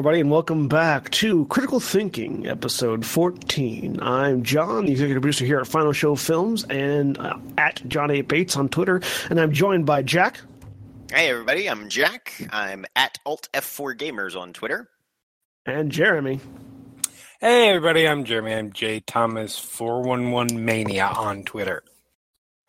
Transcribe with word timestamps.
Hello, 0.00 0.08
everybody, 0.08 0.22
and 0.22 0.30
welcome 0.30 0.66
back 0.66 1.10
to 1.10 1.44
Critical 1.48 1.78
Thinking, 1.78 2.46
episode 2.46 3.04
14. 3.04 4.00
I'm 4.00 4.42
John, 4.42 4.86
the 4.86 4.92
executive 4.92 5.20
producer 5.20 5.44
here 5.44 5.60
at 5.60 5.66
Final 5.66 5.92
Show 5.92 6.16
Films, 6.16 6.64
and 6.70 7.18
uh, 7.18 7.36
at 7.58 7.86
John 7.86 8.10
A. 8.10 8.22
Bates 8.22 8.56
on 8.56 8.70
Twitter, 8.70 9.02
and 9.28 9.38
I'm 9.38 9.52
joined 9.52 9.84
by 9.84 10.00
Jack. 10.00 10.40
Hey, 11.12 11.28
everybody, 11.28 11.68
I'm 11.68 11.90
Jack. 11.90 12.32
I'm 12.50 12.86
at 12.96 13.18
Alt 13.26 13.50
F4 13.52 13.94
Gamers 13.94 14.40
on 14.40 14.54
Twitter. 14.54 14.88
And 15.66 15.92
Jeremy. 15.92 16.40
Hey, 17.38 17.68
everybody, 17.68 18.08
I'm 18.08 18.24
Jeremy. 18.24 18.54
I'm 18.54 18.72
J 18.72 19.00
Thomas 19.00 19.58
411 19.58 20.64
Mania 20.64 21.08
on 21.14 21.42
Twitter. 21.42 21.82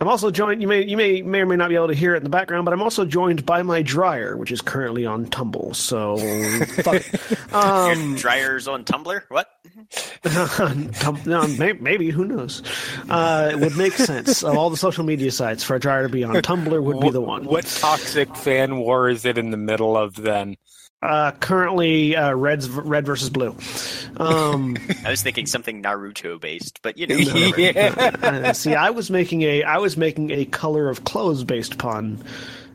I'm 0.02 0.08
also 0.08 0.32
joined. 0.32 0.64
You 0.64 0.68
may 0.68 0.84
you 0.84 0.98
may 0.98 1.22
may 1.22 1.42
or 1.42 1.46
may 1.46 1.56
not 1.56 1.70
be 1.70 1.76
able 1.76 1.90
to 1.90 1.94
hear 1.94 2.16
it 2.16 2.18
in 2.18 2.24
the 2.24 2.30
background, 2.30 2.66
but 2.66 2.74
I'm 2.74 2.82
also 2.82 3.06
joined 3.06 3.46
by 3.46 3.62
my 3.62 3.84
dryer, 3.84 4.36
which 4.36 4.52
is 4.52 4.60
currently 4.60 5.06
on 5.06 5.28
tumble. 5.28 5.76
So, 5.76 6.18
um, 7.54 8.16
dryer's 8.16 8.68
on 8.68 8.84
Tumblr. 8.84 9.22
What? 9.30 9.48
no, 11.28 11.48
maybe 11.80 12.10
who 12.10 12.26
knows? 12.26 12.64
Uh, 13.10 13.52
it 13.54 13.60
would 13.60 13.78
make 13.78 13.94
sense 13.94 14.44
of 14.44 14.58
all 14.58 14.72
the 14.72 14.78
social 14.78 15.04
media 15.04 15.32
sites 15.32 15.64
for 15.64 15.76
a 15.76 15.80
dryer 15.80 16.08
to 16.08 16.10
be 16.10 16.24
on. 16.24 16.34
Tumblr 16.34 16.84
would 16.84 17.00
be 17.00 17.12
the 17.12 17.22
one. 17.22 17.46
What 17.46 17.66
toxic 17.66 18.36
fan 18.36 18.78
war 18.78 19.08
is 19.08 19.24
it 19.24 19.38
in 19.38 19.52
the 19.52 19.58
middle 19.58 19.96
of 19.96 20.16
then? 20.16 20.58
Uh, 21.02 21.32
currently, 21.32 22.16
uh, 22.16 22.32
Red's 22.32 22.70
red 22.70 23.08
versus 23.08 23.32
blue. 23.32 23.56
Um, 24.18 24.78
I 25.06 25.10
was 25.10 25.24
thinking 25.24 25.48
something 25.48 25.82
Naruto 25.82 26.40
based, 26.40 26.80
but 26.84 26.96
you 26.98 27.08
know. 27.08 27.16
yeah. 27.58 28.16
uh, 28.22 28.54
see, 28.54 28.76
I 28.76 28.92
was 28.92 29.10
making 29.10 29.42
a 29.42 29.64
I 29.64 29.78
was 29.78 29.98
making 29.98 30.30
a 30.30 30.46
color 30.46 30.90
of 30.90 31.04
clothes 31.04 31.44
based 31.44 31.80
pun, 31.80 32.24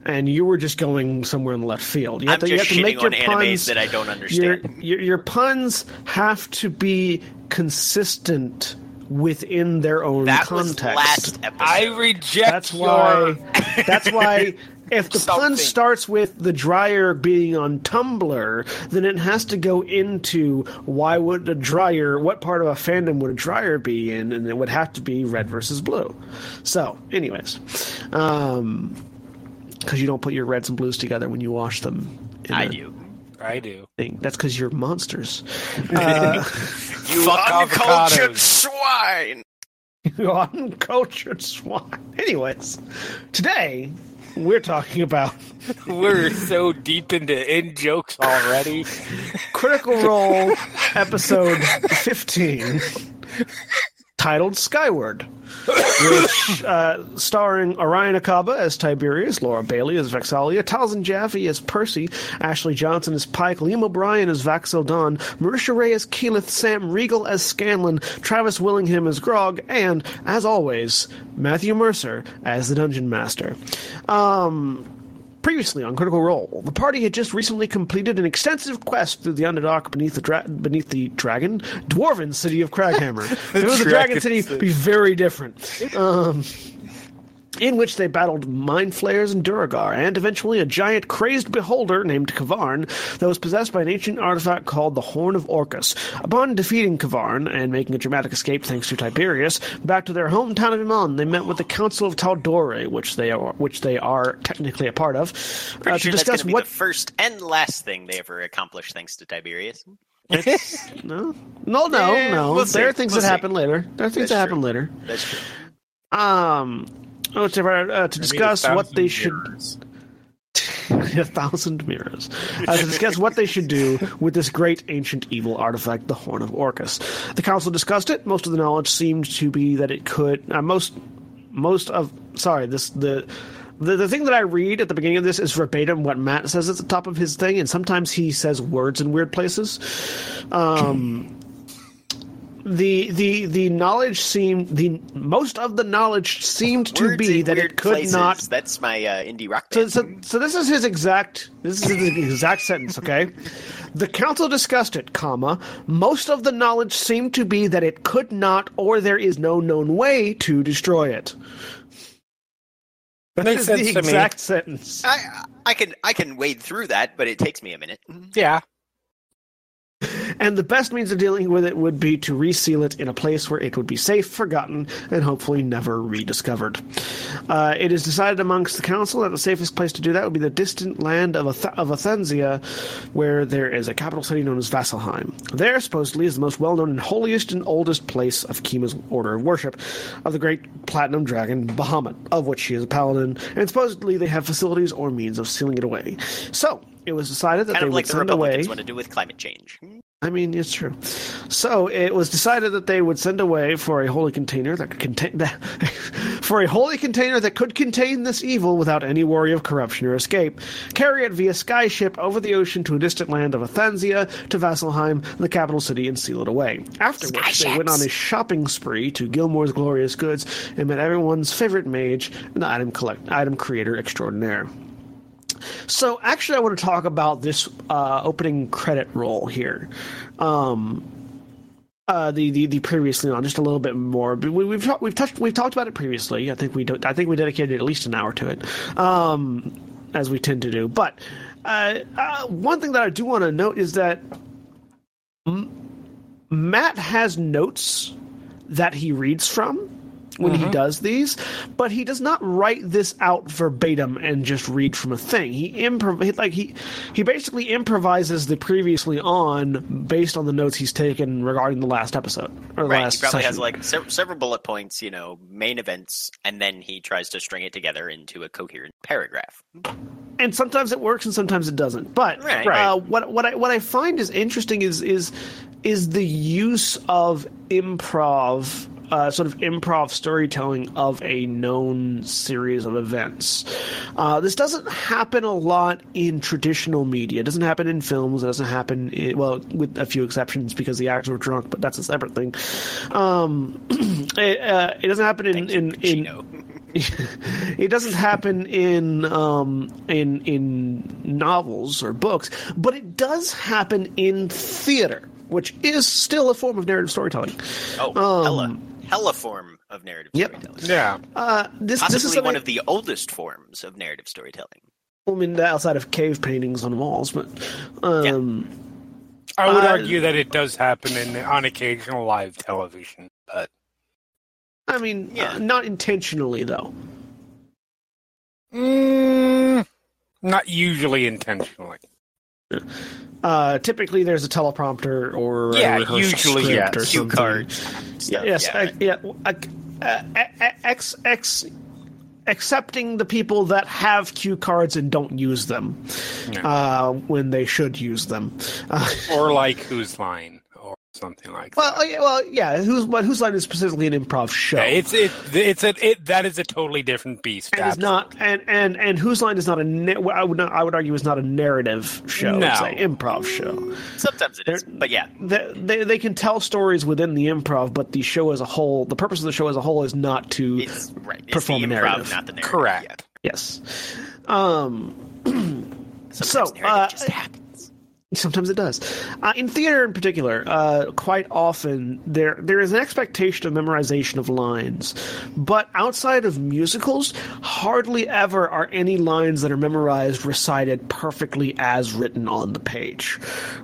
and 0.04 0.28
you 0.28 0.44
were 0.44 0.56
just 0.56 0.76
going 0.76 1.24
somewhere 1.24 1.54
in 1.54 1.60
the 1.60 1.68
left 1.68 1.84
field. 1.84 2.22
You 2.22 2.30
have 2.30 2.42
I'm 2.42 2.48
to, 2.48 2.52
you 2.52 2.58
have 2.58 2.68
to 2.68 2.82
make 2.82 3.00
your 3.00 3.12
puns 3.12 3.66
that 3.66 3.78
I 3.78 3.86
don't 3.86 4.08
understand. 4.08 4.74
Your, 4.78 4.98
your, 4.98 5.00
your 5.00 5.18
puns 5.18 5.84
have 6.06 6.50
to 6.50 6.68
be 6.68 7.22
consistent 7.48 8.74
within 9.08 9.82
their 9.82 10.02
own 10.02 10.24
that 10.24 10.46
context. 10.46 10.82
Was 10.82 10.96
last 10.96 11.38
episode. 11.44 11.64
I 11.64 11.96
reject. 11.96 12.50
That's 12.50 12.72
why. 12.72 13.36
that's 13.86 14.10
why 14.10 14.54
if 14.90 15.10
the 15.10 15.18
Something. 15.18 15.42
pun 15.42 15.56
starts 15.56 16.08
with 16.08 16.38
the 16.38 16.52
dryer 16.52 17.14
being 17.14 17.56
on 17.56 17.80
Tumblr, 17.80 18.88
then 18.88 19.04
it 19.04 19.18
has 19.18 19.44
to 19.46 19.56
go 19.56 19.82
into 19.82 20.62
why 20.84 21.18
would 21.18 21.48
a 21.48 21.54
dryer, 21.54 22.18
what 22.18 22.40
part 22.40 22.62
of 22.62 22.68
a 22.68 22.74
fandom 22.74 23.18
would 23.18 23.30
a 23.30 23.34
dryer 23.34 23.78
be 23.78 24.12
in, 24.12 24.32
and 24.32 24.46
it 24.46 24.56
would 24.56 24.68
have 24.68 24.92
to 24.94 25.00
be 25.00 25.24
red 25.24 25.48
versus 25.48 25.80
blue. 25.80 26.14
So, 26.62 26.98
anyways, 27.10 27.58
um, 28.12 28.94
because 29.80 30.00
you 30.00 30.06
don't 30.06 30.22
put 30.22 30.32
your 30.32 30.44
reds 30.44 30.68
and 30.68 30.76
blues 30.76 30.96
together 30.96 31.28
when 31.28 31.40
you 31.40 31.50
wash 31.52 31.80
them. 31.80 32.18
I 32.50 32.66
do. 32.66 32.94
I 33.40 33.58
do. 33.58 33.86
Thing. 33.96 34.18
That's 34.20 34.36
because 34.36 34.58
you're 34.58 34.70
monsters. 34.70 35.42
Uh, 35.94 36.44
you 37.08 37.30
uncultured 37.30 38.36
swine. 38.36 39.42
You 40.18 40.30
uncultured 40.30 41.42
swine. 41.42 42.14
Anyways, 42.16 42.78
today 43.32 43.90
we're 44.36 44.60
talking 44.60 45.02
about. 45.02 45.34
We're 45.86 46.30
so 46.30 46.72
deep 46.72 47.12
into 47.12 47.56
in 47.56 47.74
jokes 47.74 48.18
already. 48.20 48.84
Critical 49.52 49.96
Role, 50.00 50.54
episode 50.94 51.62
15, 51.64 52.80
titled 54.16 54.56
Skyward 54.56 55.26
which 55.68 56.64
uh, 56.64 57.02
starring 57.16 57.78
Orion 57.78 58.14
Acaba 58.14 58.58
as 58.58 58.76
Tiberius, 58.76 59.42
Laura 59.42 59.62
Bailey 59.62 59.96
as 59.96 60.10
Vex'ahlia, 60.10 60.62
Taliesin 60.62 61.02
Jaffe 61.02 61.46
as 61.48 61.60
Percy, 61.60 62.08
Ashley 62.40 62.74
Johnson 62.74 63.14
as 63.14 63.26
Pike, 63.26 63.58
Liam 63.58 63.82
O'Brien 63.82 64.28
as 64.28 64.42
Vax'ildan, 64.42 65.18
Marisha 65.38 65.74
Ray 65.74 65.92
as 65.92 66.06
Keyleth, 66.06 66.48
Sam 66.48 66.90
Riegel 66.90 67.26
as 67.26 67.42
Scanlan, 67.42 67.98
Travis 68.20 68.60
Willingham 68.60 69.06
as 69.06 69.20
Grog, 69.20 69.60
and, 69.68 70.04
as 70.24 70.44
always, 70.44 71.08
Matthew 71.36 71.74
Mercer 71.74 72.24
as 72.44 72.68
the 72.68 72.74
Dungeon 72.74 73.08
Master. 73.08 73.56
Um, 74.08 74.95
Previously 75.46 75.84
on 75.84 75.94
Critical 75.94 76.20
Role, 76.20 76.60
the 76.64 76.72
party 76.72 77.04
had 77.04 77.14
just 77.14 77.32
recently 77.32 77.68
completed 77.68 78.18
an 78.18 78.26
extensive 78.26 78.84
quest 78.84 79.22
through 79.22 79.34
the 79.34 79.44
Underdark 79.44 79.92
beneath 79.92 80.14
the 80.14 80.20
dra- 80.20 80.42
beneath 80.42 80.88
the 80.88 81.06
dragon 81.10 81.60
dwarven 81.86 82.34
city 82.34 82.62
of 82.62 82.72
Kraghammer. 82.72 83.22
if 83.30 83.54
it 83.54 83.64
was 83.64 83.80
a 83.80 83.84
dragon 83.84 84.20
city, 84.20 84.38
it'd 84.38 84.58
be 84.58 84.70
very 84.70 85.14
different. 85.14 85.94
Um, 85.94 86.42
in 87.60 87.76
which 87.76 87.96
they 87.96 88.06
battled 88.06 88.48
mind 88.48 88.94
flayers 88.94 89.32
and 89.32 89.44
Duergar, 89.44 89.92
and 89.92 90.16
eventually 90.16 90.60
a 90.60 90.66
giant 90.66 91.08
crazed 91.08 91.52
beholder 91.52 92.04
named 92.04 92.34
Kavarn 92.34 92.86
that 93.18 93.26
was 93.26 93.38
possessed 93.38 93.72
by 93.72 93.82
an 93.82 93.88
ancient 93.88 94.18
artifact 94.18 94.66
called 94.66 94.94
the 94.94 95.00
Horn 95.00 95.36
of 95.36 95.48
Orcus. 95.48 95.94
Upon 96.22 96.54
defeating 96.54 96.98
Kavarn 96.98 97.52
and 97.52 97.72
making 97.72 97.94
a 97.94 97.98
dramatic 97.98 98.32
escape 98.32 98.64
thanks 98.64 98.88
to 98.88 98.96
Tiberius, 98.96 99.60
back 99.84 100.06
to 100.06 100.12
their 100.12 100.28
hometown 100.28 100.72
of 100.72 100.80
Emon, 100.80 101.16
they 101.16 101.24
met 101.24 101.46
with 101.46 101.58
the 101.58 101.64
Council 101.64 102.06
of 102.06 102.16
Tal'Dorei, 102.16 102.86
which 102.86 103.16
they 103.16 103.30
are 103.30 103.52
which 103.54 103.80
they 103.80 103.98
are 103.98 104.34
technically 104.44 104.86
a 104.86 104.92
part 104.92 105.16
of, 105.16 105.32
uh, 105.86 105.98
to 105.98 106.10
discuss 106.10 106.44
what 106.44 106.64
the 106.64 106.70
first 106.70 107.12
and 107.18 107.40
last 107.40 107.84
thing 107.84 108.06
they 108.06 108.18
ever 108.18 108.40
accomplished 108.40 108.92
thanks 108.92 109.16
to 109.16 109.26
Tiberius. 109.26 109.84
no, 111.04 111.34
no, 111.64 111.86
no, 111.86 112.12
yeah, 112.12 112.34
no. 112.34 112.52
We'll 112.54 112.64
there 112.64 112.88
are 112.88 112.92
things 112.92 113.12
we'll 113.12 113.20
that 113.22 113.28
see. 113.28 113.30
happen 113.30 113.52
later. 113.52 113.86
There 113.96 114.06
are 114.06 114.10
things 114.10 114.28
That's 114.28 114.40
that 114.40 114.48
happen 114.48 114.60
later. 114.60 114.90
That's 115.04 115.22
true. 115.22 115.38
Um, 116.10 116.86
Oh, 117.36 117.48
to, 117.48 117.68
uh, 117.68 118.08
to 118.08 118.18
discuss 118.18 118.66
what 118.66 118.94
they 118.94 119.08
should. 119.08 119.34
a 120.90 121.24
thousand 121.24 121.86
mirrors. 121.86 122.30
Uh, 122.66 122.76
to 122.76 122.86
discuss 122.86 123.18
what 123.18 123.36
they 123.36 123.44
should 123.44 123.68
do 123.68 123.98
with 124.20 124.32
this 124.32 124.48
great 124.48 124.82
ancient 124.88 125.26
evil 125.30 125.56
artifact, 125.56 126.08
the 126.08 126.14
Horn 126.14 126.40
of 126.40 126.54
Orcus. 126.54 126.98
The 127.34 127.42
council 127.42 127.70
discussed 127.70 128.08
it. 128.08 128.26
Most 128.26 128.46
of 128.46 128.52
the 128.52 128.58
knowledge 128.58 128.88
seemed 128.88 129.26
to 129.36 129.50
be 129.50 129.76
that 129.76 129.90
it 129.90 130.06
could. 130.06 130.50
Uh, 130.50 130.62
most, 130.62 130.94
most 131.50 131.90
of. 131.90 132.12
Sorry, 132.34 132.66
this 132.66 132.90
the. 132.90 133.26
The, 133.78 133.94
the 133.94 134.08
thing 134.08 134.24
that 134.24 134.32
I 134.32 134.38
read 134.38 134.80
at 134.80 134.88
the 134.88 134.94
beginning 134.94 135.18
of 135.18 135.24
this 135.24 135.38
is 135.38 135.52
verbatim 135.52 136.02
what 136.02 136.16
Matt 136.16 136.48
says 136.48 136.70
at 136.70 136.78
the 136.78 136.84
top 136.84 137.06
of 137.06 137.18
his 137.18 137.36
thing, 137.36 137.58
and 137.58 137.68
sometimes 137.68 138.10
he 138.10 138.32
says 138.32 138.62
words 138.62 139.02
in 139.02 139.12
weird 139.12 139.30
places. 139.30 139.78
Um, 140.50 141.38
the 142.66 143.12
the 143.12 143.46
the 143.46 143.70
knowledge 143.70 144.20
seemed 144.20 144.68
the 144.68 145.00
most 145.14 145.56
of 145.56 145.76
the 145.76 145.84
knowledge 145.84 146.44
seemed 146.44 146.92
to 146.96 147.04
Words 147.04 147.16
be 147.16 147.42
that 147.42 147.58
it 147.58 147.76
could 147.76 147.92
places. 147.92 148.12
not. 148.12 148.38
That's 148.38 148.80
my 148.80 149.04
uh, 149.04 149.22
indie 149.22 149.48
rock. 149.48 149.66
So, 149.72 149.86
so, 149.86 150.04
so 150.22 150.40
this 150.40 150.56
is 150.56 150.68
his 150.68 150.84
exact. 150.84 151.50
This 151.62 151.82
is 151.82 151.88
his 151.88 152.18
exact 152.32 152.62
sentence. 152.62 152.98
Okay, 152.98 153.30
the 153.94 154.08
council 154.08 154.48
discussed 154.48 154.96
it, 154.96 155.12
comma. 155.12 155.60
Most 155.86 156.28
of 156.28 156.42
the 156.42 156.50
knowledge 156.50 156.92
seemed 156.92 157.34
to 157.34 157.44
be 157.44 157.68
that 157.68 157.84
it 157.84 158.02
could 158.02 158.32
not, 158.32 158.68
or 158.76 159.00
there 159.00 159.18
is 159.18 159.38
no 159.38 159.60
known 159.60 159.96
way 159.96 160.34
to 160.34 160.64
destroy 160.64 161.08
it. 161.14 161.36
That 163.36 163.44
makes 163.44 163.66
sense 163.66 163.80
the 163.80 163.96
exact 163.96 164.34
me. 164.34 164.38
sentence. 164.40 165.04
I 165.04 165.44
I 165.66 165.74
can 165.74 165.94
I 166.02 166.12
can 166.12 166.36
wade 166.36 166.60
through 166.60 166.88
that, 166.88 167.16
but 167.16 167.28
it 167.28 167.38
takes 167.38 167.62
me 167.62 167.74
a 167.74 167.78
minute. 167.78 168.00
Yeah 168.34 168.60
and 170.38 170.56
the 170.56 170.62
best 170.62 170.92
means 170.92 171.10
of 171.10 171.18
dealing 171.18 171.50
with 171.50 171.64
it 171.64 171.76
would 171.76 171.98
be 171.98 172.16
to 172.18 172.34
reseal 172.34 172.82
it 172.82 173.00
in 173.00 173.08
a 173.08 173.14
place 173.14 173.50
where 173.50 173.60
it 173.60 173.76
would 173.76 173.86
be 173.86 173.96
safe, 173.96 174.28
forgotten, 174.28 174.86
and 175.10 175.24
hopefully 175.24 175.62
never 175.62 176.02
rediscovered. 176.02 176.80
Uh, 177.48 177.74
it 177.78 177.92
is 177.92 178.02
decided 178.02 178.40
amongst 178.40 178.76
the 178.76 178.82
council 178.82 179.22
that 179.22 179.30
the 179.30 179.38
safest 179.38 179.76
place 179.76 179.92
to 179.92 180.02
do 180.02 180.12
that 180.12 180.24
would 180.24 180.32
be 180.32 180.40
the 180.40 180.50
distant 180.50 181.02
land 181.02 181.36
of, 181.36 181.46
Ath- 181.46 181.78
of 181.78 181.88
Athenzia, 181.88 182.62
where 183.14 183.44
there 183.44 183.70
is 183.70 183.88
a 183.88 183.94
capital 183.94 184.22
city 184.22 184.42
known 184.42 184.58
as 184.58 184.70
Vasselheim. 184.70 185.36
There, 185.52 185.80
supposedly, 185.80 186.26
is 186.26 186.34
the 186.34 186.40
most 186.40 186.60
well-known 186.60 186.90
and 186.90 187.00
holiest 187.00 187.52
and 187.52 187.66
oldest 187.66 188.06
place 188.06 188.44
of 188.44 188.62
Kima's 188.62 188.94
order 189.10 189.34
of 189.34 189.42
worship, 189.42 189.80
of 190.24 190.32
the 190.32 190.38
great 190.38 190.86
platinum 190.86 191.24
dragon 191.24 191.66
Bahamut, 191.66 192.16
of 192.30 192.46
which 192.46 192.60
she 192.60 192.74
is 192.74 192.82
a 192.82 192.86
paladin, 192.86 193.38
and 193.54 193.68
supposedly 193.68 194.16
they 194.16 194.26
have 194.26 194.46
facilities 194.46 194.92
or 194.92 195.10
means 195.10 195.38
of 195.38 195.48
sealing 195.48 195.78
it 195.78 195.84
away. 195.84 196.16
So, 196.52 196.82
it 197.06 197.12
was 197.12 197.28
decided 197.28 197.68
that 197.68 197.74
kind 197.74 197.82
they 197.82 197.86
of 197.86 197.92
would 197.92 197.96
like 197.96 198.04
the 198.06 198.10
send 198.12 198.20
Republicans 198.20 198.66
away. 198.66 198.68
want 198.68 198.80
to 198.80 198.84
do 198.84 198.94
with 198.94 199.10
climate 199.10 199.38
change. 199.38 199.80
I 200.22 200.30
mean, 200.30 200.54
it's 200.54 200.72
true. 200.72 200.96
So 201.50 201.88
it 201.88 202.14
was 202.14 202.30
decided 202.30 202.72
that 202.72 202.86
they 202.86 203.02
would 203.02 203.18
send 203.18 203.38
away 203.38 203.76
for 203.76 204.00
a 204.02 204.10
holy 204.10 204.32
container 204.32 204.74
that 204.74 204.88
could 204.90 204.98
contain 204.98 205.36
that, 205.38 205.62
for 206.40 206.62
a 206.62 206.66
holy 206.66 206.96
container 206.96 207.38
that 207.38 207.54
could 207.54 207.74
contain 207.74 208.22
this 208.22 208.42
evil 208.42 208.78
without 208.78 209.04
any 209.04 209.24
worry 209.24 209.52
of 209.52 209.62
corruption 209.62 210.06
or 210.06 210.14
escape. 210.14 210.58
Carry 210.94 211.24
it 211.26 211.32
via 211.32 211.52
skyship 211.52 212.16
over 212.16 212.40
the 212.40 212.54
ocean 212.54 212.82
to 212.84 212.96
a 212.96 212.98
distant 212.98 213.28
land 213.28 213.54
of 213.54 213.60
Athenzia 213.60 214.26
to 214.48 214.58
Vasselheim, 214.58 215.22
the 215.36 215.50
capital 215.50 215.82
city, 215.82 216.08
and 216.08 216.18
seal 216.18 216.40
it 216.40 216.48
away. 216.48 216.82
After 216.98 217.26
Sky 217.26 217.38
which 217.38 217.54
ships. 217.54 217.70
they 217.70 217.76
went 217.76 217.90
on 217.90 218.00
a 218.00 218.08
shopping 218.08 218.68
spree 218.68 219.10
to 219.12 219.28
Gilmore's 219.28 219.72
Glorious 219.72 220.16
Goods 220.16 220.46
and 220.78 220.88
met 220.88 220.98
everyone's 220.98 221.52
favorite 221.52 221.86
mage, 221.86 222.32
the 222.54 222.66
item 222.66 222.90
collect 222.90 223.30
item 223.30 223.54
creator 223.54 223.98
extraordinaire. 223.98 224.66
So 225.86 226.20
actually, 226.22 226.56
I 226.56 226.60
want 226.60 226.78
to 226.78 226.84
talk 226.84 227.04
about 227.04 227.42
this 227.42 227.68
uh, 227.90 228.22
opening 228.24 228.68
credit 228.68 229.08
roll 229.14 229.46
here. 229.46 229.88
Um, 230.38 231.12
uh, 232.08 232.30
the, 232.30 232.50
the 232.50 232.66
the 232.66 232.80
previously 232.80 233.30
on 233.30 233.42
just 233.42 233.58
a 233.58 233.62
little 233.62 233.80
bit 233.80 233.96
more. 233.96 234.36
But 234.36 234.52
we, 234.52 234.64
we've 234.64 234.84
talked 234.84 235.02
we've 235.02 235.14
touched 235.14 235.38
we've 235.40 235.54
talked 235.54 235.74
about 235.74 235.88
it 235.88 235.94
previously. 235.94 236.50
I 236.50 236.54
think 236.54 236.74
we 236.74 236.84
do, 236.84 236.98
I 237.04 237.12
think 237.12 237.28
we 237.28 237.36
dedicated 237.36 237.74
at 237.80 237.84
least 237.84 238.06
an 238.06 238.14
hour 238.14 238.32
to 238.34 238.48
it, 238.48 238.98
um, 238.98 240.08
as 240.14 240.30
we 240.30 240.38
tend 240.38 240.62
to 240.62 240.70
do. 240.70 240.86
But 240.86 241.18
uh, 241.64 242.00
uh, 242.16 242.46
one 242.46 242.80
thing 242.80 242.92
that 242.92 243.02
I 243.02 243.10
do 243.10 243.24
want 243.24 243.42
to 243.42 243.50
note 243.50 243.76
is 243.76 243.94
that 243.94 244.20
M- 245.48 245.70
Matt 246.48 246.96
has 246.96 247.36
notes 247.36 248.14
that 248.68 248.94
he 248.94 249.10
reads 249.10 249.48
from 249.48 249.95
when 250.38 250.54
he 250.54 250.68
does 250.70 251.00
these, 251.00 251.36
but 251.76 251.90
he 251.90 252.04
does 252.04 252.20
not 252.20 252.38
write 252.42 252.80
this 252.82 253.14
out 253.20 253.50
verbatim 253.50 254.16
and 254.18 254.44
just 254.44 254.68
read 254.68 254.96
from 254.96 255.12
a 255.12 255.16
thing. 255.18 255.52
He 255.52 255.72
improv 255.72 256.36
like 256.38 256.52
he 256.52 256.74
he 257.14 257.22
basically 257.22 257.70
improvises 257.70 258.46
the 258.46 258.56
previously 258.56 259.18
on 259.20 260.04
based 260.06 260.36
on 260.36 260.46
the 260.46 260.52
notes 260.52 260.76
he's 260.76 260.92
taken 260.92 261.44
regarding 261.44 261.80
the 261.80 261.86
last 261.86 262.16
episode 262.16 262.50
or 262.76 262.84
the 262.84 262.88
Right, 262.90 262.98
he 262.98 263.04
last 263.04 263.20
probably 263.20 263.42
has 263.42 263.58
like 263.58 263.82
se- 263.84 264.08
several 264.08 264.38
bullet 264.38 264.62
points, 264.62 265.02
you 265.02 265.10
know, 265.10 265.38
main 265.48 265.78
events, 265.78 266.30
and 266.44 266.60
then 266.60 266.80
he 266.82 267.00
tries 267.00 267.28
to 267.30 267.40
string 267.40 267.62
it 267.62 267.72
together 267.72 268.08
into 268.08 268.42
a 268.42 268.48
coherent 268.48 268.94
paragraph. 269.02 269.62
and 270.38 270.54
sometimes 270.54 270.92
it 270.92 271.00
works 271.00 271.24
and 271.24 271.34
sometimes 271.34 271.66
it 271.68 271.76
doesn't. 271.76 272.14
But 272.14 272.42
Right. 272.44 272.66
uh, 272.66 272.96
what 272.98 273.32
what 273.32 273.46
I 273.46 273.54
what 273.54 273.70
I 273.70 273.78
find 273.78 274.20
is 274.20 274.28
interesting 274.30 274.82
is 274.82 275.00
is 275.02 275.32
is 275.82 276.10
the 276.10 276.24
use 276.26 276.98
of 277.08 277.46
improv. 277.70 278.88
Uh, 279.10 279.30
sort 279.30 279.46
of 279.46 279.56
improv 279.58 280.10
storytelling 280.10 280.90
of 280.96 281.22
a 281.22 281.46
known 281.46 282.22
series 282.24 282.84
of 282.84 282.96
events. 282.96 283.64
Uh, 284.16 284.40
this 284.40 284.54
doesn't 284.56 284.88
happen 284.90 285.44
a 285.44 285.52
lot 285.52 286.00
in 286.14 286.40
traditional 286.40 287.04
media. 287.04 287.40
It 287.40 287.44
doesn't 287.44 287.62
happen 287.62 287.86
in 287.86 288.00
films. 288.00 288.42
It 288.42 288.46
doesn't 288.46 288.66
happen, 288.66 289.10
in, 289.10 289.38
well, 289.38 289.60
with 289.72 289.96
a 289.96 290.06
few 290.06 290.24
exceptions 290.24 290.74
because 290.74 290.98
the 290.98 291.08
actors 291.08 291.30
were 291.30 291.38
drunk, 291.38 291.70
but 291.70 291.80
that's 291.80 291.98
a 291.98 292.04
separate 292.04 292.34
thing. 292.34 292.54
Um, 293.12 293.80
it, 293.90 294.60
uh, 294.60 294.94
it 295.00 295.06
doesn't 295.06 295.24
happen 295.24 295.46
in 295.46 295.70
in, 295.70 295.94
in 296.02 296.66
it 296.94 297.88
doesn't 297.90 298.14
happen 298.14 298.66
in 298.66 299.24
um, 299.26 299.92
in 300.08 300.40
in 300.42 301.20
novels 301.24 302.02
or 302.02 302.12
books, 302.12 302.50
but 302.76 302.94
it 302.94 303.16
does 303.16 303.52
happen 303.52 304.12
in 304.16 304.48
theater, 304.48 305.28
which 305.48 305.74
is 305.82 306.06
still 306.06 306.48
a 306.48 306.54
form 306.54 306.78
of 306.78 306.86
narrative 306.86 307.10
storytelling. 307.10 307.54
Oh, 307.98 308.42
hella, 308.42 308.78
hella 309.08 309.32
form 309.32 309.78
of 309.90 310.04
narrative 310.04 310.30
Yep. 310.34 310.50
storytelling. 310.50 310.84
Yeah. 310.84 311.18
Uh, 311.34 311.68
this 311.80 312.00
this 312.00 312.14
is 312.16 312.22
something, 312.24 312.44
one 312.44 312.56
of 312.56 312.64
the 312.64 312.80
oldest 312.86 313.30
forms 313.30 313.84
of 313.84 313.96
narrative 313.96 314.28
storytelling. 314.28 314.80
I 315.28 315.32
mean, 315.32 315.58
outside 315.60 315.96
of 315.96 316.10
cave 316.10 316.40
paintings 316.40 316.84
on 316.84 316.98
walls, 316.98 317.32
but 317.32 317.46
um, 318.02 318.68
I 319.58 319.72
would 319.72 319.84
Uh, 319.84 319.88
argue 319.88 320.20
that 320.20 320.34
it 320.36 320.50
does 320.50 320.76
happen 320.76 321.16
in 321.16 321.36
on 321.36 321.64
occasional 321.64 322.24
live 322.24 322.56
television, 322.56 323.28
but 323.52 323.68
I 324.88 324.98
mean, 324.98 325.32
Yeah. 325.34 325.54
uh, 325.54 325.58
not 325.58 325.84
intentionally 325.84 326.62
though. 326.64 326.94
mm, 328.72 329.86
not 330.42 330.68
usually 330.68 331.26
intentionally. 331.26 331.98
Uh, 333.42 333.78
typically, 333.78 334.24
there's 334.24 334.44
a 334.44 334.48
teleprompter 334.48 335.32
or 335.34 335.70
a 335.70 335.78
Yeah, 335.78 335.98
usually, 336.16 336.74
yeah. 336.74 336.88
or 336.88 336.92
Cue 336.92 337.04
something. 337.04 337.28
cards. 337.36 337.76
Stuff, 338.18 338.44
yes, 338.44 338.66
yeah. 338.66 338.80
uh, 338.80 338.92
yeah. 338.98 339.16
uh, 339.44 339.52
uh, 340.02 340.70
ex, 340.82 341.14
ex, 341.24 341.64
accepting 342.46 343.18
the 343.18 343.24
people 343.24 343.64
that 343.66 343.86
have 343.86 344.34
cue 344.34 344.56
cards 344.56 344.96
and 344.96 345.10
don't 345.12 345.38
use 345.38 345.66
them 345.66 346.02
uh, 346.64 347.12
when 347.12 347.50
they 347.50 347.64
should 347.66 348.00
use 348.00 348.26
them. 348.26 348.56
Uh, 348.90 349.08
Or 349.32 349.52
like 349.54 349.78
Whose 349.80 350.18
Line 350.18 350.55
something 351.16 351.52
like 351.52 351.76
well, 351.76 351.92
that. 351.92 352.00
uh, 352.00 352.04
yeah, 352.04 352.20
well, 352.20 352.46
yeah. 352.46 352.82
Whose 352.82 353.06
but 353.06 353.24
whose 353.24 353.40
line 353.40 353.54
is 353.54 353.64
specifically 353.64 354.06
an 354.06 354.12
improv 354.12 354.50
show? 354.50 354.76
Yeah, 354.78 354.84
it's 354.84 355.12
it 355.12 355.30
it's 355.52 355.82
a 355.84 355.94
it 356.04 356.24
that 356.26 356.44
is 356.46 356.58
a 356.58 356.64
totally 356.64 357.02
different 357.02 357.42
beast. 357.42 357.74
and 357.76 357.88
is 357.90 357.98
not 357.98 358.34
and 358.38 358.62
and 358.66 358.96
and 358.96 359.18
whose 359.18 359.42
line 359.42 359.58
is 359.58 359.66
not 359.66 359.80
a 359.80 359.84
na- 359.84 360.20
I 360.30 360.44
would 360.44 360.58
not 360.58 360.72
I 360.72 360.82
would 360.84 360.94
argue 360.94 361.14
is 361.14 361.24
not 361.24 361.38
a 361.38 361.42
narrative 361.42 362.22
show. 362.26 362.58
It's 362.62 362.80
an 362.80 362.96
improv 362.96 363.44
show. 363.46 363.94
Sometimes 364.18 364.58
it 364.60 364.68
is, 364.68 364.84
but 364.84 365.10
yeah, 365.10 365.26
They, 365.40 365.72
they 365.74 366.04
they 366.04 366.18
can 366.18 366.34
tell 366.34 366.60
stories 366.60 367.04
within 367.06 367.34
the 367.34 367.46
improv, 367.46 367.92
but 367.94 368.12
the 368.12 368.22
show 368.22 368.50
as 368.52 368.60
a 368.60 368.64
whole, 368.64 369.04
the 369.04 369.16
purpose 369.16 369.40
of 369.40 369.46
the 369.46 369.52
show 369.52 369.68
as 369.68 369.76
a 369.76 369.80
whole 369.80 370.04
is 370.04 370.14
not 370.14 370.50
to 370.52 370.78
it's 370.80 371.10
right. 371.22 371.40
It's 371.44 371.52
Perform 371.52 371.82
the 371.82 371.86
a 371.88 371.90
improv, 371.98 372.02
narrative. 372.02 372.30
not 372.30 372.46
the 372.46 372.52
narrative. 372.52 372.70
Correct. 372.70 373.24
yes. 373.42 373.80
Um, 374.46 375.14
So, 376.32 376.64
uh, 376.84 377.08
just 377.08 377.28
happens. 377.28 377.62
Sometimes 378.36 378.70
it 378.70 378.76
does. 378.76 379.00
Uh, 379.42 379.52
in 379.56 379.68
theater, 379.68 380.04
in 380.04 380.12
particular, 380.12 380.64
uh, 380.66 381.12
quite 381.12 381.46
often 381.50 382.20
there 382.26 382.56
there 382.60 382.80
is 382.80 382.92
an 382.92 383.00
expectation 383.00 383.66
of 383.66 383.72
memorization 383.72 384.38
of 384.38 384.48
lines, 384.48 385.14
but 385.56 385.88
outside 385.94 386.44
of 386.44 386.58
musicals, 386.58 387.32
hardly 387.62 388.28
ever 388.28 388.68
are 388.68 388.88
any 388.92 389.16
lines 389.16 389.62
that 389.62 389.72
are 389.72 389.76
memorized 389.76 390.44
recited 390.44 391.08
perfectly 391.08 391.74
as 391.78 392.12
written 392.12 392.48
on 392.48 392.72
the 392.72 392.80
page. 392.80 393.38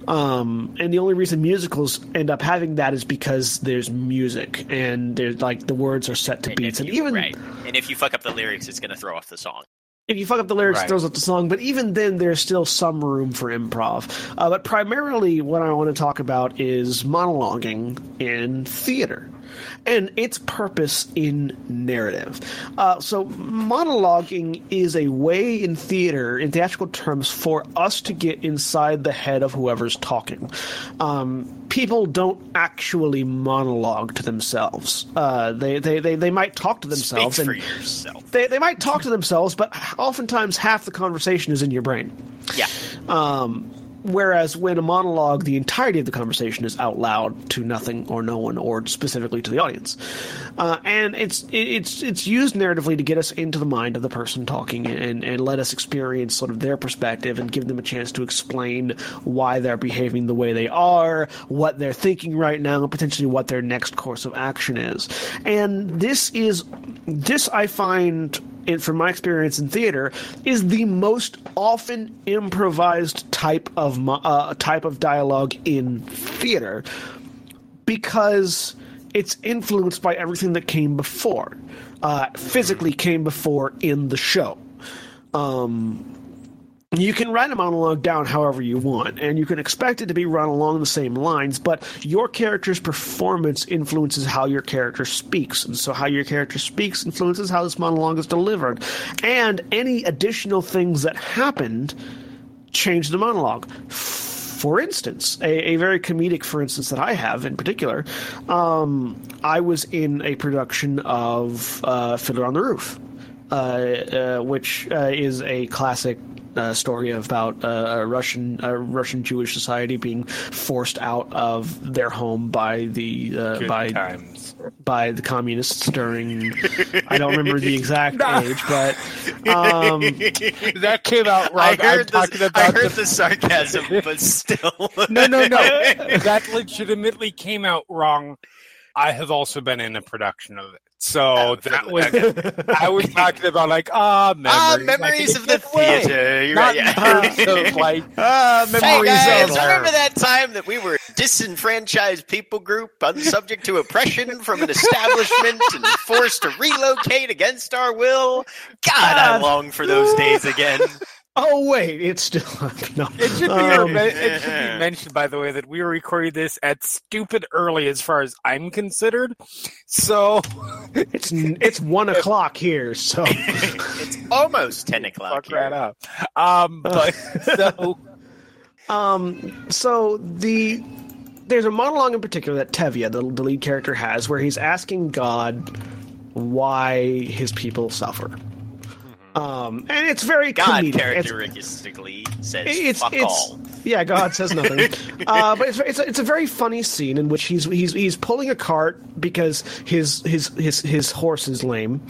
Um, 0.08 0.76
and 0.78 0.92
the 0.92 0.98
only 0.98 1.14
reason 1.14 1.42
musicals 1.42 2.00
end 2.14 2.30
up 2.30 2.42
having 2.42 2.76
that 2.76 2.94
is 2.94 3.04
because 3.04 3.60
there's 3.60 3.90
music 3.90 4.66
and 4.70 5.16
there's 5.16 5.40
like 5.40 5.66
the 5.66 5.74
words 5.74 6.08
are 6.08 6.14
set 6.14 6.42
to 6.44 6.50
And 6.50 6.56
beats, 6.56 6.80
if 6.80 6.86
and 6.86 6.94
even 6.94 7.14
right, 7.14 7.36
and 7.66 7.76
if 7.76 7.88
you 7.90 7.96
fuck 7.96 8.14
up 8.14 8.22
the 8.22 8.30
lyrics, 8.30 8.68
it's 8.68 8.80
going 8.80 8.90
to 8.90 8.96
throw 8.96 9.16
off 9.16 9.28
the 9.28 9.38
song. 9.38 9.64
If 10.12 10.18
you 10.18 10.26
fuck 10.26 10.38
up 10.38 10.46
the 10.48 10.54
lyrics, 10.54 10.80
Right. 10.80 10.88
throws 10.88 11.04
up 11.04 11.14
the 11.14 11.20
song. 11.20 11.48
But 11.48 11.60
even 11.60 11.94
then, 11.94 12.18
there's 12.18 12.40
still 12.40 12.64
some 12.64 13.04
room 13.04 13.32
for 13.32 13.50
improv. 13.50 14.08
Uh, 14.38 14.50
but 14.50 14.62
primarily, 14.64 15.40
what 15.40 15.62
I 15.62 15.72
want 15.72 15.94
to 15.94 15.98
talk 15.98 16.20
about 16.20 16.60
is 16.60 17.02
monologuing 17.02 17.98
in 18.20 18.64
theater 18.64 19.28
and 19.84 20.10
its 20.16 20.38
purpose 20.38 21.08
in 21.14 21.56
narrative. 21.68 22.40
Uh, 22.78 23.00
so, 23.00 23.24
monologuing 23.26 24.62
is 24.70 24.94
a 24.94 25.08
way 25.08 25.56
in 25.62 25.74
theater, 25.76 26.38
in 26.38 26.50
theatrical 26.52 26.86
terms, 26.88 27.30
for 27.30 27.64
us 27.76 28.00
to 28.02 28.12
get 28.12 28.42
inside 28.44 29.04
the 29.04 29.12
head 29.12 29.42
of 29.42 29.52
whoever's 29.52 29.96
talking. 29.96 30.50
Um, 31.00 31.52
people 31.68 32.06
don't 32.06 32.40
actually 32.54 33.24
monologue 33.24 34.14
to 34.14 34.22
themselves. 34.22 35.06
Uh, 35.16 35.52
they, 35.52 35.78
they, 35.78 35.98
they, 36.00 36.14
they 36.14 36.30
might 36.30 36.54
talk 36.54 36.82
to 36.82 36.88
themselves 36.88 37.36
Speak 37.36 37.46
for 37.46 37.52
and 37.52 37.62
yourself. 37.62 38.30
they, 38.30 38.46
they 38.46 38.58
might 38.58 38.78
talk 38.78 39.02
to 39.02 39.10
themselves, 39.10 39.54
but 39.54 39.74
oftentimes 39.98 40.56
half 40.56 40.84
the 40.84 40.90
conversation 40.90 41.52
is 41.52 41.62
in 41.62 41.70
your 41.70 41.82
brain. 41.82 42.12
Yeah, 42.54 42.66
Um, 43.08 43.70
whereas 44.02 44.56
when 44.56 44.78
a 44.78 44.82
monologue, 44.82 45.44
the 45.44 45.56
entirety 45.56 45.98
of 46.00 46.06
the 46.06 46.12
conversation 46.12 46.64
is 46.64 46.78
out 46.78 46.98
loud 46.98 47.50
to 47.50 47.64
nothing 47.64 48.06
or 48.08 48.22
no 48.22 48.38
one, 48.38 48.58
or 48.58 48.86
specifically 48.86 49.42
to 49.42 49.50
the 49.50 49.58
audience. 49.58 49.96
Uh, 50.58 50.78
and 50.84 51.14
it's 51.14 51.44
it's 51.50 52.02
it's 52.02 52.26
used 52.26 52.54
narratively 52.54 52.96
to 52.96 53.02
get 53.02 53.18
us 53.18 53.32
into 53.32 53.58
the 53.58 53.64
mind 53.66 53.96
of 53.96 54.02
the 54.02 54.08
person 54.08 54.44
talking 54.44 54.86
and, 54.86 55.24
and 55.24 55.40
let 55.40 55.58
us 55.58 55.72
experience 55.72 56.34
sort 56.34 56.50
of 56.50 56.60
their 56.60 56.76
perspective 56.76 57.38
and 57.38 57.50
give 57.50 57.68
them 57.68 57.78
a 57.78 57.82
chance 57.82 58.12
to 58.12 58.22
explain 58.22 58.90
why 59.24 59.58
they're 59.60 59.76
behaving 59.76 60.26
the 60.26 60.34
way 60.34 60.52
they 60.52 60.68
are, 60.68 61.28
what 61.48 61.78
they're 61.78 61.92
thinking 61.92 62.36
right 62.36 62.60
now, 62.60 62.82
and 62.82 62.90
potentially 62.90 63.26
what 63.26 63.48
their 63.48 63.62
next 63.62 63.96
course 63.96 64.24
of 64.24 64.34
action 64.34 64.76
is. 64.76 65.08
And 65.44 66.00
this 66.00 66.30
is 66.30 66.64
this 67.06 67.48
I 67.48 67.66
find 67.66 68.38
in, 68.66 68.78
from 68.78 68.96
my 68.96 69.10
experience 69.10 69.58
in 69.58 69.68
theater, 69.68 70.12
is 70.44 70.68
the 70.68 70.84
most 70.84 71.38
often 71.56 72.14
improvised 72.26 73.30
type 73.32 73.70
of 73.76 73.98
uh, 74.08 74.54
type 74.58 74.84
of 74.84 75.00
dialogue 75.00 75.54
in 75.64 76.00
theater 76.02 76.84
because 77.86 78.76
it's 79.14 79.36
influenced 79.42 80.02
by 80.02 80.14
everything 80.14 80.52
that 80.54 80.66
came 80.66 80.96
before, 80.96 81.56
uh, 82.02 82.26
physically 82.36 82.92
came 82.92 83.24
before 83.24 83.72
in 83.80 84.08
the 84.08 84.16
show. 84.16 84.58
Um, 85.34 86.18
you 86.94 87.14
can 87.14 87.30
write 87.30 87.50
a 87.50 87.56
monologue 87.56 88.02
down 88.02 88.26
however 88.26 88.60
you 88.60 88.76
want, 88.76 89.18
and 89.18 89.38
you 89.38 89.46
can 89.46 89.58
expect 89.58 90.02
it 90.02 90.06
to 90.06 90.14
be 90.14 90.26
run 90.26 90.48
along 90.48 90.80
the 90.80 90.86
same 90.86 91.14
lines, 91.14 91.58
but 91.58 91.82
your 92.02 92.28
character's 92.28 92.78
performance 92.78 93.64
influences 93.64 94.26
how 94.26 94.44
your 94.44 94.60
character 94.60 95.06
speaks. 95.06 95.64
And 95.64 95.76
so, 95.76 95.94
how 95.94 96.06
your 96.06 96.24
character 96.24 96.58
speaks 96.58 97.06
influences 97.06 97.48
how 97.48 97.64
this 97.64 97.78
monologue 97.78 98.18
is 98.18 98.26
delivered. 98.26 98.84
And 99.22 99.62
any 99.72 100.04
additional 100.04 100.60
things 100.60 101.00
that 101.02 101.16
happened 101.16 101.94
change 102.72 103.08
the 103.08 103.18
monologue. 103.18 103.66
For 104.62 104.78
instance, 104.78 105.38
a, 105.40 105.72
a 105.72 105.74
very 105.74 105.98
comedic, 105.98 106.44
for 106.44 106.62
instance, 106.62 106.90
that 106.90 107.00
I 107.00 107.14
have 107.14 107.44
in 107.44 107.56
particular, 107.56 108.04
um, 108.48 109.20
I 109.42 109.58
was 109.58 109.82
in 109.86 110.22
a 110.22 110.36
production 110.36 111.00
of 111.00 111.80
uh, 111.82 112.16
Fiddler 112.16 112.44
on 112.44 112.54
the 112.54 112.62
Roof, 112.62 113.00
uh, 113.50 113.54
uh, 113.54 114.38
which 114.38 114.86
uh, 114.92 115.10
is 115.12 115.42
a 115.42 115.66
classic 115.66 116.16
uh, 116.56 116.74
story 116.74 117.10
about 117.10 117.64
uh, 117.64 117.68
a 118.00 118.06
Russian 118.06 118.62
uh, 118.62 118.72
Russian 118.72 119.22
Jewish 119.24 119.54
society 119.54 119.96
being 119.96 120.24
forced 120.24 120.98
out 120.98 121.32
of 121.32 121.92
their 121.94 122.10
home 122.10 122.50
by 122.50 122.86
the 122.86 123.38
uh, 123.38 123.66
by 123.66 123.90
times. 123.90 124.54
by 124.84 125.12
the 125.12 125.22
communists 125.22 125.86
during 125.90 126.52
I 127.08 127.18
don't 127.18 127.36
remember 127.36 127.60
the 127.60 127.74
exact 127.74 128.20
age, 128.26 128.62
but 128.68 128.96
um, 129.48 130.00
That 130.82 131.00
came 131.04 131.26
out 131.26 131.52
wrong. 131.52 131.64
I 131.64 131.70
I'm 131.72 131.78
heard, 131.78 132.08
the, 132.08 132.46
about 132.46 132.56
I 132.56 132.70
heard 132.72 132.90
the 132.92 133.02
the 133.02 133.06
sarcasm, 133.06 133.84
but 134.04 134.20
still. 134.20 134.90
No, 135.08 135.26
no, 135.26 135.46
no. 135.46 135.58
that 136.18 136.48
legitimately 136.52 137.30
came 137.32 137.64
out 137.64 137.84
wrong. 137.88 138.36
I 138.94 139.12
have 139.12 139.30
also 139.30 139.60
been 139.60 139.80
in 139.80 139.96
a 139.96 140.02
production 140.02 140.58
of 140.58 140.74
it. 140.74 140.80
So 140.98 141.34
Oh, 141.36 141.56
that 141.56 141.90
was. 141.90 142.06
I 142.80 142.88
was 142.88 143.08
talking 143.12 143.46
about 143.46 143.68
like 143.68 143.90
ah 143.92 144.34
memories, 144.36 144.54
Ah, 144.54 144.76
memories 144.80 145.36
of 145.36 145.46
the 145.48 145.58
theater. 145.58 146.44
You're 146.44 146.54
Not 146.54 146.76
right, 146.76 147.38
yeah. 147.38 147.68
of 147.68 147.74
like 147.76 148.04
Ah, 148.16 148.66
Hey 148.66 148.80
memories 148.80 149.10
guys, 149.10 149.50
of 149.50 149.56
remember 149.56 149.90
that 149.90 150.14
time 150.14 150.52
that 150.52 150.66
we 150.66 150.78
were 150.78 150.94
a 150.94 151.12
disenfranchised 151.14 152.28
people 152.28 152.60
group, 152.60 152.90
unsubject 153.00 153.64
to 153.64 153.78
oppression 153.78 154.40
from 154.42 154.62
an 154.62 154.70
establishment 154.70 155.60
and 155.74 155.84
forced 156.06 156.42
to 156.42 156.50
relocate 156.58 157.30
against 157.30 157.74
our 157.74 157.92
will? 157.92 158.44
God, 158.86 158.94
I 159.18 159.38
long 159.38 159.72
for 159.72 159.86
those 159.86 160.14
days 160.14 160.44
again. 160.44 160.80
Oh 161.34 161.70
wait, 161.70 162.00
it's 162.02 162.22
still 162.22 162.42
up. 162.60 162.96
No. 162.96 163.08
It 163.18 163.28
should, 163.30 163.48
be 163.48 163.54
Um, 163.54 163.96
it 163.96 164.42
should 164.42 164.50
be 164.50 164.78
mentioned, 164.78 165.14
by 165.14 165.26
the 165.28 165.38
way, 165.38 165.50
that 165.52 165.66
we 165.66 165.80
were 165.82 165.88
recording 165.88 166.32
this 166.32 166.58
at 166.62 166.84
stupid 166.84 167.46
early 167.52 167.88
as 167.88 168.02
far 168.02 168.20
as 168.20 168.34
I'm 168.44 168.70
considered. 168.70 169.34
So 169.86 170.42
it's 170.94 171.32
it's 171.32 171.80
one 171.80 172.10
o'clock 172.10 172.56
here, 172.56 172.94
so 172.94 173.24
It's 173.28 174.18
almost 174.30 174.86
ten 174.88 175.04
o'clock. 175.06 175.46
fuck 175.46 175.52
right 175.52 175.72
here. 175.72 175.82
up. 175.82 175.96
Um, 176.36 176.82
but 176.82 177.12
so 177.56 177.98
Um, 178.90 179.66
so 179.70 180.18
the 180.18 180.82
there's 181.46 181.64
a 181.64 181.70
monologue 181.70 182.14
in 182.14 182.20
particular 182.20 182.58
that 182.58 182.72
Tevye, 182.72 183.10
the, 183.10 183.20
the 183.20 183.42
lead 183.42 183.60
character, 183.62 183.94
has 183.94 184.28
where 184.28 184.38
he's 184.38 184.58
asking 184.58 185.08
God 185.10 185.76
why 186.34 187.20
his 187.24 187.52
people 187.52 187.88
suffer. 187.90 188.30
Um, 189.34 189.86
and 189.88 190.06
it's 190.08 190.22
very 190.22 190.52
God 190.52 190.84
comedic. 190.84 190.88
It's- 190.88 191.26
characteristically 191.26 192.26
says 192.42 192.66
it's 192.68 193.00
fuck 193.00 193.12
it's 193.14 193.24
all. 193.24 193.60
Yeah 193.84 194.04
god 194.04 194.34
says 194.34 194.54
nothing. 194.54 194.90
Uh, 195.24 195.54
but 195.54 195.68
it's, 195.68 195.78
it's, 195.78 195.98
a, 195.98 196.08
it's 196.08 196.18
a 196.18 196.22
very 196.22 196.46
funny 196.46 196.82
scene 196.82 197.16
in 197.16 197.28
which 197.28 197.44
he's 197.44 197.64
he's 197.64 197.92
he's 197.92 198.16
pulling 198.16 198.50
a 198.50 198.54
cart 198.54 199.00
because 199.20 199.62
his 199.86 200.20
his 200.22 200.48
his 200.56 200.80
his 200.80 201.12
horse 201.12 201.46
is 201.46 201.62
lame. 201.62 202.00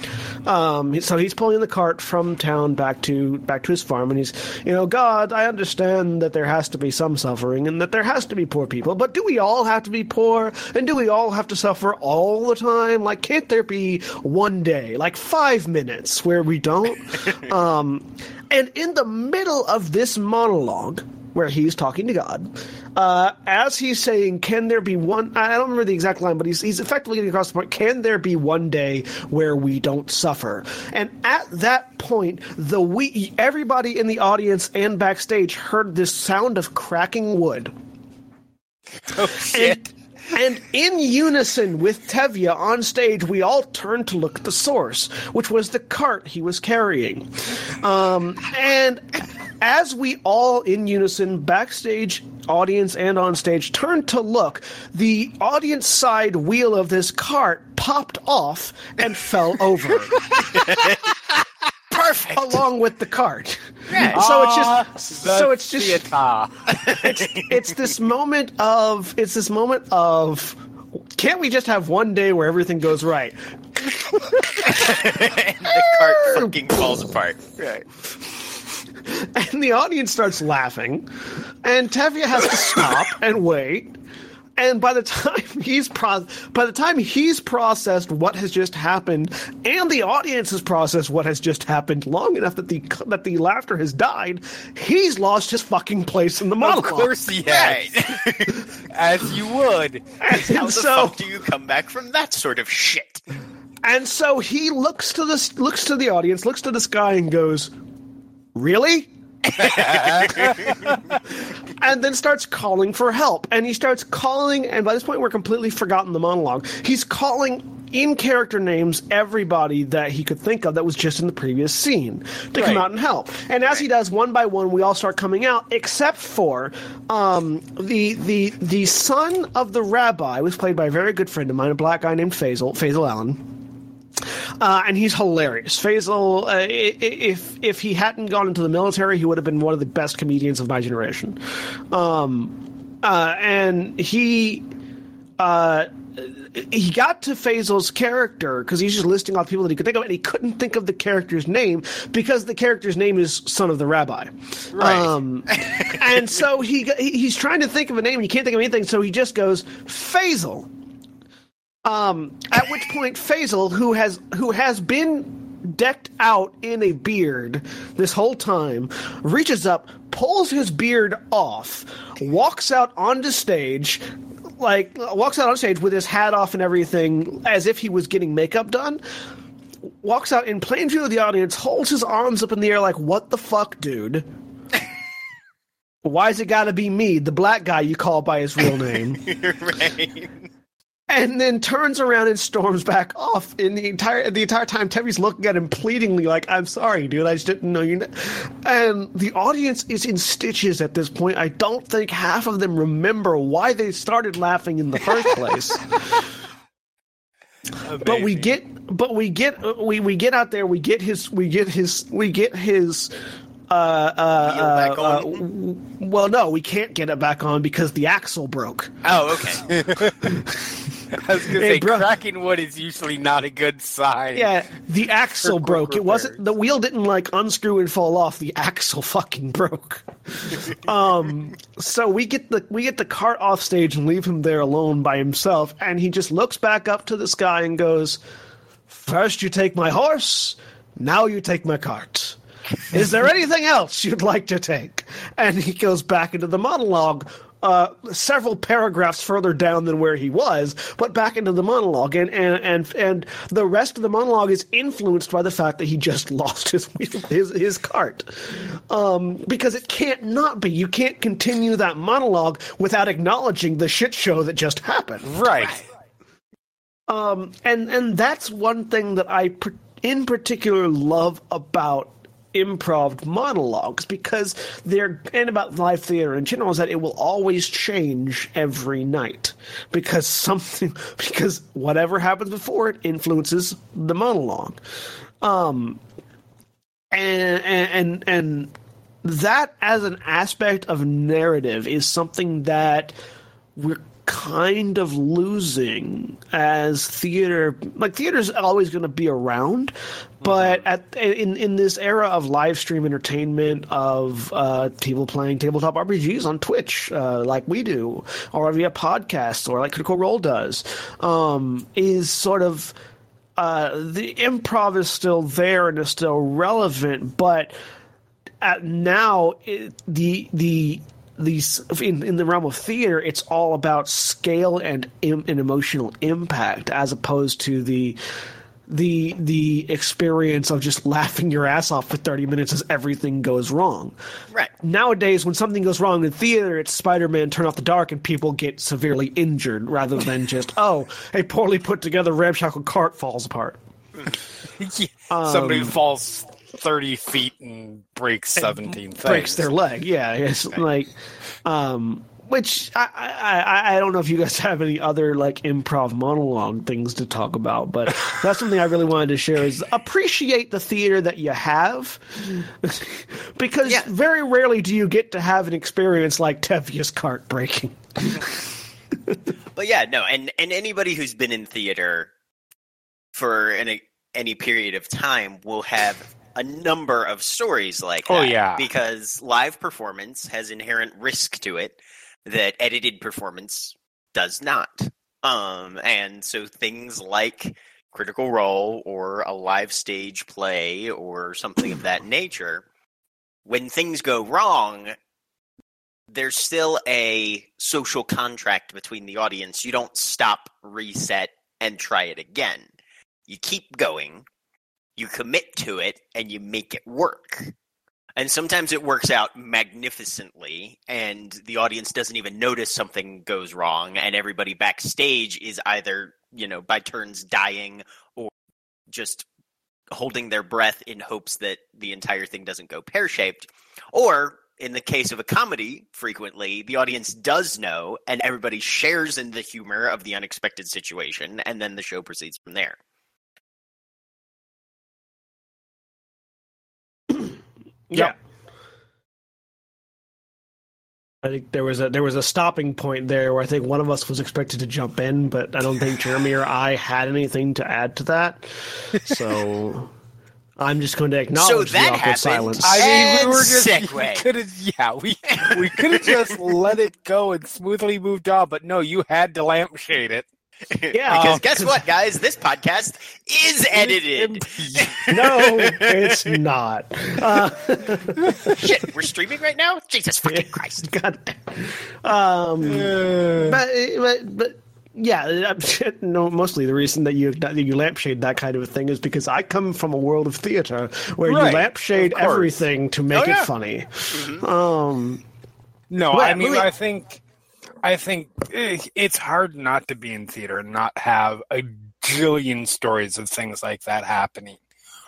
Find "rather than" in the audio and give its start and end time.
339.88-340.46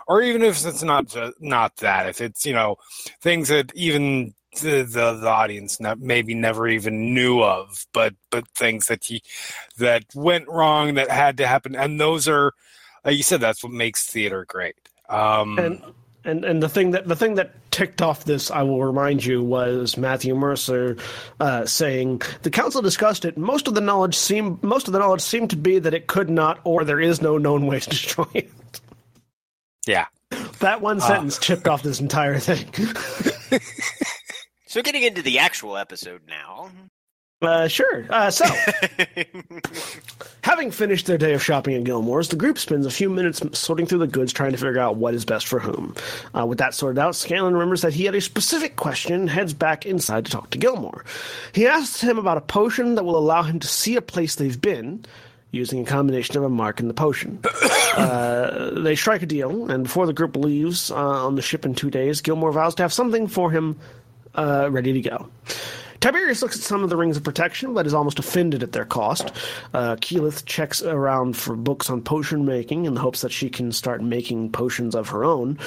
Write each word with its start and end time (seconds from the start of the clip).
or 0.06 0.22
even 0.22 0.42
if 0.42 0.64
it's 0.66 0.82
not 0.82 1.16
not 1.40 1.76
that, 1.76 2.08
if 2.08 2.20
it's 2.20 2.44
you 2.44 2.52
know 2.52 2.76
things 3.20 3.48
that 3.48 3.72
even 3.74 4.34
the 4.60 4.82
the, 4.82 5.14
the 5.14 5.28
audience 5.28 5.78
maybe 5.98 6.34
never 6.34 6.68
even 6.68 7.14
knew 7.14 7.42
of, 7.42 7.86
but 7.92 8.14
but 8.30 8.48
things 8.48 8.86
that 8.86 9.04
he 9.04 9.22
that 9.78 10.04
went 10.14 10.48
wrong 10.48 10.94
that 10.94 11.10
had 11.10 11.36
to 11.38 11.46
happen, 11.46 11.74
and 11.74 12.00
those 12.00 12.28
are, 12.28 12.52
like 13.04 13.16
you 13.16 13.22
said, 13.22 13.40
that's 13.40 13.62
what 13.62 13.72
makes 13.72 14.06
theater 14.06 14.44
great. 14.44 14.76
Um, 15.08 15.58
and 15.58 15.82
and 16.24 16.44
and 16.44 16.62
the 16.62 16.68
thing 16.68 16.92
that 16.92 17.06
the 17.06 17.16
thing 17.16 17.34
that 17.34 17.52
ticked 17.70 18.02
off 18.02 18.24
this, 18.24 18.50
I 18.50 18.62
will 18.62 18.84
remind 18.84 19.24
you, 19.24 19.42
was 19.42 19.96
Matthew 19.96 20.34
Mercer 20.34 20.96
uh, 21.40 21.66
saying 21.66 22.22
the 22.42 22.50
council 22.50 22.82
discussed 22.82 23.24
it. 23.24 23.36
Most 23.36 23.68
of 23.68 23.74
the 23.74 23.80
knowledge 23.80 24.16
seem 24.16 24.58
most 24.62 24.86
of 24.86 24.92
the 24.92 24.98
knowledge 24.98 25.22
seemed 25.22 25.50
to 25.50 25.56
be 25.56 25.78
that 25.78 25.94
it 25.94 26.06
could 26.06 26.30
not, 26.30 26.60
or 26.64 26.84
there 26.84 27.00
is 27.00 27.20
no 27.20 27.38
known 27.38 27.66
way 27.66 27.80
to 27.80 27.90
destroy 27.90 28.26
it. 28.34 28.50
Yeah. 29.86 30.06
That 30.60 30.80
one 30.80 31.00
sentence 31.00 31.38
chipped 31.38 31.68
off 31.68 31.82
this 31.82 32.00
entire 32.00 32.38
thing. 32.38 32.66
So 34.74 34.82
getting 34.82 35.04
into 35.04 35.22
the 35.22 35.38
actual 35.38 35.76
episode 35.76 36.22
now. 36.26 36.68
Uh, 37.44 37.68
sure. 37.68 38.06
Uh, 38.10 38.30
so, 38.30 38.44
having 40.42 40.70
finished 40.70 41.06
their 41.06 41.18
day 41.18 41.34
of 41.34 41.42
shopping 41.42 41.74
at 41.74 41.84
Gilmore's, 41.84 42.28
the 42.28 42.36
group 42.36 42.58
spends 42.58 42.86
a 42.86 42.90
few 42.90 43.10
minutes 43.10 43.42
sorting 43.52 43.86
through 43.86 43.98
the 43.98 44.06
goods, 44.06 44.32
trying 44.32 44.52
to 44.52 44.56
figure 44.56 44.78
out 44.78 44.96
what 44.96 45.14
is 45.14 45.24
best 45.24 45.46
for 45.46 45.60
whom. 45.60 45.94
Uh, 46.36 46.46
with 46.46 46.58
that 46.58 46.74
sorted 46.74 46.98
out, 46.98 47.16
Scanlan 47.16 47.54
remembers 47.54 47.82
that 47.82 47.94
he 47.94 48.04
had 48.04 48.14
a 48.14 48.20
specific 48.20 48.76
question 48.76 49.14
and 49.14 49.30
heads 49.30 49.54
back 49.54 49.86
inside 49.86 50.24
to 50.26 50.30
talk 50.30 50.50
to 50.50 50.58
Gilmore. 50.58 51.04
He 51.52 51.66
asks 51.66 52.00
him 52.00 52.18
about 52.18 52.36
a 52.38 52.42
potion 52.42 52.94
that 52.94 53.04
will 53.04 53.16
allow 53.18 53.42
him 53.42 53.60
to 53.60 53.68
see 53.68 53.96
a 53.96 54.02
place 54.02 54.34
they've 54.36 54.60
been. 54.60 55.04
Using 55.50 55.82
a 55.82 55.84
combination 55.84 56.36
of 56.36 56.42
a 56.42 56.48
mark 56.48 56.80
and 56.80 56.90
the 56.90 56.94
potion. 56.94 57.38
Uh, 57.94 58.70
they 58.80 58.96
strike 58.96 59.22
a 59.22 59.26
deal, 59.26 59.70
and 59.70 59.84
before 59.84 60.04
the 60.04 60.12
group 60.12 60.34
leaves 60.34 60.90
uh, 60.90 60.96
on 60.96 61.36
the 61.36 61.42
ship 61.42 61.64
in 61.64 61.76
two 61.76 61.90
days, 61.90 62.22
Gilmore 62.22 62.50
vows 62.50 62.74
to 62.74 62.82
have 62.82 62.92
something 62.92 63.28
for 63.28 63.52
him 63.52 63.78
uh, 64.34 64.68
ready 64.68 64.92
to 64.94 65.00
go. 65.00 65.28
Tiberius 66.04 66.42
looks 66.42 66.56
at 66.56 66.62
some 66.62 66.84
of 66.84 66.90
the 66.90 66.98
rings 66.98 67.16
of 67.16 67.22
protection, 67.22 67.72
but 67.72 67.86
is 67.86 67.94
almost 67.94 68.18
offended 68.18 68.62
at 68.62 68.72
their 68.72 68.84
cost. 68.84 69.32
Uh, 69.72 69.96
Keyleth 69.96 70.44
checks 70.44 70.82
around 70.82 71.34
for 71.34 71.56
books 71.56 71.88
on 71.88 72.02
potion 72.02 72.44
making 72.44 72.84
in 72.84 72.92
the 72.92 73.00
hopes 73.00 73.22
that 73.22 73.32
she 73.32 73.48
can 73.48 73.72
start 73.72 74.02
making 74.02 74.52
potions 74.52 74.94
of 74.94 75.08
her 75.08 75.24
own. 75.24 75.58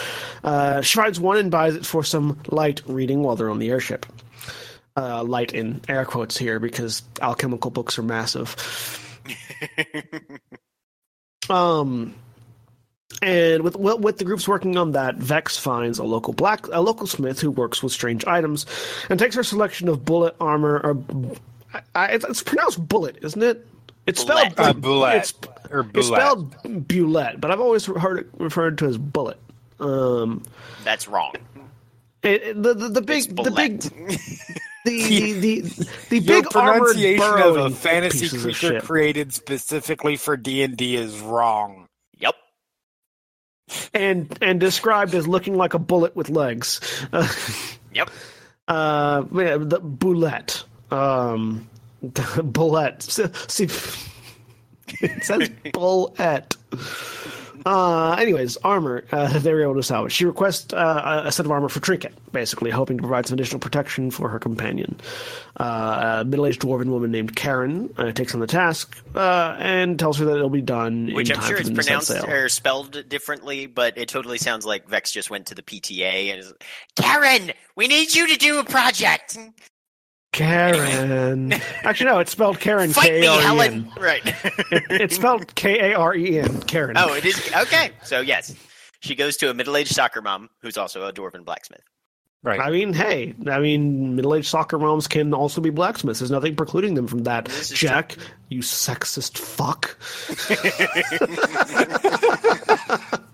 Uh, 0.43 0.82
she 0.82 1.00
finds 1.00 1.19
one 1.19 1.38
and 1.38 1.50
buys 1.50 1.73
it 1.73 1.88
for 1.88 2.04
some 2.04 2.39
light 2.50 2.84
reading 2.86 3.23
while 3.23 3.36
they're 3.36 3.50
on 3.50 3.58
the 3.58 3.71
airship. 3.71 4.06
Uh, 4.95 5.23
light 5.23 5.54
in 5.54 5.82
air 5.89 6.06
quotes 6.06 6.38
here 6.38 6.60
because 6.60 7.02
alchemical 7.19 7.71
books 7.71 7.97
are 7.97 8.04
massive. 8.04 8.56
Um, 11.50 12.13
and 13.22 13.64
with 13.64 13.76
with 13.78 14.00
with 14.00 14.18
the 14.18 14.24
groups 14.26 14.48
working 14.48 14.78
on 14.78 14.92
that, 14.92 15.16
Vex 15.16 15.58
finds 15.58 16.00
a 16.00 16.04
local 16.04 16.34
black 16.34 16.68
a 16.68 16.82
local 16.82 17.08
smith 17.08 17.40
who 17.40 17.52
works 17.52 17.82
with 17.84 17.92
strange 17.92 18.26
items, 18.26 18.66
and 19.10 19.20
takes 19.20 19.36
her 19.36 19.44
selection 19.44 19.88
of 19.90 20.06
bullet 20.06 20.36
armor. 20.40 20.80
Or 20.84 20.98
I, 21.74 21.82
I, 21.96 22.06
it's 22.14 22.44
pronounced 22.44 22.88
bullet, 22.88 23.18
isn't 23.22 23.42
it? 23.42 23.66
It's 24.06 24.22
spelled 24.22 24.56
Bullet. 24.56 24.70
Uh, 24.70 24.74
bullet. 24.74 25.16
It's, 25.18 25.34
Or 25.70 25.86
it's 25.94 26.08
spelled 26.08 26.88
bullet, 26.88 27.42
but 27.42 27.52
I've 27.52 27.60
always 27.60 27.86
heard 27.86 28.20
it 28.20 28.28
referred 28.38 28.78
to 28.78 28.86
as 28.86 28.98
bullet. 28.98 29.38
Um, 29.80 30.44
That's 30.86 31.08
wrong. 31.08 31.34
it, 32.24 32.42
it- 32.44 32.64
the, 32.64 32.74
the 32.74 32.88
the 32.90 33.02
big 33.02 33.18
It's 33.18 33.28
the 33.28 33.52
big 33.52 33.82
bullet. 33.82 33.82
the 34.86 35.34
the 35.40 35.62
the 36.10 36.20
Your 36.20 36.44
big 36.44 36.56
armored 36.56 36.96
pronunciation 36.96 37.42
of 37.42 37.58
a 37.58 37.70
fantasy 37.72 38.30
creature 38.30 38.80
created 38.80 39.34
specifically 39.34 40.16
for 40.16 40.38
D 40.38 40.64
and 40.64 40.78
D 40.78 40.96
is 40.96 41.20
wrong. 41.20 41.87
And 43.94 44.38
and 44.42 44.60
described 44.60 45.14
as 45.16 45.28
looking 45.28 45.56
like 45.56 45.74
a 45.74 45.80
bullet 45.80 46.16
with 46.16 46.30
legs. 46.30 46.80
Uh, 47.12 47.28
Yep. 47.94 48.10
uh, 48.68 49.24
yeah, 49.34 49.58
the 49.58 49.80
bulette. 49.82 50.64
Um, 50.92 51.68
bullet. 52.44 53.02
See, 53.48 53.68
it 55.02 55.24
says 55.24 55.50
bullet. 55.74 56.56
Uh, 57.65 58.13
anyways, 58.13 58.58
armor 58.58 59.04
uh, 59.12 59.39
they 59.39 59.54
were 59.54 59.62
able 59.62 59.76
to 59.76 59.84
salvage. 59.84 60.12
She 60.12 60.26
requests 60.26 60.74
uh, 60.74 61.24
a 61.26 61.32
set 61.32 61.46
of 61.46 61.52
armor 61.52 61.70
for 61.70 61.80
Trinket, 61.80 62.13
basically 62.32 62.72
hoping 62.72 62.98
to 62.98 63.02
provide 63.02 63.26
some 63.26 63.36
additional 63.36 63.60
protection 63.60 64.12
for 64.12 64.30
her 64.30 64.39
companion. 64.39 65.00
Uh, 65.60 66.20
a 66.22 66.26
middle-aged 66.26 66.62
dwarven 66.62 66.88
woman 66.88 67.12
named 67.12 67.36
Karen 67.36 67.93
uh, 67.98 68.12
takes 68.12 68.34
on 68.34 68.39
the 68.39 68.48
task 68.48 69.02
uh, 69.15 69.56
and 69.60 69.98
tells 69.98 70.17
her 70.17 70.26
that 70.26 70.36
it'll 70.36 70.50
be 70.50 70.62
done 70.62 71.13
Which 71.13 71.30
in 71.30 71.36
I'm 71.36 71.41
time 71.41 71.50
sure 71.50 71.58
it's 71.58 71.70
pronounced 71.70 72.12
or 72.12 72.50
spelled 72.50 73.10
differently, 73.10 73.65
but 73.65 73.98
it 73.98 74.10
totally 74.10 74.38
sounds 74.38 74.65
like 74.65 74.88
Vex 74.88 75.12
just 75.12 75.30
went 75.30 75.48
to 75.48 75.56
the 75.56 75.63
PTA 75.63 76.32
and 76.32 76.39
is 76.39 76.54
Karen, 76.96 77.52
we 77.76 77.88
need 77.88 78.13
you 78.13 78.28
to 78.28 78.38
do 78.38 78.60
a 78.60 78.63
project. 78.63 79.38
Karen. 80.32 81.54
Actually, 81.84 82.12
no, 82.12 82.20
it's 82.20 82.32
spelled 82.32 82.60
Karen. 82.60 82.92
Fight 82.92 83.13
me, 83.13 83.26
Helen. 83.26 83.92
Right. 84.00 84.22
It's 84.90 85.16
spelled 85.16 85.56
K 85.56 85.92
A 85.92 85.98
R 85.98 86.16
E 86.16 86.40
N. 86.40 86.62
Karen. 86.62 86.98
oh, 86.98 87.13
it 87.13 87.26
is 87.26 87.52
okay. 87.56 87.92
So 88.04 88.22
yes, 88.22 88.54
she 89.00 89.16
goes 89.16 89.38
to 89.38 89.50
a 89.50 89.54
middle-aged 89.54 89.94
soccer 89.94 90.22
mom 90.22 90.50
who's 90.62 90.78
also 90.78 91.06
a 91.06 91.13
dwarven 91.13 91.46
blacksmith. 91.46 91.82
Right. 92.44 92.60
I 92.60 92.70
mean, 92.70 92.94
hey, 92.94 93.34
I 93.48 93.60
mean, 93.60 94.16
middle-aged 94.16 94.48
soccer 94.48 94.78
moms 94.78 95.08
can 95.08 95.34
also 95.34 95.60
be 95.60 95.70
blacksmiths. 95.72 96.20
There's 96.20 96.32
nothing 96.32 96.56
precluding 96.56 96.94
them 96.94 97.08
from 97.08 97.24
that. 97.24 97.46
This 97.46 97.72
is 97.72 97.80
Jack, 97.80 98.16
you 98.50 98.60
sexist 98.62 99.38
fuck. 99.38 99.98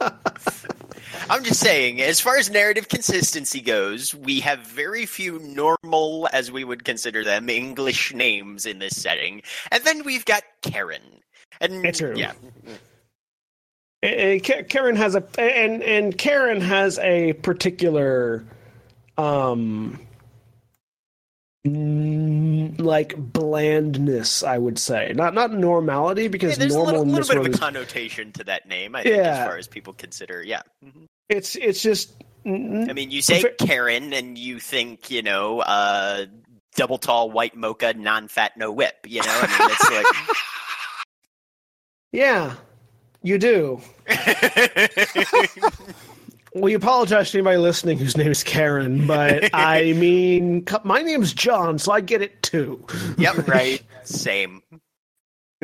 I'm 1.29 1.43
just 1.43 1.59
saying, 1.59 2.01
as 2.01 2.19
far 2.19 2.37
as 2.37 2.49
narrative 2.49 2.89
consistency 2.89 3.61
goes, 3.61 4.13
we 4.13 4.39
have 4.41 4.59
very 4.59 5.05
few 5.05 5.39
normal, 5.39 6.27
as 6.33 6.51
we 6.51 6.63
would 6.63 6.83
consider 6.83 7.23
them, 7.23 7.49
English 7.49 8.13
names 8.13 8.65
in 8.65 8.79
this 8.79 9.01
setting, 9.01 9.41
and 9.71 9.83
then 9.83 10.03
we've 10.03 10.25
got 10.25 10.43
Karen. 10.61 11.01
And 11.61 11.85
It's 11.85 11.99
true. 11.99 12.13
yeah, 12.17 12.33
And 14.01 14.43
Karen 14.43 14.95
has 14.97 15.15
a 15.15 15.23
and 15.39 15.81
and 15.83 16.17
Karen 16.17 16.59
has 16.61 16.99
a 16.99 17.33
particular, 17.33 18.43
um, 19.17 19.99
like 21.65 23.15
blandness. 23.15 24.43
I 24.43 24.57
would 24.57 24.77
say 24.77 25.13
not 25.15 25.33
not 25.33 25.53
normality 25.53 26.23
Yeah, 26.23 26.27
because 26.29 26.57
there's 26.57 26.73
a 26.73 26.77
normal 26.77 26.91
little, 27.05 27.07
in 27.09 27.11
little 27.15 27.43
bit 27.43 27.49
of 27.49 27.55
a 27.55 27.57
connotation 27.57 28.31
to 28.33 28.43
that 28.45 28.67
name, 28.67 28.95
I 28.95 29.03
think, 29.03 29.15
Yeah. 29.15 29.37
as 29.43 29.47
far 29.47 29.57
as 29.57 29.67
people 29.67 29.93
consider. 29.93 30.43
Yeah. 30.43 30.63
Mhm. 30.83 31.07
It's 31.33 31.55
it's 31.55 31.81
just 31.81 32.13
mm, 32.45 32.89
I 32.89 32.93
mean, 32.93 33.11
you 33.11 33.21
say 33.21 33.41
Fair- 33.41 33.51
Karen, 33.59 34.13
and 34.13 34.37
you 34.37 34.59
think, 34.59 35.11
you 35.11 35.21
know, 35.21 35.59
uh, 35.59 36.25
double 36.75 36.97
tall, 36.97 37.31
white 37.31 37.55
mocha, 37.55 37.93
non 37.93 38.27
fat, 38.27 38.57
no 38.57 38.71
whip. 38.71 38.95
You 39.07 39.21
know, 39.21 39.27
I 39.27 40.23
yeah, 42.11 42.55
you 43.21 43.37
do. 43.37 43.81
well, 46.53 46.69
you 46.69 46.77
apologize 46.77 47.31
to 47.31 47.37
anybody 47.39 47.57
listening 47.57 47.97
whose 47.97 48.15
name 48.17 48.31
is 48.31 48.43
Karen, 48.43 49.07
but 49.07 49.49
I 49.53 49.93
mean, 49.97 50.65
my 50.83 51.01
name's 51.01 51.33
John, 51.33 51.79
so 51.79 51.91
I 51.91 52.01
get 52.01 52.21
it 52.21 52.43
too. 52.43 52.85
yep, 53.17 53.47
right. 53.47 53.81
Same. 54.03 54.61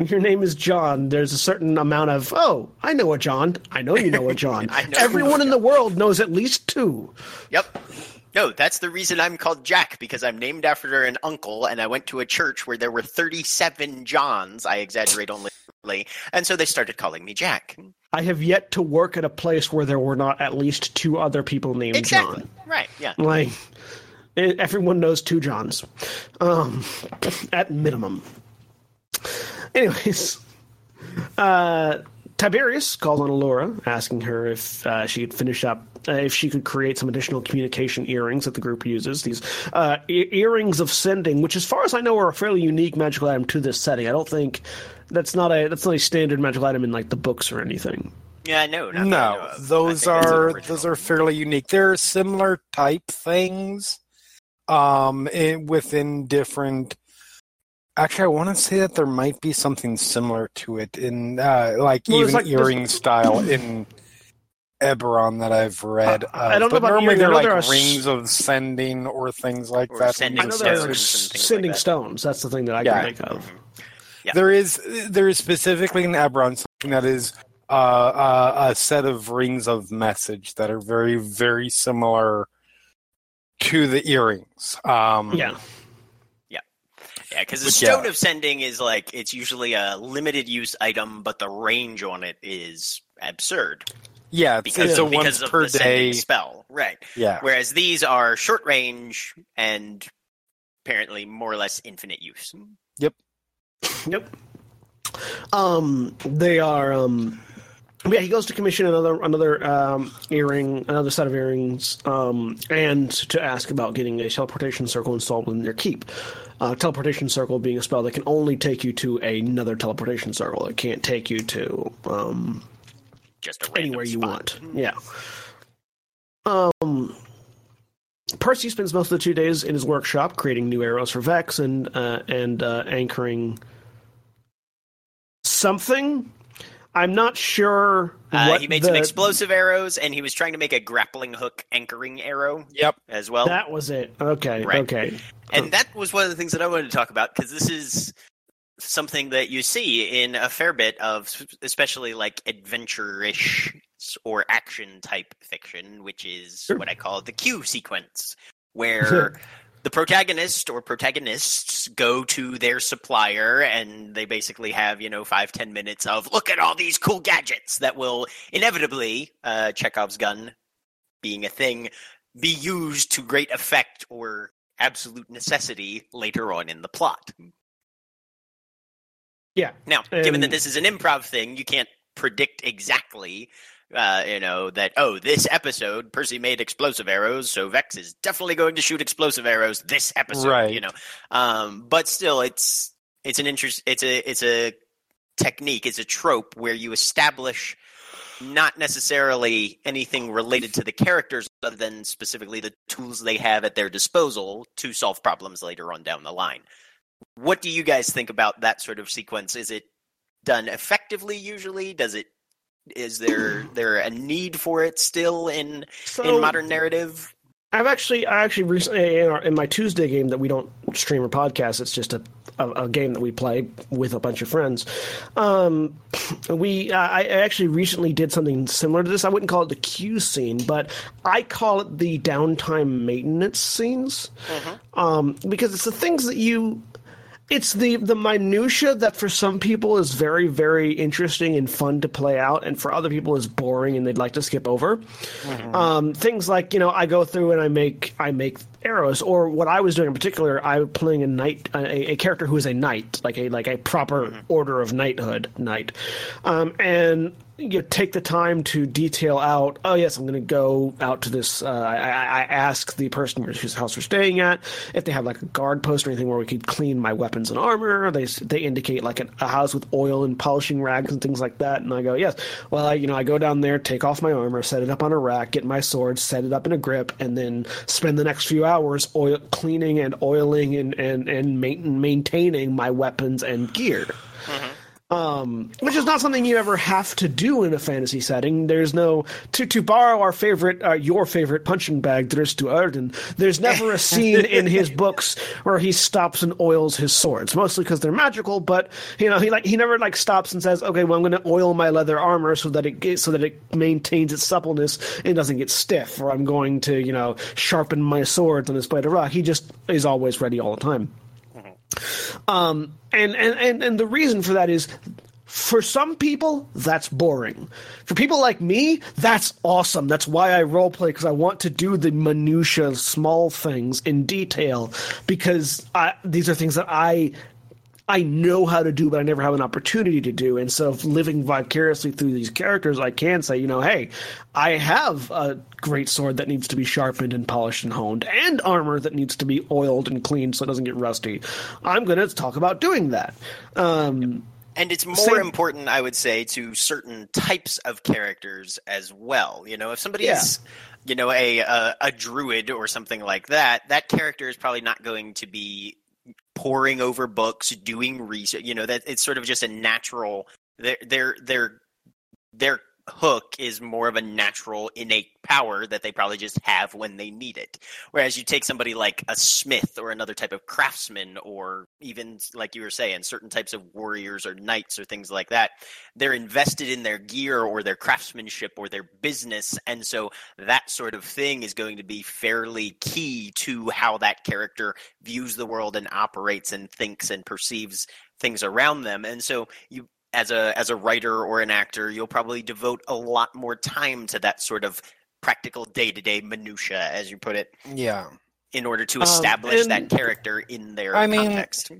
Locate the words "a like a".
253.36-253.76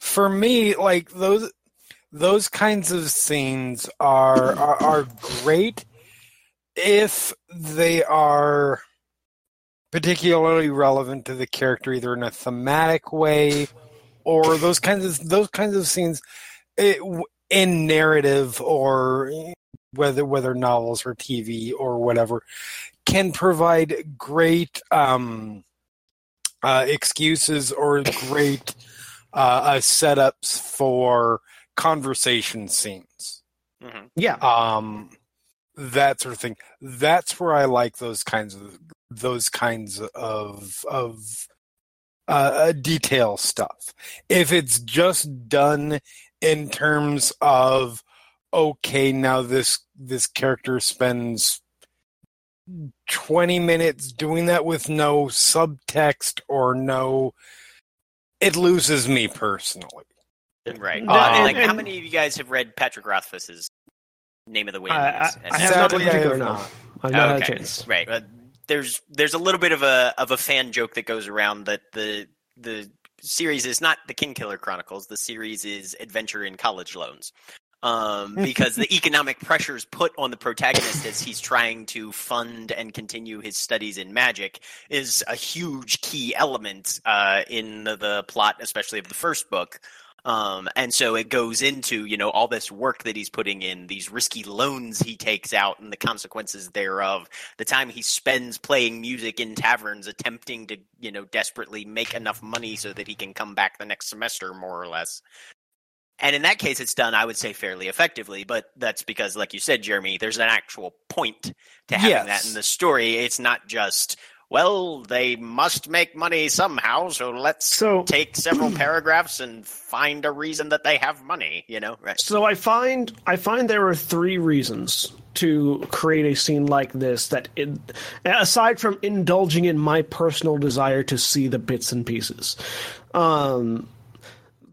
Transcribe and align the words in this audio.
For 0.00 0.28
me, 0.28 0.74
like 0.74 1.10
those 1.12 1.50
those 2.12 2.48
kinds 2.48 2.92
of 2.92 3.10
scenes 3.10 3.88
are 4.00 4.54
are, 4.56 4.82
are 4.82 5.06
great 5.42 5.84
if 6.76 7.32
they 7.54 8.02
are 8.04 8.82
particularly 9.90 10.70
relevant 10.70 11.24
to 11.26 11.34
the 11.34 11.46
character 11.46 11.92
either 11.92 12.14
in 12.14 12.22
a 12.22 12.30
thematic 12.30 13.12
way 13.12 13.68
or 14.24 14.56
those 14.58 14.80
kinds 14.80 15.04
of 15.04 15.28
those 15.28 15.48
kinds 15.48 15.76
of 15.76 15.86
scenes 15.86 16.20
it, 16.76 16.98
in 17.50 17.86
narrative 17.86 18.60
or 18.60 19.30
whether 19.92 20.24
whether 20.24 20.54
novels 20.54 21.06
or 21.06 21.14
TV 21.14 21.72
or 21.78 21.98
whatever 21.98 22.42
can 23.06 23.32
provide 23.32 24.16
great 24.18 24.80
um, 24.90 25.62
uh, 26.62 26.84
excuses 26.88 27.70
or 27.72 28.02
great 28.28 28.74
uh, 29.34 29.36
uh, 29.36 29.76
setups 29.78 30.58
for 30.60 31.40
conversation 31.76 32.68
scenes 32.68 33.42
Mhm. 33.82 34.08
Yeah. 34.16 34.36
um 34.40 35.10
that 35.76 36.20
sort 36.20 36.34
of 36.34 36.40
thing 36.40 36.56
that's 36.80 37.40
where 37.40 37.52
i 37.52 37.64
like 37.64 37.96
those 37.98 38.22
kinds 38.22 38.54
of 38.54 38.78
those 39.10 39.48
kinds 39.48 40.00
of 40.00 40.84
of 40.88 41.48
uh, 42.28 42.30
uh, 42.54 42.72
detail 42.72 43.36
stuff 43.36 43.92
if 44.28 44.52
it's 44.52 44.78
just 44.78 45.48
done 45.48 45.98
in 46.44 46.68
terms 46.68 47.32
of 47.40 48.02
okay 48.52 49.12
now 49.12 49.42
this 49.42 49.80
this 49.98 50.26
character 50.26 50.78
spends 50.78 51.60
20 53.10 53.58
minutes 53.58 54.12
doing 54.12 54.46
that 54.46 54.64
with 54.64 54.88
no 54.88 55.26
subtext 55.26 56.40
or 56.48 56.74
no 56.74 57.32
it 58.40 58.56
loses 58.56 59.08
me 59.08 59.26
personally 59.28 60.04
Right. 60.78 61.02
Um, 61.02 61.08
Well, 61.08 61.42
like, 61.44 61.56
and- 61.56 61.66
how 61.66 61.74
many 61.74 61.98
of 61.98 62.04
you 62.04 62.10
guys 62.10 62.36
have 62.38 62.50
read 62.50 62.74
Patrick 62.74 63.06
Rothfuss's 63.06 63.68
Name 64.46 64.66
of 64.68 64.72
the 64.74 64.80
Wind? 64.80 64.94
I, 64.94 65.30
I, 65.44 65.50
I 65.50 65.58
have 65.58 65.76
not 65.76 65.92
in 65.92 66.00
Sadly, 66.00 66.08
I 66.08 66.22
have 66.22 66.38
not. 66.38 66.70
I've 67.02 67.12
not 67.12 67.28
had 67.28 67.42
a 67.42 67.44
chance. 67.44 67.86
Right. 67.86 68.08
Uh, 68.08 68.20
there's 68.66 69.02
there's 69.10 69.34
a 69.34 69.38
little 69.38 69.60
bit 69.60 69.72
of 69.72 69.82
a 69.82 70.14
of 70.16 70.30
a 70.30 70.38
fan 70.38 70.72
joke 70.72 70.94
that 70.94 71.04
goes 71.04 71.28
around 71.28 71.64
that 71.66 71.82
the 71.92 72.28
the 72.56 72.90
series 73.24 73.66
is 73.66 73.80
not 73.80 73.98
the 74.06 74.14
King 74.14 74.34
Killer 74.34 74.58
Chronicles. 74.58 75.06
The 75.06 75.16
series 75.16 75.64
is 75.64 75.96
Adventure 75.98 76.44
in 76.44 76.56
College 76.56 76.94
Loans. 76.94 77.32
Um, 77.82 78.34
because 78.42 78.76
the 78.76 78.92
economic 78.94 79.40
pressures 79.40 79.84
put 79.84 80.12
on 80.16 80.30
the 80.30 80.36
protagonist 80.36 81.04
as 81.04 81.20
he's 81.20 81.40
trying 81.40 81.86
to 81.86 82.12
fund 82.12 82.72
and 82.72 82.94
continue 82.94 83.40
his 83.40 83.56
studies 83.56 83.98
in 83.98 84.12
magic 84.14 84.60
is 84.88 85.22
a 85.28 85.34
huge 85.34 86.00
key 86.00 86.34
element 86.34 87.00
uh, 87.04 87.42
in 87.48 87.84
the, 87.84 87.96
the 87.96 88.24
plot, 88.28 88.56
especially 88.60 88.98
of 88.98 89.08
the 89.08 89.14
first 89.14 89.50
book. 89.50 89.80
Um, 90.26 90.70
and 90.74 90.92
so 90.92 91.16
it 91.16 91.28
goes 91.28 91.60
into, 91.60 92.06
you 92.06 92.16
know, 92.16 92.30
all 92.30 92.48
this 92.48 92.72
work 92.72 93.02
that 93.02 93.14
he's 93.14 93.28
putting 93.28 93.60
in, 93.60 93.88
these 93.88 94.10
risky 94.10 94.42
loans 94.42 95.00
he 95.00 95.16
takes 95.16 95.52
out 95.52 95.80
and 95.80 95.92
the 95.92 95.98
consequences 95.98 96.70
thereof, 96.70 97.28
the 97.58 97.66
time 97.66 97.90
he 97.90 98.00
spends 98.00 98.56
playing 98.56 99.02
music 99.02 99.38
in 99.38 99.54
taverns, 99.54 100.06
attempting 100.06 100.66
to, 100.68 100.78
you 100.98 101.12
know, 101.12 101.26
desperately 101.26 101.84
make 101.84 102.14
enough 102.14 102.42
money 102.42 102.76
so 102.76 102.92
that 102.94 103.06
he 103.06 103.14
can 103.14 103.34
come 103.34 103.54
back 103.54 103.78
the 103.78 103.84
next 103.84 104.08
semester, 104.08 104.54
more 104.54 104.80
or 104.80 104.88
less. 104.88 105.20
And 106.18 106.34
in 106.34 106.42
that 106.42 106.58
case, 106.58 106.80
it's 106.80 106.94
done, 106.94 107.14
I 107.14 107.24
would 107.24 107.36
say, 107.36 107.52
fairly 107.52 107.88
effectively. 107.88 108.44
But 108.44 108.66
that's 108.76 109.02
because, 109.02 109.36
like 109.36 109.52
you 109.52 109.60
said, 109.60 109.82
Jeremy, 109.82 110.16
there's 110.16 110.38
an 110.38 110.48
actual 110.48 110.94
point 111.08 111.52
to 111.88 111.98
having 111.98 112.28
that 112.28 112.46
in 112.46 112.54
the 112.54 112.62
story. 112.62 113.16
It's 113.16 113.40
not 113.40 113.66
just, 113.66 114.16
well, 114.50 115.02
they 115.02 115.36
must 115.36 115.88
make 115.88 116.14
money 116.16 116.48
somehow, 116.48 117.08
so 117.08 117.30
let's 117.30 117.66
So 117.66 118.02
take 118.02 118.36
several 118.36 118.70
paragraphs 118.74 119.40
and 119.40 119.66
find 119.66 120.24
a 120.24 120.30
reason 120.30 120.70
that 120.70 120.84
they 120.84 120.98
have 120.98 121.24
money, 121.24 121.64
you 121.66 121.80
know? 121.80 121.96
Right. 122.00 122.20
So 122.20 122.44
I 122.44 122.54
find 122.54 123.12
I 123.26 123.36
find 123.36 123.68
there 123.68 123.88
are 123.88 123.94
three 123.94 124.38
reasons 124.38 125.12
to 125.34 125.84
create 125.90 126.26
a 126.26 126.36
scene 126.36 126.66
like 126.66 126.92
this 126.92 127.28
that 127.28 127.48
it, 127.56 127.70
aside 128.24 128.78
from 128.78 128.98
indulging 129.02 129.64
in 129.64 129.78
my 129.78 130.02
personal 130.02 130.58
desire 130.58 131.02
to 131.04 131.18
see 131.18 131.48
the 131.48 131.58
bits 131.58 131.92
and 131.92 132.06
pieces. 132.06 132.56
Um 133.12 133.88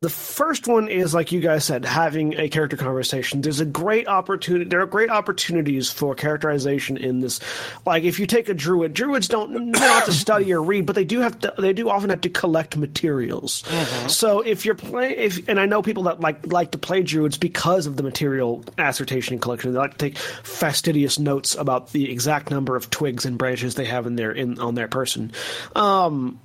the 0.02 0.10
first 0.10 0.68
one 0.68 0.88
is 0.88 1.14
like 1.14 1.32
you 1.32 1.40
guys 1.40 1.64
said 1.64 1.86
having 1.86 2.34
a 2.40 2.50
character 2.50 2.76
conversation. 2.76 3.42
There's 3.42 3.60
a 3.60 3.66
great 3.66 4.08
opportunity 4.08 4.68
there 4.68 4.82
are 4.82 4.88
great 4.88 5.12
opportunities 5.12 5.92
for 5.92 6.16
characterization 6.16 6.98
in 6.98 7.20
this. 7.20 7.40
Like 7.86 8.04
if 8.04 8.18
you 8.20 8.26
take 8.26 8.50
a 8.50 8.56
druid 8.56 8.96
druids 8.96 9.28
don't 9.28 9.68
not 9.68 9.80
have 9.80 10.06
to 10.06 10.12
study 10.12 10.52
or 10.52 10.64
read 10.64 10.88
but 10.88 10.96
they 10.96 11.06
do 11.06 11.20
have 11.20 11.40
to 11.42 11.54
they 11.60 11.72
do 11.72 11.88
often 11.88 12.10
have 12.10 12.22
to 12.22 12.30
collect 12.30 12.76
materials. 12.76 13.64
So 14.08 14.42
if 14.42 14.66
you're 14.66 14.74
playing 14.74 15.20
if 15.20 15.48
and 15.48 15.60
i 15.60 15.68
know 15.68 15.84
people 15.84 16.04
that 16.04 16.20
like 16.20 16.52
like 16.52 16.72
to 16.72 16.80
play 16.80 17.04
druids 17.04 17.38
because 17.38 17.86
of 17.86 17.96
the 17.96 18.02
material 18.02 18.66
assertion 18.80 19.36
and 19.36 19.42
collection. 19.42 19.72
They 19.72 19.78
like 19.78 19.92
to 19.92 19.98
take 19.98 20.18
fastidious 20.18 21.20
notes 21.20 21.54
about 21.54 21.92
the 21.92 22.12
exact 22.12 22.50
number 22.50 22.76
of 22.76 22.90
twigs 22.90 23.24
and 23.24 23.38
branches 23.38 23.76
they 23.76 23.86
have 23.86 24.08
in 24.08 24.16
their 24.16 24.32
in 24.32 24.58
on 24.60 24.74
their 24.74 24.88
person. 24.88 25.32
Um 25.76 26.40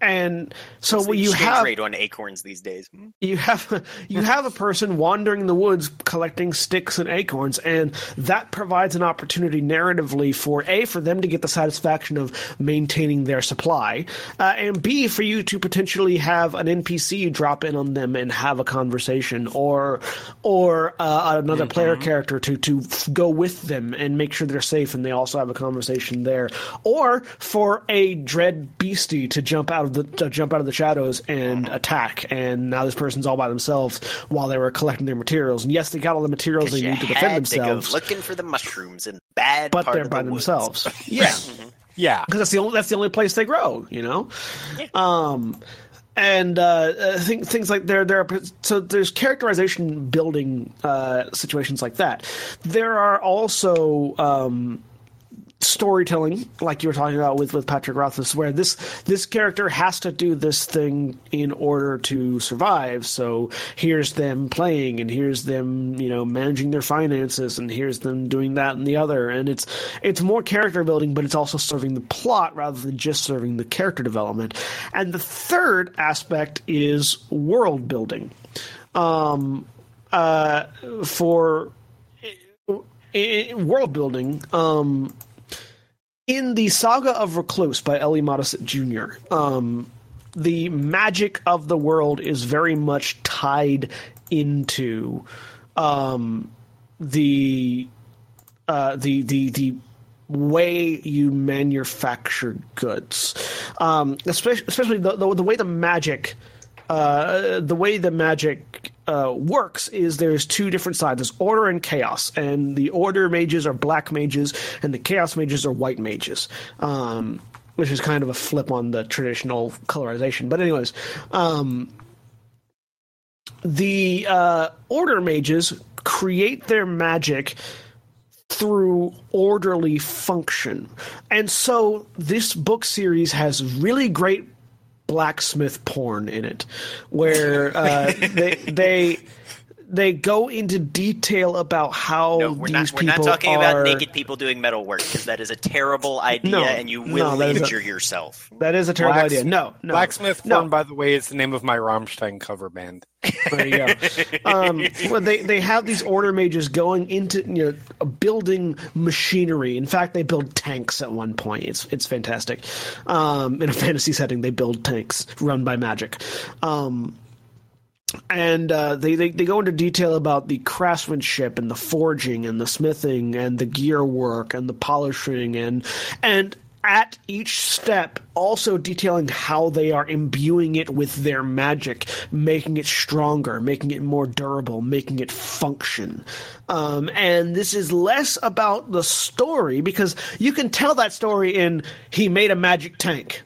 and 0.00 0.54
so 0.80 1.02
what 1.02 1.18
you 1.18 1.32
have 1.32 1.62
trade 1.62 1.80
on 1.80 1.94
acorns 1.94 2.42
these 2.42 2.60
days. 2.60 2.88
Hmm? 2.94 3.08
you 3.20 3.36
have 3.36 3.84
you 4.08 4.22
have 4.22 4.46
a 4.46 4.50
person 4.50 4.96
wandering 4.96 5.46
the 5.46 5.54
woods 5.54 5.90
collecting 6.04 6.52
sticks 6.52 6.98
and 6.98 7.08
acorns 7.08 7.58
and 7.58 7.92
that 8.16 8.50
provides 8.50 8.96
an 8.96 9.02
opportunity 9.02 9.60
narratively 9.60 10.34
for 10.34 10.64
a 10.64 10.84
for 10.84 11.00
them 11.00 11.20
to 11.20 11.28
get 11.28 11.42
the 11.42 11.48
satisfaction 11.48 12.16
of 12.16 12.32
maintaining 12.58 13.24
their 13.24 13.42
supply 13.42 14.04
uh, 14.38 14.54
and 14.56 14.82
b 14.82 15.08
for 15.08 15.22
you 15.22 15.42
to 15.42 15.58
potentially 15.58 16.16
have 16.16 16.54
an 16.54 16.66
npc 16.66 17.32
drop 17.32 17.64
in 17.64 17.76
on 17.76 17.94
them 17.94 18.16
and 18.16 18.32
have 18.32 18.58
a 18.58 18.64
conversation 18.64 19.46
or 19.48 20.00
or 20.42 20.94
uh, 20.98 21.40
another 21.42 21.66
player 21.66 21.96
character 21.96 22.40
to 22.40 22.56
to 22.56 22.80
f- 22.80 23.08
go 23.12 23.28
with 23.28 23.62
them 23.62 23.94
and 23.94 24.16
make 24.16 24.32
sure 24.32 24.46
they're 24.46 24.60
safe 24.60 24.94
and 24.94 25.04
they 25.04 25.10
also 25.10 25.38
have 25.38 25.50
a 25.50 25.54
conversation 25.54 26.22
there 26.22 26.48
or 26.84 27.20
for 27.38 27.84
a 27.88 28.14
dread 28.14 28.78
beastie 28.78 29.28
to 29.28 29.42
jump 29.42 29.70
out 29.70 29.84
of 29.84 29.89
the 29.92 30.04
to 30.04 30.30
jump 30.30 30.52
out 30.52 30.60
of 30.60 30.66
the 30.66 30.72
shadows 30.72 31.20
and 31.28 31.68
attack 31.68 32.26
and 32.30 32.70
now 32.70 32.84
this 32.84 32.94
person's 32.94 33.26
all 33.26 33.36
by 33.36 33.48
themselves 33.48 33.98
while 34.28 34.48
they 34.48 34.58
were 34.58 34.70
collecting 34.70 35.06
their 35.06 35.16
materials. 35.16 35.64
And 35.64 35.72
yes 35.72 35.90
they 35.90 35.98
got 35.98 36.16
all 36.16 36.22
the 36.22 36.28
materials 36.28 36.70
they 36.72 36.82
need 36.82 37.00
to 37.00 37.06
defend 37.06 37.16
had 37.32 37.46
to 37.46 37.56
go 37.56 37.64
themselves 37.64 37.92
looking 37.92 38.18
for 38.18 38.34
the 38.34 38.42
mushrooms 38.42 39.06
in 39.06 39.18
bad 39.34 39.70
but 39.70 39.84
part 39.84 39.94
they're 39.94 40.04
of 40.04 40.10
by 40.10 40.22
the 40.22 40.30
woods. 40.32 40.46
themselves. 40.46 40.88
Yeah. 41.06 41.34
Yeah. 41.96 42.24
Because 42.24 42.38
that's 42.40 42.50
the 42.50 42.58
only 42.58 42.72
that's 42.72 42.88
the 42.88 42.96
only 42.96 43.10
place 43.10 43.34
they 43.34 43.44
grow, 43.44 43.86
you 43.90 44.02
know. 44.02 44.28
Um, 44.94 45.60
and 46.16 46.58
uh, 46.58 46.62
uh, 46.62 47.18
things 47.18 47.48
things 47.48 47.70
like 47.70 47.86
there 47.86 48.04
there 48.04 48.20
are 48.20 48.28
so 48.62 48.80
there's 48.80 49.10
characterization 49.10 50.08
building 50.10 50.72
uh, 50.82 51.24
situations 51.32 51.82
like 51.82 51.96
that. 51.96 52.26
There 52.62 52.98
are 52.98 53.20
also 53.20 54.14
um, 54.18 54.82
storytelling, 55.62 56.48
like 56.60 56.82
you 56.82 56.88
were 56.88 56.94
talking 56.94 57.16
about 57.16 57.36
with 57.38 57.52
with 57.52 57.66
Patrick 57.66 57.96
Rothfuss, 57.96 58.34
where 58.34 58.52
this 58.52 58.76
this 59.02 59.26
character 59.26 59.68
has 59.68 60.00
to 60.00 60.12
do 60.12 60.34
this 60.34 60.64
thing 60.64 61.18
in 61.30 61.52
order 61.52 61.98
to 61.98 62.40
survive. 62.40 63.06
So 63.06 63.50
here's 63.76 64.14
them 64.14 64.48
playing, 64.48 65.00
and 65.00 65.10
here's 65.10 65.44
them, 65.44 65.94
you 66.00 66.08
know, 66.08 66.24
managing 66.24 66.70
their 66.70 66.82
finances, 66.82 67.58
and 67.58 67.70
here's 67.70 68.00
them 68.00 68.28
doing 68.28 68.54
that 68.54 68.76
and 68.76 68.86
the 68.86 68.96
other, 68.96 69.28
and 69.28 69.48
it's 69.48 69.66
it's 70.02 70.20
more 70.22 70.42
character 70.42 70.82
building, 70.82 71.14
but 71.14 71.24
it's 71.24 71.34
also 71.34 71.58
serving 71.58 71.94
the 71.94 72.00
plot 72.00 72.56
rather 72.56 72.80
than 72.80 72.96
just 72.96 73.22
serving 73.22 73.56
the 73.56 73.64
character 73.64 74.02
development. 74.02 74.54
And 74.94 75.12
the 75.12 75.18
third 75.18 75.94
aspect 75.98 76.62
is 76.66 77.18
world 77.30 77.86
building. 77.86 78.30
Um, 78.94 79.66
uh, 80.12 80.64
for 81.04 81.70
i- 83.14 83.52
world 83.56 83.92
building, 83.92 84.42
um, 84.52 85.14
in 86.30 86.54
the 86.54 86.68
Saga 86.68 87.10
of 87.18 87.36
Recluce 87.36 87.80
by 87.80 87.98
Ellie 87.98 88.20
Modest 88.20 88.62
Jr., 88.62 89.14
um, 89.32 89.90
the 90.36 90.68
magic 90.68 91.42
of 91.44 91.66
the 91.66 91.76
world 91.76 92.20
is 92.20 92.44
very 92.44 92.76
much 92.76 93.20
tied 93.24 93.90
into 94.30 95.24
um, 95.76 96.48
the 97.00 97.88
uh, 98.68 98.94
the 98.94 99.22
the 99.22 99.50
the 99.50 99.74
way 100.28 101.00
you 101.00 101.32
manufacture 101.32 102.56
goods, 102.76 103.34
um, 103.78 104.16
especially 104.24 104.64
especially 104.68 104.98
the, 104.98 105.16
the 105.16 105.34
the 105.34 105.42
way 105.42 105.56
the 105.56 105.64
magic. 105.64 106.36
Uh, 106.88 107.60
the 107.60 107.76
way 107.76 107.98
the 107.98 108.10
magic 108.10 108.90
uh, 109.10 109.32
works 109.32 109.88
is 109.88 110.18
there's 110.18 110.46
two 110.46 110.70
different 110.70 110.96
sides. 110.96 111.18
There's 111.18 111.32
order 111.38 111.68
and 111.68 111.82
chaos, 111.82 112.32
and 112.36 112.76
the 112.76 112.90
order 112.90 113.28
mages 113.28 113.66
are 113.66 113.72
black 113.72 114.12
mages, 114.12 114.54
and 114.82 114.94
the 114.94 114.98
chaos 114.98 115.36
mages 115.36 115.66
are 115.66 115.72
white 115.72 115.98
mages. 115.98 116.48
Um, 116.78 117.40
which 117.76 117.90
is 117.90 118.00
kind 118.00 118.22
of 118.22 118.28
a 118.28 118.34
flip 118.34 118.70
on 118.70 118.90
the 118.90 119.04
traditional 119.04 119.70
colorization. 119.86 120.50
But 120.50 120.60
anyways, 120.60 120.92
um, 121.30 121.88
the 123.64 124.26
uh, 124.28 124.68
order 124.90 125.20
mages 125.22 125.72
create 126.04 126.66
their 126.66 126.84
magic 126.84 127.54
through 128.50 129.14
orderly 129.32 129.96
function. 129.98 130.90
And 131.30 131.50
so 131.50 132.06
this 132.18 132.54
book 132.54 132.84
series 132.84 133.32
has 133.32 133.64
really 133.76 134.10
great 134.10 134.46
blacksmith 135.10 135.84
porn 135.84 136.28
in 136.28 136.44
it 136.44 136.64
where 137.10 137.76
uh, 137.76 138.12
they 138.32 138.54
they 138.54 139.18
they 139.92 140.12
go 140.12 140.48
into 140.48 140.78
detail 140.78 141.56
about 141.56 141.92
how 141.92 142.38
No, 142.38 142.52
we're 142.52 142.68
these 142.68 142.92
not. 142.92 142.92
We're 142.94 143.02
not 143.02 143.22
talking 143.22 143.50
are, 143.56 143.58
about 143.58 143.84
naked 143.84 144.12
people 144.12 144.36
doing 144.36 144.60
metal 144.60 144.84
work 144.84 145.00
because 145.02 145.24
that 145.26 145.40
is 145.40 145.50
a 145.50 145.56
terrible 145.56 146.20
idea, 146.22 146.50
No, 146.50 146.64
and 146.64 146.88
you 146.88 147.04
no, 147.04 147.14
will 147.14 147.42
a- 147.42 147.50
injure 147.50 147.80
yourself. 147.80 148.48
That 148.58 148.74
is 148.74 148.88
a 148.88 148.94
terrible 148.94 149.14
Blacks- 149.20 149.32
idea. 149.34 149.44
No, 149.44 149.74
no. 149.82 149.94
Blacksmith 149.94 150.44
no. 150.46 150.58
Porn, 150.60 150.68
by 150.70 150.82
the 150.84 150.94
way, 150.94 151.14
is 151.14 151.28
the 151.28 151.34
name 151.34 151.52
of 151.52 151.62
my 151.64 151.76
Rammstein 151.76 152.40
cover 152.40 152.70
band. 152.70 153.04
There 153.50 153.66
you 153.66 153.76
go. 153.76 153.86
um, 154.46 154.86
well, 155.10 155.20
they 155.20 155.42
they 155.42 155.60
have 155.60 155.84
these 155.84 156.02
order 156.02 156.32
mages 156.32 156.68
going 156.68 157.10
into 157.10 157.40
you 157.46 157.76
know 157.98 158.04
building 158.04 158.78
machinery. 158.94 159.76
In 159.76 159.86
fact, 159.86 160.14
they 160.14 160.22
build 160.22 160.54
tanks 160.54 161.02
at 161.02 161.12
one 161.12 161.34
point. 161.34 161.64
It's 161.64 161.84
it's 161.90 162.06
fantastic. 162.06 162.60
Um, 163.06 163.60
in 163.60 163.68
a 163.68 163.72
fantasy 163.84 164.12
setting, 164.12 164.40
they 164.40 164.50
build 164.50 164.84
tanks 164.84 165.26
run 165.40 165.64
by 165.64 165.76
magic. 165.76 166.16
Um, 166.62 167.14
and 168.28 168.70
uh, 168.72 168.96
they, 168.96 169.14
they 169.14 169.30
they 169.30 169.44
go 169.44 169.60
into 169.60 169.72
detail 169.72 170.14
about 170.14 170.48
the 170.48 170.58
craftsmanship 170.58 171.58
and 171.58 171.70
the 171.70 171.74
forging 171.74 172.46
and 172.46 172.60
the 172.60 172.66
smithing 172.66 173.34
and 173.36 173.58
the 173.58 173.66
gear 173.66 174.04
work 174.04 174.54
and 174.54 174.68
the 174.68 174.74
polishing 174.74 175.56
and 175.56 175.84
and 176.22 176.56
at 176.82 177.18
each 177.28 177.60
step 177.60 178.18
also 178.34 178.78
detailing 178.78 179.28
how 179.28 179.68
they 179.68 179.92
are 179.92 180.08
imbuing 180.08 180.76
it 180.76 180.88
with 180.88 181.14
their 181.16 181.42
magic 181.42 182.06
making 182.32 182.78
it 182.78 182.86
stronger 182.86 183.60
making 183.60 183.90
it 183.90 184.02
more 184.02 184.26
durable 184.26 184.80
making 184.80 185.18
it 185.18 185.30
function. 185.30 186.24
Um, 186.68 187.10
and 187.14 187.54
this 187.54 187.74
is 187.74 187.92
less 187.92 188.38
about 188.42 188.92
the 188.92 189.02
story 189.02 189.80
because 189.80 190.16
you 190.38 190.52
can 190.52 190.70
tell 190.70 190.94
that 190.94 191.12
story 191.12 191.54
in 191.54 191.82
he 192.10 192.28
made 192.28 192.50
a 192.50 192.56
magic 192.56 192.96
tank 192.96 193.42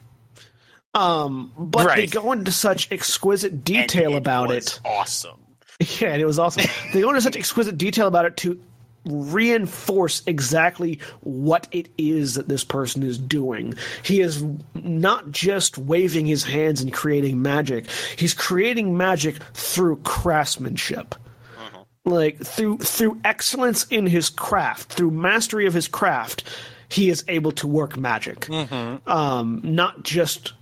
um, 0.95 1.51
but 1.57 1.95
they 1.95 2.07
go 2.07 2.31
into 2.31 2.51
such 2.51 2.91
exquisite 2.91 3.63
detail 3.63 4.15
about 4.15 4.47
was 4.47 4.65
it. 4.67 4.79
Awesome. 4.85 5.39
Yeah, 5.99 6.13
and 6.13 6.21
it 6.21 6.25
was 6.25 6.39
awesome. 6.39 6.63
they 6.93 7.01
go 7.01 7.09
into 7.09 7.19
such 7.19 7.35
exquisite 7.35 7.77
detail 7.77 8.07
about 8.07 8.23
it 8.23 8.37
to 8.37 8.57
reinforce 9.05 10.23
exactly 10.25 10.99
what 11.21 11.67
it 11.71 11.89
is 11.97 12.35
that 12.35 12.47
this 12.47 12.63
person 12.63 13.03
is 13.03 13.17
doing. 13.17 13.73
He 14.01 14.21
is 14.21 14.41
not 14.73 15.31
just 15.31 15.77
waving 15.77 16.27
his 16.27 16.45
hands 16.45 16.79
and 16.81 16.93
creating 16.93 17.41
magic. 17.41 17.87
He's 18.15 18.33
creating 18.33 18.95
magic 18.97 19.35
through 19.53 19.97
craftsmanship. 19.97 21.13
Like 22.05 22.39
through 22.41 22.77
through 22.77 23.19
excellence 23.25 23.85
in 23.87 24.05
his 24.07 24.29
craft, 24.29 24.93
through 24.93 25.11
mastery 25.11 25.65
of 25.65 25.73
his 25.73 25.87
craft, 25.87 26.43
he 26.87 27.09
is 27.09 27.25
able 27.27 27.51
to 27.53 27.67
work 27.67 27.97
magic. 27.97 28.47
Um, 29.07 29.59
not 29.63 30.03
just 30.03 30.53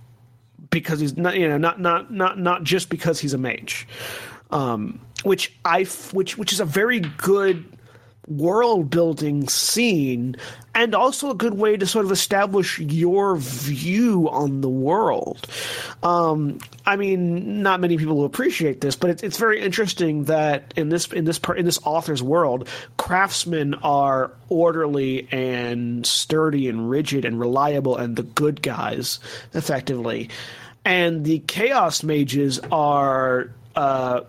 because 0.74 0.98
he's 0.98 1.16
not 1.16 1.36
you 1.38 1.48
know 1.48 1.56
not 1.56 1.80
not 1.80 2.12
not 2.12 2.38
not 2.38 2.64
just 2.64 2.90
because 2.90 3.20
he's 3.20 3.32
a 3.32 3.38
mage. 3.38 3.86
Um 4.50 5.00
which 5.22 5.56
i 5.64 5.84
which 6.12 6.36
which 6.36 6.52
is 6.52 6.60
a 6.60 6.64
very 6.66 7.00
good 7.00 7.64
world 8.26 8.88
building 8.88 9.48
scene 9.48 10.34
and 10.74 10.94
also 10.94 11.30
a 11.30 11.34
good 11.34 11.54
way 11.54 11.76
to 11.76 11.86
sort 11.86 12.06
of 12.06 12.10
establish 12.10 12.78
your 12.78 13.36
view 13.36 14.28
on 14.30 14.62
the 14.62 14.68
world. 14.68 15.46
Um 16.02 16.58
i 16.84 16.96
mean 16.96 17.62
not 17.62 17.80
many 17.80 17.96
people 17.96 18.16
will 18.16 18.24
appreciate 18.24 18.80
this 18.80 18.96
but 18.96 19.10
it's, 19.10 19.22
it's 19.22 19.38
very 19.38 19.62
interesting 19.62 20.24
that 20.24 20.74
in 20.76 20.88
this 20.88 21.06
in 21.12 21.24
this 21.24 21.40
in 21.56 21.64
this 21.64 21.78
author's 21.84 22.22
world 22.22 22.68
craftsmen 22.96 23.74
are 23.74 24.32
orderly 24.48 25.28
and 25.30 26.04
sturdy 26.04 26.68
and 26.68 26.90
rigid 26.90 27.24
and 27.24 27.38
reliable 27.38 27.96
and 27.96 28.16
the 28.16 28.24
good 28.24 28.60
guys 28.60 29.20
effectively 29.54 30.28
and 30.84 31.24
the 31.24 31.40
chaos 31.40 32.02
mages 32.02 32.60
are 32.70 33.50
uh 33.76 34.20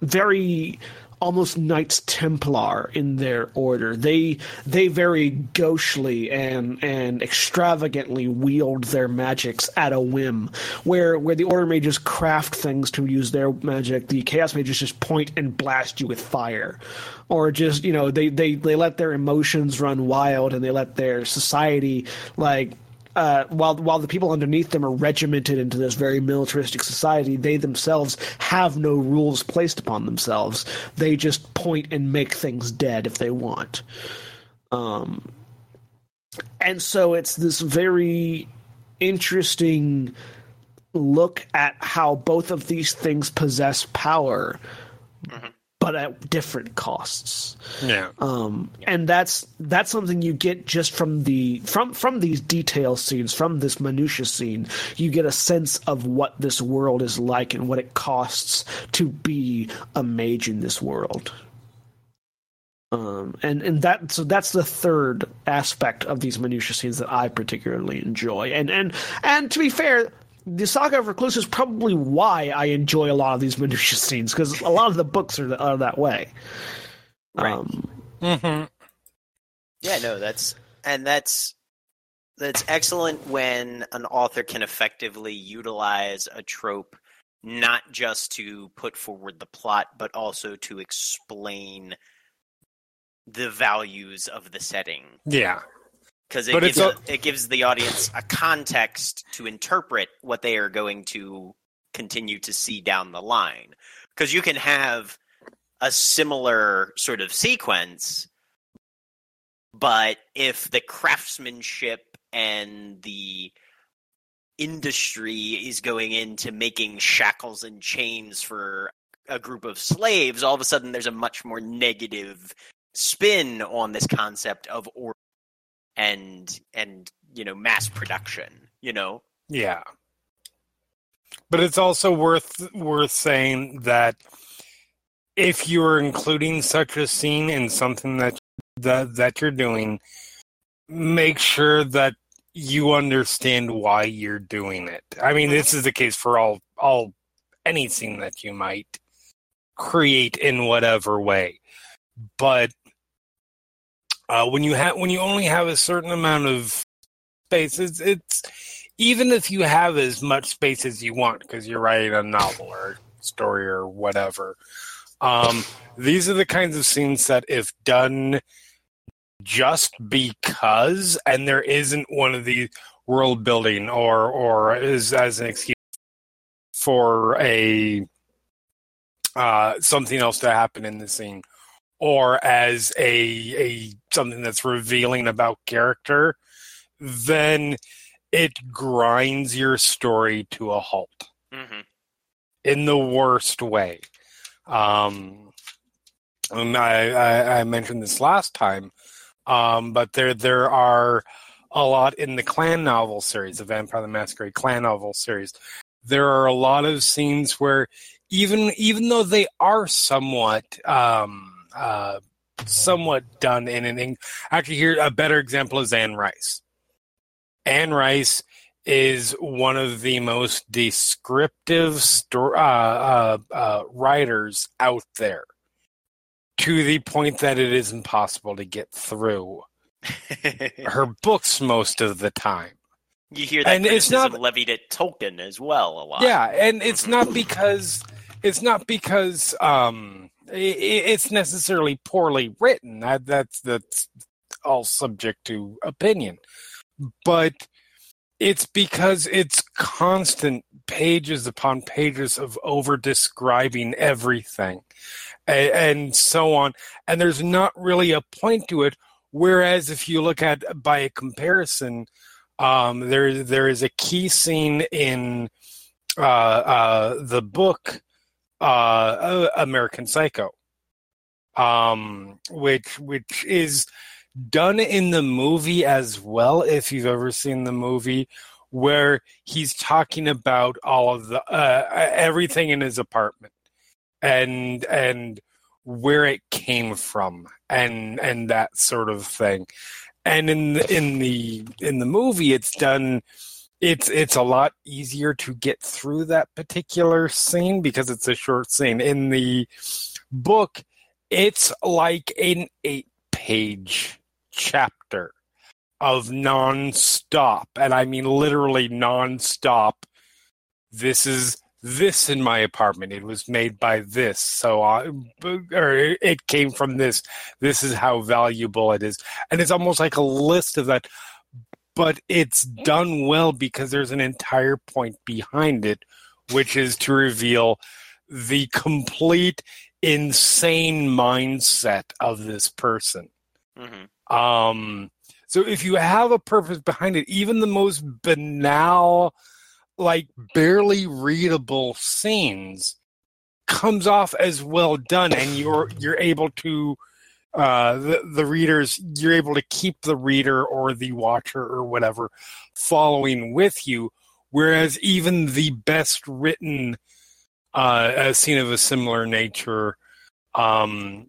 very 0.00 0.78
almost 1.24 1.56
Knights 1.56 2.02
Templar 2.04 2.90
in 2.92 3.16
their 3.16 3.48
order. 3.54 3.96
They 3.96 4.36
they 4.66 4.88
very 4.88 5.30
gauchely 5.30 6.30
and 6.30 6.82
and 6.84 7.22
extravagantly 7.22 8.28
wield 8.28 8.84
their 8.84 9.08
magics 9.08 9.70
at 9.74 9.94
a 9.94 10.00
whim. 10.00 10.50
Where 10.84 11.18
where 11.18 11.34
the 11.34 11.44
order 11.44 11.64
mages 11.64 11.96
craft 11.96 12.54
things 12.54 12.90
to 12.92 13.06
use 13.06 13.30
their 13.30 13.50
magic, 13.50 14.08
the 14.08 14.20
chaos 14.22 14.54
mages 14.54 14.78
just 14.78 15.00
point 15.00 15.32
and 15.36 15.56
blast 15.56 15.98
you 15.98 16.06
with 16.06 16.20
fire. 16.20 16.78
Or 17.30 17.50
just, 17.50 17.84
you 17.84 17.92
know, 17.94 18.10
they, 18.10 18.28
they, 18.28 18.54
they 18.54 18.76
let 18.76 18.98
their 18.98 19.14
emotions 19.14 19.80
run 19.80 20.06
wild 20.06 20.52
and 20.52 20.62
they 20.62 20.70
let 20.70 20.96
their 20.96 21.24
society 21.24 22.06
like 22.36 22.72
uh, 23.16 23.44
while 23.48 23.76
while 23.76 23.98
the 23.98 24.08
people 24.08 24.32
underneath 24.32 24.70
them 24.70 24.84
are 24.84 24.90
regimented 24.90 25.58
into 25.58 25.78
this 25.78 25.94
very 25.94 26.20
militaristic 26.20 26.82
society, 26.82 27.36
they 27.36 27.56
themselves 27.56 28.16
have 28.38 28.76
no 28.76 28.94
rules 28.94 29.42
placed 29.42 29.78
upon 29.78 30.04
themselves. 30.06 30.64
They 30.96 31.16
just 31.16 31.54
point 31.54 31.88
and 31.92 32.12
make 32.12 32.34
things 32.34 32.72
dead 32.72 33.06
if 33.06 33.18
they 33.18 33.30
want. 33.30 33.82
Um, 34.72 35.30
and 36.60 36.82
so 36.82 37.14
it's 37.14 37.36
this 37.36 37.60
very 37.60 38.48
interesting 39.00 40.14
look 40.92 41.46
at 41.54 41.76
how 41.80 42.16
both 42.16 42.50
of 42.50 42.66
these 42.66 42.92
things 42.92 43.30
possess 43.30 43.86
power, 43.92 44.58
but 45.84 45.94
at 45.94 46.30
different 46.30 46.76
costs. 46.76 47.58
Yeah. 47.82 48.08
um, 48.18 48.70
and 48.86 49.06
that's 49.06 49.46
that's 49.60 49.90
something 49.90 50.22
you 50.22 50.32
get 50.32 50.66
just 50.66 50.92
from 50.92 51.24
the 51.24 51.58
from 51.66 51.92
from 51.92 52.20
these 52.20 52.40
detail 52.40 52.96
scenes 52.96 53.34
from 53.34 53.60
this 53.60 53.78
minutia 53.80 54.24
scene 54.24 54.66
you 54.96 55.10
get 55.10 55.26
a 55.26 55.32
sense 55.32 55.76
of 55.80 56.06
what 56.06 56.40
this 56.40 56.62
world 56.62 57.02
is 57.02 57.18
like 57.18 57.52
and 57.52 57.68
what 57.68 57.78
it 57.78 57.92
costs 57.92 58.64
to 58.92 59.10
be 59.10 59.68
a 59.94 60.02
mage 60.02 60.48
in 60.48 60.60
this 60.60 60.80
world. 60.80 61.30
Um, 62.90 63.34
and 63.42 63.60
and 63.60 63.82
that 63.82 64.10
so 64.10 64.24
that's 64.24 64.52
the 64.52 64.64
third 64.64 65.24
aspect 65.46 66.06
of 66.06 66.20
these 66.20 66.38
minutia 66.38 66.74
scenes 66.74 66.96
that 66.96 67.12
I 67.12 67.28
particularly 67.28 68.02
enjoy. 68.02 68.52
And 68.52 68.70
and 68.70 68.94
and 69.22 69.50
to 69.50 69.58
be 69.58 69.68
fair 69.68 70.10
the 70.46 70.66
Saga 70.66 70.98
of 70.98 71.06
Recluce 71.06 71.36
is 71.36 71.46
probably 71.46 71.94
why 71.94 72.48
I 72.50 72.66
enjoy 72.66 73.10
a 73.10 73.14
lot 73.14 73.34
of 73.34 73.40
these 73.40 73.58
minutia 73.58 73.98
scenes 73.98 74.32
because 74.32 74.60
a 74.60 74.68
lot 74.68 74.88
of 74.88 74.94
the 74.94 75.04
books 75.04 75.38
are, 75.38 75.54
are 75.54 75.76
that 75.78 75.98
way. 75.98 76.32
Right. 77.34 77.52
Um, 77.52 77.88
hmm 78.20 78.64
Yeah, 79.82 79.98
no, 79.98 80.18
that's 80.18 80.54
and 80.84 81.06
that's 81.06 81.54
that's 82.38 82.64
excellent 82.68 83.26
when 83.28 83.84
an 83.92 84.06
author 84.06 84.42
can 84.42 84.62
effectively 84.62 85.32
utilize 85.32 86.28
a 86.32 86.42
trope 86.42 86.96
not 87.42 87.82
just 87.92 88.32
to 88.32 88.70
put 88.76 88.96
forward 88.96 89.38
the 89.38 89.46
plot 89.46 89.86
but 89.98 90.14
also 90.14 90.56
to 90.56 90.78
explain 90.78 91.94
the 93.26 93.50
values 93.50 94.28
of 94.28 94.50
the 94.50 94.60
setting 94.60 95.04
Yeah. 95.26 95.60
Because 96.28 96.48
it 96.48 96.60
gives 96.60 96.78
a, 96.78 96.94
it 97.06 97.22
gives 97.22 97.48
the 97.48 97.64
audience 97.64 98.10
a 98.14 98.22
context 98.22 99.24
to 99.32 99.46
interpret 99.46 100.08
what 100.22 100.42
they 100.42 100.56
are 100.56 100.68
going 100.68 101.04
to 101.04 101.54
continue 101.92 102.38
to 102.40 102.52
see 102.52 102.80
down 102.80 103.12
the 103.12 103.22
line. 103.22 103.74
Because 104.10 104.32
you 104.32 104.42
can 104.42 104.56
have 104.56 105.18
a 105.80 105.90
similar 105.90 106.92
sort 106.96 107.20
of 107.20 107.32
sequence, 107.32 108.28
but 109.72 110.18
if 110.34 110.70
the 110.70 110.80
craftsmanship 110.80 112.00
and 112.32 113.02
the 113.02 113.52
industry 114.56 115.32
is 115.32 115.80
going 115.80 116.12
into 116.12 116.52
making 116.52 116.98
shackles 116.98 117.64
and 117.64 117.80
chains 117.80 118.40
for 118.40 118.90
a 119.28 119.38
group 119.38 119.64
of 119.64 119.78
slaves, 119.78 120.42
all 120.42 120.54
of 120.54 120.60
a 120.60 120.64
sudden 120.64 120.92
there's 120.92 121.06
a 121.06 121.12
much 121.12 121.44
more 121.44 121.60
negative 121.60 122.54
spin 122.94 123.62
on 123.62 123.92
this 123.92 124.06
concept 124.06 124.66
of 124.68 124.88
order 124.94 125.18
and 125.96 126.60
and 126.72 127.10
you 127.34 127.44
know 127.44 127.54
mass 127.54 127.88
production 127.88 128.68
you 128.80 128.92
know 128.92 129.22
Yeah. 129.48 129.82
But 131.50 131.60
it's 131.60 131.78
also 131.78 132.12
worth 132.12 132.72
worth 132.74 133.10
saying 133.10 133.80
that 133.80 134.16
if 135.36 135.68
you're 135.68 136.00
including 136.00 136.62
such 136.62 136.96
a 136.96 137.06
scene 137.06 137.50
in 137.50 137.68
something 137.68 138.16
that 138.18 138.38
that 138.76 139.16
that 139.16 139.40
you're 139.40 139.50
doing, 139.50 140.00
make 140.88 141.38
sure 141.38 141.84
that 141.84 142.14
you 142.54 142.92
understand 142.92 143.70
why 143.70 144.04
you're 144.04 144.38
doing 144.38 144.88
it. 144.88 145.02
I 145.22 145.32
mean, 145.34 145.50
this 145.50 145.74
is 145.74 145.84
the 145.84 145.92
case 145.92 146.16
for 146.16 146.38
all 146.38 146.60
all 146.78 147.12
any 147.66 147.88
scene 147.88 148.20
that 148.20 148.42
you 148.42 148.52
might 148.52 148.98
create 149.76 150.36
in 150.36 150.66
whatever 150.66 151.20
way. 151.20 151.60
But 152.38 152.70
uh, 154.28 154.46
when 154.48 154.62
you 154.62 154.74
have 154.74 154.96
when 154.96 155.10
you 155.10 155.20
only 155.20 155.44
have 155.44 155.66
a 155.66 155.76
certain 155.76 156.10
amount 156.10 156.46
of 156.46 156.84
space, 157.46 157.78
it's, 157.78 158.00
it's 158.00 158.42
even 158.98 159.30
if 159.30 159.50
you 159.50 159.62
have 159.62 159.98
as 159.98 160.22
much 160.22 160.50
space 160.50 160.84
as 160.84 161.02
you 161.02 161.14
want 161.14 161.40
because 161.40 161.66
you're 161.66 161.80
writing 161.80 162.14
a 162.14 162.22
novel 162.22 162.66
or 162.66 162.98
a 163.20 163.24
story 163.24 163.66
or 163.66 163.86
whatever. 163.86 164.56
Um, 165.20 165.64
these 165.96 166.28
are 166.28 166.34
the 166.34 166.46
kinds 166.46 166.76
of 166.76 166.86
scenes 166.86 167.26
that, 167.28 167.44
if 167.48 167.72
done 167.84 168.40
just 169.42 169.94
because, 170.08 171.18
and 171.26 171.46
there 171.46 171.62
isn't 171.62 172.06
one 172.10 172.34
of 172.34 172.44
the 172.44 172.68
world 173.06 173.44
building 173.44 173.88
or 173.90 174.30
or 174.30 174.76
is 174.76 175.12
as 175.12 175.40
an 175.40 175.46
excuse 175.46 175.74
for 176.72 177.36
a 177.40 178.06
uh, 179.36 179.74
something 179.80 180.18
else 180.18 180.38
to 180.40 180.50
happen 180.50 180.84
in 180.84 180.98
the 180.98 181.08
scene, 181.08 181.42
or 181.98 182.44
as 182.44 182.92
a 182.98 183.56
a 183.56 183.92
something 184.12 184.42
that's 184.42 184.64
revealing 184.64 185.26
about 185.26 185.58
character, 185.66 186.36
then 187.00 187.76
it 188.32 188.52
grinds 188.72 189.56
your 189.56 189.78
story 189.78 190.46
to 190.50 190.72
a 190.72 190.80
halt 190.80 191.28
hmm 191.52 191.80
in 192.64 192.86
the 192.86 192.98
worst 192.98 193.60
way. 193.62 194.00
Um, 194.66 195.50
and 196.50 196.76
I, 196.76 197.10
I, 197.10 197.60
I 197.60 197.64
mentioned 197.64 198.02
this 198.02 198.20
last 198.20 198.54
time, 198.54 198.92
um, 199.46 199.92
but 199.92 200.12
there 200.14 200.34
there 200.34 200.70
are 200.70 201.22
a 201.70 201.84
lot 201.84 202.14
in 202.14 202.36
the 202.36 202.42
clan 202.42 202.84
novel 202.84 203.20
series, 203.20 203.58
the 203.58 203.64
Vampire 203.64 204.02
the 204.02 204.08
Masquerade 204.08 204.54
clan 204.54 204.82
novel 204.82 205.12
series. 205.14 205.52
There 206.04 206.28
are 206.28 206.46
a 206.46 206.54
lot 206.54 206.84
of 206.84 207.02
scenes 207.02 207.60
where 207.60 207.88
even 208.30 208.72
even 208.76 209.08
though 209.08 209.22
they 209.22 209.46
are 209.60 209.86
somewhat 209.86 210.64
um, 210.88 211.53
uh, 211.74 212.20
somewhat 212.66 213.40
done 213.40 213.68
in 213.68 213.84
an 213.84 213.98
Eng- 213.98 214.16
actually 214.50 214.76
here 214.76 214.96
a 215.00 215.10
better 215.10 215.38
example 215.38 215.80
is 215.80 215.92
Anne 215.92 216.14
Rice. 216.16 216.62
Anne 217.66 217.92
Rice 217.94 218.42
is 218.84 219.32
one 219.40 219.76
of 219.76 220.02
the 220.02 220.20
most 220.20 220.70
descriptive 220.70 222.02
sto- 222.02 222.54
uh, 222.54 223.38
uh, 223.50 223.54
uh, 223.54 223.82
writers 223.90 224.68
out 224.78 225.04
there 225.18 225.44
to 226.58 226.84
the 226.84 226.98
point 227.00 227.38
that 227.38 227.58
it 227.58 227.72
is 227.72 227.90
impossible 227.92 228.54
to 228.56 228.64
get 228.64 228.92
through 228.92 229.62
her 230.86 231.06
books 231.22 231.60
most 231.60 232.00
of 232.00 232.18
the 232.18 232.30
time. 232.30 232.72
you 233.30 233.46
hear 233.46 233.64
that 233.64 233.74
And 233.76 233.86
it's 233.86 234.10
not- 234.10 234.38
levied 234.38 234.68
at 234.70 234.80
Tolkien 234.90 235.40
as 235.40 235.58
well 235.58 235.98
a 236.00 236.04
lot. 236.04 236.22
Yeah, 236.22 236.44
and 236.46 236.82
it's 236.82 237.06
not 237.06 237.32
because 237.32 238.02
it's 238.42 238.60
not 238.62 238.86
because 238.86 239.54
um 239.60 240.28
it's 240.52 241.30
necessarily 241.30 242.00
poorly 242.04 242.54
written. 242.60 243.00
That 243.00 243.26
that's 243.26 243.60
that's 243.60 244.08
all 244.64 244.84
subject 244.84 245.44
to 245.46 245.78
opinion. 245.82 246.38
But 247.24 247.54
it's 248.40 248.66
because 248.66 249.26
it's 249.28 249.62
constant 249.76 250.64
pages 250.86 251.46
upon 251.46 251.82
pages 251.82 252.38
of 252.38 252.58
over 252.62 252.96
describing 252.96 253.94
everything 253.94 254.80
and, 255.46 255.70
and 255.70 256.16
so 256.16 256.54
on 256.54 256.72
and 257.06 257.20
there's 257.20 257.42
not 257.42 257.72
really 257.76 258.10
a 258.10 258.20
point 258.20 258.66
to 258.68 258.82
it 258.82 258.96
whereas 259.30 259.88
if 259.88 260.08
you 260.08 260.20
look 260.20 260.42
at 260.42 260.62
by 260.82 260.98
a 260.98 261.10
comparison 261.10 262.06
um, 262.58 263.00
there 263.08 263.42
there 263.42 263.68
is 263.68 263.82
a 263.82 263.88
key 263.88 264.28
scene 264.28 264.82
in 264.92 265.48
uh, 266.18 266.20
uh, 266.20 267.14
the 267.22 267.42
book 267.42 268.02
uh, 268.60 268.64
uh, 268.64 269.48
American 269.56 270.06
Psycho, 270.06 270.50
um, 271.56 272.38
which 272.50 272.98
which 272.98 273.44
is 273.44 273.86
done 274.48 274.80
in 274.80 275.10
the 275.10 275.22
movie 275.22 275.84
as 275.84 276.20
well. 276.20 276.62
If 276.62 276.92
you've 276.92 277.06
ever 277.06 277.30
seen 277.30 277.64
the 277.64 277.72
movie, 277.72 278.28
where 278.74 279.20
he's 279.44 279.72
talking 279.74 280.26
about 280.26 280.76
all 280.82 281.14
of 281.14 281.28
the 281.28 281.42
uh, 281.44 281.88
everything 281.92 282.70
in 282.70 282.80
his 282.80 282.98
apartment 282.98 283.52
and 284.20 284.84
and 284.86 285.38
where 285.84 286.24
it 286.24 286.40
came 286.50 286.96
from 286.96 287.46
and 287.70 288.18
and 288.18 288.50
that 288.50 288.76
sort 288.76 289.08
of 289.08 289.24
thing 289.24 289.66
and 290.24 290.50
in 290.50 290.72
the, 290.72 290.96
in 290.96 291.18
the 291.20 291.64
in 291.80 291.98
the 292.00 292.06
movie 292.06 292.52
it's 292.52 292.72
done 292.72 293.22
it's 293.84 294.08
it's 294.08 294.34
a 294.34 294.42
lot 294.42 294.72
easier 294.86 295.34
to 295.34 295.54
get 295.54 295.82
through 295.82 296.24
that 296.24 296.48
particular 296.54 297.28
scene 297.28 297.82
because 297.82 298.08
it's 298.08 298.26
a 298.26 298.34
short 298.34 298.70
scene. 298.70 298.98
In 298.98 299.28
the 299.28 299.68
book 300.32 300.82
it's 301.28 301.70
like 301.82 302.32
an 302.40 302.68
eight 302.82 303.08
page 303.30 304.18
chapter 304.50 305.32
of 306.00 306.30
non-stop. 306.30 307.68
And 307.76 307.92
i 307.92 308.06
mean 308.06 308.24
literally 308.24 308.88
non-stop. 308.88 310.06
This 310.90 311.26
is 311.26 311.58
this 311.82 312.30
in 312.30 312.40
my 312.40 312.58
apartment. 312.58 313.12
It 313.12 313.22
was 313.22 313.46
made 313.46 313.78
by 313.78 314.00
this. 314.00 314.40
So 314.40 314.80
I, 314.80 315.10
or 315.44 315.92
it 316.22 316.46
came 316.46 316.70
from 316.70 316.96
this. 316.96 317.22
This 317.60 317.82
is 317.82 317.92
how 317.92 318.22
valuable 318.22 318.92
it 318.92 319.02
is. 319.02 319.18
And 319.50 319.60
it's 319.60 319.70
almost 319.70 320.00
like 320.00 320.16
a 320.16 320.22
list 320.22 320.78
of 320.78 320.86
that 320.86 321.06
but 321.96 322.18
it's 322.28 322.62
done 322.62 323.26
well 323.26 323.52
because 323.52 323.90
there's 323.90 324.10
an 324.10 324.20
entire 324.20 324.76
point 324.76 325.16
behind 325.24 325.84
it 325.84 326.04
which 326.52 326.76
is 326.76 326.96
to 326.96 327.12
reveal 327.12 327.78
the 328.28 328.66
complete 328.68 329.62
insane 330.02 331.08
mindset 331.08 332.04
of 332.20 332.44
this 332.44 332.68
person. 332.68 333.28
Hmm 333.76 334.04
um 334.30 335.10
so 335.46 335.60
if 335.60 335.84
you 335.84 335.96
have 335.96 336.32
a 336.32 336.38
purpose 336.38 336.78
behind 336.78 337.16
it 337.16 337.28
even 337.28 337.60
the 337.60 337.66
most 337.66 338.02
banal 338.22 339.34
like 339.98 340.28
barely 340.54 341.06
readable 341.06 341.94
scenes 341.94 342.96
comes 343.66 344.06
off 344.06 344.34
as 344.34 344.62
well 344.62 344.96
done 344.96 345.32
and 345.32 345.56
you're 345.56 345.90
you're 345.98 346.18
able 346.18 346.50
to 346.50 346.96
uh 347.54 347.96
the, 347.98 348.22
the 348.34 348.46
readers 348.46 349.00
you're 349.16 349.32
able 349.32 349.54
to 349.54 349.62
keep 349.70 350.00
the 350.02 350.16
reader 350.16 350.64
or 350.64 350.92
the 350.92 351.12
watcher 351.12 351.64
or 351.64 351.84
whatever 351.84 352.30
following 352.74 353.52
with 353.54 353.86
you. 353.86 354.10
Whereas 354.50 354.98
even 355.00 355.46
the 355.46 355.70
best 355.70 356.26
written 356.26 356.96
uh 357.72 358.12
a 358.16 358.34
scene 358.34 358.58
of 358.58 358.70
a 358.70 358.78
similar 358.78 359.26
nature 359.26 359.96
um 360.54 361.26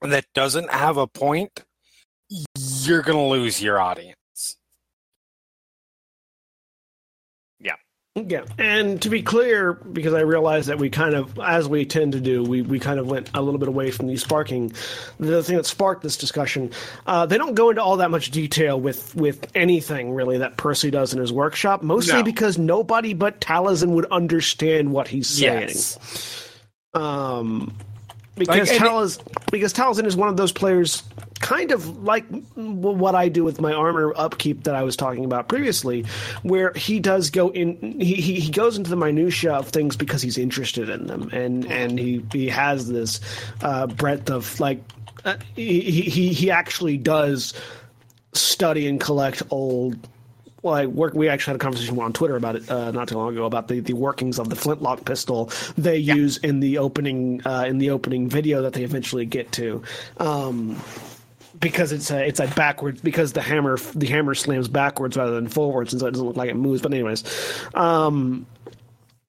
that 0.00 0.26
doesn't 0.34 0.70
have 0.70 0.96
a 0.96 1.06
point 1.06 1.64
you're 2.56 3.02
going 3.02 3.18
to 3.18 3.24
lose 3.24 3.62
your 3.62 3.80
audience 3.80 4.16
Yeah, 8.14 8.44
and 8.58 9.00
to 9.00 9.08
be 9.08 9.22
clear, 9.22 9.72
because 9.72 10.12
I 10.12 10.20
realize 10.20 10.66
that 10.66 10.76
we 10.78 10.90
kind 10.90 11.14
of, 11.14 11.38
as 11.40 11.66
we 11.66 11.86
tend 11.86 12.12
to 12.12 12.20
do, 12.20 12.42
we, 12.42 12.60
we 12.60 12.78
kind 12.78 13.00
of 13.00 13.06
went 13.06 13.30
a 13.32 13.40
little 13.40 13.58
bit 13.58 13.68
away 13.68 13.90
from 13.90 14.06
the 14.06 14.18
sparking. 14.18 14.70
The 15.18 15.42
thing 15.42 15.56
that 15.56 15.64
sparked 15.64 16.02
this 16.02 16.18
discussion, 16.18 16.72
uh, 17.06 17.24
they 17.24 17.38
don't 17.38 17.54
go 17.54 17.70
into 17.70 17.82
all 17.82 17.96
that 17.96 18.10
much 18.10 18.30
detail 18.30 18.78
with 18.78 19.14
with 19.16 19.46
anything 19.54 20.12
really 20.12 20.36
that 20.38 20.58
Percy 20.58 20.90
does 20.90 21.14
in 21.14 21.20
his 21.20 21.32
workshop, 21.32 21.82
mostly 21.82 22.18
No. 22.18 22.22
because 22.22 22.58
nobody 22.58 23.14
but 23.14 23.40
Taliesin 23.40 23.92
would 23.94 24.06
understand 24.12 24.92
what 24.92 25.08
he's 25.08 25.28
saying. 25.28 25.68
yes 25.68 25.98
Um, 26.92 27.72
because 28.36 28.70
Taliesin, 28.70 29.22
because 29.50 29.72
Taliesin 29.72 30.06
is 30.06 30.16
one 30.16 30.28
of 30.28 30.36
those 30.36 30.52
players, 30.52 31.02
kind 31.40 31.70
of 31.70 32.02
like 32.02 32.24
what 32.54 33.14
I 33.14 33.28
do 33.28 33.44
with 33.44 33.60
my 33.60 33.72
armor 33.72 34.12
upkeep 34.16 34.64
that 34.64 34.74
I 34.74 34.82
was 34.82 34.96
talking 34.96 35.24
about 35.24 35.48
previously, 35.48 36.04
where 36.42 36.72
he 36.72 36.98
does 36.98 37.30
go 37.30 37.50
in, 37.50 38.00
he, 38.00 38.14
he, 38.14 38.40
he 38.40 38.50
goes 38.50 38.78
into 38.78 38.90
the 38.90 38.96
minutia 38.96 39.52
of 39.52 39.68
things 39.68 39.96
because 39.96 40.22
he's 40.22 40.38
interested 40.38 40.88
in 40.88 41.06
them, 41.06 41.28
and 41.32 41.70
and 41.70 41.98
he 41.98 42.24
he 42.32 42.48
has 42.48 42.88
this 42.88 43.20
uh, 43.60 43.86
breadth 43.86 44.30
of 44.30 44.58
like, 44.60 44.80
uh, 45.24 45.36
he 45.54 45.80
he 45.82 46.32
he 46.32 46.50
actually 46.50 46.96
does 46.96 47.52
study 48.32 48.86
and 48.86 48.98
collect 48.98 49.42
old 49.50 50.08
well, 50.62 50.74
I 50.74 50.86
work. 50.86 51.14
We 51.14 51.28
actually 51.28 51.52
had 51.52 51.56
a 51.56 51.64
conversation 51.64 51.98
on 51.98 52.12
Twitter 52.12 52.36
about 52.36 52.56
it 52.56 52.70
uh, 52.70 52.92
not 52.92 53.08
too 53.08 53.16
long 53.16 53.32
ago 53.32 53.44
about 53.44 53.66
the, 53.66 53.80
the 53.80 53.94
workings 53.94 54.38
of 54.38 54.48
the 54.48 54.56
flintlock 54.56 55.04
pistol 55.04 55.50
they 55.76 55.96
use 55.98 56.36
in 56.38 56.60
the 56.60 56.78
opening 56.78 57.42
uh, 57.44 57.64
in 57.66 57.78
the 57.78 57.90
opening 57.90 58.28
video 58.28 58.62
that 58.62 58.72
they 58.72 58.84
eventually 58.84 59.26
get 59.26 59.50
to, 59.52 59.82
um, 60.18 60.80
because 61.58 61.90
it's 61.90 62.12
a 62.12 62.24
it's 62.24 62.38
a 62.38 62.46
backwards 62.46 63.00
because 63.00 63.32
the 63.32 63.42
hammer 63.42 63.76
the 63.94 64.06
hammer 64.06 64.34
slams 64.34 64.68
backwards 64.68 65.16
rather 65.16 65.34
than 65.34 65.48
forwards, 65.48 65.92
and 65.92 66.00
so 66.00 66.06
it 66.06 66.12
doesn't 66.12 66.26
look 66.26 66.36
like 66.36 66.48
it 66.48 66.56
moves. 66.56 66.80
But 66.80 66.94
anyways, 66.94 67.24
um, 67.74 68.46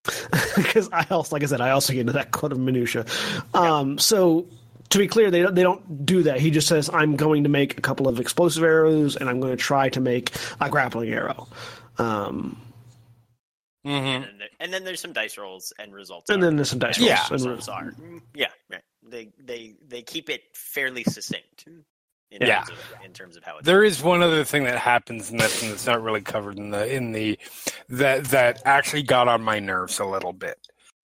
because 0.55 0.87
I 0.91 1.07
also 1.09 1.35
like 1.35 1.41
I 1.41 1.47
said 1.47 1.61
I 1.61 1.71
also 1.71 1.93
get 1.93 2.01
into 2.01 2.13
that 2.13 2.31
kind 2.31 2.53
of 2.53 2.59
minutia. 2.59 3.07
Um, 3.55 3.97
so 3.97 4.45
to 4.93 4.97
be 4.99 5.07
clear, 5.07 5.29
they 5.29 5.41
don't, 5.41 5.53
they 5.55 5.63
don't 5.63 6.05
do 6.05 6.23
that. 6.23 6.39
He 6.39 6.49
just 6.51 6.67
says, 6.67 6.89
"I'm 6.93 7.15
going 7.15 7.43
to 7.43 7.49
make 7.49 7.77
a 7.77 7.81
couple 7.81 8.07
of 8.07 8.19
explosive 8.19 8.63
arrows, 8.63 9.15
and 9.15 9.29
I'm 9.29 9.39
going 9.39 9.51
to 9.55 9.61
try 9.61 9.89
to 9.89 9.99
make 9.99 10.31
a 10.61 10.69
grappling 10.69 11.11
arrow." 11.11 11.47
Um, 11.97 12.59
hmm 13.85 13.89
And, 13.91 14.23
then 14.23 14.37
there- 14.39 14.47
and 14.59 14.73
then 14.73 14.83
there's 14.85 15.01
some 15.01 15.13
dice 15.13 15.37
rolls 15.37 15.73
and 15.77 15.93
results. 15.93 16.29
and 16.29 16.41
are. 16.41 16.45
then 16.45 16.55
there's 16.55 16.69
some 16.69 16.79
dice 16.79 16.97
Yeah. 16.97 17.17
rolls. 17.29 17.43
and- 17.43 17.51
results 17.51 17.67
are. 17.67 17.93
Yeah, 18.33 18.47
right. 18.69 18.81
They 19.05 19.29
they 19.37 19.75
they 19.85 20.01
keep 20.01 20.29
it 20.29 20.41
fairly 20.55 21.03
succinct. 21.03 21.65
In 22.31 22.41
Yeah. 22.47 22.63
terms 22.63 22.69
of, 22.71 23.05
in 23.05 23.13
terms 23.13 23.37
of 23.37 23.43
how 23.43 23.57
it's 23.57 23.65
There 23.65 23.83
is 23.83 24.01
one 24.01 24.23
other 24.23 24.43
thing 24.43 24.63
that 24.63 24.79
happens 24.79 25.29
in 25.29 25.37
this, 25.37 25.61
and 25.61 25.71
it's 25.71 25.85
not 25.85 26.01
really 26.01 26.21
covered 26.21 26.57
in 26.57 26.71
the 26.71 26.91
in 26.91 27.11
the 27.11 27.37
that 27.89 28.23
that 28.25 28.61
actually 28.65 29.03
got 29.03 29.27
on 29.27 29.43
my 29.43 29.59
nerves 29.59 29.99
a 29.99 30.05
little 30.05 30.33
bit. 30.33 30.57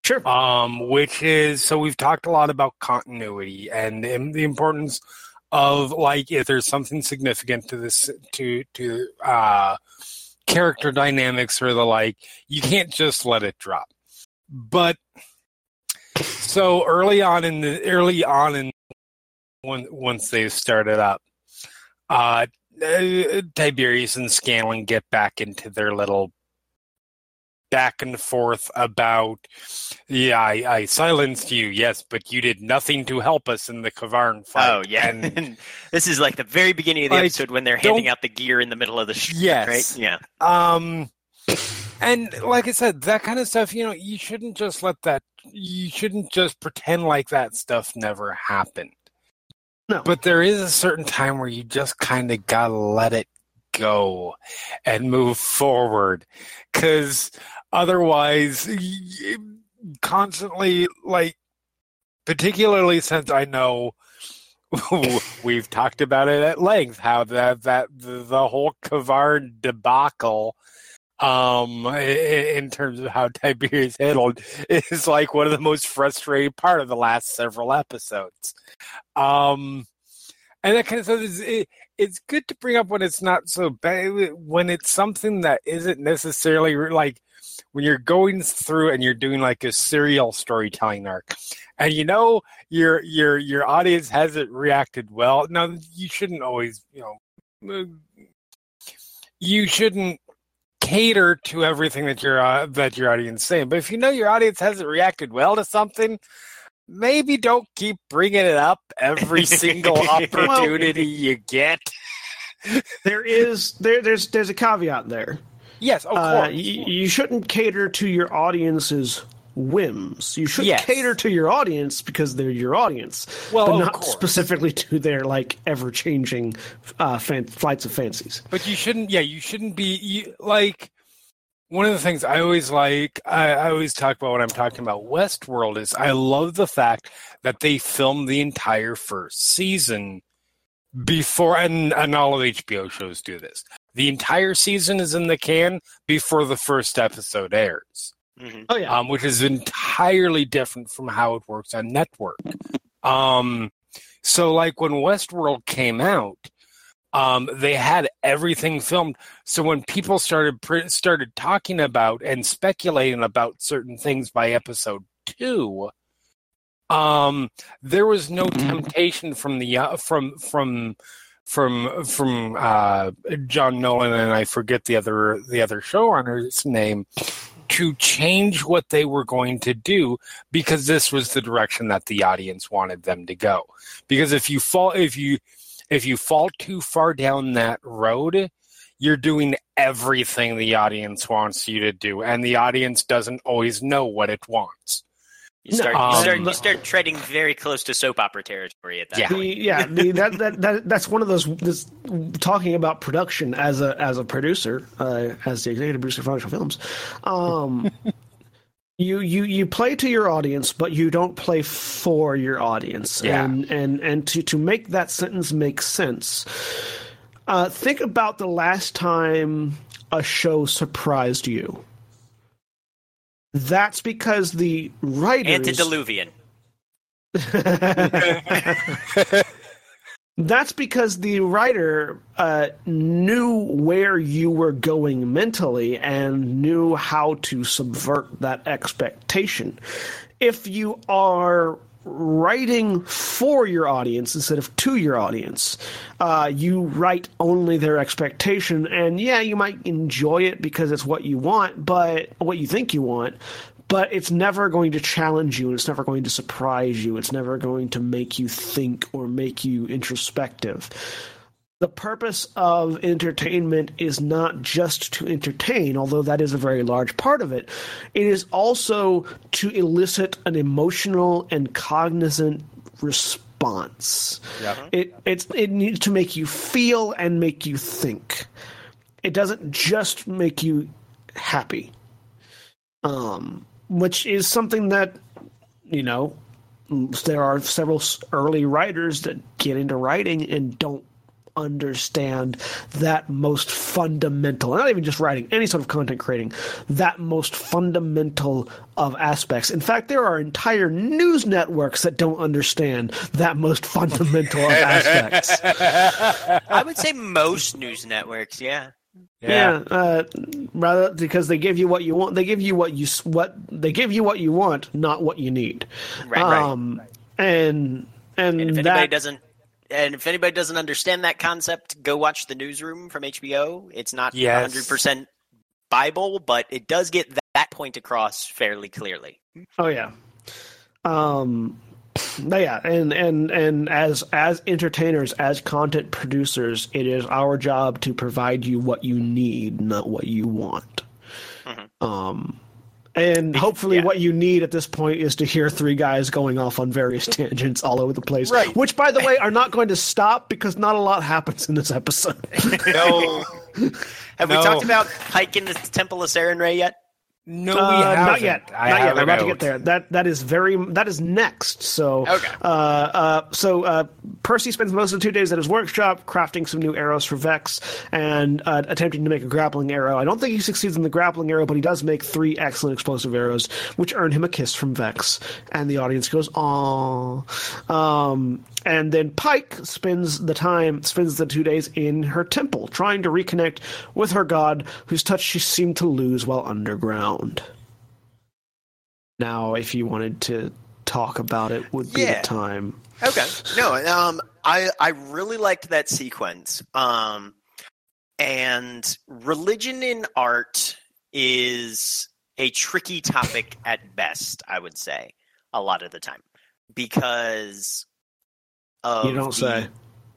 Sure. 0.09 0.27
um, 0.27 0.89
which 0.89 1.21
is 1.21 1.63
so 1.63 1.77
we've 1.77 1.95
talked 1.95 2.25
a 2.25 2.31
lot 2.31 2.49
about 2.49 2.73
continuity 2.79 3.69
and 3.69 4.03
the 4.03 4.43
importance 4.43 4.99
of 5.51 5.91
like 5.91 6.31
if 6.31 6.47
there's 6.47 6.65
something 6.65 7.03
significant 7.03 7.67
to 7.67 7.77
this 7.77 8.09
to 8.31 8.63
to 8.73 9.07
uh, 9.23 9.77
character 10.47 10.91
dynamics 10.91 11.61
or 11.61 11.75
the 11.75 11.85
like, 11.85 12.17
you 12.47 12.59
can't 12.59 12.89
just 12.91 13.23
let 13.23 13.43
it 13.43 13.55
drop. 13.59 13.85
But 14.49 14.97
so 16.17 16.83
early 16.87 17.21
on 17.21 17.43
in 17.43 17.61
the 17.61 17.83
early 17.85 18.23
on 18.23 18.55
in 18.55 18.71
when 19.61 19.85
once 19.91 20.31
they've 20.31 20.51
started 20.51 20.97
up, 20.97 21.21
uh, 22.09 22.47
Tiberius 23.53 24.15
and 24.15 24.31
Scanlan 24.31 24.85
get 24.85 25.03
back 25.11 25.39
into 25.39 25.69
their 25.69 25.93
little 25.93 26.31
back 27.71 28.01
and 28.01 28.19
forth 28.19 28.71
about 28.75 29.47
yeah 30.07 30.39
I, 30.39 30.51
I 30.77 30.85
silenced 30.85 31.51
you 31.51 31.67
yes 31.67 32.03
but 32.09 32.31
you 32.31 32.41
did 32.41 32.61
nothing 32.61 33.05
to 33.05 33.19
help 33.19 33.47
us 33.47 33.69
in 33.69 33.81
the 33.83 33.91
K'Varn 33.91 34.45
fight 34.47 34.69
Oh 34.69 34.83
yeah, 34.87 35.07
and 35.07 35.57
this 35.91 36.07
is 36.07 36.19
like 36.19 36.35
the 36.35 36.43
very 36.43 36.73
beginning 36.73 37.05
of 37.05 37.09
the 37.11 37.15
Like, 37.17 37.25
episode 37.25 37.51
when 37.51 37.63
they're 37.63 37.77
handing 37.77 38.07
out 38.07 38.21
the 38.21 38.29
gear 38.29 38.59
in 38.59 38.69
the 38.69 38.75
middle 38.75 38.99
of 38.99 39.07
the 39.07 39.13
street. 39.13 39.37
Yes. 39.39 39.67
right? 39.67 39.99
Yeah, 40.01 40.17
um 40.41 41.09
and 42.01 42.33
like 42.43 42.67
i 42.67 42.71
said 42.71 43.01
that 43.01 43.23
kind 43.23 43.39
of 43.39 43.47
stuff 43.47 43.73
you 43.73 43.83
know 43.83 43.91
you 43.91 44.17
shouldn't 44.17 44.55
just 44.55 44.83
let 44.83 44.95
that 45.01 45.21
you 45.51 45.89
shouldn't 45.89 46.31
just 46.31 46.59
pretend 46.59 47.03
like 47.03 47.29
that 47.29 47.55
stuff 47.55 47.91
never 47.95 48.33
happened 48.33 48.93
No. 49.89 50.01
but 50.03 50.21
there 50.21 50.41
is 50.43 50.61
a 50.61 50.69
certain 50.69 51.05
time 51.05 51.39
where 51.39 51.47
you 51.49 51.63
just 51.63 51.97
kind 51.97 52.31
of 52.31 52.45
gotta 52.45 52.73
let 52.77 53.13
it 53.13 53.27
go 53.73 54.35
and 54.85 55.09
move 55.11 55.37
forward 55.37 56.25
because 56.73 57.31
otherwise 57.71 58.69
constantly 60.01 60.87
like 61.05 61.37
particularly 62.25 62.99
since 62.99 63.29
i 63.31 63.45
know 63.45 63.91
we've 65.43 65.69
talked 65.69 66.01
about 66.01 66.27
it 66.27 66.43
at 66.43 66.61
length 66.61 66.99
how 66.99 67.23
that 67.23 67.63
that 67.63 67.87
the, 67.91 68.47
whole 68.47 68.75
Kavar 68.83 69.49
debacle 69.61 70.55
um 71.19 71.85
in 71.87 72.69
terms 72.69 72.99
of 72.99 73.07
how 73.07 73.27
Tiberius 73.33 73.97
handled 73.99 74.41
is 74.69 75.07
like 75.07 75.33
one 75.33 75.47
of 75.47 75.51
the 75.51 75.59
most 75.59 75.87
frustrating 75.87 76.53
part 76.53 76.81
of 76.81 76.87
the 76.87 76.95
last 76.95 77.35
several 77.35 77.73
episodes. 77.73 78.53
Um 79.15 79.85
and 80.63 80.75
that 80.75 80.85
kind 80.85 80.99
of 80.99 81.05
stuff 81.05 81.21
is 81.21 81.39
it, 81.39 81.67
it's 81.97 82.19
good 82.27 82.47
to 82.47 82.55
bring 82.55 82.77
up 82.77 82.87
when 82.87 83.01
it's 83.01 83.21
not 83.21 83.49
so 83.49 83.69
bad 83.69 84.31
when 84.33 84.69
it's 84.69 84.89
something 84.89 85.41
that 85.41 85.61
isn't 85.65 85.99
necessarily 85.99 86.75
like 86.75 87.19
when 87.71 87.83
you're 87.85 87.97
going 87.97 88.41
through 88.41 88.91
and 88.91 89.03
you're 89.03 89.13
doing 89.13 89.39
like 89.39 89.63
a 89.63 89.71
serial 89.71 90.31
storytelling 90.31 91.07
arc. 91.07 91.35
And 91.77 91.93
you 91.93 92.05
know 92.05 92.41
your 92.69 93.01
your 93.03 93.37
your 93.37 93.67
audience 93.67 94.09
hasn't 94.09 94.51
reacted 94.51 95.09
well. 95.11 95.47
Now 95.49 95.75
you 95.93 96.07
shouldn't 96.07 96.41
always 96.41 96.83
you 96.93 97.01
know 97.01 97.73
uh, 97.73 97.85
you 99.39 99.67
shouldn't 99.67 100.19
cater 100.81 101.37
to 101.45 101.63
everything 101.63 102.05
that 102.05 102.21
your 102.23 102.39
uh, 102.39 102.65
that 102.67 102.97
your 102.97 103.11
audience 103.11 103.41
is 103.41 103.47
saying. 103.47 103.69
But 103.69 103.77
if 103.77 103.91
you 103.91 103.97
know 103.97 104.09
your 104.09 104.29
audience 104.29 104.59
hasn't 104.59 104.87
reacted 104.87 105.31
well 105.31 105.55
to 105.55 105.63
something 105.63 106.19
maybe 106.89 107.37
don't 107.37 107.67
keep 107.75 107.97
bringing 108.09 108.45
it 108.45 108.55
up 108.55 108.79
every 108.97 109.45
single 109.45 109.97
opportunity 110.09 111.05
you 111.05 111.35
get. 111.35 111.79
there 113.05 113.23
is 113.23 113.73
there 113.73 114.01
there's 114.01 114.27
there's 114.29 114.49
a 114.49 114.53
caveat 114.53 115.07
there. 115.07 115.39
Yes 115.79 116.05
of 116.05 116.17
Uh, 116.17 116.41
course 116.43 116.53
you, 116.55 116.83
you 116.85 117.07
shouldn't 117.07 117.47
cater 117.47 117.89
to 117.89 118.07
your 118.07 118.33
audience's 118.33 119.23
whims. 119.55 120.37
You 120.37 120.45
should 120.47 120.65
Yes. 120.65 120.85
cater 120.85 121.13
to 121.15 121.29
your 121.29 121.51
audience 121.51 122.01
because 122.01 122.35
they're 122.35 122.49
your 122.49 122.75
audience, 122.75 123.25
Well, 123.51 123.65
but 123.65 123.73
of 123.73 123.79
not 123.79 123.93
course. 123.93 124.11
specifically 124.11 124.71
to 124.71 124.99
their 124.99 125.21
like 125.25 125.57
ever 125.65 125.91
changing 125.91 126.55
uh, 126.99 127.17
fan- 127.19 127.45
flights 127.47 127.83
of 127.83 127.91
fancies. 127.91 128.41
But 128.49 128.65
you 128.67 128.75
shouldn't. 128.75 129.09
Yeah, 129.09 129.19
you 129.21 129.41
shouldn't 129.41 129.75
be 129.75 129.95
you, 129.95 130.33
like. 130.39 130.91
One 131.71 131.85
of 131.85 131.91
the 131.91 131.99
things 131.99 132.23
I 132.23 132.39
always 132.39 132.71
like, 132.71 133.19
I, 133.27 133.51
I 133.51 133.69
always 133.69 133.93
talk 133.93 134.17
about 134.17 134.31
when 134.31 134.41
I'm 134.41 134.47
talking 134.49 134.79
about 134.79 135.03
Westworld 135.03 135.77
is 135.77 135.93
I 135.93 136.11
love 136.11 136.55
the 136.55 136.65
fact 136.65 137.11
that 137.43 137.59
they 137.59 137.77
filmed 137.77 138.27
the 138.27 138.41
entire 138.41 138.95
first 138.95 139.45
season 139.53 140.21
before, 141.03 141.57
and, 141.57 141.93
and 141.93 142.15
all 142.15 142.33
of 142.33 142.41
HBO 142.41 142.89
shows 142.89 143.21
do 143.21 143.37
this. 143.37 143.63
The 143.95 144.07
entire 144.07 144.53
season 144.53 144.99
is 144.99 145.13
in 145.13 145.27
the 145.27 145.37
can 145.37 145.81
before 146.07 146.45
the 146.45 146.57
first 146.57 146.97
episode 146.99 147.53
airs 147.53 148.13
Mhm. 148.39 148.65
Oh 148.69 148.77
yeah, 148.77 148.97
um, 148.97 149.09
which 149.09 149.23
is 149.23 149.41
entirely 149.41 150.45
different 150.45 150.89
from 150.89 151.09
how 151.09 151.35
it 151.35 151.43
works 151.47 151.73
on 151.73 151.91
network. 151.91 152.39
Um, 153.03 153.71
so, 154.23 154.53
like 154.53 154.79
when 154.79 154.93
Westworld 154.93 155.65
came 155.65 155.99
out, 155.99 156.37
um, 157.13 157.49
they 157.53 157.75
had 157.75 158.07
everything 158.23 158.79
filmed. 158.79 159.17
So 159.45 159.63
when 159.63 159.83
people 159.83 160.19
started 160.19 160.61
pr- 160.61 160.87
started 160.87 161.35
talking 161.35 161.79
about 161.79 162.21
and 162.23 162.45
speculating 162.45 163.23
about 163.23 163.61
certain 163.61 163.97
things 163.97 164.31
by 164.31 164.51
episode 164.51 165.03
two, 165.25 165.89
um, 166.89 167.49
there 167.81 168.05
was 168.05 168.29
no 168.29 168.45
temptation 168.47 169.33
from 169.33 169.59
the 169.59 169.77
uh, 169.77 169.97
from 169.97 170.37
from 170.37 170.95
from 171.49 172.05
from 172.05 172.55
uh, 172.59 173.09
John 173.47 173.81
Nolan 173.81 174.13
and 174.13 174.31
I 174.31 174.45
forget 174.45 174.85
the 174.85 174.95
other 174.95 175.41
the 175.49 175.63
other 175.63 175.81
showrunner's 175.81 176.63
name 176.63 177.07
to 177.69 177.95
change 177.95 178.63
what 178.63 178.89
they 178.89 179.03
were 179.03 179.25
going 179.25 179.59
to 179.61 179.73
do 179.73 180.17
because 180.51 180.85
this 180.85 181.11
was 181.11 181.33
the 181.33 181.41
direction 181.41 181.87
that 181.87 182.05
the 182.05 182.23
audience 182.23 182.69
wanted 182.69 183.01
them 183.01 183.25
to 183.25 183.35
go. 183.35 183.63
Because 184.07 184.31
if 184.31 184.47
you 184.47 184.59
fall 184.59 184.91
if 184.91 185.17
you 185.17 185.39
if 185.89 186.05
you 186.05 186.17
fall 186.17 186.51
too 186.59 186.81
far 186.81 187.15
down 187.15 187.53
that 187.53 187.79
road, 187.83 188.51
you're 188.99 189.17
doing 189.17 189.55
everything 189.75 190.55
the 190.55 190.75
audience 190.75 191.27
wants 191.27 191.67
you 191.67 191.79
to 191.79 191.91
do, 191.91 192.21
and 192.21 192.43
the 192.43 192.57
audience 192.57 193.03
doesn't 193.03 193.41
always 193.43 193.81
know 193.81 194.05
what 194.05 194.29
it 194.29 194.47
wants. 194.47 195.03
You 195.71 195.77
start, 195.77 195.95
Um, 195.95 196.11
you 196.15 196.21
start, 196.21 196.39
you 196.41 196.53
start 196.53 196.83
treading 196.83 197.15
very 197.17 197.53
close 197.53 197.83
to 197.85 197.93
soap 197.93 198.19
opera 198.19 198.43
territory 198.43 199.01
at 199.01 199.09
that 199.11 199.19
Yeah. 199.19 199.27
point. 199.29 199.41
the, 199.41 199.57
yeah, 199.57 199.85
the, 199.85 200.11
that, 200.13 200.37
that 200.39 200.61
that 200.61 200.89
that's 200.89 201.07
one 201.07 201.21
of 201.21 201.27
those. 201.27 201.45
This, 201.57 201.85
talking 202.39 202.75
about 202.75 203.01
production 203.01 203.53
as 203.53 203.81
a 203.81 203.99
as 204.01 204.17
a 204.17 204.23
producer, 204.23 204.87
uh, 204.99 205.29
as 205.45 205.63
the 205.63 205.71
executive 205.71 206.01
producer 206.01 206.21
of 206.21 206.25
Financial 206.25 206.49
Films, 206.49 206.77
um, 207.23 207.89
you 208.97 209.19
you 209.19 209.43
you 209.43 209.65
play 209.65 209.95
to 209.95 210.09
your 210.09 210.29
audience, 210.29 210.73
but 210.73 210.91
you 210.91 211.09
don't 211.09 211.35
play 211.35 211.61
for 211.61 212.35
your 212.35 212.61
audience. 212.61 213.21
Yeah. 213.23 213.43
And 213.45 213.69
and 213.71 213.99
and 214.01 214.27
to 214.27 214.41
to 214.43 214.57
make 214.57 214.89
that 214.89 215.11
sentence 215.11 215.53
make 215.53 215.81
sense, 215.81 216.45
uh, 217.47 217.69
think 217.69 218.01
about 218.01 218.37
the 218.37 218.47
last 218.47 218.95
time 218.95 219.77
a 220.11 220.23
show 220.23 220.65
surprised 220.65 221.47
you. 221.47 221.83
That's 223.53 224.01
because 224.01 224.51
the 224.51 224.91
writers 225.01 225.67
Antediluvian. 225.67 226.29
That's 230.37 230.71
because 230.71 231.19
the 231.19 231.41
writer 231.41 232.17
uh, 232.37 232.69
knew 232.85 233.57
where 233.57 234.17
you 234.17 234.49
were 234.49 234.71
going 234.71 235.33
mentally 235.33 235.97
and 235.97 236.61
knew 236.61 236.95
how 236.95 237.35
to 237.41 237.65
subvert 237.65 238.39
that 238.39 238.65
expectation. 238.65 239.77
If 240.39 240.65
you 240.65 241.01
are 241.09 241.77
writing 242.09 243.03
for 243.05 243.65
your 243.65 243.87
audience 243.87 244.35
instead 244.35 244.57
of 244.57 244.75
to 244.77 244.95
your 244.95 245.17
audience, 245.17 245.77
uh, 246.19 246.51
you 246.53 246.83
write 246.83 247.29
only 247.39 247.77
their 247.77 247.97
expectation, 247.97 248.87
and 248.87 249.19
yeah, 249.19 249.39
you 249.39 249.55
might 249.55 249.79
enjoy 249.85 250.43
it 250.43 250.61
because 250.61 250.91
it's 250.91 251.05
what 251.05 251.23
you 251.23 251.37
want, 251.37 251.85
but 251.85 252.29
what 252.39 252.57
you 252.57 252.67
think 252.67 252.93
you 252.93 253.01
want, 253.01 253.35
but 253.87 254.13
it's 254.13 254.31
never 254.31 254.69
going 254.69 254.91
to 254.91 254.99
challenge 254.99 255.59
you 255.59 255.67
and 255.67 255.75
it's 255.75 255.87
never 255.87 256.03
going 256.03 256.23
to 256.23 256.29
surprise 256.29 257.03
you. 257.03 257.17
It's 257.17 257.31
never 257.31 257.57
going 257.57 257.89
to 257.89 257.99
make 257.99 258.37
you 258.37 258.47
think 258.47 259.05
or 259.13 259.27
make 259.27 259.65
you 259.65 259.87
introspective. 259.87 260.89
The 261.79 261.87
purpose 261.87 262.45
of 262.57 263.01
entertainment 263.05 263.91
is 263.97 264.19
not 264.19 264.61
just 264.61 265.13
to 265.13 265.27
entertain, 265.27 265.95
although 265.95 266.21
that 266.23 266.41
is 266.41 266.53
a 266.53 266.57
very 266.57 266.83
large 266.83 267.15
part 267.15 267.41
of 267.41 267.53
it. 267.53 267.69
It 268.13 268.27
is 268.27 268.45
also 268.51 269.25
to 269.53 269.69
elicit 269.69 270.37
an 270.45 270.57
emotional 270.57 271.47
and 271.51 271.73
cognizant 271.73 272.65
response. 273.01 274.41
Yeah. 274.61 274.75
It 274.91 275.15
it's 275.23 275.47
it 275.55 275.69
needs 275.69 275.99
to 275.99 276.11
make 276.11 276.35
you 276.35 276.45
feel 276.45 277.13
and 277.13 277.39
make 277.39 277.65
you 277.65 277.77
think. 277.77 278.45
It 279.23 279.33
doesn't 279.33 279.71
just 279.71 280.27
make 280.27 280.61
you 280.61 280.89
happy. 281.33 281.91
Um, 283.05 283.65
which 283.87 284.25
is 284.25 284.47
something 284.47 284.89
that 284.89 285.15
you 285.85 286.03
know 286.03 286.35
there 287.23 287.43
are 287.43 287.61
several 287.61 288.01
early 288.33 288.65
writers 288.65 289.21
that 289.21 289.57
get 289.57 289.77
into 289.77 289.95
writing 289.95 290.49
and 290.49 290.77
don't 290.77 291.05
understand 291.59 292.57
that 292.91 293.29
most 293.29 293.71
fundamental 293.71 294.75
not 294.75 294.89
even 294.89 295.03
just 295.03 295.19
writing 295.19 295.47
any 295.51 295.65
sort 295.65 295.81
of 295.81 295.87
content 295.87 296.19
creating 296.19 296.51
that 296.89 297.19
most 297.19 297.55
fundamental 297.55 298.67
of 298.97 299.15
aspects 299.17 299.69
in 299.69 299.79
fact 299.79 300.07
there 300.07 300.25
are 300.25 300.39
entire 300.39 300.89
news 300.89 301.45
networks 301.45 302.01
that 302.01 302.17
don't 302.17 302.37
understand 302.37 303.11
that 303.33 303.57
most 303.57 303.85
fundamental 303.85 304.61
of 304.61 304.71
aspects 304.71 305.59
I 306.69 306.83
would 306.83 306.97
say 306.97 307.13
most 307.13 307.77
news 307.77 308.05
networks, 308.05 308.61
yeah. 308.61 308.91
yeah, 309.41 309.81
uh, 309.89 310.23
rather 310.73 311.13
because 311.13 311.47
they 311.47 311.57
give 311.57 311.77
you 311.77 311.87
what 311.87 312.03
you 312.03 312.15
want. 312.15 312.35
They 312.35 312.45
give 312.45 312.61
you 312.61 312.75
what 312.75 312.93
you 312.93 313.07
what 313.23 313.55
they 313.71 313.91
give 313.91 314.11
you 314.11 314.23
what 314.23 314.39
you 314.39 314.51
want, 314.51 314.93
not 314.93 315.21
what 315.23 315.39
you 315.39 315.51
need. 315.51 315.85
Right, 316.27 316.41
right. 316.41 316.61
Um, 316.61 317.01
and 317.37 318.07
and, 318.37 318.61
And 318.61 318.71
if 318.71 318.77
anybody 318.77 318.83
that 318.83 319.11
doesn't 319.11 319.39
and 319.89 320.15
if 320.15 320.27
anybody 320.27 320.51
doesn't 320.51 320.77
understand 320.77 321.23
that 321.23 321.39
concept, 321.39 322.01
go 322.01 322.17
watch 322.17 322.47
The 322.47 322.55
Newsroom 322.55 323.09
from 323.09 323.23
HBO. 323.23 323.89
It's 323.93 324.13
not 324.13 324.33
Yes. 324.35 324.73
100% 324.75 325.25
Bible, 325.89 326.39
but 326.39 326.65
it 326.69 326.87
does 326.87 327.09
get 327.09 327.27
that 327.55 327.71
point 327.71 327.97
across 327.97 328.45
fairly 328.45 328.89
clearly. 328.89 329.39
oh 329.77 329.87
yeah, 329.87 330.11
um, 331.03 331.79
yeah, 332.37 332.79
and 332.83 333.11
and 333.11 333.49
and 333.51 333.89
as 333.89 334.23
as 334.31 334.61
entertainers, 334.67 335.33
as 335.33 335.61
content 335.61 336.11
producers, 336.11 336.87
it 336.93 337.07
is 337.07 337.25
our 337.25 337.57
job 337.57 338.01
to 338.01 338.13
provide 338.13 338.65
you 338.65 338.79
what 338.79 339.03
you 339.03 339.19
need, 339.19 339.81
not 339.81 340.07
what 340.09 340.25
you 340.25 340.47
want. 340.47 341.03
Um. 342.01 342.59
And 343.19 343.53
hopefully, 343.53 343.97
yeah. 343.97 344.03
what 344.03 344.19
you 344.19 344.31
need 344.31 344.63
at 344.63 344.71
this 344.71 344.87
point 344.87 345.19
is 345.19 345.35
to 345.37 345.45
hear 345.45 345.69
three 345.69 345.95
guys 345.95 346.29
going 346.29 346.57
off 346.57 346.79
on 346.79 346.89
various 346.89 347.25
tangents 347.27 347.83
all 347.83 347.99
over 347.99 348.13
the 348.13 348.21
place. 348.21 348.49
Right. 348.49 348.73
Which, 348.75 348.95
by 348.95 349.11
the 349.11 349.19
way, 349.19 349.37
are 349.37 349.51
not 349.51 349.71
going 349.71 349.89
to 349.89 349.95
stop 349.97 350.47
because 350.47 350.77
not 350.77 350.95
a 350.95 350.99
lot 350.99 351.21
happens 351.21 351.67
in 351.67 351.75
this 351.75 351.91
episode. 351.91 352.47
No, 352.89 353.43
Have 354.37 354.49
we 354.49 354.55
talked 354.55 354.83
about 354.83 355.07
Pike 355.29 355.55
in 355.55 355.65
the 355.65 355.73
Temple 355.73 356.23
of 356.23 356.29
Sarenrae 356.29 356.77
yet? 356.77 356.95
No, 357.45 357.73
we 357.73 357.79
Uh, 357.81 358.01
haven't. 358.15 358.25
not 358.25 358.41
yet. 358.41 358.71
I 358.77 358.89
not 358.91 358.99
yet. 358.99 359.17
a 359.17 359.23
about 359.23 359.39
to 359.39 359.45
get 359.45 359.59
there. 359.59 359.79
That 359.79 360.11
that 360.11 360.27
is 360.27 360.43
very 360.43 360.75
that 360.93 361.07
is 361.07 361.19
next. 361.19 361.81
So 361.81 362.27
Okay. 362.27 362.47
Uh, 362.61 362.67
uh, 362.67 363.41
so 363.51 363.83
uh, 363.83 364.03
Percy 364.43 364.71
spends 364.71 364.93
most 364.93 365.13
of 365.13 365.19
the 365.19 365.23
two 365.23 365.31
days 365.31 365.51
at 365.51 365.57
his 365.57 365.67
workshop 365.67 366.25
crafting 366.27 366.67
some 366.67 366.79
new 366.79 366.95
arrows 366.95 367.25
for 367.25 367.37
Vex 367.37 367.79
and 368.11 368.61
uh, 368.65 368.83
attempting 368.87 369.23
to 369.23 369.29
make 369.29 369.41
a 369.41 369.47
grappling 369.47 369.91
arrow. 369.91 370.17
I 370.17 370.25
don't 370.25 370.39
think 370.39 370.53
he 370.53 370.59
succeeds 370.59 370.95
in 370.95 371.01
the 371.01 371.09
grappling 371.09 371.49
arrow, 371.49 371.65
but 371.65 371.73
he 371.75 371.81
does 371.81 372.03
make 372.03 372.23
three 372.23 372.55
excellent 372.57 372.93
explosive 372.93 373.33
arrows, 373.33 373.65
which 373.95 374.13
earn 374.15 374.31
him 374.31 374.43
a 374.43 374.49
kiss 374.49 374.75
from 374.75 374.93
Vex. 374.93 375.39
And 375.71 375.89
the 375.89 375.97
audience 375.97 376.29
goes, 376.29 376.49
"Aww." 376.49 377.89
Um, 377.89 378.63
and 378.85 379.11
then 379.11 379.31
Pike 379.31 379.75
spends 379.83 380.39
the 380.39 380.53
time 380.53 381.01
spends 381.03 381.37
the 381.37 381.45
two 381.45 381.63
days 381.63 381.89
in 381.95 382.21
her 382.23 382.43
temple, 382.43 382.87
trying 382.89 383.23
to 383.23 383.29
reconnect 383.29 383.79
with 384.13 384.31
her 384.31 384.43
god, 384.43 384.83
whose 385.07 385.23
touch 385.23 385.41
she 385.41 385.59
seemed 385.59 385.97
to 385.97 386.05
lose 386.07 386.45
while 386.45 386.63
underground. 386.65 387.28
Now, 389.39 389.75
if 389.75 389.95
you 389.95 390.05
wanted 390.05 390.41
to 390.41 390.71
talk 391.05 391.39
about 391.39 391.71
it, 391.71 391.91
would 391.93 392.11
be 392.13 392.21
Yeah. 392.21 392.41
the 392.41 392.47
time. 392.47 392.99
Okay. 393.23 393.47
No, 393.77 393.93
um, 393.95 394.41
I 394.63 394.89
I 394.99 395.09
really 395.09 395.57
liked 395.57 395.89
that 395.89 396.09
sequence. 396.09 396.83
Um, 396.93 397.55
and 398.37 399.17
religion 399.27 400.03
in 400.03 400.25
art 400.35 400.97
is 401.33 402.27
a 402.57 402.69
tricky 402.69 403.21
topic 403.21 403.77
at 403.85 404.15
best. 404.15 404.63
I 404.67 404.79
would 404.79 404.97
say 404.97 405.33
a 405.73 405.81
lot 405.81 406.01
of 406.03 406.11
the 406.11 406.19
time 406.19 406.41
because 406.93 408.05
of 409.03 409.25
You 409.25 409.33
don't 409.33 409.49
the- 409.49 409.55
say. 409.83 409.87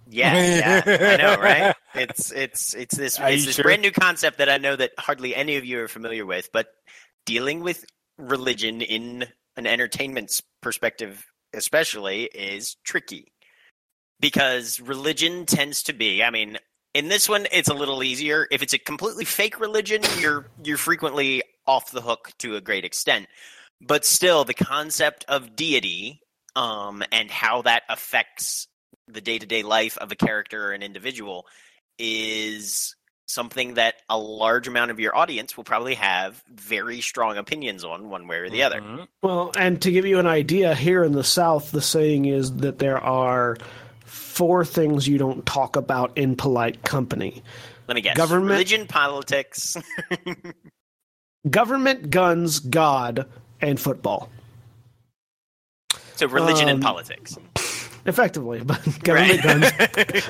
Yeah, 0.09 0.83
yeah, 0.85 1.13
I 1.13 1.17
know, 1.17 1.41
right? 1.41 1.75
It's 1.95 2.33
it's 2.33 2.75
it's 2.75 2.95
this 2.97 3.19
Are 3.21 3.31
it's 3.31 3.47
this 3.47 3.55
sure? 3.57 3.63
brand 3.63 3.81
new 3.83 3.93
concept 3.93 4.39
that 4.39 4.49
I 4.51 4.59
know 4.59 4.77
that 4.77 4.91
hardly 4.99 5.35
any 5.35 5.57
of 5.57 5.65
you 5.65 5.81
are 5.81 5.89
familiar 5.89 6.27
with, 6.27 6.51
but 6.53 6.67
dealing 7.27 7.61
with 7.61 7.85
religion 8.19 8.81
in 8.81 9.27
an 9.57 9.67
entertainment 9.67 10.41
perspective 10.61 11.25
especially 11.55 12.25
is 12.25 12.77
tricky. 12.85 13.33
Because 14.21 14.81
religion 14.81 15.47
tends 15.47 15.83
to 15.85 15.93
be 15.93 16.23
i 16.23 16.31
mean 16.31 16.59
in 16.95 17.09
this 17.09 17.29
one 17.29 17.47
it's 17.53 17.69
a 17.69 17.75
little 17.75 18.03
easier. 18.03 18.47
If 18.51 18.63
it's 18.63 18.75
a 18.75 18.79
completely 18.79 19.25
fake 19.25 19.61
religion 19.61 20.03
you're 20.19 20.47
you're 20.63 20.77
frequently 20.77 21.43
off 21.67 21.91
the 21.91 22.01
hook 22.01 22.31
to 22.39 22.57
a 22.57 22.61
great 22.61 22.85
extent. 22.85 23.27
But 23.81 24.05
still 24.05 24.45
the 24.45 24.55
concept 24.55 25.25
of 25.29 25.57
deity 25.57 26.21
um, 26.55 27.03
and 27.11 27.31
how 27.31 27.63
that 27.63 27.83
affects 27.89 28.69
the 29.09 29.21
day-to-day 29.21 29.63
life 29.63 29.99
of 29.99 30.13
a 30.13 30.17
character 30.17 30.69
or 30.69 30.73
an 30.73 30.83
individual 30.83 31.47
is 31.99 32.95
something 33.33 33.75
that 33.75 33.95
a 34.09 34.19
large 34.19 34.69
amount 34.69 34.91
of 34.91 35.01
your 35.01 35.17
audience 35.17 35.57
will 35.57 35.65
probably 35.65 35.95
have 35.95 36.43
very 36.53 37.01
strong 37.01 37.39
opinions 37.39 37.85
on 37.85 38.09
one 38.11 38.29
way 38.29 38.37
or 38.39 38.51
the 38.51 38.63
other. 38.63 38.81
Mhm. 38.81 39.09
Well, 39.23 39.53
and 39.57 39.81
to 39.83 39.91
give 39.91 40.05
you 40.07 40.19
an 40.19 40.27
idea, 40.27 40.75
here 40.75 41.03
in 41.03 41.13
the 41.13 41.25
South, 41.25 41.71
the 41.73 41.81
saying 41.83 42.27
is 42.27 42.57
that 42.57 42.79
there 42.79 42.99
are 42.99 43.57
four 44.05 44.65
things 44.65 45.09
you 45.09 45.19
don't 45.19 45.45
talk 45.47 45.77
about 45.77 46.17
in 46.17 46.37
polite 46.37 46.83
company. 46.83 47.43
Let 47.89 47.95
me 47.95 48.01
guess. 48.03 48.17
Government- 48.17 48.51
religion 48.51 48.87
politics. 48.87 49.77
Government, 51.51 52.11
guns, 52.11 52.61
God, 52.61 53.27
and 53.61 53.81
football. 53.81 54.29
so 56.15 56.27
religion 56.29 56.69
and 56.69 56.77
Um, 56.77 56.83
politics 56.83 57.37
Effectively, 58.05 58.61
but 58.65 58.83
government, 59.03 59.43
guns, 59.43 59.71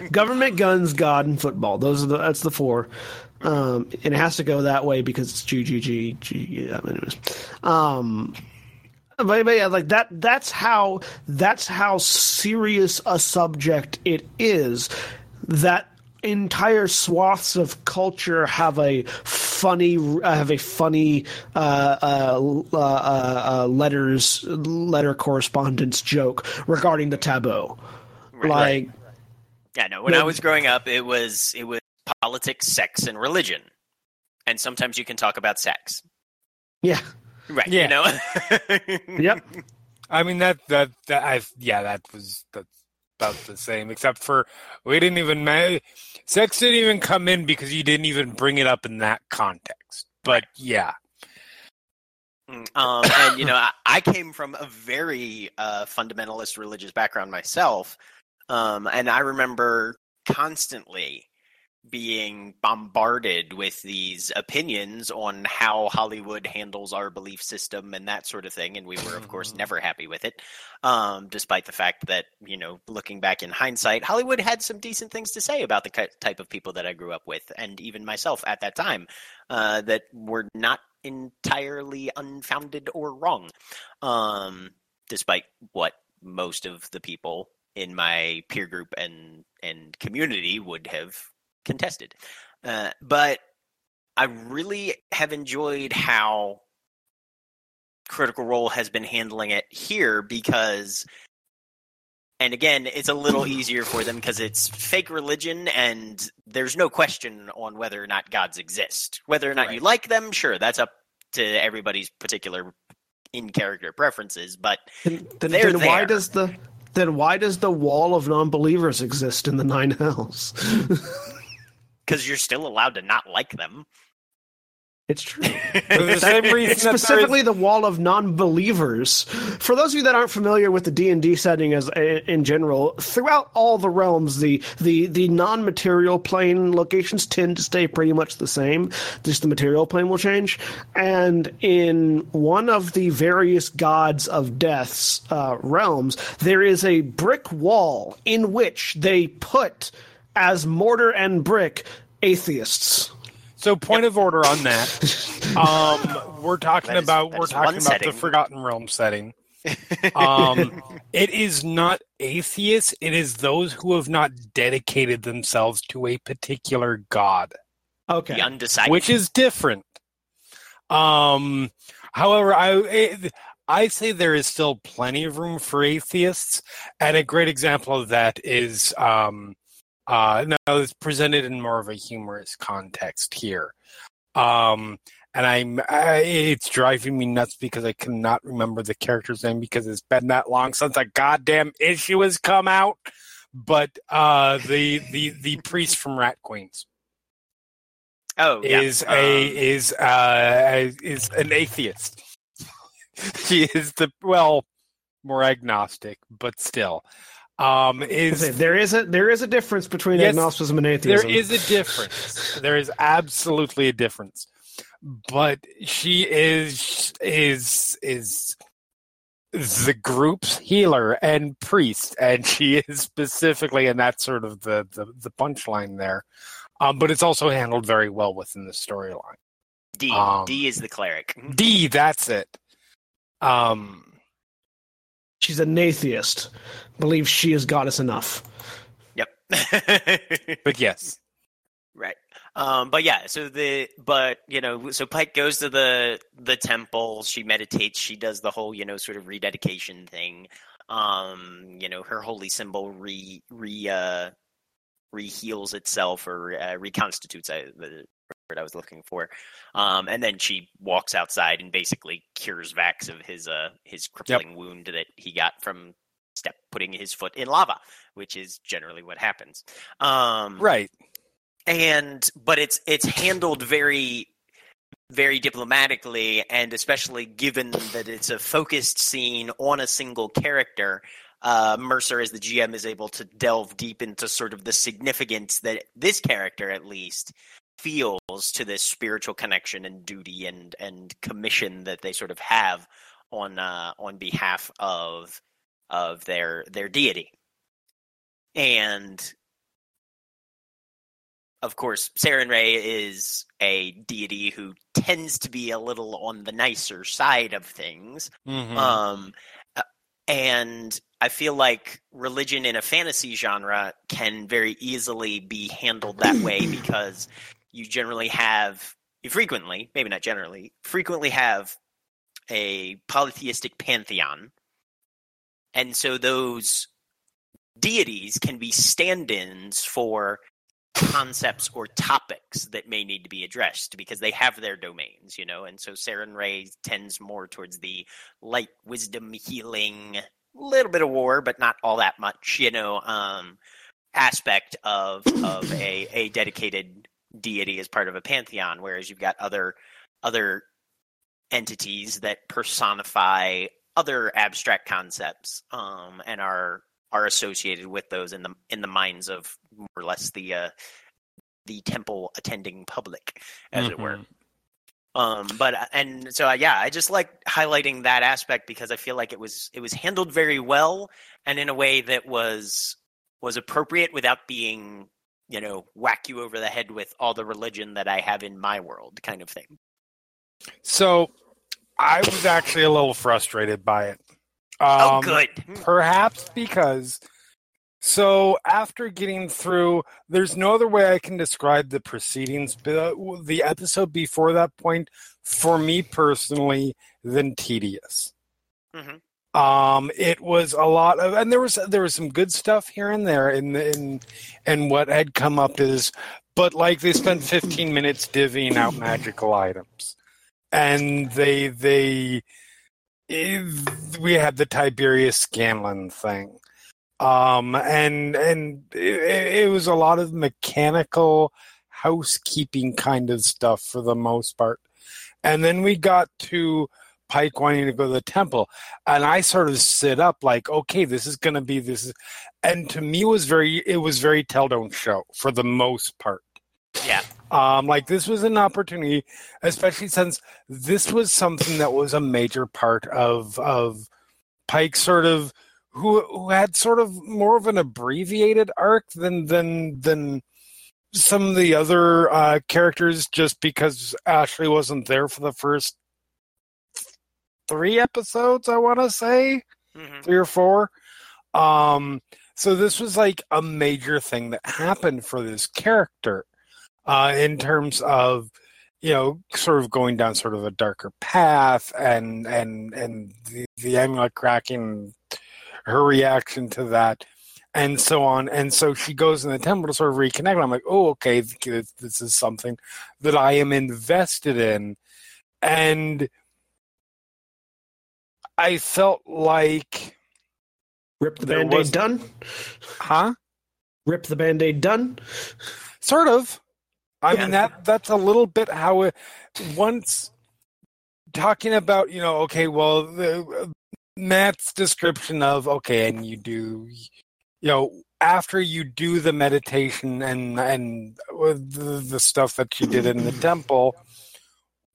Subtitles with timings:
[0.10, 1.78] government, guns, God, and football.
[1.78, 2.88] Those are the that's the four.
[3.40, 6.20] Um, and it has to go that way because it's GGG.
[6.20, 7.16] G, yeah, anyways.
[7.62, 8.34] Um,
[9.16, 10.08] but, but yeah, like that.
[10.10, 11.00] That's how.
[11.26, 14.88] That's how serious a subject it is.
[15.48, 15.88] That
[16.22, 23.66] entire swaths of culture have a funny uh, have a funny uh, uh, uh, uh,
[23.66, 27.76] letters letter correspondence joke regarding the taboo.
[28.32, 28.88] Right, like
[29.76, 30.02] Yeah, no.
[30.02, 31.80] When No, I was growing up, it was it was
[32.20, 33.62] politics, sex, and religion,
[34.46, 36.02] and sometimes you can talk about sex.
[36.82, 37.00] yeah,
[37.48, 37.68] Right.
[37.68, 37.82] Yeah.
[37.82, 39.18] You know.
[39.18, 39.44] yep.
[40.10, 42.81] I mean that that that I yeah that was that's
[43.22, 44.46] about the same except for
[44.84, 45.78] we didn't even ma-
[46.26, 50.06] sex didn't even come in because you didn't even bring it up in that context.
[50.24, 50.92] But yeah,
[52.74, 57.96] um, and you know, I, I came from a very uh, fundamentalist religious background myself,
[58.48, 59.96] um, and I remember
[60.26, 61.24] constantly
[61.88, 68.46] being bombarded with these opinions on how Hollywood handles our belief system and that sort
[68.46, 68.76] of thing.
[68.76, 70.40] And we were, of course, never happy with it,
[70.82, 75.10] um, despite the fact that, you know, looking back in hindsight, Hollywood had some decent
[75.10, 78.04] things to say about the type of people that I grew up with, and even
[78.04, 79.08] myself at that time,
[79.50, 83.50] uh, that were not entirely unfounded or wrong,
[84.02, 84.70] um,
[85.08, 91.16] despite what most of the people in my peer group and and community would have
[91.64, 92.14] contested.
[92.64, 93.40] Uh, but
[94.16, 96.60] I really have enjoyed how
[98.08, 101.06] Critical Role has been handling it here because
[102.40, 106.90] And again, it's a little easier for them because it's fake religion, and there's no
[106.90, 109.20] question on whether or not gods exist.
[109.26, 110.90] Whether or not you like them, sure, that's up
[111.34, 112.74] to everybody's particular
[113.32, 114.56] in character preferences.
[114.56, 116.06] But Then, then, then why there.
[116.06, 116.54] does the
[116.94, 120.52] then why does the wall of non-believers exist in the nine hells?
[122.04, 123.86] Because you're still allowed to not like them.
[125.08, 125.42] it's true.
[125.44, 129.24] For the same reason It's that there is- specifically the wall of non-believers.
[129.58, 132.44] For those of you that aren't familiar with the D and D setting as in
[132.44, 138.12] general, throughout all the realms, the the the non-material plane locations tend to stay pretty
[138.14, 138.90] much the same.
[139.22, 140.58] Just the material plane will change.
[140.94, 147.50] And in one of the various gods of death's uh, realms, there is a brick
[147.52, 149.90] wall in which they put
[150.36, 151.84] as mortar and brick
[152.22, 153.10] atheists.
[153.56, 155.28] So, point of order on that.
[155.52, 156.00] Um,
[156.40, 158.08] we're talking That is- about we're talking about setting.
[158.10, 159.34] the Forgotten Realm setting.
[160.14, 166.16] Um, it is not atheists; it is those who have not dedicated themselves to a
[166.18, 167.52] particular god,
[168.08, 168.34] Okay.
[168.36, 168.90] The undecided.
[168.90, 169.84] which is different.
[170.88, 171.70] Um,
[172.12, 173.32] however, I it,
[173.68, 176.62] I say there is still plenty of room for atheists,
[176.98, 179.54] and a great example of that is um,
[180.12, 183.72] uh, now it's presented in more of a humorous context here.
[184.34, 184.98] Um,
[185.34, 189.86] and I'm I, it's driving me nuts because I cannot remember the character's name because
[189.86, 192.98] it's been that long since a goddamn issue has come out.
[193.54, 196.84] But uh, the the the priest from Rat Queens
[198.36, 198.82] oh, yeah.
[198.82, 202.22] is a Um, is uh is an atheist.
[203.46, 204.66] she is the well
[205.24, 207.02] more agnostic, but still.
[207.58, 211.28] Um is say, there is a there is a difference between Yes, agnosticism and atheism.
[211.28, 212.58] There is a difference.
[212.60, 214.46] There is absolutely a difference.
[215.28, 218.56] But she is is is
[219.52, 225.06] the group's healer and priest, and she is specifically, and that's sort of the the,
[225.20, 226.24] the punchline there.
[226.80, 229.36] Um, but it's also handled very well within the storyline.
[229.98, 230.10] Dee.
[230.10, 231.38] um, Dee is the cleric.
[231.54, 232.48] Dee, that's it.
[233.40, 234.11] Um,
[235.42, 236.50] She's an atheist.
[236.98, 238.42] Believes she is goddess enough.
[239.16, 239.28] Yep.
[240.64, 241.18] but yes,
[241.94, 242.16] Right.
[242.56, 247.22] Um, but yeah, so the but you know, so Pike goes to the the temple,
[247.22, 250.48] she meditates, she does the whole, you know, sort of rededication thing.
[250.88, 254.30] Um, you know, her holy symbol re re uh
[255.14, 258.06] reheals itself or uh, reconstitutes I, the
[258.52, 259.30] word I was looking for.
[259.74, 264.54] Um, and then she walks outside and basically cures Vax of his uh his crippling
[264.54, 265.94] wound that he got from
[266.34, 267.78] step putting his foot in lava,
[268.14, 269.64] which is generally what happens.
[270.00, 270.90] Um, right.
[271.66, 274.28] and but it's it's handled very
[275.10, 281.02] very diplomatically and especially given that it's a focused scene on a single character
[281.42, 285.60] uh, mercer as the gm is able to delve deep into sort of the significance
[285.60, 287.32] that this character at least
[287.78, 292.86] feels to this spiritual connection and duty and and commission that they sort of have
[293.30, 295.40] on uh, on behalf of
[295.90, 297.30] of their their deity
[298.54, 299.34] and
[301.62, 307.04] of course, Sarenrae is a deity who tends to be a little on the nicer
[307.04, 308.30] side of things.
[308.48, 308.76] Mhm.
[308.76, 309.32] Um,
[309.76, 309.82] uh,
[310.26, 316.34] and I feel like religion in a fantasy genre can very easily be handled that
[316.36, 317.28] way because
[317.72, 321.74] you generally have, you frequently, maybe not generally, frequently have
[322.50, 324.50] a polytheistic pantheon.
[325.74, 326.88] And so those
[327.78, 330.40] deities can be stand ins for
[330.94, 335.46] concepts or topics that may need to be addressed because they have their domains, you
[335.46, 335.64] know.
[335.64, 338.06] And so Sarenrae tends more towards the
[338.42, 340.18] light, wisdom, healing,
[340.54, 343.58] little bit of war, but not all that much, you know, um,
[344.14, 347.01] aspect of of a, a dedicated
[347.38, 348.82] deity as part of a pantheon.
[348.82, 349.74] Whereas you've got other
[350.22, 350.62] other
[351.50, 353.66] entities that personify
[353.96, 359.28] other abstract concepts um, and are are associated with those in the in the minds
[359.28, 360.70] of more or less the uh,
[361.66, 364.16] the temple attending public, as it were.
[364.16, 364.26] Mhm.
[365.14, 369.14] Um, but and so uh, yeah, I just like highlighting that aspect because I feel
[369.14, 371.10] like it was it was handled very well
[371.44, 372.96] and in a way that was
[373.42, 375.08] was appropriate without being
[375.48, 378.58] you know whack you over the head with all the religion that I have in
[378.58, 379.78] my world kind of thing.
[380.82, 381.30] So,
[381.98, 384.20] I was actually a little frustrated by it.
[384.80, 385.48] oh, Um, good.
[385.82, 387.20] Perhaps because.
[388.04, 392.74] So after getting through, there's no other way I can describe the proceedings.
[392.74, 393.14] But uh,
[393.44, 395.08] the episode before that point,
[395.44, 398.32] for me personally, than tedious.
[398.94, 399.20] Mhm.
[399.54, 403.10] Um, it was a lot of, and there was there was some good stuff here
[403.10, 404.20] and there in in
[404.64, 406.10] and what had come up is,
[406.56, 410.16] but like they spent 15 minutes divvying out magical items,
[410.70, 412.42] and they they
[413.28, 416.56] we had the Tiberius Scanlan thing,
[417.20, 421.52] um, and and it, it was a lot of mechanical
[421.90, 424.80] housekeeping kind of stuff for the most part,
[425.44, 426.88] and then we got to
[427.32, 428.68] Pike wanting to go to the temple,
[429.06, 432.12] and I sort of sit up like, okay, this is going to be this,
[432.62, 436.18] and to me it was very it was very tell don't show for the most
[436.18, 436.42] part.
[437.06, 437.22] Yeah.
[437.50, 439.24] Um, like this was an opportunity,
[439.62, 444.08] especially since this was something that was a major part of of
[444.68, 445.54] Pike sort of
[445.92, 450.42] who who had sort of more of an abbreviated arc than than than
[451.14, 455.96] some of the other uh, characters just because Ashley wasn't there for the first
[457.72, 459.62] three episodes, I want to say,
[459.96, 460.90] hmm three or four.
[461.54, 462.20] Um,
[462.54, 466.44] so this was like a major thing that happened for this character
[467.06, 468.50] uh, in terms of
[469.00, 473.64] you know sort of going down sort of a darker path and and and the,
[473.78, 475.14] the amulet cracking
[475.86, 477.24] her reaction to that
[477.74, 478.50] and so on.
[478.50, 480.52] And so she goes in the temple to sort of reconnect.
[480.52, 482.76] And i'm like oh okay this is something
[483.20, 484.96] that i am invested in.
[485.62, 486.28] And
[488.58, 490.16] i felt like
[491.20, 492.20] Rip the There band aid was- done?
[492.98, 493.34] huh
[494.06, 495.18] Rip the band aid done?
[496.00, 496.60] Sort of.
[497.22, 497.42] I Yeah.
[497.42, 499.14] mean that that's a little bit how it
[499.76, 500.32] once
[501.32, 503.72] talking about, you know, okay, well the
[504.16, 506.88] Matt's description of okay, and you do
[507.60, 512.88] you know, after you do the meditation and and uh, the, the stuff that you
[512.88, 513.94] did in the temple,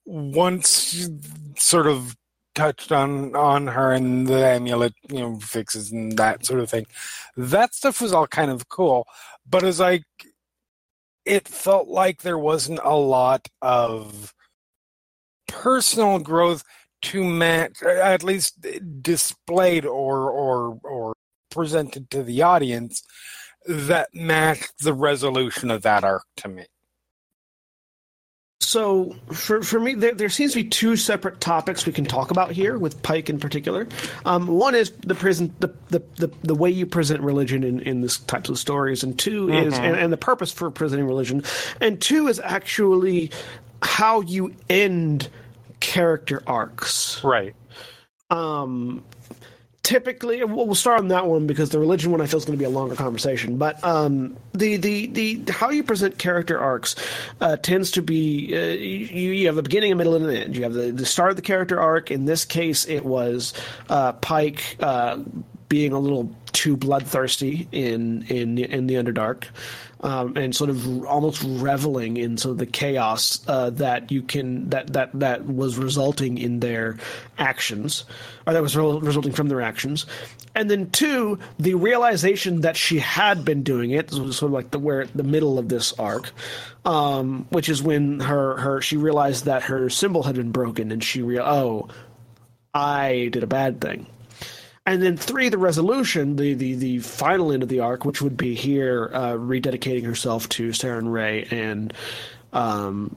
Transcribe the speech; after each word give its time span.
once 0.04 0.92
you 0.92 1.18
sort 1.56 1.86
of 1.86 2.14
touched 2.58 2.90
on 2.90 3.36
on 3.36 3.68
her 3.68 3.92
and 3.92 4.26
the 4.26 4.44
amulet, 4.44 4.92
you 5.08 5.20
know, 5.20 5.38
fixes 5.38 5.92
and 5.92 6.18
that 6.18 6.44
sort 6.44 6.58
of 6.58 6.68
thing. 6.68 6.86
That 7.36 7.72
stuff 7.72 8.00
was 8.00 8.12
all 8.12 8.26
kind 8.26 8.50
of 8.50 8.68
cool, 8.68 9.06
but 9.48 9.62
as 9.62 9.78
like 9.78 10.02
it 11.24 11.46
felt 11.46 11.86
like 11.86 12.22
there 12.22 12.38
wasn't 12.38 12.80
a 12.82 12.96
lot 12.96 13.46
of 13.62 14.34
personal 15.46 16.18
growth 16.18 16.64
to 17.02 17.22
match 17.22 17.80
at 17.82 18.24
least 18.24 18.66
displayed 19.02 19.86
or 19.86 20.28
or 20.28 20.80
or 20.82 21.14
presented 21.50 22.10
to 22.10 22.24
the 22.24 22.42
audience 22.42 23.04
that 23.66 24.08
matched 24.12 24.72
the 24.82 24.94
resolution 24.94 25.70
of 25.70 25.82
that 25.82 26.02
arc 26.02 26.24
to 26.36 26.48
me 26.48 26.66
So 28.68 29.16
for 29.32 29.62
for 29.62 29.80
me, 29.80 29.94
there, 29.94 30.12
there 30.12 30.28
seems 30.28 30.52
to 30.52 30.62
be 30.62 30.68
two 30.68 30.94
separate 30.94 31.40
topics 31.40 31.86
we 31.86 31.92
can 31.94 32.04
talk 32.04 32.30
about 32.30 32.50
here 32.52 32.76
with 32.76 33.02
Pike 33.02 33.30
in 33.30 33.40
particular. 33.40 33.88
Um, 34.26 34.46
one 34.46 34.74
is 34.74 34.90
the 34.90 35.14
present 35.14 35.58
the, 35.58 35.74
the, 35.88 36.02
the, 36.16 36.30
the 36.42 36.54
way 36.54 36.68
you 36.68 36.84
present 36.84 37.22
religion 37.22 37.64
in, 37.64 37.80
in 37.80 38.02
this 38.02 38.18
types 38.18 38.50
of 38.50 38.58
stories, 38.58 39.02
and 39.02 39.18
2 39.18 39.48
is 39.48 39.72
and, 39.72 39.96
and 39.96 40.12
the 40.12 40.18
purpose 40.18 40.52
for 40.52 40.70
presenting 40.70 41.06
religion, 41.06 41.44
and 41.80 41.98
two 41.98 42.28
is 42.28 42.42
actually 42.44 43.30
how 43.80 44.20
you 44.20 44.54
end 44.68 45.30
character 45.80 46.42
arcs. 46.46 47.24
right 47.24 47.56
Um, 48.28 49.02
typically, 49.88 50.44
we'll, 50.44 50.74
start 50.74 50.98
on 50.98 51.08
that 51.08 51.26
one 51.26 51.46
because 51.46 51.70
the 51.70 51.78
religion 51.78 52.12
one 52.12 52.20
I 52.20 52.26
feel 52.26 52.36
is 52.36 52.44
going 52.44 52.58
to 52.58 52.62
be 52.62 52.66
a 52.66 52.70
longer 52.70 52.94
conversation. 52.94 53.56
But 53.56 53.82
um, 53.82 54.36
the, 54.52 54.76
the 54.76 55.06
the 55.06 55.50
how 55.50 55.70
you 55.70 55.82
present 55.82 56.18
character 56.18 56.58
arcs 56.60 56.94
uh, 57.40 57.56
tends 57.56 57.92
to 57.92 58.02
be 58.02 58.54
uh, 58.54 58.74
you, 58.74 59.32
you 59.32 59.46
have 59.46 59.56
a 59.56 59.62
beginning, 59.62 59.90
a 59.90 59.94
middle, 59.94 60.14
and 60.14 60.26
an 60.26 60.36
end. 60.36 60.56
You 60.56 60.64
have 60.64 60.74
the, 60.74 60.92
the 60.92 61.06
start 61.06 61.30
of 61.30 61.36
the 61.36 61.42
character 61.42 61.80
arc. 61.80 62.10
In 62.10 62.26
this 62.26 62.44
case, 62.44 62.86
it 62.86 63.02
was 63.04 63.54
uh, 63.88 64.12
Pike. 64.12 64.76
Uh, 64.78 65.20
being 65.70 65.92
a 65.92 65.98
little 65.98 66.34
too 66.52 66.78
bloodthirsty 66.78 67.68
in 67.72 68.22
in 68.28 68.58
in 68.58 68.86
the 68.86 68.94
Underdark, 68.94 69.44
um, 70.00 70.36
and 70.36 70.54
sort 70.54 70.70
of 70.70 71.04
almost 71.04 71.42
reveling 71.44 72.16
in 72.16 72.36
sort 72.36 72.52
of 72.52 72.58
the 72.58 72.66
chaos 72.66 73.40
uh, 73.48 73.70
that 73.70 74.12
you 74.12 74.22
can 74.22 74.70
that 74.70 74.92
that 74.92 75.10
that 75.18 75.46
was 75.46 75.76
resulting 75.76 76.38
in 76.38 76.60
their 76.60 76.96
actions, 77.38 78.04
or 78.46 78.52
that 78.52 78.62
was 78.62 78.76
re- 78.76 78.98
resulting 79.00 79.32
from 79.32 79.48
their 79.48 79.60
actions, 79.60 80.06
and 80.54 80.70
then 80.70 80.90
two, 80.90 81.38
the 81.58 81.74
realization 81.74 82.62
that 82.62 82.76
she 82.76 82.98
had 82.98 83.44
been 83.44 83.62
doing 83.62 83.90
it 83.90 84.08
this 84.08 84.18
was 84.18 84.36
sort 84.36 84.50
of 84.50 84.54
like 84.54 84.70
the 84.70 84.78
where 84.78 85.06
the 85.14 85.24
middle 85.24 85.58
of 85.58 85.68
this 85.68 85.92
arc, 85.94 86.30
um, 86.84 87.46
which 87.50 87.68
is 87.68 87.82
when 87.82 88.20
her 88.20 88.56
her 88.58 88.80
she 88.80 88.96
realized 88.96 89.46
that 89.46 89.64
her 89.64 89.90
symbol 89.90 90.22
had 90.22 90.36
been 90.36 90.52
broken, 90.52 90.92
and 90.92 91.02
she 91.02 91.22
real 91.22 91.42
oh, 91.44 91.88
I 92.72 93.28
did 93.32 93.42
a 93.42 93.48
bad 93.48 93.80
thing. 93.80 94.06
And 94.88 95.02
then 95.02 95.18
three, 95.18 95.50
the 95.50 95.58
resolution, 95.58 96.36
the, 96.36 96.54
the, 96.54 96.72
the 96.72 96.98
final 97.00 97.52
end 97.52 97.62
of 97.62 97.68
the 97.68 97.80
arc, 97.80 98.06
which 98.06 98.22
would 98.22 98.38
be 98.38 98.54
here 98.54 99.10
uh, 99.12 99.32
rededicating 99.32 100.06
herself 100.06 100.48
to 100.50 100.70
Sarenrae 100.70 101.52
and 101.52 101.92
um, 102.54 103.14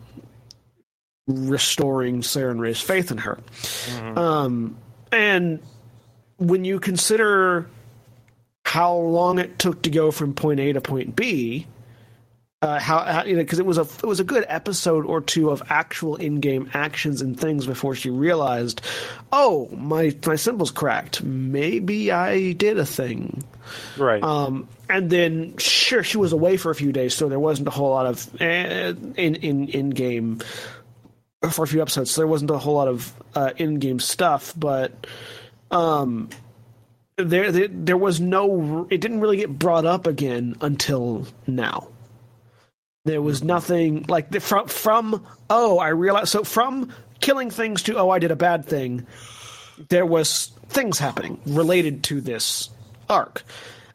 restoring 1.28 2.24
Sarenrae's 2.24 2.82
faith 2.82 3.10
in 3.10 3.20
her. 3.20 3.40
Um, 4.18 4.78
and 5.14 5.62
when 6.40 6.66
you 6.66 6.78
consider 6.82 7.70
how 8.66 8.94
long 8.94 9.40
it 9.40 9.58
took 9.58 9.84
to 9.84 9.90
go 9.90 10.12
from 10.12 10.34
point 10.34 10.60
A 10.60 10.74
to 10.74 10.82
point 10.82 11.16
B, 11.16 11.68
uh, 12.62 12.80
how, 12.80 13.00
how 13.00 13.24
you 13.24 13.36
know 13.36 13.42
because 13.42 13.58
it 13.58 13.66
was 13.66 13.80
a 13.80 13.82
it 13.82 14.06
was 14.06 14.20
a 14.20 14.24
good 14.24 14.46
episode 14.48 15.06
or 15.06 15.20
two 15.20 15.50
of 15.50 15.64
actual 15.70 16.16
in-game 16.16 16.70
actions 16.74 17.22
and 17.22 17.40
things 17.40 17.66
before 17.66 17.96
she 17.96 18.12
realized, 18.12 18.82
oh 19.32 19.68
my 19.70 20.16
my 20.26 20.36
symbol's 20.36 20.70
cracked. 20.70 21.24
Maybe 21.24 22.12
I 22.12 22.52
did 22.54 22.78
a 22.78 22.86
thing. 22.86 23.44
right 23.98 24.22
Um, 24.22 24.68
and 24.90 25.10
then 25.10 25.58
sure 25.58 26.04
she 26.04 26.18
was 26.18 26.34
away 26.34 26.58
for 26.58 26.70
a 26.70 26.76
few 26.76 26.92
days, 26.92 27.16
so 27.16 27.30
there 27.30 27.40
wasn't 27.40 27.68
a 27.68 27.72
whole 27.72 27.90
lot 27.90 28.06
of 28.06 28.42
uh, 28.42 28.94
in 29.16 29.36
in 29.36 29.68
in 29.70 29.90
game 29.90 30.42
for 31.50 31.64
a 31.64 31.68
few 31.68 31.82
episodes. 31.82 32.12
So 32.12 32.22
there 32.22 32.28
wasn't 32.28 32.52
a 32.52 32.60
whole 32.60 32.76
lot 32.76 32.88
of 32.88 33.12
uh, 33.34 33.52
in 33.58 33.80
game 33.80 34.00
stuff, 34.00 34.54
but 34.56 35.08
um, 35.72 36.30
there, 37.16 37.52
there 37.52 37.68
there 37.70 37.98
was 37.98 38.20
no. 38.20 38.86
It 38.92 39.02
didn't 39.02 39.22
really 39.22 39.38
get 39.38 39.58
brought 39.58 39.86
up 39.86 40.06
again 40.06 40.58
until 40.62 41.26
now. 41.48 41.88
There 43.04 43.22
was 43.22 43.44
nothing 43.44 44.06
like 44.08 44.30
the, 44.30 44.40
from 44.40 44.68
from 44.68 45.26
oh 45.50 45.80
I 45.80 45.90
realized 45.90 46.30
so 46.30 46.44
from 46.44 46.94
killing 47.20 47.50
things 47.50 47.82
to 47.84 47.98
oh 47.98 48.10
I 48.10 48.20
did 48.20 48.32
a 48.32 48.36
bad 48.36 48.66
thing. 48.66 49.08
There 49.90 50.06
was 50.06 50.52
things 50.70 51.00
happening 51.00 51.40
related 51.48 52.04
to 52.06 52.22
this 52.22 52.70
arc, 53.10 53.44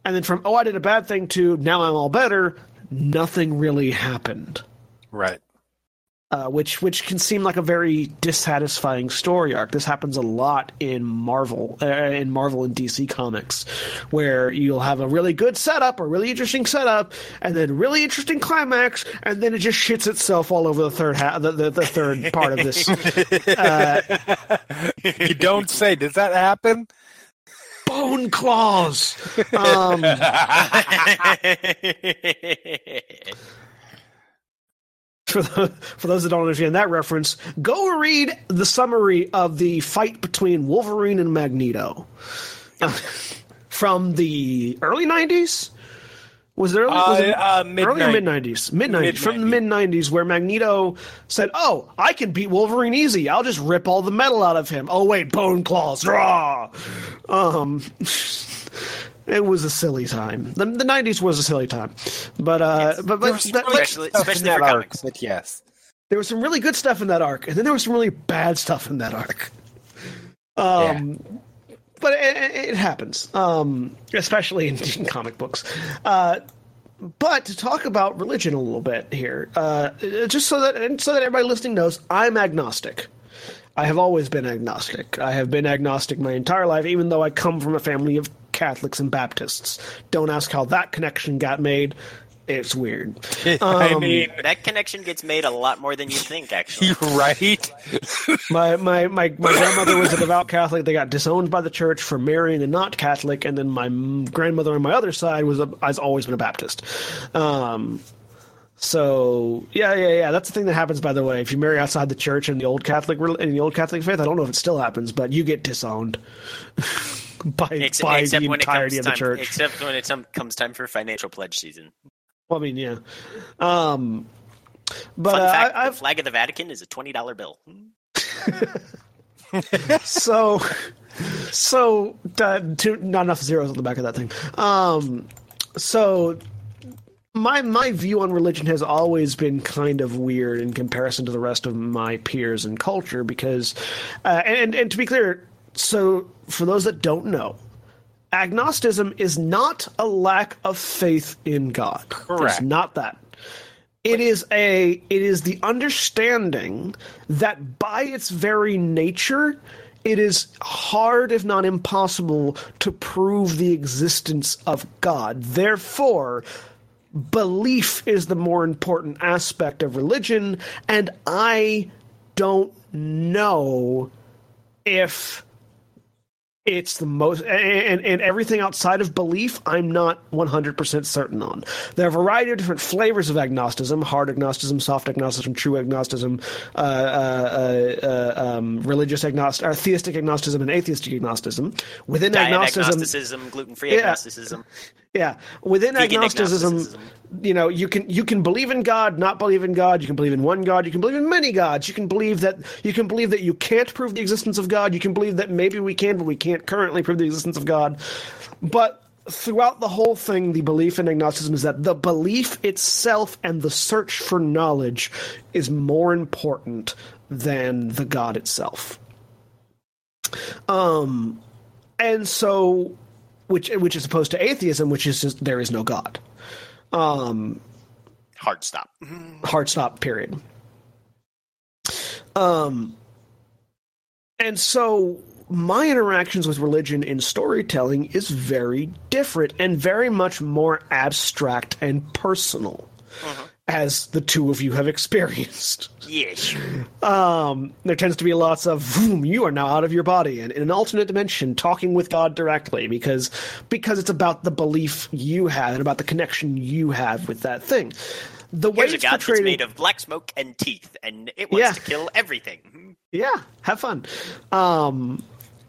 and 0.05 0.15
then 0.15 0.25
from 0.25 0.43
oh 0.45 0.55
I 0.57 0.65
did 0.65 0.75
a 0.75 0.81
bad 0.81 1.07
thing 1.07 1.29
to 1.29 1.57
now 1.57 1.83
I'm 1.83 1.95
all 1.95 2.09
better. 2.09 2.57
Nothing 2.91 3.59
really 3.59 3.93
happened 3.93 4.63
right 5.13 5.41
uh, 6.33 6.49
which 6.49 6.83
which 6.83 7.05
can 7.05 7.19
seem 7.19 7.45
like 7.45 7.57
a 7.57 7.63
very 7.63 8.07
dissatisfying 8.21 9.11
story 9.11 9.55
arc. 9.55 9.71
This 9.71 9.85
happens 9.85 10.17
a 10.17 10.23
lot 10.23 10.73
in 10.81 11.05
Marvel, 11.05 11.79
uh, 11.81 11.87
in 11.87 12.33
Marvel 12.33 12.65
and 12.65 12.75
DC 12.75 13.09
comics, 13.09 13.65
where 14.11 14.51
you'll 14.51 14.81
have 14.81 15.01
a 15.01 15.07
really 15.07 15.33
good 15.33 15.57
setup, 15.57 16.01
a 16.01 16.07
really 16.07 16.31
interesting 16.31 16.67
setup, 16.67 17.13
and 17.41 17.55
then 17.55 17.77
really 17.77 18.03
interesting 18.03 18.41
climax, 18.41 19.05
and 19.23 19.41
then 19.41 19.55
it 19.55 19.59
just 19.59 19.79
shits 19.79 20.09
itself 20.09 20.51
all 20.51 20.67
over 20.67 20.83
the 20.83 20.91
third 20.91 21.17
ha- 21.17 21.39
the, 21.39 21.53
the, 21.53 21.71
the 21.71 21.87
third 21.87 22.33
part 22.33 22.59
of 22.59 22.65
this. 22.65 22.89
Uh, 23.47 24.19
you 25.21 25.35
don't 25.35 25.71
say 25.71 25.95
does 25.95 26.15
that 26.15 26.35
happen 26.35 26.89
bone 27.87 28.31
claws. 28.31 29.17
Um, 29.53 30.03
for, 35.31 35.43
the, 35.43 35.69
for 35.97 36.07
those 36.07 36.23
that 36.23 36.29
don't 36.29 36.43
understand 36.43 36.75
that 36.77 36.89
reference, 36.89 37.37
go 37.61 37.99
read 37.99 38.31
the 38.49 38.65
summary 38.65 39.29
of 39.33 39.59
the 39.59 39.81
fight 39.81 40.21
between 40.21 40.69
Wolverine 40.69 41.19
and 41.19 41.33
Magneto 41.33 42.07
uh, 42.81 42.89
from 43.69 44.15
the 44.15 44.79
early 44.83 45.05
'90s. 45.05 45.71
Was 46.55 46.75
it 46.75 46.79
early? 46.79 46.93
was 46.93 47.21
Uh, 47.21 47.33
uh, 47.37 47.65
mid- 47.67 47.87
early 47.87 48.03
or 48.03 48.13
mid 48.13 48.25
'90s? 48.25 48.73
Mid 48.73 48.91
'90s. 48.93 49.19
From 49.19 49.41
the 49.41 49.47
mid 49.47 49.65
'90s, 49.65 50.11
where 50.11 50.25
Magneto 50.25 50.95
said, 51.27 51.51
"Oh, 51.55 51.93
I 51.99 52.13
can 52.13 52.31
beat 52.31 52.47
Wolverine 52.49 52.95
easy. 52.95 53.29
I'll 53.29 53.43
just 53.43 53.59
rip 53.59 53.89
all 53.89 54.03
the 54.03 54.13
metal 54.13 54.45
out 54.45 54.57
of 54.57 54.69
him." 54.69 54.89
Oh 54.91 55.05
wait, 55.05 55.33
bone 55.33 55.65
claws. 55.65 56.07
Rah! 56.07 56.71
Um. 57.29 57.83
It 59.27 59.45
was 59.45 59.65
a 59.65 59.71
silly 59.71 60.07
time. 60.07 60.53
The, 60.55 60.65
the 60.67 60.85
'90s 60.85 61.21
was 61.21 61.39
a 61.39 61.43
silly 61.43 61.67
time, 61.67 61.95
but 62.39 62.63
uh, 62.63 62.95
but 63.05 63.19
but, 63.19 63.21
There 63.21 63.33
was 63.33 63.51
but- 63.51 63.63
really 63.67 63.73
but- 63.75 63.83
especially- 63.83 64.09
stuff 64.11 64.21
especially 64.23 64.45
that 64.45 64.59
for 64.59 64.65
arc, 64.65 64.73
comics. 64.75 65.03
But 65.03 65.23
yes, 65.23 65.63
there 66.11 66.19
was 66.19 66.29
some 66.29 66.41
really 66.41 66.61
good 66.61 66.77
stuff 66.77 67.01
in 67.03 67.09
that 67.09 67.23
arc, 67.23 67.49
and 67.49 67.57
then 67.57 67.65
there 67.65 67.73
was 67.73 67.83
some 67.85 67.93
really 67.93 68.11
bad 68.11 68.59
stuff 68.59 68.89
in 68.89 68.99
that 68.99 69.15
arc. 69.15 69.51
Um, 70.57 71.41
but 72.01 72.13
it, 72.15 72.37
it 72.37 72.69
it 72.71 72.77
happens, 72.77 73.29
um, 73.35 73.97
especially 74.15 74.69
in, 74.69 74.77
in 74.99 75.05
comic 75.07 75.37
books. 75.39 75.65
Uh, 76.05 76.41
but 77.19 77.45
to 77.47 77.57
talk 77.57 77.85
about 77.85 78.19
religion 78.21 78.55
a 78.55 78.61
little 78.61 78.81
bit 78.81 79.13
here, 79.13 79.51
uh, 79.55 79.91
just 80.29 80.47
so 80.49 80.61
that 80.61 80.77
and 80.77 81.01
so 81.01 81.13
that 81.13 81.23
everybody 81.23 81.45
listening 81.49 81.75
knows, 81.75 82.01
I'm 82.11 82.37
agnostic. 82.37 83.07
I 83.77 83.85
have 83.87 83.99
always 83.99 84.31
been 84.31 84.47
agnostic. 84.47 85.19
I 85.19 85.33
have 85.33 85.51
been 85.51 85.67
agnostic 85.67 86.19
my 86.19 86.33
entire 86.33 86.67
life, 86.67 86.87
even 86.87 87.11
though 87.11 87.23
I 87.23 87.29
come 87.29 87.61
from 87.61 87.75
a 87.75 87.79
family 87.79 88.17
of 88.17 88.31
Catholics 88.57 88.99
and 88.99 89.11
Baptists. 89.11 89.79
Don't 90.11 90.31
ask 90.31 90.51
how 90.51 90.65
that 90.67 90.91
connection 90.91 91.39
got 91.39 91.61
made. 91.61 91.95
It's 92.49 92.75
weird. 92.77 93.19
I 93.61 93.95
Um, 93.95 94.01
mean, 94.03 94.31
that 94.43 94.63
connection 94.63 95.03
gets 95.03 95.25
made 95.25 95.45
a 95.45 95.51
lot 95.51 95.81
more 95.81 95.97
than 95.97 96.11
you 96.11 96.17
think, 96.17 96.53
actually. 96.53 96.89
you're 96.89 96.97
right. 97.19 97.73
My, 98.51 98.77
my 98.77 99.09
my 99.09 99.29
my 99.39 99.53
grandmother 99.53 99.97
was 99.99 100.13
a 100.13 100.17
devout 100.17 100.47
Catholic. 100.47 100.85
They 100.85 100.93
got 100.93 101.11
disowned 101.11 101.51
by 101.51 101.61
the 101.61 101.71
church 101.71 102.01
for 102.01 102.19
marrying 102.19 102.63
a 102.63 102.67
not 102.69 102.97
Catholic, 102.97 103.45
and 103.45 103.59
then 103.59 103.69
my 103.69 103.89
grandmother 104.31 104.75
on 104.75 104.83
my 104.83 104.93
other 104.93 105.11
side 105.13 105.45
was 105.45 105.59
a, 105.59 105.69
has 105.83 105.99
always 105.99 106.27
been 106.27 106.35
a 106.35 106.39
Baptist. 106.39 106.83
Um, 107.35 108.01
so 108.77 109.67
yeah, 109.73 109.95
yeah, 109.95 110.09
yeah. 110.13 110.31
That's 110.31 110.49
the 110.49 110.55
thing 110.55 110.67
that 110.67 110.75
happens. 110.75 111.01
By 111.01 111.13
the 111.13 111.25
way, 111.25 111.41
if 111.41 111.51
you 111.51 111.59
marry 111.59 111.79
outside 111.81 112.09
the 112.09 112.15
church 112.15 112.49
and 112.49 112.61
the 112.61 112.67
old 112.67 112.85
Catholic 112.85 113.19
in 113.41 113.51
the 113.51 113.59
old 113.61 113.75
Catholic 113.75 114.05
faith, 114.05 114.21
I 114.21 114.25
don't 114.25 114.37
know 114.37 114.45
if 114.45 114.51
it 114.51 114.57
still 114.57 114.79
happens, 114.79 115.11
but 115.11 115.33
you 115.33 115.43
get 115.43 115.65
disowned 115.65 116.19
by 117.57 117.69
Ex- 117.71 118.01
by 118.01 118.19
except 118.21 118.43
the 118.43 118.49
when 118.49 118.61
it 118.61 118.67
comes 118.67 118.75
entirety 118.75 118.99
of 118.99 119.05
the 119.05 119.11
time, 119.11 119.19
church. 119.19 119.41
except 119.41 119.81
when 119.81 119.95
it 119.95 120.11
comes 120.33 120.55
time 120.57 120.75
for 120.75 120.87
financial 120.87 121.29
pledge 121.29 121.59
season. 121.59 121.93
Well, 122.49 122.59
I 122.59 122.63
mean, 122.63 122.77
yeah. 122.77 122.97
Um, 123.61 124.27
but 125.17 125.33
Fun 125.33 125.43
uh, 125.43 125.53
fact: 125.53 125.77
I, 125.77 125.87
I've 125.87 125.93
the 125.95 125.99
flag 125.99 126.19
of 126.19 126.25
the 126.25 126.31
Vatican 126.33 126.71
is 126.71 126.83
a 126.83 126.87
twenty 126.87 127.13
dollar 127.13 127.35
bill. 127.35 127.59
so 130.03 130.61
so 131.51 132.19
uh, 132.41 132.61
two, 132.77 132.97
not 132.97 133.23
enough 133.23 133.41
zeros 133.41 133.71
on 133.71 133.77
the 133.77 133.83
back 133.83 133.97
of 133.97 134.03
that 134.03 134.15
thing 134.15 134.31
um 134.59 135.27
so 135.77 136.39
my 137.35 137.63
my 137.63 137.93
view 137.93 138.21
on 138.21 138.33
religion 138.33 138.67
has 138.67 138.83
always 138.83 139.37
been 139.37 139.61
kind 139.61 140.01
of 140.01 140.17
weird 140.17 140.61
in 140.61 140.73
comparison 140.73 141.25
to 141.27 141.33
the 141.33 141.39
rest 141.39 141.67
of 141.67 141.75
my 141.75 142.17
peers 142.19 142.65
and 142.65 142.79
culture 142.81 143.25
because 143.25 143.75
uh, 144.25 144.43
and 144.45 144.75
and 144.75 144.91
to 144.91 144.97
be 144.97 145.07
clear 145.07 145.47
so 145.77 146.29
for 146.49 146.65
those 146.65 146.85
that 146.85 147.03
don't 147.03 147.27
know 147.27 147.57
agnosticism 148.33 149.15
is 149.19 149.39
not 149.39 149.89
a 149.99 150.07
lack 150.07 150.57
of 150.65 150.77
faith 150.77 151.37
in 151.45 151.71
god. 151.71 152.05
It's 152.11 152.15
Correct. 152.15 152.63
not 152.63 152.95
that. 152.95 153.17
It 154.05 154.21
is 154.21 154.45
a 154.53 155.03
it 155.11 155.23
is 155.23 155.43
the 155.43 155.59
understanding 155.63 156.95
that 157.29 157.79
by 157.79 158.03
its 158.03 158.31
very 158.31 158.79
nature 158.79 159.59
it 160.05 160.21
is 160.21 160.47
hard 160.63 161.33
if 161.33 161.45
not 161.45 161.65
impossible 161.65 162.57
to 162.79 162.93
prove 162.93 163.57
the 163.57 163.73
existence 163.73 164.59
of 164.67 164.87
god. 165.01 165.43
Therefore 165.43 166.45
belief 167.31 168.07
is 168.07 168.27
the 168.27 168.37
more 168.37 168.63
important 168.63 169.17
aspect 169.23 169.83
of 169.83 169.97
religion 169.97 170.59
and 170.87 171.09
i 171.27 171.91
don't 172.35 172.71
know 172.93 174.11
if 174.85 175.46
it's 176.67 176.99
the 176.99 177.07
most 177.07 177.43
and, 177.43 178.05
and 178.05 178.21
everything 178.21 178.61
outside 178.61 179.01
of 179.01 179.15
belief 179.15 179.61
i'm 179.67 179.91
not 179.91 180.29
100% 180.33 181.07
certain 181.07 181.43
on 181.43 181.63
there 181.95 182.07
are 182.07 182.09
a 182.09 182.13
variety 182.13 182.51
of 182.51 182.59
different 182.59 182.81
flavors 182.81 183.31
of 183.31 183.37
agnosticism 183.37 184.03
hard 184.03 184.29
agnosticism 184.29 184.81
soft 184.81 185.09
agnosticism 185.09 185.55
true 185.55 185.77
agnosticism 185.77 186.41
uh, 186.75 186.79
uh, 186.79 186.83
uh, 186.83 188.07
uh, 188.07 188.57
um, 188.57 188.81
religious 188.83 189.25
agnosticism 189.25 189.71
or 189.71 189.75
theistic 189.75 190.17
agnosticism 190.17 190.61
and 190.61 190.71
atheistic 190.71 191.13
agnosticism 191.13 191.73
within 192.07 192.33
Diet 192.33 192.53
agnosticism 192.53 192.95
agnosticism, 192.95 193.49
gluten 193.51 193.75
free 193.75 193.93
Yeah. 193.93 193.99
agnosticism. 194.01 194.65
Yeah, 195.17 195.37
within 195.63 195.97
agnosticism, 195.97 196.75
agnosticism. 196.75 197.01
you 197.43 197.55
know, 197.55 197.69
you 197.69 197.89
can 197.89 198.09
you 198.09 198.25
can 198.25 198.43
believe 198.43 198.71
in 198.71 198.83
God, 198.83 199.19
not 199.19 199.39
believe 199.39 199.65
in 199.65 199.73
God. 199.73 200.01
You 200.01 200.07
can 200.07 200.17
believe 200.17 200.33
in 200.33 200.43
one 200.43 200.63
God. 200.63 200.87
You 200.87 200.93
can 200.93 201.01
believe 201.01 201.17
in 201.17 201.29
many 201.29 201.53
gods. 201.53 201.89
You 201.89 201.95
can 201.95 202.07
believe 202.07 202.41
that 202.41 202.59
you 202.85 202.93
can 202.93 203.09
believe 203.09 203.31
that 203.31 203.41
you 203.41 203.55
can't 203.55 203.93
prove 203.93 204.15
the 204.15 204.21
existence 204.21 204.59
of 204.59 204.69
God. 204.69 204.95
You 204.95 205.01
can 205.01 205.15
believe 205.15 205.37
that 205.37 205.51
maybe 205.51 205.81
we 205.81 205.95
can, 205.95 206.19
but 206.19 206.25
we 206.25 206.37
can't 206.37 206.67
currently 206.67 207.03
prove 207.03 207.19
the 207.19 207.25
existence 207.25 207.57
of 207.57 207.65
God. 207.65 208.01
But 208.63 209.03
throughout 209.31 209.81
the 209.81 209.89
whole 209.89 210.17
thing, 210.17 210.53
the 210.53 210.61
belief 210.61 210.99
in 210.99 211.09
agnosticism 211.09 211.55
is 211.55 211.63
that 211.63 211.83
the 211.83 211.95
belief 211.95 212.59
itself 212.65 213.39
and 213.43 213.63
the 213.63 213.71
search 213.71 214.19
for 214.19 214.39
knowledge 214.39 215.11
is 215.53 215.71
more 215.71 216.13
important 216.13 216.95
than 217.31 217.89
the 217.89 218.05
God 218.05 218.37
itself. 218.37 218.99
Um, 220.69 221.41
and 221.99 222.27
so 222.27 222.97
which 223.49 223.71
which 223.71 223.97
is 223.97 224.05
opposed 224.05 224.31
to 224.33 224.43
atheism, 224.43 224.91
which 224.91 225.07
is 225.07 225.21
just 225.21 225.45
there 225.45 225.61
is 225.61 225.71
no 225.71 225.83
God. 225.83 226.19
Um, 226.93 227.61
Hard 228.37 228.63
stop. 228.65 228.91
hard 229.45 229.69
stop. 229.69 230.01
Period. 230.01 230.41
Um, 232.35 232.97
and 234.39 234.59
so 234.61 235.17
my 235.49 235.89
interactions 235.89 236.47
with 236.47 236.59
religion 236.59 237.03
in 237.03 237.21
storytelling 237.21 238.07
is 238.07 238.29
very 238.29 238.91
different 239.11 239.55
and 239.59 239.79
very 239.79 240.11
much 240.11 240.41
more 240.41 240.83
abstract 240.91 241.77
and 241.81 242.13
personal, 242.13 242.89
as 243.69 244.07
the 244.09 244.21
two 244.21 244.51
of 244.51 244.61
you 244.63 244.73
have 244.73 244.87
experienced. 244.87 245.89
Yes. 246.09 246.55
Um, 247.03 247.73
there 247.85 247.97
tends 247.97 248.17
to 248.17 248.25
be 248.25 248.33
lots 248.33 248.65
of 248.67 248.81
"Vroom, 248.81 249.25
you 249.25 249.45
are 249.45 249.51
now 249.51 249.67
out 249.67 249.83
of 249.83 249.93
your 249.93 250.05
body 250.05 250.41
and 250.41 250.53
in 250.53 250.63
an 250.63 250.71
alternate 250.71 251.07
dimension 251.09 251.55
talking 251.57 251.93
with 251.95 252.09
God 252.09 252.35
directly 252.37 252.87
because 252.87 253.31
because 253.69 253.99
it's 253.99 254.11
about 254.11 254.45
the 254.45 254.53
belief 254.53 255.09
you 255.11 255.49
have 255.49 255.73
and 255.73 255.81
about 255.81 255.99
the 255.99 256.05
connection 256.05 256.57
you 256.57 256.93
have 256.93 257.27
with 257.27 257.41
that 257.41 257.63
thing. 257.63 257.93
The 258.53 258.71
way 258.71 258.83
Here's 258.87 258.93
a 258.93 258.95
it's 258.95 259.05
god 259.05 259.21
that's 259.21 259.41
made 259.41 259.61
of 259.61 259.75
black 259.75 259.99
smoke 259.99 260.33
and 260.37 260.57
teeth, 260.57 260.97
and 261.03 261.33
it 261.37 261.51
wants 261.51 261.67
Yeah. 261.67 261.73
to 261.73 261.81
kill 261.81 262.09
everything. 262.15 262.95
yeah, 263.11 263.41
have 263.63 263.81
fun. 263.81 264.07
Um, 264.53 265.25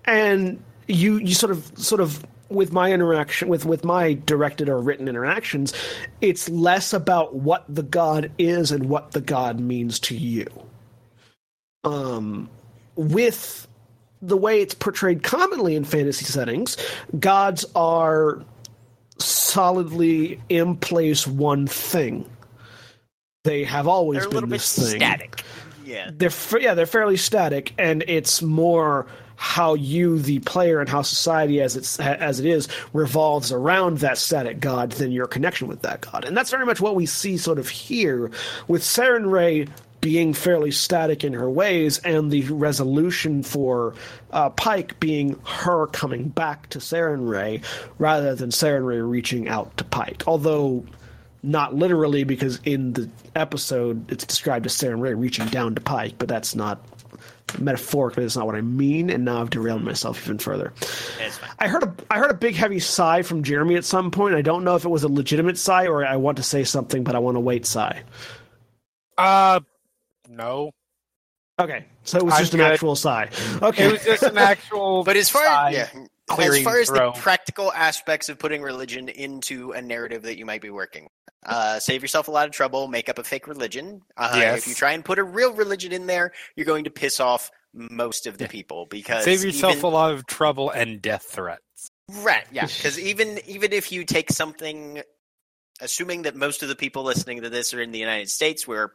and 0.06 0.62
you 0.88 1.18
you 1.18 1.34
sort 1.34 1.52
of 1.52 1.72
sort 1.76 2.00
of 2.00 2.24
with 2.50 2.72
my 2.72 2.92
interaction 2.92 3.48
with 3.48 3.66
with 3.66 3.84
my 3.84 4.14
directed 4.14 4.70
or 4.70 4.80
written 4.80 5.08
interactions, 5.08 5.74
it's 6.22 6.50
less 6.50 6.94
about 6.94 7.36
what 7.36 7.66
the 7.68 7.84
god 7.84 8.32
is 8.38 8.72
and 8.72 8.90
what 8.90 9.12
the 9.12 9.22
god 9.22 9.60
means 9.60 10.00
to 10.02 10.16
you. 10.16 10.48
Um, 11.84 12.50
with 12.96 13.68
the 14.22 14.38
way 14.38 14.62
it's 14.62 14.74
portrayed 14.74 15.24
commonly 15.24 15.76
in 15.76 15.84
fantasy 15.84 16.26
settings, 16.26 16.76
gods 17.20 17.66
are 17.76 18.44
solidly 19.20 20.42
in 20.50 20.76
place 20.76 21.28
one 21.28 21.68
thing. 21.68 22.30
They 23.44 23.64
have 23.64 23.88
always 23.88 24.20
They're 24.20 24.28
a 24.28 24.30
been 24.30 24.36
little 24.36 24.50
bit 24.50 24.56
this 24.56 24.76
thing 24.76 25.00
static. 25.00 25.44
Yeah. 25.86 26.12
they're 26.14 26.32
yeah 26.60 26.74
they're 26.74 26.86
fairly 26.86 27.16
static 27.16 27.74
and 27.78 28.04
it's 28.08 28.42
more 28.42 29.08
how 29.38 29.76
you 29.76 30.20
the 30.20 30.40
player 30.40 30.80
and 30.80 30.90
how 30.90 31.04
society 31.04 31.62
as 31.62 31.76
it's 31.76 32.00
as 32.00 32.40
it 32.40 32.46
is 32.46 32.68
revolves 32.92 33.52
around 33.52 34.00
that 34.00 34.18
static 34.18 34.60
god 34.60 34.92
than 34.94 35.12
your 35.12 35.28
connection 35.28 35.68
with 35.68 35.84
that 35.84 36.02
god. 36.02 36.26
And 36.26 36.36
that's 36.36 36.50
very 36.50 36.66
much 36.66 36.82
what 36.82 36.96
we 36.96 37.06
see 37.06 37.38
sort 37.38 37.60
of 37.60 37.70
here 37.70 38.32
with 38.68 38.82
Sarenrae 38.82 39.70
being 40.02 40.34
fairly 40.34 40.72
static 40.72 41.24
in 41.24 41.34
her 41.34 41.50
ways 41.50 42.00
and 42.00 42.32
the 42.32 42.44
resolution 42.44 43.44
for 43.44 43.94
uh, 44.32 44.50
Pike 44.50 45.00
being 45.00 45.40
her 45.44 45.88
coming 45.88 46.30
back 46.30 46.70
to 46.70 46.80
Sarenrae 46.80 47.64
rather 47.98 48.36
than 48.36 48.50
Sarenrae 48.50 49.08
reaching 49.08 49.48
out 49.48 49.76
to 49.78 49.84
Pike. 49.84 50.24
Although 50.28 50.86
not 51.44 51.76
literally 51.76 52.24
because 52.24 52.60
in 52.64 52.94
the 52.94 53.10
episode 53.36 54.12
it's 54.12 54.26
described 54.26 54.66
as 54.66 54.74
Sarenrae 54.74 55.20
reaching 55.20 55.48
down 55.48 55.76
to 55.76 55.82
Pike, 55.82 56.16
but 56.18 56.28
that's 56.28 56.56
not 56.56 56.80
metaphorically. 57.60 58.24
That's 58.24 58.36
not 58.36 58.46
what 58.46 58.56
I 58.56 58.62
mean, 58.62 59.10
and 59.10 59.26
now 59.26 59.42
I've 59.42 59.50
derailed 59.50 59.84
myself 59.84 60.22
even 60.24 60.38
further. 60.38 60.74
I 61.60 61.68
heard 61.68 61.84
a 61.84 61.94
I 62.10 62.18
heard 62.20 62.32
a 62.32 62.36
big 62.36 62.56
heavy 62.56 62.80
sigh 62.80 63.22
from 63.22 63.44
Jeremy 63.44 63.76
at 63.76 63.86
some 63.86 64.12
point. 64.12 64.36
I 64.36 64.42
don't 64.42 64.64
know 64.64 64.76
if 64.76 64.86
it 64.86 64.90
was 64.90 65.04
a 65.04 65.08
legitimate 65.08 65.58
sigh 65.58 65.88
or 65.88 66.06
I 66.06 66.16
want 66.18 66.38
to 66.38 66.44
say 66.44 66.64
something, 66.64 67.04
but 67.04 67.16
I 67.16 67.20
want 67.20 67.36
to 67.36 67.40
wait 67.42 67.66
sigh. 67.66 68.04
Uh, 69.18 69.60
no. 70.30 70.72
Okay, 71.60 71.86
so 72.04 72.20
it 72.20 72.24
was 72.24 72.36
I'm 72.36 72.40
just 72.42 72.54
an 72.54 72.62
actual 72.62 72.96
sigh. 72.96 73.30
Okay, 73.64 73.88
It 73.88 73.92
was 73.92 74.04
just 74.04 74.24
an 74.24 74.38
actual. 74.38 75.04
But 75.04 75.18
as 75.18 75.28
far 75.30 75.44
sigh. 75.46 75.72
yeah, 75.72 75.90
as 76.38 76.62
far 76.62 76.80
as 76.80 76.88
throw. 76.88 77.14
the 77.14 77.20
practical 77.20 77.74
aspects 77.74 78.30
of 78.30 78.38
putting 78.38 78.62
religion 78.62 79.10
into 79.10 79.72
a 79.72 79.82
narrative 79.82 80.22
that 80.24 80.38
you 80.38 80.46
might 80.46 80.62
be 80.62 80.70
working, 80.70 81.08
uh, 81.48 81.80
save 81.80 82.02
yourself 82.02 82.28
a 82.28 82.32
lot 82.32 82.46
of 82.48 82.52
trouble. 82.54 82.88
Make 82.88 83.10
up 83.10 83.18
a 83.20 83.24
fake 83.24 83.48
religion. 83.48 84.02
Uh, 84.16 84.34
Yes. 84.36 84.60
If 84.60 84.68
you 84.68 84.76
try 84.76 84.92
and 84.92 85.04
put 85.04 85.18
a 85.18 85.24
real 85.24 85.54
religion 85.54 85.92
in 85.92 86.06
there, 86.06 86.34
you're 86.56 86.66
going 86.66 86.84
to 86.84 86.90
piss 86.92 87.20
off 87.20 87.50
most 87.74 88.28
of 88.28 88.38
the 88.38 88.48
people 88.48 88.86
because 88.86 89.24
save 89.24 89.44
yourself 89.44 89.74
even- 89.78 89.86
a 89.86 89.90
lot 89.90 90.12
of 90.14 90.26
trouble 90.28 90.70
and 90.70 91.02
death 91.02 91.24
threats. 91.24 91.62
Right, 92.22 92.46
yeah, 92.52 92.66
because 92.78 92.98
even 93.00 93.40
even 93.48 93.74
if 93.74 93.92
you 93.92 94.04
take 94.06 94.32
something, 94.32 95.02
assuming 95.82 96.22
that 96.24 96.36
most 96.36 96.64
of 96.64 96.70
the 96.70 96.76
people 96.76 97.04
listening 97.04 97.42
to 97.42 97.50
this 97.50 97.74
are 97.74 97.82
in 97.82 97.92
the 97.92 98.00
United 98.00 98.30
States, 98.30 98.66
where 98.68 98.94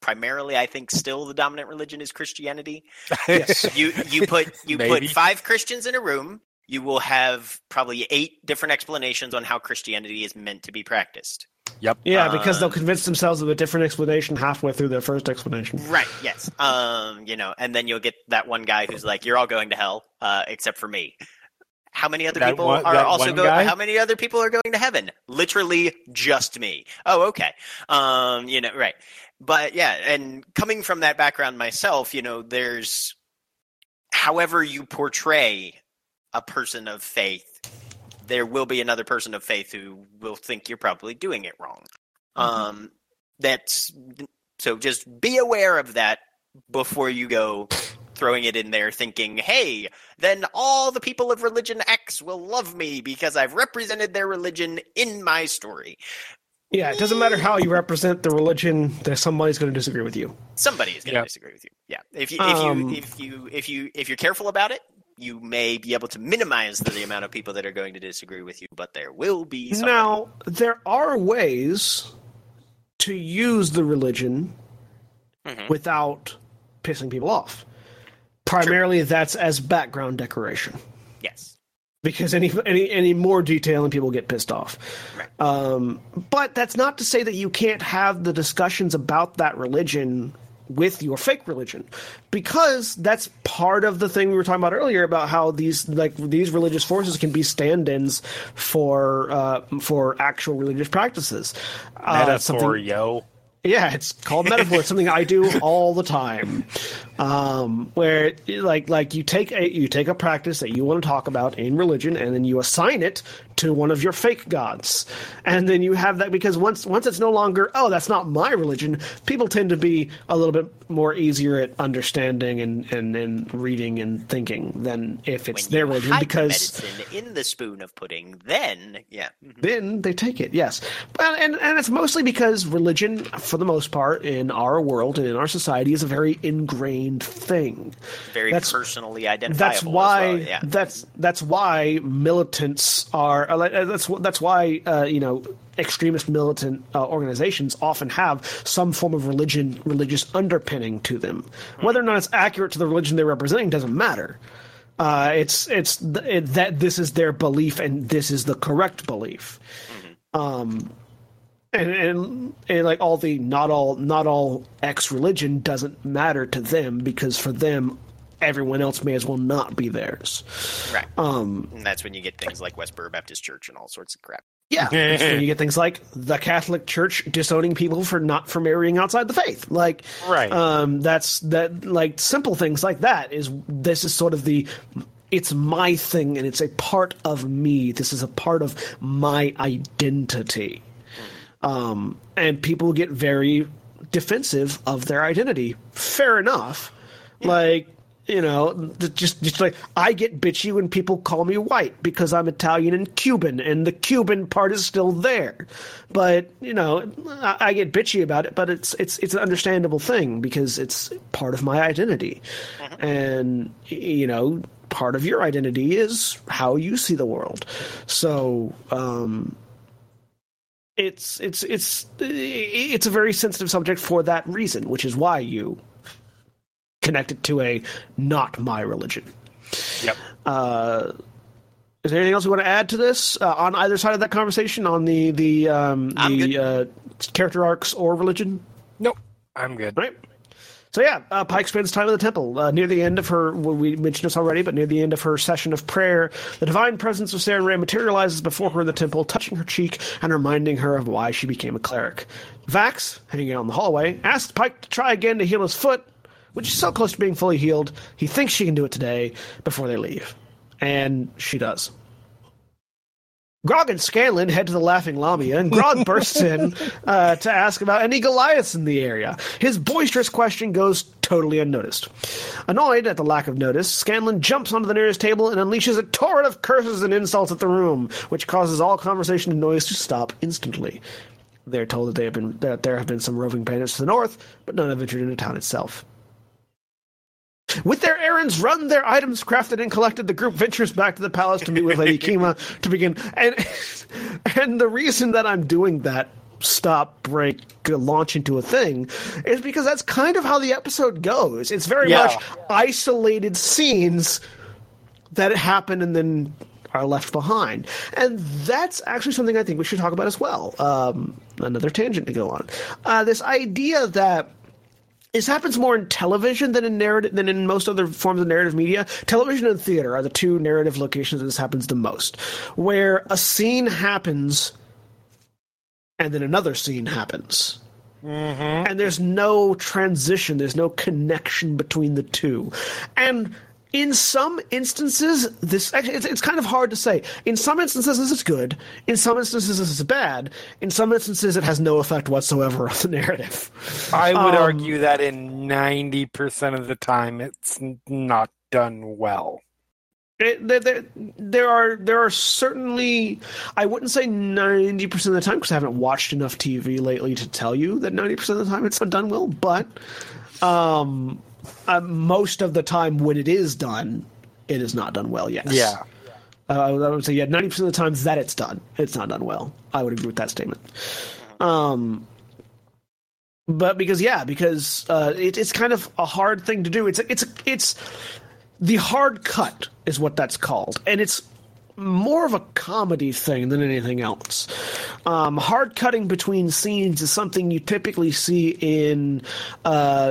primarily 0.00 0.56
I 0.56 0.66
think 0.66 0.90
still 0.90 1.26
the 1.26 1.34
dominant 1.34 1.68
religion 1.68 2.00
is 2.00 2.12
Christianity, 2.12 2.84
Yes. 3.28 3.76
you 3.76 3.92
you 4.10 4.26
put 4.26 4.48
you 4.64 4.78
put 4.78 5.04
five 5.06 5.42
Christians 5.42 5.86
in 5.86 5.94
a 5.94 6.00
room, 6.00 6.40
you 6.68 6.82
will 6.82 7.00
have 7.00 7.60
probably 7.70 8.06
eight 8.10 8.44
different 8.46 8.72
explanations 8.72 9.34
on 9.34 9.42
how 9.42 9.58
Christianity 9.58 10.22
is 10.24 10.36
meant 10.36 10.62
to 10.64 10.72
be 10.72 10.84
practiced. 10.84 11.46
Yep. 11.80 11.98
yeah, 12.04 12.28
because 12.28 12.58
they'll 12.60 12.68
Uh, 12.70 12.72
convince 12.72 13.04
themselves 13.04 13.40
of 13.40 13.48
a 13.48 13.54
different 13.54 13.84
explanation 13.84 14.36
halfway 14.36 14.72
through 14.72 14.88
their 14.88 15.00
first 15.00 15.28
explanation. 15.28 15.78
Right. 15.88 16.08
Yes. 16.22 16.50
Um. 16.58 17.24
You 17.26 17.36
know, 17.36 17.54
and 17.56 17.74
then 17.74 17.88
you'll 17.88 18.00
get 18.00 18.14
that 18.28 18.46
one 18.48 18.62
guy 18.62 18.86
who's 18.86 19.04
like, 19.04 19.24
"You're 19.24 19.36
all 19.38 19.46
going 19.46 19.70
to 19.70 19.76
hell, 19.76 20.04
uh, 20.20 20.44
except 20.48 20.78
for 20.78 20.88
me." 20.88 21.16
How 21.92 22.08
many 22.08 22.26
other 22.28 22.40
That 22.40 22.50
people 22.50 22.66
one- 22.66 22.84
are 22.84 22.96
also 23.04 23.32
going? 23.32 23.48
guy? 23.48 23.64
How 23.64 23.74
many 23.74 23.98
other 23.98 24.14
people 24.16 24.40
are 24.40 24.50
going 24.50 24.72
to 24.72 24.78
heaven? 24.78 25.10
Literally, 25.26 25.94
just 26.12 26.58
me. 26.58 26.84
Oh, 27.06 27.28
okay. 27.28 27.52
Um. 27.88 28.48
You 28.48 28.60
know, 28.60 28.70
right. 28.74 28.94
But 29.40 29.74
yeah, 29.74 29.92
and 29.92 30.44
coming 30.54 30.82
from 30.82 31.00
that 31.00 31.16
background 31.16 31.58
myself, 31.58 32.12
you 32.14 32.22
know, 32.22 32.42
there's 32.42 33.14
however 34.12 34.62
you 34.64 34.84
portray 34.84 35.74
a 36.32 36.42
person 36.42 36.88
of 36.88 37.02
faith, 37.02 37.60
there 38.26 38.46
will 38.46 38.66
be 38.66 38.80
another 38.80 39.04
person 39.04 39.34
of 39.34 39.42
faith 39.42 39.72
who 39.72 40.06
will 40.20 40.36
think 40.36 40.68
you're 40.68 40.78
probably 40.78 41.14
doing 41.14 41.44
it 41.44 41.54
wrong. 41.58 41.84
Um, 42.36 42.90
that's 43.38 43.92
so 44.58 44.76
just 44.76 45.20
be 45.20 45.38
aware 45.38 45.78
of 45.78 45.94
that 45.94 46.18
before 46.70 47.08
you 47.10 47.28
go 47.28 47.68
throwing 48.14 48.44
it 48.44 48.56
in 48.56 48.70
there 48.72 48.90
thinking, 48.90 49.36
hey, 49.36 49.88
then 50.18 50.44
all 50.52 50.90
the 50.90 51.00
people 51.00 51.30
of 51.30 51.42
religion 51.42 51.80
X 51.86 52.20
will 52.20 52.44
love 52.44 52.74
me 52.74 53.00
because 53.00 53.36
I've 53.36 53.54
represented 53.54 54.12
their 54.12 54.26
religion 54.26 54.80
in 54.96 55.22
my 55.22 55.46
story. 55.46 55.98
Yeah, 56.70 56.90
it 56.90 56.98
doesn't 56.98 57.18
matter 57.18 57.38
how 57.38 57.56
you 57.56 57.70
represent 57.70 58.22
the 58.22 58.30
religion, 58.30 58.92
there's 59.04 59.20
somebody's 59.20 59.56
going 59.56 59.72
to 59.72 59.78
disagree 59.78 60.02
with 60.02 60.16
you. 60.16 60.36
Somebody 60.56 60.92
is 60.92 61.04
going 61.04 61.14
to 61.14 61.18
Yep. 61.18 61.24
disagree 61.24 61.52
with 61.52 61.64
you. 61.64 61.70
Yeah. 61.88 62.00
If 62.12 62.30
you 62.30 62.38
if 62.42 62.60
Um, 62.60 62.82
you 62.82 62.96
if 62.98 63.18
you 63.18 63.48
if 63.52 63.68
you 63.68 63.90
if 63.94 64.08
you're 64.08 64.16
careful 64.16 64.48
about 64.48 64.70
it, 64.70 64.80
you 65.18 65.40
may 65.40 65.78
be 65.78 65.94
able 65.94 66.08
to 66.08 66.18
minimize 66.18 66.78
the, 66.78 66.90
the 66.90 67.02
amount 67.02 67.24
of 67.24 67.30
people 67.30 67.54
that 67.54 67.66
are 67.66 67.72
going 67.72 67.94
to 67.94 68.00
disagree 68.00 68.42
with 68.42 68.62
you, 68.62 68.68
but 68.74 68.94
there 68.94 69.12
will 69.12 69.44
be 69.44 69.72
somebody. 69.74 69.92
Now, 69.92 70.28
there 70.46 70.80
are 70.86 71.18
ways 71.18 72.10
to 73.00 73.14
use 73.14 73.72
the 73.72 73.84
religion 73.84 74.52
Mhm. 75.46 75.68
without 75.68 76.36
pissing 76.84 77.10
people 77.10 77.30
off. 77.30 77.64
Primarily, 78.44 79.02
that's 79.02 79.34
as 79.34 79.60
background 79.60 80.18
decoration. 80.18 80.74
yes. 81.20 81.56
because 82.04 82.32
any 82.32 82.50
any 82.64 82.88
any 82.90 83.12
more 83.12 83.42
detail 83.42 83.82
and 83.82 83.92
people 83.92 84.10
get 84.12 84.28
pissed 84.28 84.52
off. 84.52 84.78
Right. 85.18 85.28
Um, 85.40 86.00
but 86.30 86.54
that's 86.54 86.76
not 86.76 86.96
to 86.98 87.04
say 87.04 87.24
that 87.24 87.34
you 87.34 87.50
can't 87.50 87.82
have 87.82 88.22
the 88.22 88.32
discussions 88.32 88.94
about 88.94 89.38
that 89.38 89.58
religion 89.58 90.32
with 90.68 91.02
your 91.02 91.16
fake 91.16 91.46
religion, 91.48 91.84
because 92.30 92.94
that's 92.96 93.28
part 93.44 93.84
of 93.84 93.98
the 93.98 94.08
thing 94.08 94.30
we 94.30 94.36
were 94.36 94.44
talking 94.44 94.60
about 94.60 94.74
earlier 94.74 95.02
about 95.02 95.28
how 95.28 95.50
these 95.50 95.88
like 95.88 96.14
these 96.16 96.50
religious 96.50 96.84
forces 96.84 97.16
can 97.16 97.30
be 97.30 97.42
stand-ins 97.42 98.22
for 98.54 99.30
uh, 99.30 99.60
for 99.80 100.16
actual 100.20 100.54
religious 100.54 100.88
practices. 100.88 101.54
Uh, 101.96 102.38
something- 102.38 102.66
Metaphor, 102.66 102.76
yo. 102.76 103.24
yeah, 103.64 103.92
it's 103.92 104.12
called 104.12 104.48
metaphor. 104.48 104.78
It's 104.80 104.88
something 104.88 105.08
I 105.08 105.24
do 105.24 105.58
all 105.60 105.94
the 105.94 106.04
time. 106.04 106.64
Um, 107.18 107.90
where 107.94 108.34
like 108.46 108.88
like 108.88 109.14
you 109.14 109.24
take 109.24 109.50
a 109.50 109.68
you 109.74 109.88
take 109.88 110.06
a 110.06 110.14
practice 110.14 110.60
that 110.60 110.76
you 110.76 110.84
want 110.84 111.02
to 111.02 111.08
talk 111.08 111.26
about 111.26 111.58
in 111.58 111.76
religion, 111.76 112.16
and 112.16 112.32
then 112.34 112.44
you 112.44 112.60
assign 112.60 113.02
it 113.02 113.22
to 113.58 113.72
one 113.72 113.90
of 113.90 114.02
your 114.02 114.12
fake 114.12 114.48
gods, 114.48 115.06
and 115.44 115.68
then 115.68 115.82
you 115.82 115.92
have 115.92 116.18
that 116.18 116.30
because 116.32 116.56
once 116.58 116.86
once 116.86 117.06
it's 117.06 117.20
no 117.20 117.30
longer 117.30 117.70
oh 117.74 117.88
that's 117.90 118.08
not 118.08 118.28
my 118.28 118.50
religion, 118.50 118.98
people 119.26 119.46
tend 119.48 119.70
to 119.70 119.76
be 119.76 120.10
a 120.28 120.36
little 120.36 120.52
bit 120.52 120.66
more 120.90 121.14
easier 121.14 121.60
at 121.60 121.72
understanding 121.78 122.60
and 122.60 122.90
and, 122.92 123.14
and 123.14 123.52
reading 123.54 123.98
and 123.98 124.26
thinking 124.28 124.72
than 124.74 125.20
if 125.26 125.48
it's 125.48 125.64
When 125.64 125.70
their 125.72 125.80
you 125.86 125.92
religion 125.92 126.10
the 126.10 126.18
because 126.20 126.82
medicine 126.82 127.16
in 127.18 127.34
the 127.34 127.44
spoon 127.44 127.82
of 127.82 127.94
pudding, 127.94 128.40
then 128.46 129.00
yeah. 129.10 129.28
Mhm. 129.44 129.60
then 129.60 130.02
they 130.02 130.12
take 130.12 130.40
it 130.40 130.54
yes 130.54 130.80
but, 131.12 131.38
and, 131.40 131.56
and 131.60 131.78
it's 131.78 131.90
mostly 131.90 132.22
because 132.22 132.64
religion 132.66 133.24
for 133.24 133.56
the 133.58 133.64
most 133.64 133.90
part 133.90 134.24
in 134.24 134.50
our 134.50 134.80
world 134.80 135.18
and 135.18 135.26
in 135.28 135.36
our 135.36 135.46
society 135.46 135.92
is 135.92 136.02
a 136.02 136.06
very 136.06 136.38
ingrained 136.42 137.22
thing 137.22 137.94
very 138.32 138.50
That's- 138.52 138.72
personally 138.72 139.28
identifiable. 139.28 139.74
that's 139.74 139.82
why 139.84 140.20
well, 140.28 140.38
yeah. 140.38 140.60
that's 140.62 141.04
that's 141.16 141.42
why 141.42 141.98
militants 142.02 143.08
are 143.12 143.47
uh, 143.48 143.56
uh, 143.56 143.84
that's 143.84 144.06
that's 144.06 144.40
why 144.40 144.80
uh, 144.86 145.04
you 145.04 145.20
know 145.20 145.42
extremist 145.76 146.28
militant 146.28 146.84
uh, 146.94 147.06
organizations 147.06 147.76
often 147.80 148.10
have 148.10 148.44
some 148.64 148.92
form 148.92 149.14
of 149.14 149.26
religion 149.26 149.80
religious 149.84 150.32
underpinning 150.34 151.00
to 151.00 151.18
them. 151.18 151.44
Whether 151.80 152.00
or 152.00 152.04
not 152.04 152.16
it's 152.16 152.28
accurate 152.32 152.72
to 152.72 152.78
the 152.78 152.86
religion 152.86 153.16
they're 153.16 153.26
representing 153.26 153.70
doesn't 153.70 153.94
matter. 153.94 154.38
Uh, 154.98 155.32
it's 155.34 155.68
it's 155.68 155.96
th- 155.96 156.24
it, 156.24 156.46
that 156.54 156.80
this 156.80 156.98
is 156.98 157.12
their 157.12 157.32
belief 157.32 157.78
and 157.78 158.08
this 158.08 158.30
is 158.30 158.44
the 158.44 158.54
correct 158.54 159.06
belief. 159.06 159.60
Um 160.34 160.90
and, 161.72 161.90
and 161.90 162.54
and 162.68 162.84
like 162.84 163.00
all 163.00 163.16
the 163.16 163.38
not 163.38 163.70
all 163.70 163.96
not 163.96 164.26
all 164.26 164.64
X 164.82 165.12
religion 165.12 165.60
doesn't 165.60 166.04
matter 166.04 166.46
to 166.46 166.60
them 166.60 166.98
because 166.98 167.38
for 167.38 167.52
them 167.52 167.98
everyone 168.40 168.80
else 168.82 169.02
may 169.04 169.14
as 169.14 169.26
well 169.26 169.38
not 169.38 169.76
be 169.76 169.88
theirs. 169.88 170.44
right. 170.92 171.06
Um, 171.16 171.68
and 171.74 171.84
that's 171.84 172.04
when 172.04 172.14
you 172.14 172.20
get 172.20 172.38
things 172.38 172.60
like 172.60 172.76
Westboro 172.76 173.10
Baptist 173.10 173.42
Church 173.42 173.68
and 173.68 173.76
all 173.78 173.88
sorts 173.88 174.14
of 174.14 174.22
crap. 174.22 174.44
yeah, 174.70 174.88
you 175.38 175.46
get 175.46 175.56
things 175.58 175.76
like 175.76 176.00
the 176.14 176.36
Catholic 176.38 176.86
Church 176.86 177.24
disowning 177.30 177.74
people 177.74 178.04
for 178.04 178.20
not 178.20 178.48
for 178.48 178.60
marrying 178.60 178.98
outside 178.98 179.26
the 179.26 179.34
faith. 179.34 179.70
Like, 179.70 180.02
Right. 180.26 180.52
Um, 180.52 181.00
that's 181.00 181.40
that 181.40 181.84
like 181.84 182.20
simple 182.20 182.54
things 182.54 182.84
like 182.84 183.00
that 183.00 183.32
is 183.32 183.50
this 183.66 184.04
is 184.04 184.14
sort 184.14 184.34
of 184.34 184.44
the 184.44 184.66
it's 185.30 185.52
my 185.52 185.94
thing 185.96 186.38
and 186.38 186.46
it's 186.46 186.60
a 186.60 186.68
part 186.68 187.14
of 187.24 187.48
me. 187.48 187.92
This 187.92 188.12
is 188.12 188.22
a 188.22 188.28
part 188.28 188.62
of 188.62 188.74
my 189.00 189.54
identity. 189.58 190.82
Um, 191.62 192.18
and 192.36 192.62
people 192.62 192.92
get 192.92 193.10
very 193.10 193.66
defensive 194.10 194.78
of 194.86 195.06
their 195.06 195.24
identity. 195.24 195.76
Fair 195.92 196.38
enough. 196.38 196.92
Like, 197.42 197.88
you 198.28 198.42
know, 198.42 198.92
just 199.14 199.42
just 199.42 199.60
like 199.60 199.74
I 199.96 200.12
get 200.14 200.40
bitchy 200.40 200.72
when 200.72 200.88
people 200.88 201.18
call 201.18 201.44
me 201.46 201.58
white 201.58 202.02
because 202.02 202.32
I'm 202.34 202.48
Italian 202.48 202.94
and 202.94 203.14
Cuban, 203.16 203.60
and 203.60 203.86
the 203.86 203.92
Cuban 203.92 204.46
part 204.48 204.72
is 204.72 204.86
still 204.86 205.12
there. 205.12 205.66
But 206.12 206.50
you 206.60 206.74
know, 206.74 207.10
I, 207.28 207.56
I 207.60 207.74
get 207.74 207.92
bitchy 207.92 208.22
about 208.22 208.46
it, 208.46 208.54
but 208.54 208.70
it's 208.70 208.94
it's 208.94 209.18
it's 209.20 209.34
an 209.34 209.40
understandable 209.40 210.00
thing 210.00 210.40
because 210.42 210.78
it's 210.78 211.12
part 211.32 211.54
of 211.54 211.64
my 211.64 211.82
identity, 211.82 212.42
and 213.00 213.74
you 213.86 214.26
know, 214.28 214.62
part 214.90 215.16
of 215.16 215.24
your 215.26 215.42
identity 215.42 215.96
is 215.96 216.38
how 216.48 216.76
you 216.76 216.96
see 216.98 217.16
the 217.16 217.26
world. 217.26 217.66
So. 218.06 218.74
um 218.92 219.56
it's 220.96 221.40
it's 221.40 221.62
it's 221.64 222.06
it's 222.20 223.06
a 223.06 223.10
very 223.10 223.32
sensitive 223.32 223.70
subject 223.70 224.00
for 224.00 224.22
that 224.24 224.46
reason, 224.48 224.88
which 224.88 225.04
is 225.04 225.16
why 225.16 225.40
you 225.40 225.78
connect 227.08 227.32
it 227.32 227.42
to 227.42 227.62
a 227.62 227.80
not 228.18 228.58
my 228.58 228.82
religion. 228.82 229.24
Yep. 230.04 230.16
Uh, 230.44 231.12
is 232.04 232.10
there 232.10 232.20
anything 232.20 232.34
else 232.34 232.44
you 232.44 232.50
want 232.50 232.60
to 232.60 232.68
add 232.68 232.90
to 232.90 232.98
this 232.98 233.40
uh, 233.40 233.54
on 233.54 233.74
either 233.74 233.96
side 233.96 234.12
of 234.12 234.20
that 234.20 234.30
conversation 234.30 234.86
on 234.86 235.06
the 235.06 235.30
the 235.30 235.70
um, 235.70 236.10
the 236.10 236.58
uh, 236.58 236.84
character 237.32 237.64
arcs 237.64 237.94
or 237.94 238.14
religion? 238.14 238.60
Nope. 238.98 239.18
I'm 239.56 239.74
good. 239.76 239.96
Right. 239.96 240.14
So 240.92 241.00
yeah, 241.00 241.22
uh, 241.30 241.44
Pike 241.44 241.68
spends 241.68 241.90
time 241.90 242.08
in 242.08 242.12
the 242.12 242.18
temple 242.18 242.58
uh, 242.58 242.70
near 242.70 242.86
the 242.86 243.02
end 243.02 243.18
of 243.18 243.28
her. 243.28 243.52
Well, 243.52 243.74
we 243.74 243.96
mentioned 243.96 244.26
this 244.26 244.36
already, 244.36 244.62
but 244.62 244.74
near 244.74 244.86
the 244.86 245.00
end 245.00 245.14
of 245.14 245.22
her 245.22 245.38
session 245.38 245.72
of 245.72 245.86
prayer, 245.86 246.30
the 246.60 246.66
divine 246.66 246.98
presence 246.98 247.32
of 247.32 247.40
Sarenrae 247.40 247.78
materializes 247.78 248.42
before 248.42 248.68
her 248.70 248.82
in 248.82 248.86
the 248.86 248.92
temple, 248.92 249.24
touching 249.24 249.56
her 249.56 249.64
cheek 249.64 249.98
and 250.20 250.32
reminding 250.32 250.76
her 250.78 250.96
of 250.96 251.08
why 251.08 251.30
she 251.30 251.46
became 251.46 251.74
a 251.74 251.78
cleric. 251.78 252.26
Vax, 252.68 253.20
hanging 253.28 253.52
out 253.52 253.62
in 253.62 253.66
the 253.66 253.72
hallway, 253.72 254.20
asks 254.24 254.52
Pike 254.52 254.80
to 254.82 254.88
try 254.90 255.12
again 255.12 255.38
to 255.38 255.46
heal 255.46 255.62
his 255.62 255.74
foot, 255.74 256.06
which 256.58 256.66
is 256.66 256.74
so 256.74 256.90
close 256.90 257.12
to 257.12 257.18
being 257.18 257.36
fully 257.36 257.56
healed. 257.56 257.92
He 258.16 258.26
thinks 258.26 258.52
she 258.52 258.64
can 258.64 258.74
do 258.74 258.84
it 258.84 258.90
today 258.90 259.32
before 259.62 259.86
they 259.86 259.96
leave, 259.96 260.34
and 260.80 261.30
she 261.36 261.56
does. 261.56 261.92
Grog 263.64 263.90
and 263.90 264.00
Scanlan 264.00 264.48
head 264.48 264.66
to 264.66 264.72
the 264.72 264.80
Laughing 264.80 265.14
Lamia, 265.14 265.60
and 265.60 265.70
Grog 265.70 266.04
bursts 266.04 266.40
in 266.40 266.74
uh, 267.06 267.36
to 267.36 267.52
ask 267.52 267.80
about 267.80 268.02
any 268.02 268.18
Goliaths 268.18 268.74
in 268.74 268.86
the 268.86 269.04
area. 269.04 269.36
His 269.60 269.78
boisterous 269.78 270.28
question 270.28 270.72
goes 270.72 271.04
totally 271.22 271.60
unnoticed. 271.60 272.08
Annoyed 272.66 273.06
at 273.06 273.16
the 273.16 273.24
lack 273.24 273.46
of 273.46 273.56
notice, 273.56 273.88
Scanlan 273.88 274.40
jumps 274.40 274.72
onto 274.72 274.88
the 274.88 274.94
nearest 274.94 275.20
table 275.20 275.48
and 275.48 275.60
unleashes 275.60 275.96
a 275.96 276.02
torrent 276.02 276.48
of 276.48 276.62
curses 276.62 277.02
and 277.04 277.14
insults 277.14 277.52
at 277.52 277.60
the 277.60 277.68
room, 277.68 278.08
which 278.30 278.48
causes 278.48 278.80
all 278.80 278.98
conversation 278.98 279.52
and 279.52 279.60
noise 279.60 279.84
to 279.86 279.94
stop 279.94 280.32
instantly. 280.40 281.00
They're 281.68 281.86
told 281.86 282.08
that, 282.08 282.14
they 282.16 282.24
have 282.24 282.32
been, 282.32 282.58
that 282.58 282.82
there 282.82 282.98
have 282.98 283.06
been 283.06 283.20
some 283.20 283.36
roving 283.36 283.62
bandits 283.62 283.94
to 283.94 284.02
the 284.02 284.06
north, 284.06 284.38
but 284.66 284.74
none 284.74 284.88
have 284.88 284.98
ventured 284.98 285.20
into 285.20 285.36
town 285.36 285.56
itself. 285.56 286.04
With 287.84 288.00
their 288.00 288.18
errands 288.18 288.60
run, 288.60 288.88
their 288.88 289.06
items 289.06 289.44
crafted 289.44 289.80
and 289.82 289.90
collected, 289.90 290.26
the 290.26 290.32
group 290.34 290.54
ventures 290.54 290.92
back 290.92 291.16
to 291.16 291.22
the 291.22 291.30
palace 291.30 291.62
to 291.62 291.72
meet 291.72 291.82
with 291.84 291.98
Lady 291.98 292.18
Kima 292.26 292.56
to 292.80 292.88
begin. 292.88 293.16
And 293.34 293.54
and 294.56 294.80
the 294.80 294.88
reason 294.88 295.32
that 295.32 295.46
I'm 295.46 295.66
doing 295.66 296.00
that 296.00 296.28
stop, 296.60 297.22
break, 297.22 297.60
launch 297.86 298.34
into 298.36 298.58
a 298.58 298.62
thing 298.62 299.08
is 299.44 299.60
because 299.60 299.84
that's 299.84 300.02
kind 300.02 300.36
of 300.36 300.44
how 300.44 300.58
the 300.58 300.72
episode 300.72 301.22
goes. 301.22 301.70
It's 301.70 301.86
very 301.86 302.10
Yeah. 302.10 302.24
much 302.24 302.36
isolated 302.70 303.56
scenes 303.56 304.40
that 305.32 305.54
happen 305.54 306.02
and 306.02 306.16
then 306.16 306.52
are 306.94 307.06
left 307.06 307.32
behind. 307.32 307.86
And 308.16 308.38
that's 308.64 309.02
actually 309.06 309.32
something 309.32 309.56
I 309.56 309.62
think 309.62 309.78
we 309.78 309.84
should 309.84 309.98
talk 309.98 310.12
about 310.12 310.26
as 310.26 310.40
well. 310.40 310.74
Um, 310.78 311.38
another 311.60 311.90
tangent 311.90 312.26
to 312.26 312.32
go 312.32 312.48
on. 312.50 312.66
Uh, 313.04 313.24
this 313.24 313.42
idea 313.42 314.06
that 314.08 314.48
this 315.32 315.46
happens 315.46 315.78
more 315.78 315.94
in 315.94 316.08
television 316.08 316.72
than 316.72 316.84
in 316.84 316.98
narrative 316.98 317.34
than 317.34 317.48
in 317.48 317.66
most 317.66 317.88
other 317.88 318.06
forms 318.06 318.40
of 318.40 318.46
narrative 318.46 318.74
media. 318.74 319.06
Television 319.26 319.66
and 319.66 319.80
theater 319.80 320.16
are 320.16 320.22
the 320.22 320.30
two 320.30 320.58
narrative 320.58 320.96
locations 320.96 321.40
that 321.40 321.46
this 321.46 321.56
happens 321.56 321.86
the 321.86 321.94
most, 321.94 322.40
where 322.76 323.24
a 323.30 323.36
scene 323.36 323.86
happens 323.86 324.72
and 326.18 326.32
then 326.32 326.42
another 326.42 326.74
scene 326.74 327.06
happens. 327.06 327.78
Mm-hmm. 328.24 328.90
And 328.90 328.98
there's 328.98 329.20
no 329.20 329.74
transition, 329.74 330.58
there's 330.58 330.74
no 330.74 330.88
connection 330.88 331.76
between 331.76 332.14
the 332.14 332.24
two. 332.24 332.72
And 333.16 333.54
in 333.92 334.12
some 334.12 334.60
instances, 334.70 335.50
this 335.60 335.94
actually 335.94 336.14
it's, 336.14 336.26
it's 336.26 336.40
kind 336.40 336.58
of 336.58 336.64
hard 336.64 336.90
to 336.90 336.96
say. 336.96 337.22
In 337.46 337.56
some 337.56 337.80
instances, 337.80 338.18
this 338.18 338.30
is 338.30 338.42
good. 338.42 338.76
In 339.06 339.16
some 339.16 339.38
instances, 339.38 339.78
this 339.78 339.90
is 339.90 340.02
bad. 340.04 340.50
In 340.80 340.90
some 340.90 341.12
instances, 341.12 341.56
it 341.56 341.64
has 341.64 341.80
no 341.80 341.98
effect 341.98 342.28
whatsoever 342.28 342.88
on 342.88 342.96
the 343.02 343.08
narrative. 343.08 343.70
I 344.12 344.32
would 344.32 344.54
Um, 344.54 344.62
argue 344.62 344.98
that 344.98 345.20
in 345.20 345.66
90% 345.68 346.74
of 346.78 346.86
the 346.88 346.96
time 346.96 347.40
it's 347.40 347.78
not 348.08 348.50
done 348.70 349.16
well. 349.16 349.60
It, 350.40 350.68
there, 350.68 350.78
there, 350.78 351.04
there 351.16 351.68
are 351.68 351.96
there 351.96 352.20
are 352.20 352.30
certainly 352.30 353.40
I 353.76 353.86
wouldn't 353.86 354.12
say 354.12 354.24
ninety 354.26 355.08
percent 355.08 355.34
of 355.34 355.42
the 355.42 355.44
time 355.44 355.58
because 355.58 355.72
I 355.72 355.74
haven't 355.74 355.98
watched 355.98 356.32
enough 356.32 356.56
TV 356.56 357.00
lately 357.00 357.34
to 357.34 357.48
tell 357.48 357.74
you 357.74 357.98
that 357.98 358.12
ninety 358.12 358.36
percent 358.36 358.60
of 358.60 358.66
the 358.66 358.72
time 358.72 358.86
it's 358.86 359.00
not 359.00 359.10
done 359.10 359.30
well. 359.30 359.48
But 359.48 359.88
um, 360.62 361.42
uh, 361.86 362.00
most 362.00 362.62
of 362.62 362.74
the 362.74 362.82
time 362.82 363.18
when 363.18 363.36
it 363.36 363.48
is 363.48 363.74
done, 363.74 364.24
it 364.68 364.82
is 364.82 364.94
not 364.94 365.14
done 365.14 365.30
well. 365.30 365.48
Yes. 365.50 365.72
Yeah. 365.72 366.02
Uh, 366.70 366.82
I 366.82 366.90
would- 367.10 367.24
say 367.24 367.32
yeah, 367.32 367.46
ninety 367.46 367.68
percent 367.68 367.88
of 367.88 367.94
the 367.94 367.96
times 367.96 368.24
that 368.24 368.36
it's 368.38 368.54
done, 368.54 368.80
it's 368.98 369.16
not 369.16 369.28
done 369.30 369.44
well. 369.44 369.72
I 369.94 370.02
would 370.02 370.12
agree 370.12 370.26
with 370.26 370.36
that 370.36 370.50
statement. 370.50 370.80
Um, 371.60 372.26
but 373.66 373.98
because 373.98 374.20
yeah, 374.20 374.44
because 374.44 375.04
uh, 375.08 375.32
it, 375.36 375.56
it's 375.58 375.72
kind 375.72 375.92
of 375.92 376.10
a 376.18 376.26
hard 376.26 376.64
thing 376.64 376.84
to 376.84 376.90
do. 376.90 377.06
It's 377.06 377.18
it's 377.20 377.44
it's 377.64 377.94
the 378.80 378.96
hard 378.96 379.44
cut 379.44 379.88
is 380.06 380.20
what 380.20 380.36
that's 380.36 380.56
called, 380.56 381.00
and 381.06 381.20
it's 381.20 381.42
more 381.98 382.46
of 382.46 382.54
a 382.54 382.60
comedy 382.74 383.32
thing 383.32 383.68
than 383.68 383.82
anything 383.82 384.20
else. 384.20 384.68
Um, 385.26 385.56
hard 385.56 385.96
cutting 385.96 386.28
between 386.28 386.70
scenes 386.70 387.20
is 387.20 387.30
something 387.30 387.70
you 387.70 387.80
typically 387.80 388.30
see 388.30 388.70
in 388.70 389.42
uh, 389.84 389.88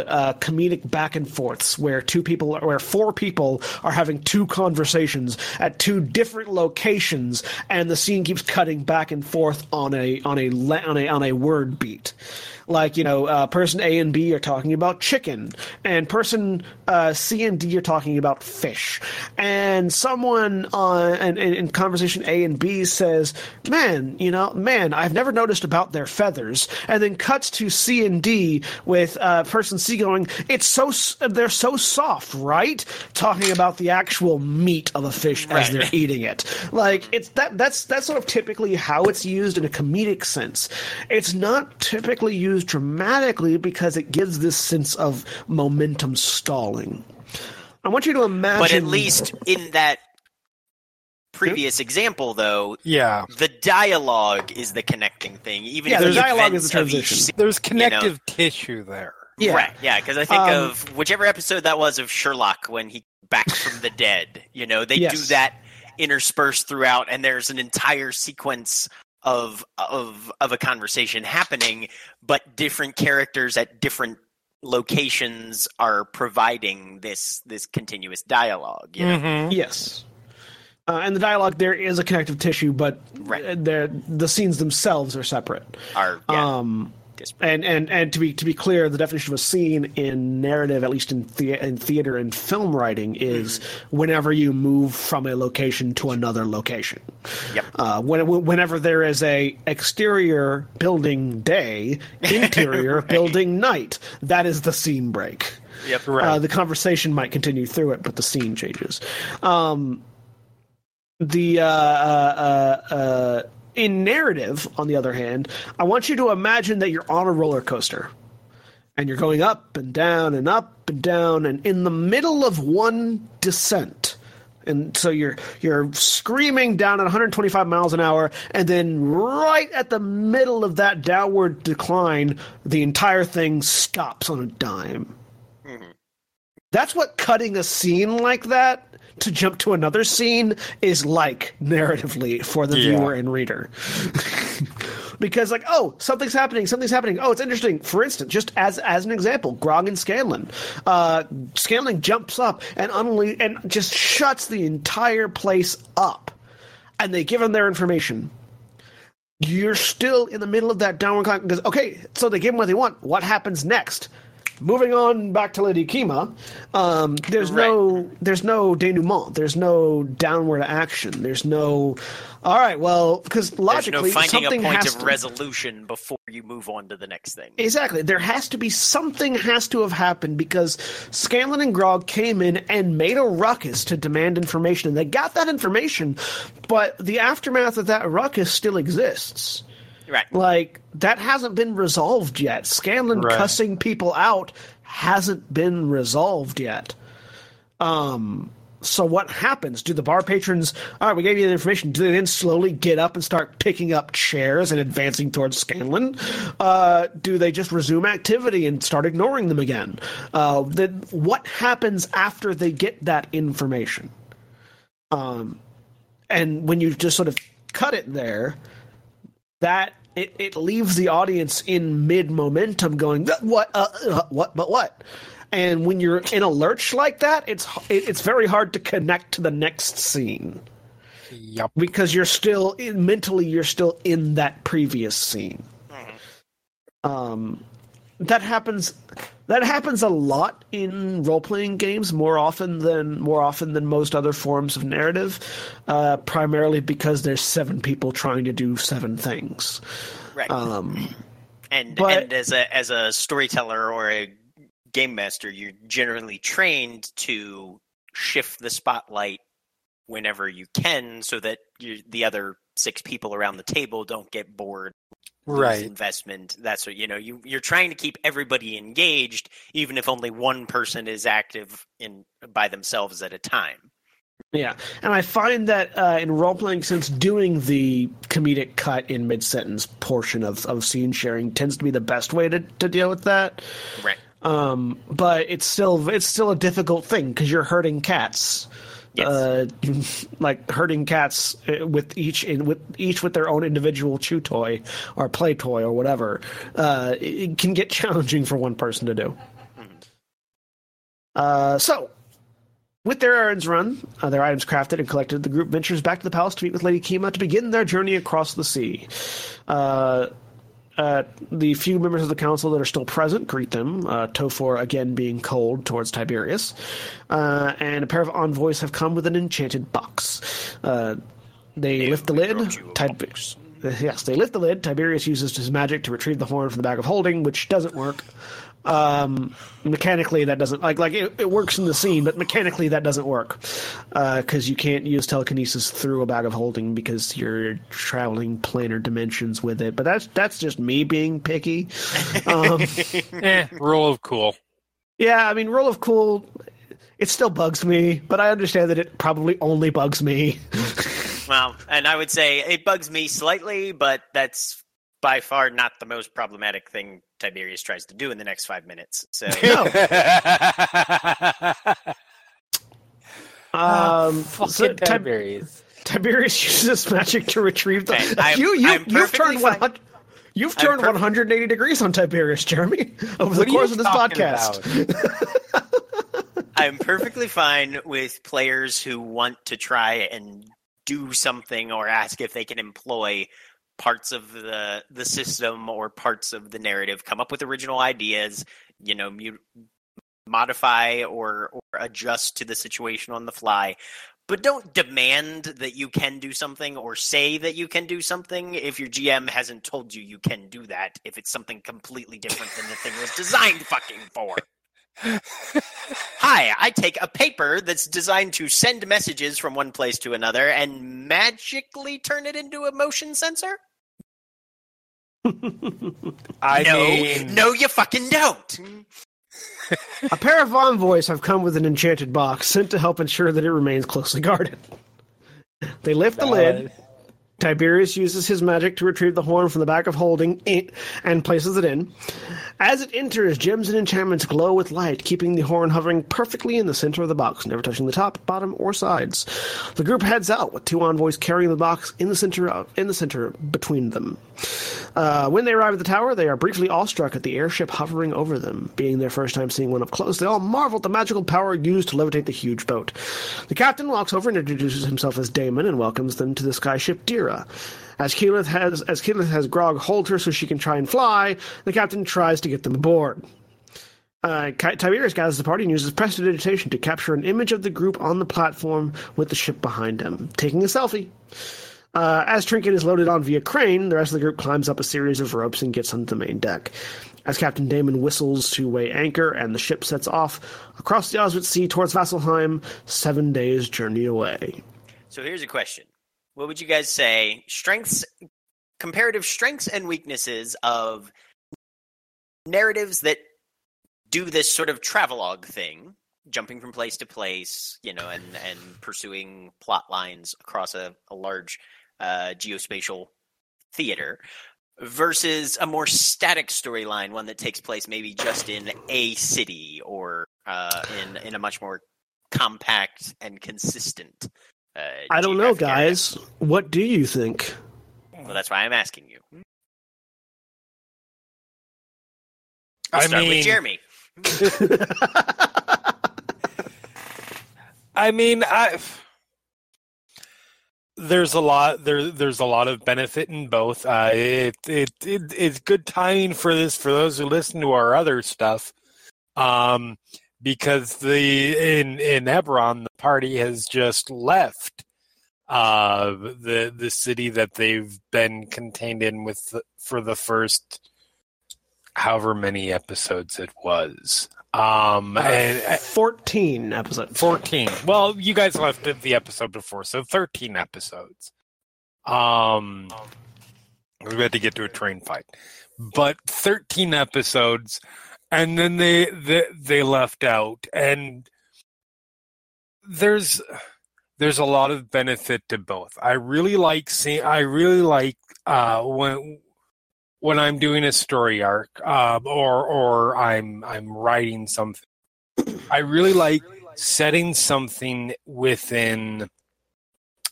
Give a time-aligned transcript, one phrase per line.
[0.08, 5.38] uh, comedic back and forths, where two people, where four people are having two conversations
[5.60, 10.40] at two different locations, and the scene keeps cutting back and forth on a on
[10.40, 12.14] a on a on a word beat.
[12.68, 15.54] Like you know, uh, person A and B are talking about chicken,
[15.86, 19.00] and person uh, C and D are talking about fish,
[19.38, 23.34] and someone on and in, in conversation A and B says,
[23.70, 28.06] "Man, you know, man, I've never noticed about their feathers," and then cuts to C
[28.06, 30.92] and D with uh, person C going, "It's so
[31.26, 32.84] they're so soft, right?"
[33.14, 36.44] Talking about the actual meat of a fish as they're eating it.
[36.74, 40.68] Like it's that that's that's sort of typically how it's used in a comedic sense.
[41.10, 47.04] It's not typically used dramatically because it gives this sense of momentum stalling.
[47.84, 50.00] I want you to imagine But at least in that
[51.34, 53.26] previous example, though, Yeah.
[53.38, 55.66] the dialogue is the connecting thing.
[55.66, 57.18] Even Yeah, if the the dialogue is the of each transition.
[57.18, 59.14] scene- There's connective tissue there.
[59.38, 59.54] Yeah.
[59.54, 63.06] Right, yeah, because I think Um, of whichever episode that was of Sherlock when he
[63.30, 64.44] back from the dead.
[64.54, 65.54] You know, they do that
[66.00, 68.90] interspersed throughout, and there's an entire sequence
[69.28, 71.90] of of of a conversation happening,
[72.26, 74.18] but different characters at different
[74.64, 78.90] locations are providing this this continuous dialogue.
[78.96, 79.20] You know?
[79.20, 79.52] Mhm.
[79.52, 80.06] Yes.
[80.88, 83.62] Uh, and the dialogue there is a connective tissue, but Right.
[83.64, 85.76] they're- the scenes themselves are separate.
[85.96, 87.50] Are yeah, Um, disparate.
[87.50, 90.84] and, and and to be to be clear, the definition of a scene in narrative,
[90.84, 93.60] at least in the, in theater and film writing, is
[93.92, 97.02] whenever you move from a location to another location.
[97.54, 97.66] Yep.
[97.76, 104.74] Uh, when, whenever there is a exterior building day, interior building night, that is the
[104.74, 105.54] scene break.
[105.88, 106.08] Yep.
[106.08, 109.02] Uh, the conversation might continue through it, but the scene changes.
[109.44, 110.04] Um,
[111.20, 113.44] the uh, uh, uh, uh,
[113.78, 115.48] in narrative, on the other hand,
[115.80, 118.10] I want you to imagine that you're on a roller coaster,
[118.98, 122.60] and you're going up and down and up and down, and in the middle of
[122.60, 124.18] one descent.
[124.66, 129.90] And so you're you're screaming down at 125 miles an hour, and then right at
[129.90, 135.16] the middle of that downward decline, the entire thing stops on a dime.
[135.66, 135.92] Mm-hmm.
[136.72, 138.87] That's what cutting a scene like that
[139.20, 142.98] to jump to another scene is like narratively for the Yeah.
[142.98, 143.70] viewer and reader.
[145.20, 147.20] because like, oh, something's happening, something's happening.
[147.20, 147.80] Oh, it's interesting.
[147.80, 150.50] For instance, just as as an example, Grog and Scanlan.
[150.86, 151.24] Uh,
[151.56, 156.32] Scanlan jumps up and unle- and just shuts the entire place up,
[157.00, 158.30] and they give him their information.
[159.40, 162.58] You're still in the middle of that downward climb because okay, so they give him
[162.58, 163.02] what they want.
[163.04, 164.10] What happens next?
[164.60, 166.36] Moving on back to Lady Kima,
[166.74, 169.36] um, there's no there's no denouement.
[169.36, 171.24] There's no downward action.
[171.24, 171.96] There's no.
[172.44, 175.86] All right, well, because There's logically no finding a something point has of to, resolution
[175.86, 177.52] before you move on to the next thing.
[177.58, 178.04] Exactly.
[178.04, 180.78] There has to be something has to have happened because
[181.12, 185.34] Scanlan and Grog came in and made a ruckus to demand information, and they got
[185.34, 186.16] that information,
[186.68, 189.64] but the aftermath of that ruckus still exists.
[190.10, 190.32] Right.
[190.34, 192.66] Like that hasn't been resolved yet.
[192.66, 193.38] Scanlan Right.
[193.38, 194.52] cussing people out
[194.84, 196.96] hasn't been resolved yet.
[197.80, 198.52] Um
[198.82, 199.82] so what happens?
[199.82, 202.72] Do the bar patrons all right, we gave you the information, do they then slowly
[202.72, 206.16] get up and start picking up chairs and advancing towards Scanlan?
[206.60, 210.00] Uh do they just resume activity and start ignoring them again?
[210.34, 214.10] Uh then what happens after they get that information?
[215.12, 215.60] Um
[216.30, 217.36] and when you just sort of
[217.74, 218.56] cut it there,
[219.62, 224.70] that it, it leaves the audience in mid momentum going what uh, uh, what but
[224.70, 225.04] what?
[225.52, 229.34] And when you're in a lurch like that it's it, it's very hard to connect
[229.34, 230.60] to the next scene.
[231.30, 231.72] Yep.
[231.76, 235.64] because you're still in, mentally you're still in that previous scene.
[237.04, 237.64] Um
[238.20, 238.94] that happens
[239.48, 244.34] that happens a lot in role-playing games more often than more often than most other
[244.34, 245.40] forms of narrative
[245.88, 249.82] uh, primarily because there's seven people trying to do seven things
[250.36, 250.52] Right.
[250.52, 251.16] um,
[251.72, 254.34] and but- and as a as a storyteller or a
[254.94, 257.80] game master, you're generally trained to
[258.14, 259.40] shift the spotlight
[260.08, 264.56] whenever you can, so that you, the other six people around the table don't get
[264.56, 264.94] bored.
[265.46, 265.84] Right.
[265.84, 266.58] investment.
[266.60, 267.16] That's what you know.
[267.16, 272.26] You you're trying to keep everybody engaged, even if only one person is active in
[272.54, 273.92] by themselves at a time.
[274.54, 279.28] Yeah, and I find that uh, in role playing, since doing the comedic cut in
[279.28, 282.88] mid sentence portion of, of scene sharing tends to be the best way to, to
[282.88, 283.62] deal with that.
[284.04, 284.18] Right.
[284.44, 288.68] Um, but it's still it's still a difficult thing because you're hurting cats.
[289.18, 289.28] Yes.
[289.28, 289.66] Uh,
[290.40, 294.82] like herding cats uh, with each in with each with their own individual chew toy
[295.16, 296.40] or play toy or whatever.
[296.76, 299.36] Uh, it, can get challenging for one person to do.
[301.36, 302.10] Uh, so
[303.06, 306.24] with their errands run, uh, their items crafted and collected, the group ventures back to
[306.24, 309.08] the palace to meet with Lady Kima to begin their journey across the sea.
[310.98, 314.28] Uh, uh, the few members of the council that are still present greet them, uh,
[314.28, 316.74] Tofor again being cold towards Tiberius,
[317.30, 320.76] uh, and a pair of envoys have come with an enchanted box.
[320.84, 321.16] Uh,
[321.76, 322.58] they lift the lid.
[322.58, 323.20] brought you a Tib-
[324.00, 324.84] yes, they lift the lid.
[324.84, 327.96] Tiberius uses his magic to retrieve the horn from the bag of holding, which doesn't
[327.96, 328.24] work.
[328.88, 329.54] Um,
[329.84, 333.26] mechanically, that doesn't like like it, it works in the scene, but mechanically that doesn't
[333.26, 333.60] work
[334.14, 339.62] because you can't use telekinesis through a bag of holding because you're traveling planar dimensions
[339.62, 339.96] with it.
[339.96, 341.88] But that's that's just me being picky.
[342.46, 342.82] Um,
[343.34, 344.56] Eh, rule of cool.
[345.18, 346.46] yeah, I mean, rule of cool.
[347.18, 350.60] It still bugs me, but I understand that it probably only bugs me.
[351.48, 354.84] Well, and I would say it bugs me slightly, but that's
[355.22, 358.86] by far not the most problematic thing Tiberius tries to do in the next five
[358.88, 359.26] minutes.
[359.32, 359.48] So
[363.74, 365.84] Um, Fucking so Tiberius.
[366.04, 368.14] Tiberius uses magic to retrieve the.
[368.16, 369.74] Okay, I'm- you you I'm you've turned fine.
[369.80, 370.00] 100.
[370.54, 374.08] You've turned perf- 180 degrees on Tiberius, Jeremy, over the What are course of this
[374.08, 374.82] podcast.
[376.76, 380.66] I'm perfectly fine with players who want to try and
[381.06, 383.46] do something or ask if they can employ
[383.98, 388.66] parts of the the system or parts of the narrative, come up with original ideas,
[389.02, 389.58] you know, mu-
[390.46, 393.96] modify or or adjust to the situation on the fly.
[394.48, 398.76] But don't demand that you can do something or say that you can do something
[398.76, 401.20] if your GM hasn't told you you can do that.
[401.26, 404.56] If it's something completely different than the thing was designed fucking for.
[406.40, 410.70] Hi, I take a paper that's designed to send messages from one place to another
[410.70, 413.80] and magically turn it into a motion sensor?
[416.62, 418.80] I no, mean, no, you fucking don't.
[420.32, 423.64] A pair of envoys have come with an enchanted box sent to help ensure that
[423.64, 424.78] it remains closely guarded.
[426.04, 426.92] They lift the lid.
[427.60, 430.92] Tiberius uses his magic to retrieve the horn from the back of holding it
[431.24, 432.14] and places it in.
[432.80, 436.86] As it enters, gems and enchantments glow with light, keeping the horn hovering perfectly in
[436.86, 439.48] the center of the box, never touching the top, bottom, or sides.
[439.96, 443.08] The group heads out with two envoys carrying the box in the center of, in
[443.08, 444.38] the center between them.
[445.16, 448.34] Uh, when they arrive at the tower, they are briefly awestruck at the airship hovering
[448.34, 448.92] over them.
[448.96, 451.74] Being their first time seeing one up close, they all marvel at the magical power
[451.74, 453.12] used to levitate the huge boat.
[453.68, 457.26] The captain walks over and introduces himself as Damon and welcomes them to the skyship
[457.26, 457.66] Dira.
[458.20, 461.58] As Keyleth has as Keyleth has Grog hold her so she can try and fly,
[461.86, 463.44] the captain tries to get them aboard.
[464.44, 468.22] Uh, Tiberius gathers the party and uses prestidigitation to capture an image of the group
[468.22, 471.30] on the platform with the ship behind him, taking a selfie.
[472.14, 475.00] Uh, as Trinket is loaded on via crane, the rest of the group climbs up
[475.00, 476.92] a series of ropes and gets onto the main deck.
[477.46, 480.60] As Captain Damon whistles to weigh anchor and the ship sets off
[481.00, 484.84] across the Ozmit Sea towards Vasselheim, seven days' journey away.
[485.30, 486.06] So here's a question:
[486.56, 487.64] What would you guys say?
[487.68, 488.26] Strengths,
[489.00, 491.32] comparative strengths and weaknesses of
[492.66, 493.38] narratives that
[494.30, 496.16] do this sort of travelogue thing,
[496.50, 501.36] jumping from place to place, you know, and and pursuing plot lines across a, a
[501.36, 501.80] large
[502.20, 503.28] uh, geospatial
[503.94, 504.40] theater
[505.00, 510.48] versus a more static storyline, one that takes place maybe just in a city or
[510.66, 512.02] uh, in in a much more
[512.52, 514.48] compact and consistent.
[514.96, 516.10] Uh, I don't know, geographic area.
[516.10, 516.38] guys.
[516.60, 517.74] What do you think?
[518.34, 519.40] Well, that's why I'm asking you.
[519.52, 519.64] We'll
[523.22, 524.00] I start mean, with Jeremy.
[528.16, 528.98] I mean, I
[531.18, 532.30] there's a lot there.
[532.32, 534.06] There's a lot of benefit in both.
[534.06, 538.16] Uh, it, it it it's good timing for this for those who listen to our
[538.16, 538.94] other stuff,
[539.56, 540.18] um,
[540.62, 545.04] because the in in Eberron the party has just left
[545.70, 551.10] uh the the city that they've been contained in with the, for the first
[552.16, 554.50] however many episodes it was.
[554.74, 557.40] Um, and, Uh, 14 episodes.
[557.40, 557.90] 14.
[558.06, 561.52] Well, you guys left the episode before, so 13 episodes.
[562.26, 563.10] Um,
[564.26, 565.46] we had to get to a train fight,
[566.14, 568.02] but 13 episodes,
[568.52, 571.48] and then they they, they left out, and
[573.10, 573.62] there's
[574.38, 576.18] there's a lot of benefit to both.
[576.22, 577.44] I really like seeing.
[577.44, 579.60] I really like uh, when
[580.40, 585.08] when I'm doing a story arc, um, or or I'm I'm writing something.
[585.90, 586.62] I really like
[586.96, 589.50] setting something within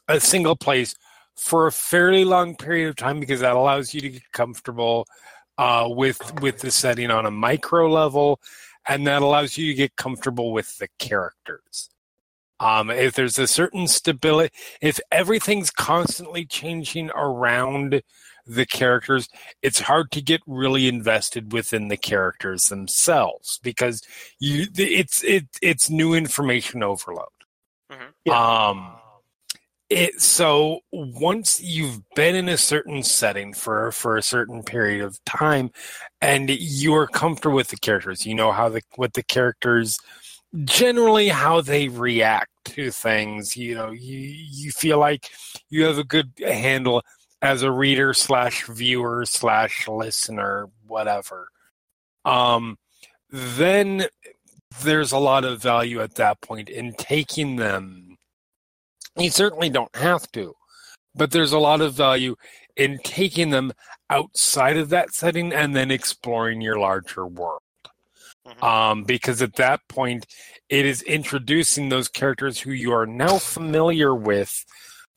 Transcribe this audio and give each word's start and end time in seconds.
a 0.08 0.20
single 0.20 0.56
place 0.56 0.96
for 1.36 1.68
a 1.68 1.72
fairly 1.72 2.24
long 2.24 2.56
period 2.56 2.90
of 2.90 2.96
time 2.96 3.20
because 3.20 3.42
that 3.42 3.56
allows 3.56 3.94
you 3.94 4.02
to 4.02 4.10
get 4.10 4.32
comfortable 4.32 5.08
uh, 5.58 5.88
with 5.90 6.42
with 6.42 6.60
the 6.60 6.72
setting 6.72 7.12
on 7.12 7.26
a 7.26 7.32
micro 7.32 7.90
level, 7.90 8.40
and 8.88 9.06
that 9.08 9.22
allows 9.22 9.58
you 9.58 9.68
to 9.68 9.74
get 9.74 9.96
comfortable 9.96 10.52
with 10.52 10.78
the 10.78 10.88
characters. 11.00 11.90
Um, 12.60 12.90
if 12.90 13.16
there's 13.16 13.38
a 13.38 13.48
certain 13.48 13.88
stability, 13.88 14.54
if 14.82 15.00
everything's 15.12 15.72
constantly 15.72 16.46
changing 16.46 17.10
around 17.12 18.02
the 18.46 18.66
characters, 18.66 19.28
it's 19.62 19.80
hard 19.80 20.12
to 20.12 20.22
get 20.22 20.42
really 20.46 20.88
invested 20.88 21.52
within 21.52 21.88
the 21.88 21.98
characters 21.98 22.70
themselves 22.70 23.60
because 23.64 24.02
you 24.40 24.68
it's 24.78 25.24
it 25.24 25.48
it's 25.62 25.90
new 25.90 26.14
information 26.14 26.84
overload. 26.84 27.28
Mhm. 27.92 28.32
Um 28.32 28.96
it 29.90 30.20
so 30.20 30.80
once 30.92 31.62
you've 31.62 32.02
been 32.16 32.36
in 32.36 32.50
a 32.50 32.58
certain 32.58 33.04
setting 33.04 33.54
for 33.54 33.92
for 33.92 34.18
a 34.18 34.24
certain 34.24 34.64
period 34.64 35.04
of 35.04 35.24
time 35.26 35.70
and 36.22 36.50
you 36.50 36.94
are 36.96 37.08
comfortable 37.08 37.56
with 37.56 37.68
the 37.70 37.78
characters, 37.78 38.26
you 38.26 38.34
know 38.34 38.52
how 38.52 38.70
the 38.70 38.82
what 38.96 39.14
the 39.14 39.24
characters 39.24 40.00
generally 40.64 41.28
how 41.28 41.62
they 41.62 41.88
react 41.88 42.50
to 42.66 42.90
things, 42.92 43.56
you 43.58 43.76
know, 43.76 43.92
you 43.92 44.18
you 44.18 44.72
feel 44.72 44.98
like 45.00 45.30
you 45.70 45.84
have 45.84 45.98
a 45.98 46.04
good 46.04 46.32
handle 46.40 47.04
as 47.42 47.62
a 47.62 47.72
reader 47.72 48.14
slash 48.14 48.66
viewer 48.66 49.26
slash 49.26 49.88
listener, 49.88 50.70
whatever. 50.88 51.50
Um, 52.24 52.78
then 53.30 54.06
there's 54.84 55.12
a 55.12 55.18
lot 55.18 55.46
of 55.46 55.62
value 55.62 56.02
at 56.02 56.16
that 56.16 56.42
point 56.42 56.70
in 56.70 56.94
taking 56.94 57.56
them. 57.56 58.18
You 59.18 59.30
certainly 59.30 59.70
don't 59.70 59.96
have 59.96 60.32
to, 60.34 60.56
but 61.14 61.32
there's 61.32 61.54
a 61.54 61.60
lot 61.60 61.82
of 61.82 61.94
value 61.94 62.36
in 62.76 63.00
taking 63.04 63.52
them 63.52 63.72
outside 64.10 64.78
of 64.78 64.90
that 64.90 65.14
setting 65.14 65.54
and 65.54 65.76
then 65.76 65.92
exploring 65.92 66.62
your 66.62 66.78
larger 66.78 67.26
world. 67.26 67.62
Mhm. 68.46 68.64
Um, 68.64 69.04
because 69.04 69.42
at 69.42 69.56
that 69.56 69.82
point, 69.88 70.28
it 70.70 70.86
is 70.86 71.02
introducing 71.04 71.90
those 71.90 72.08
characters 72.08 72.60
who 72.60 72.72
you 72.72 72.92
are 72.92 73.08
now 73.08 73.40
familiar 73.40 74.14
with 74.14 74.66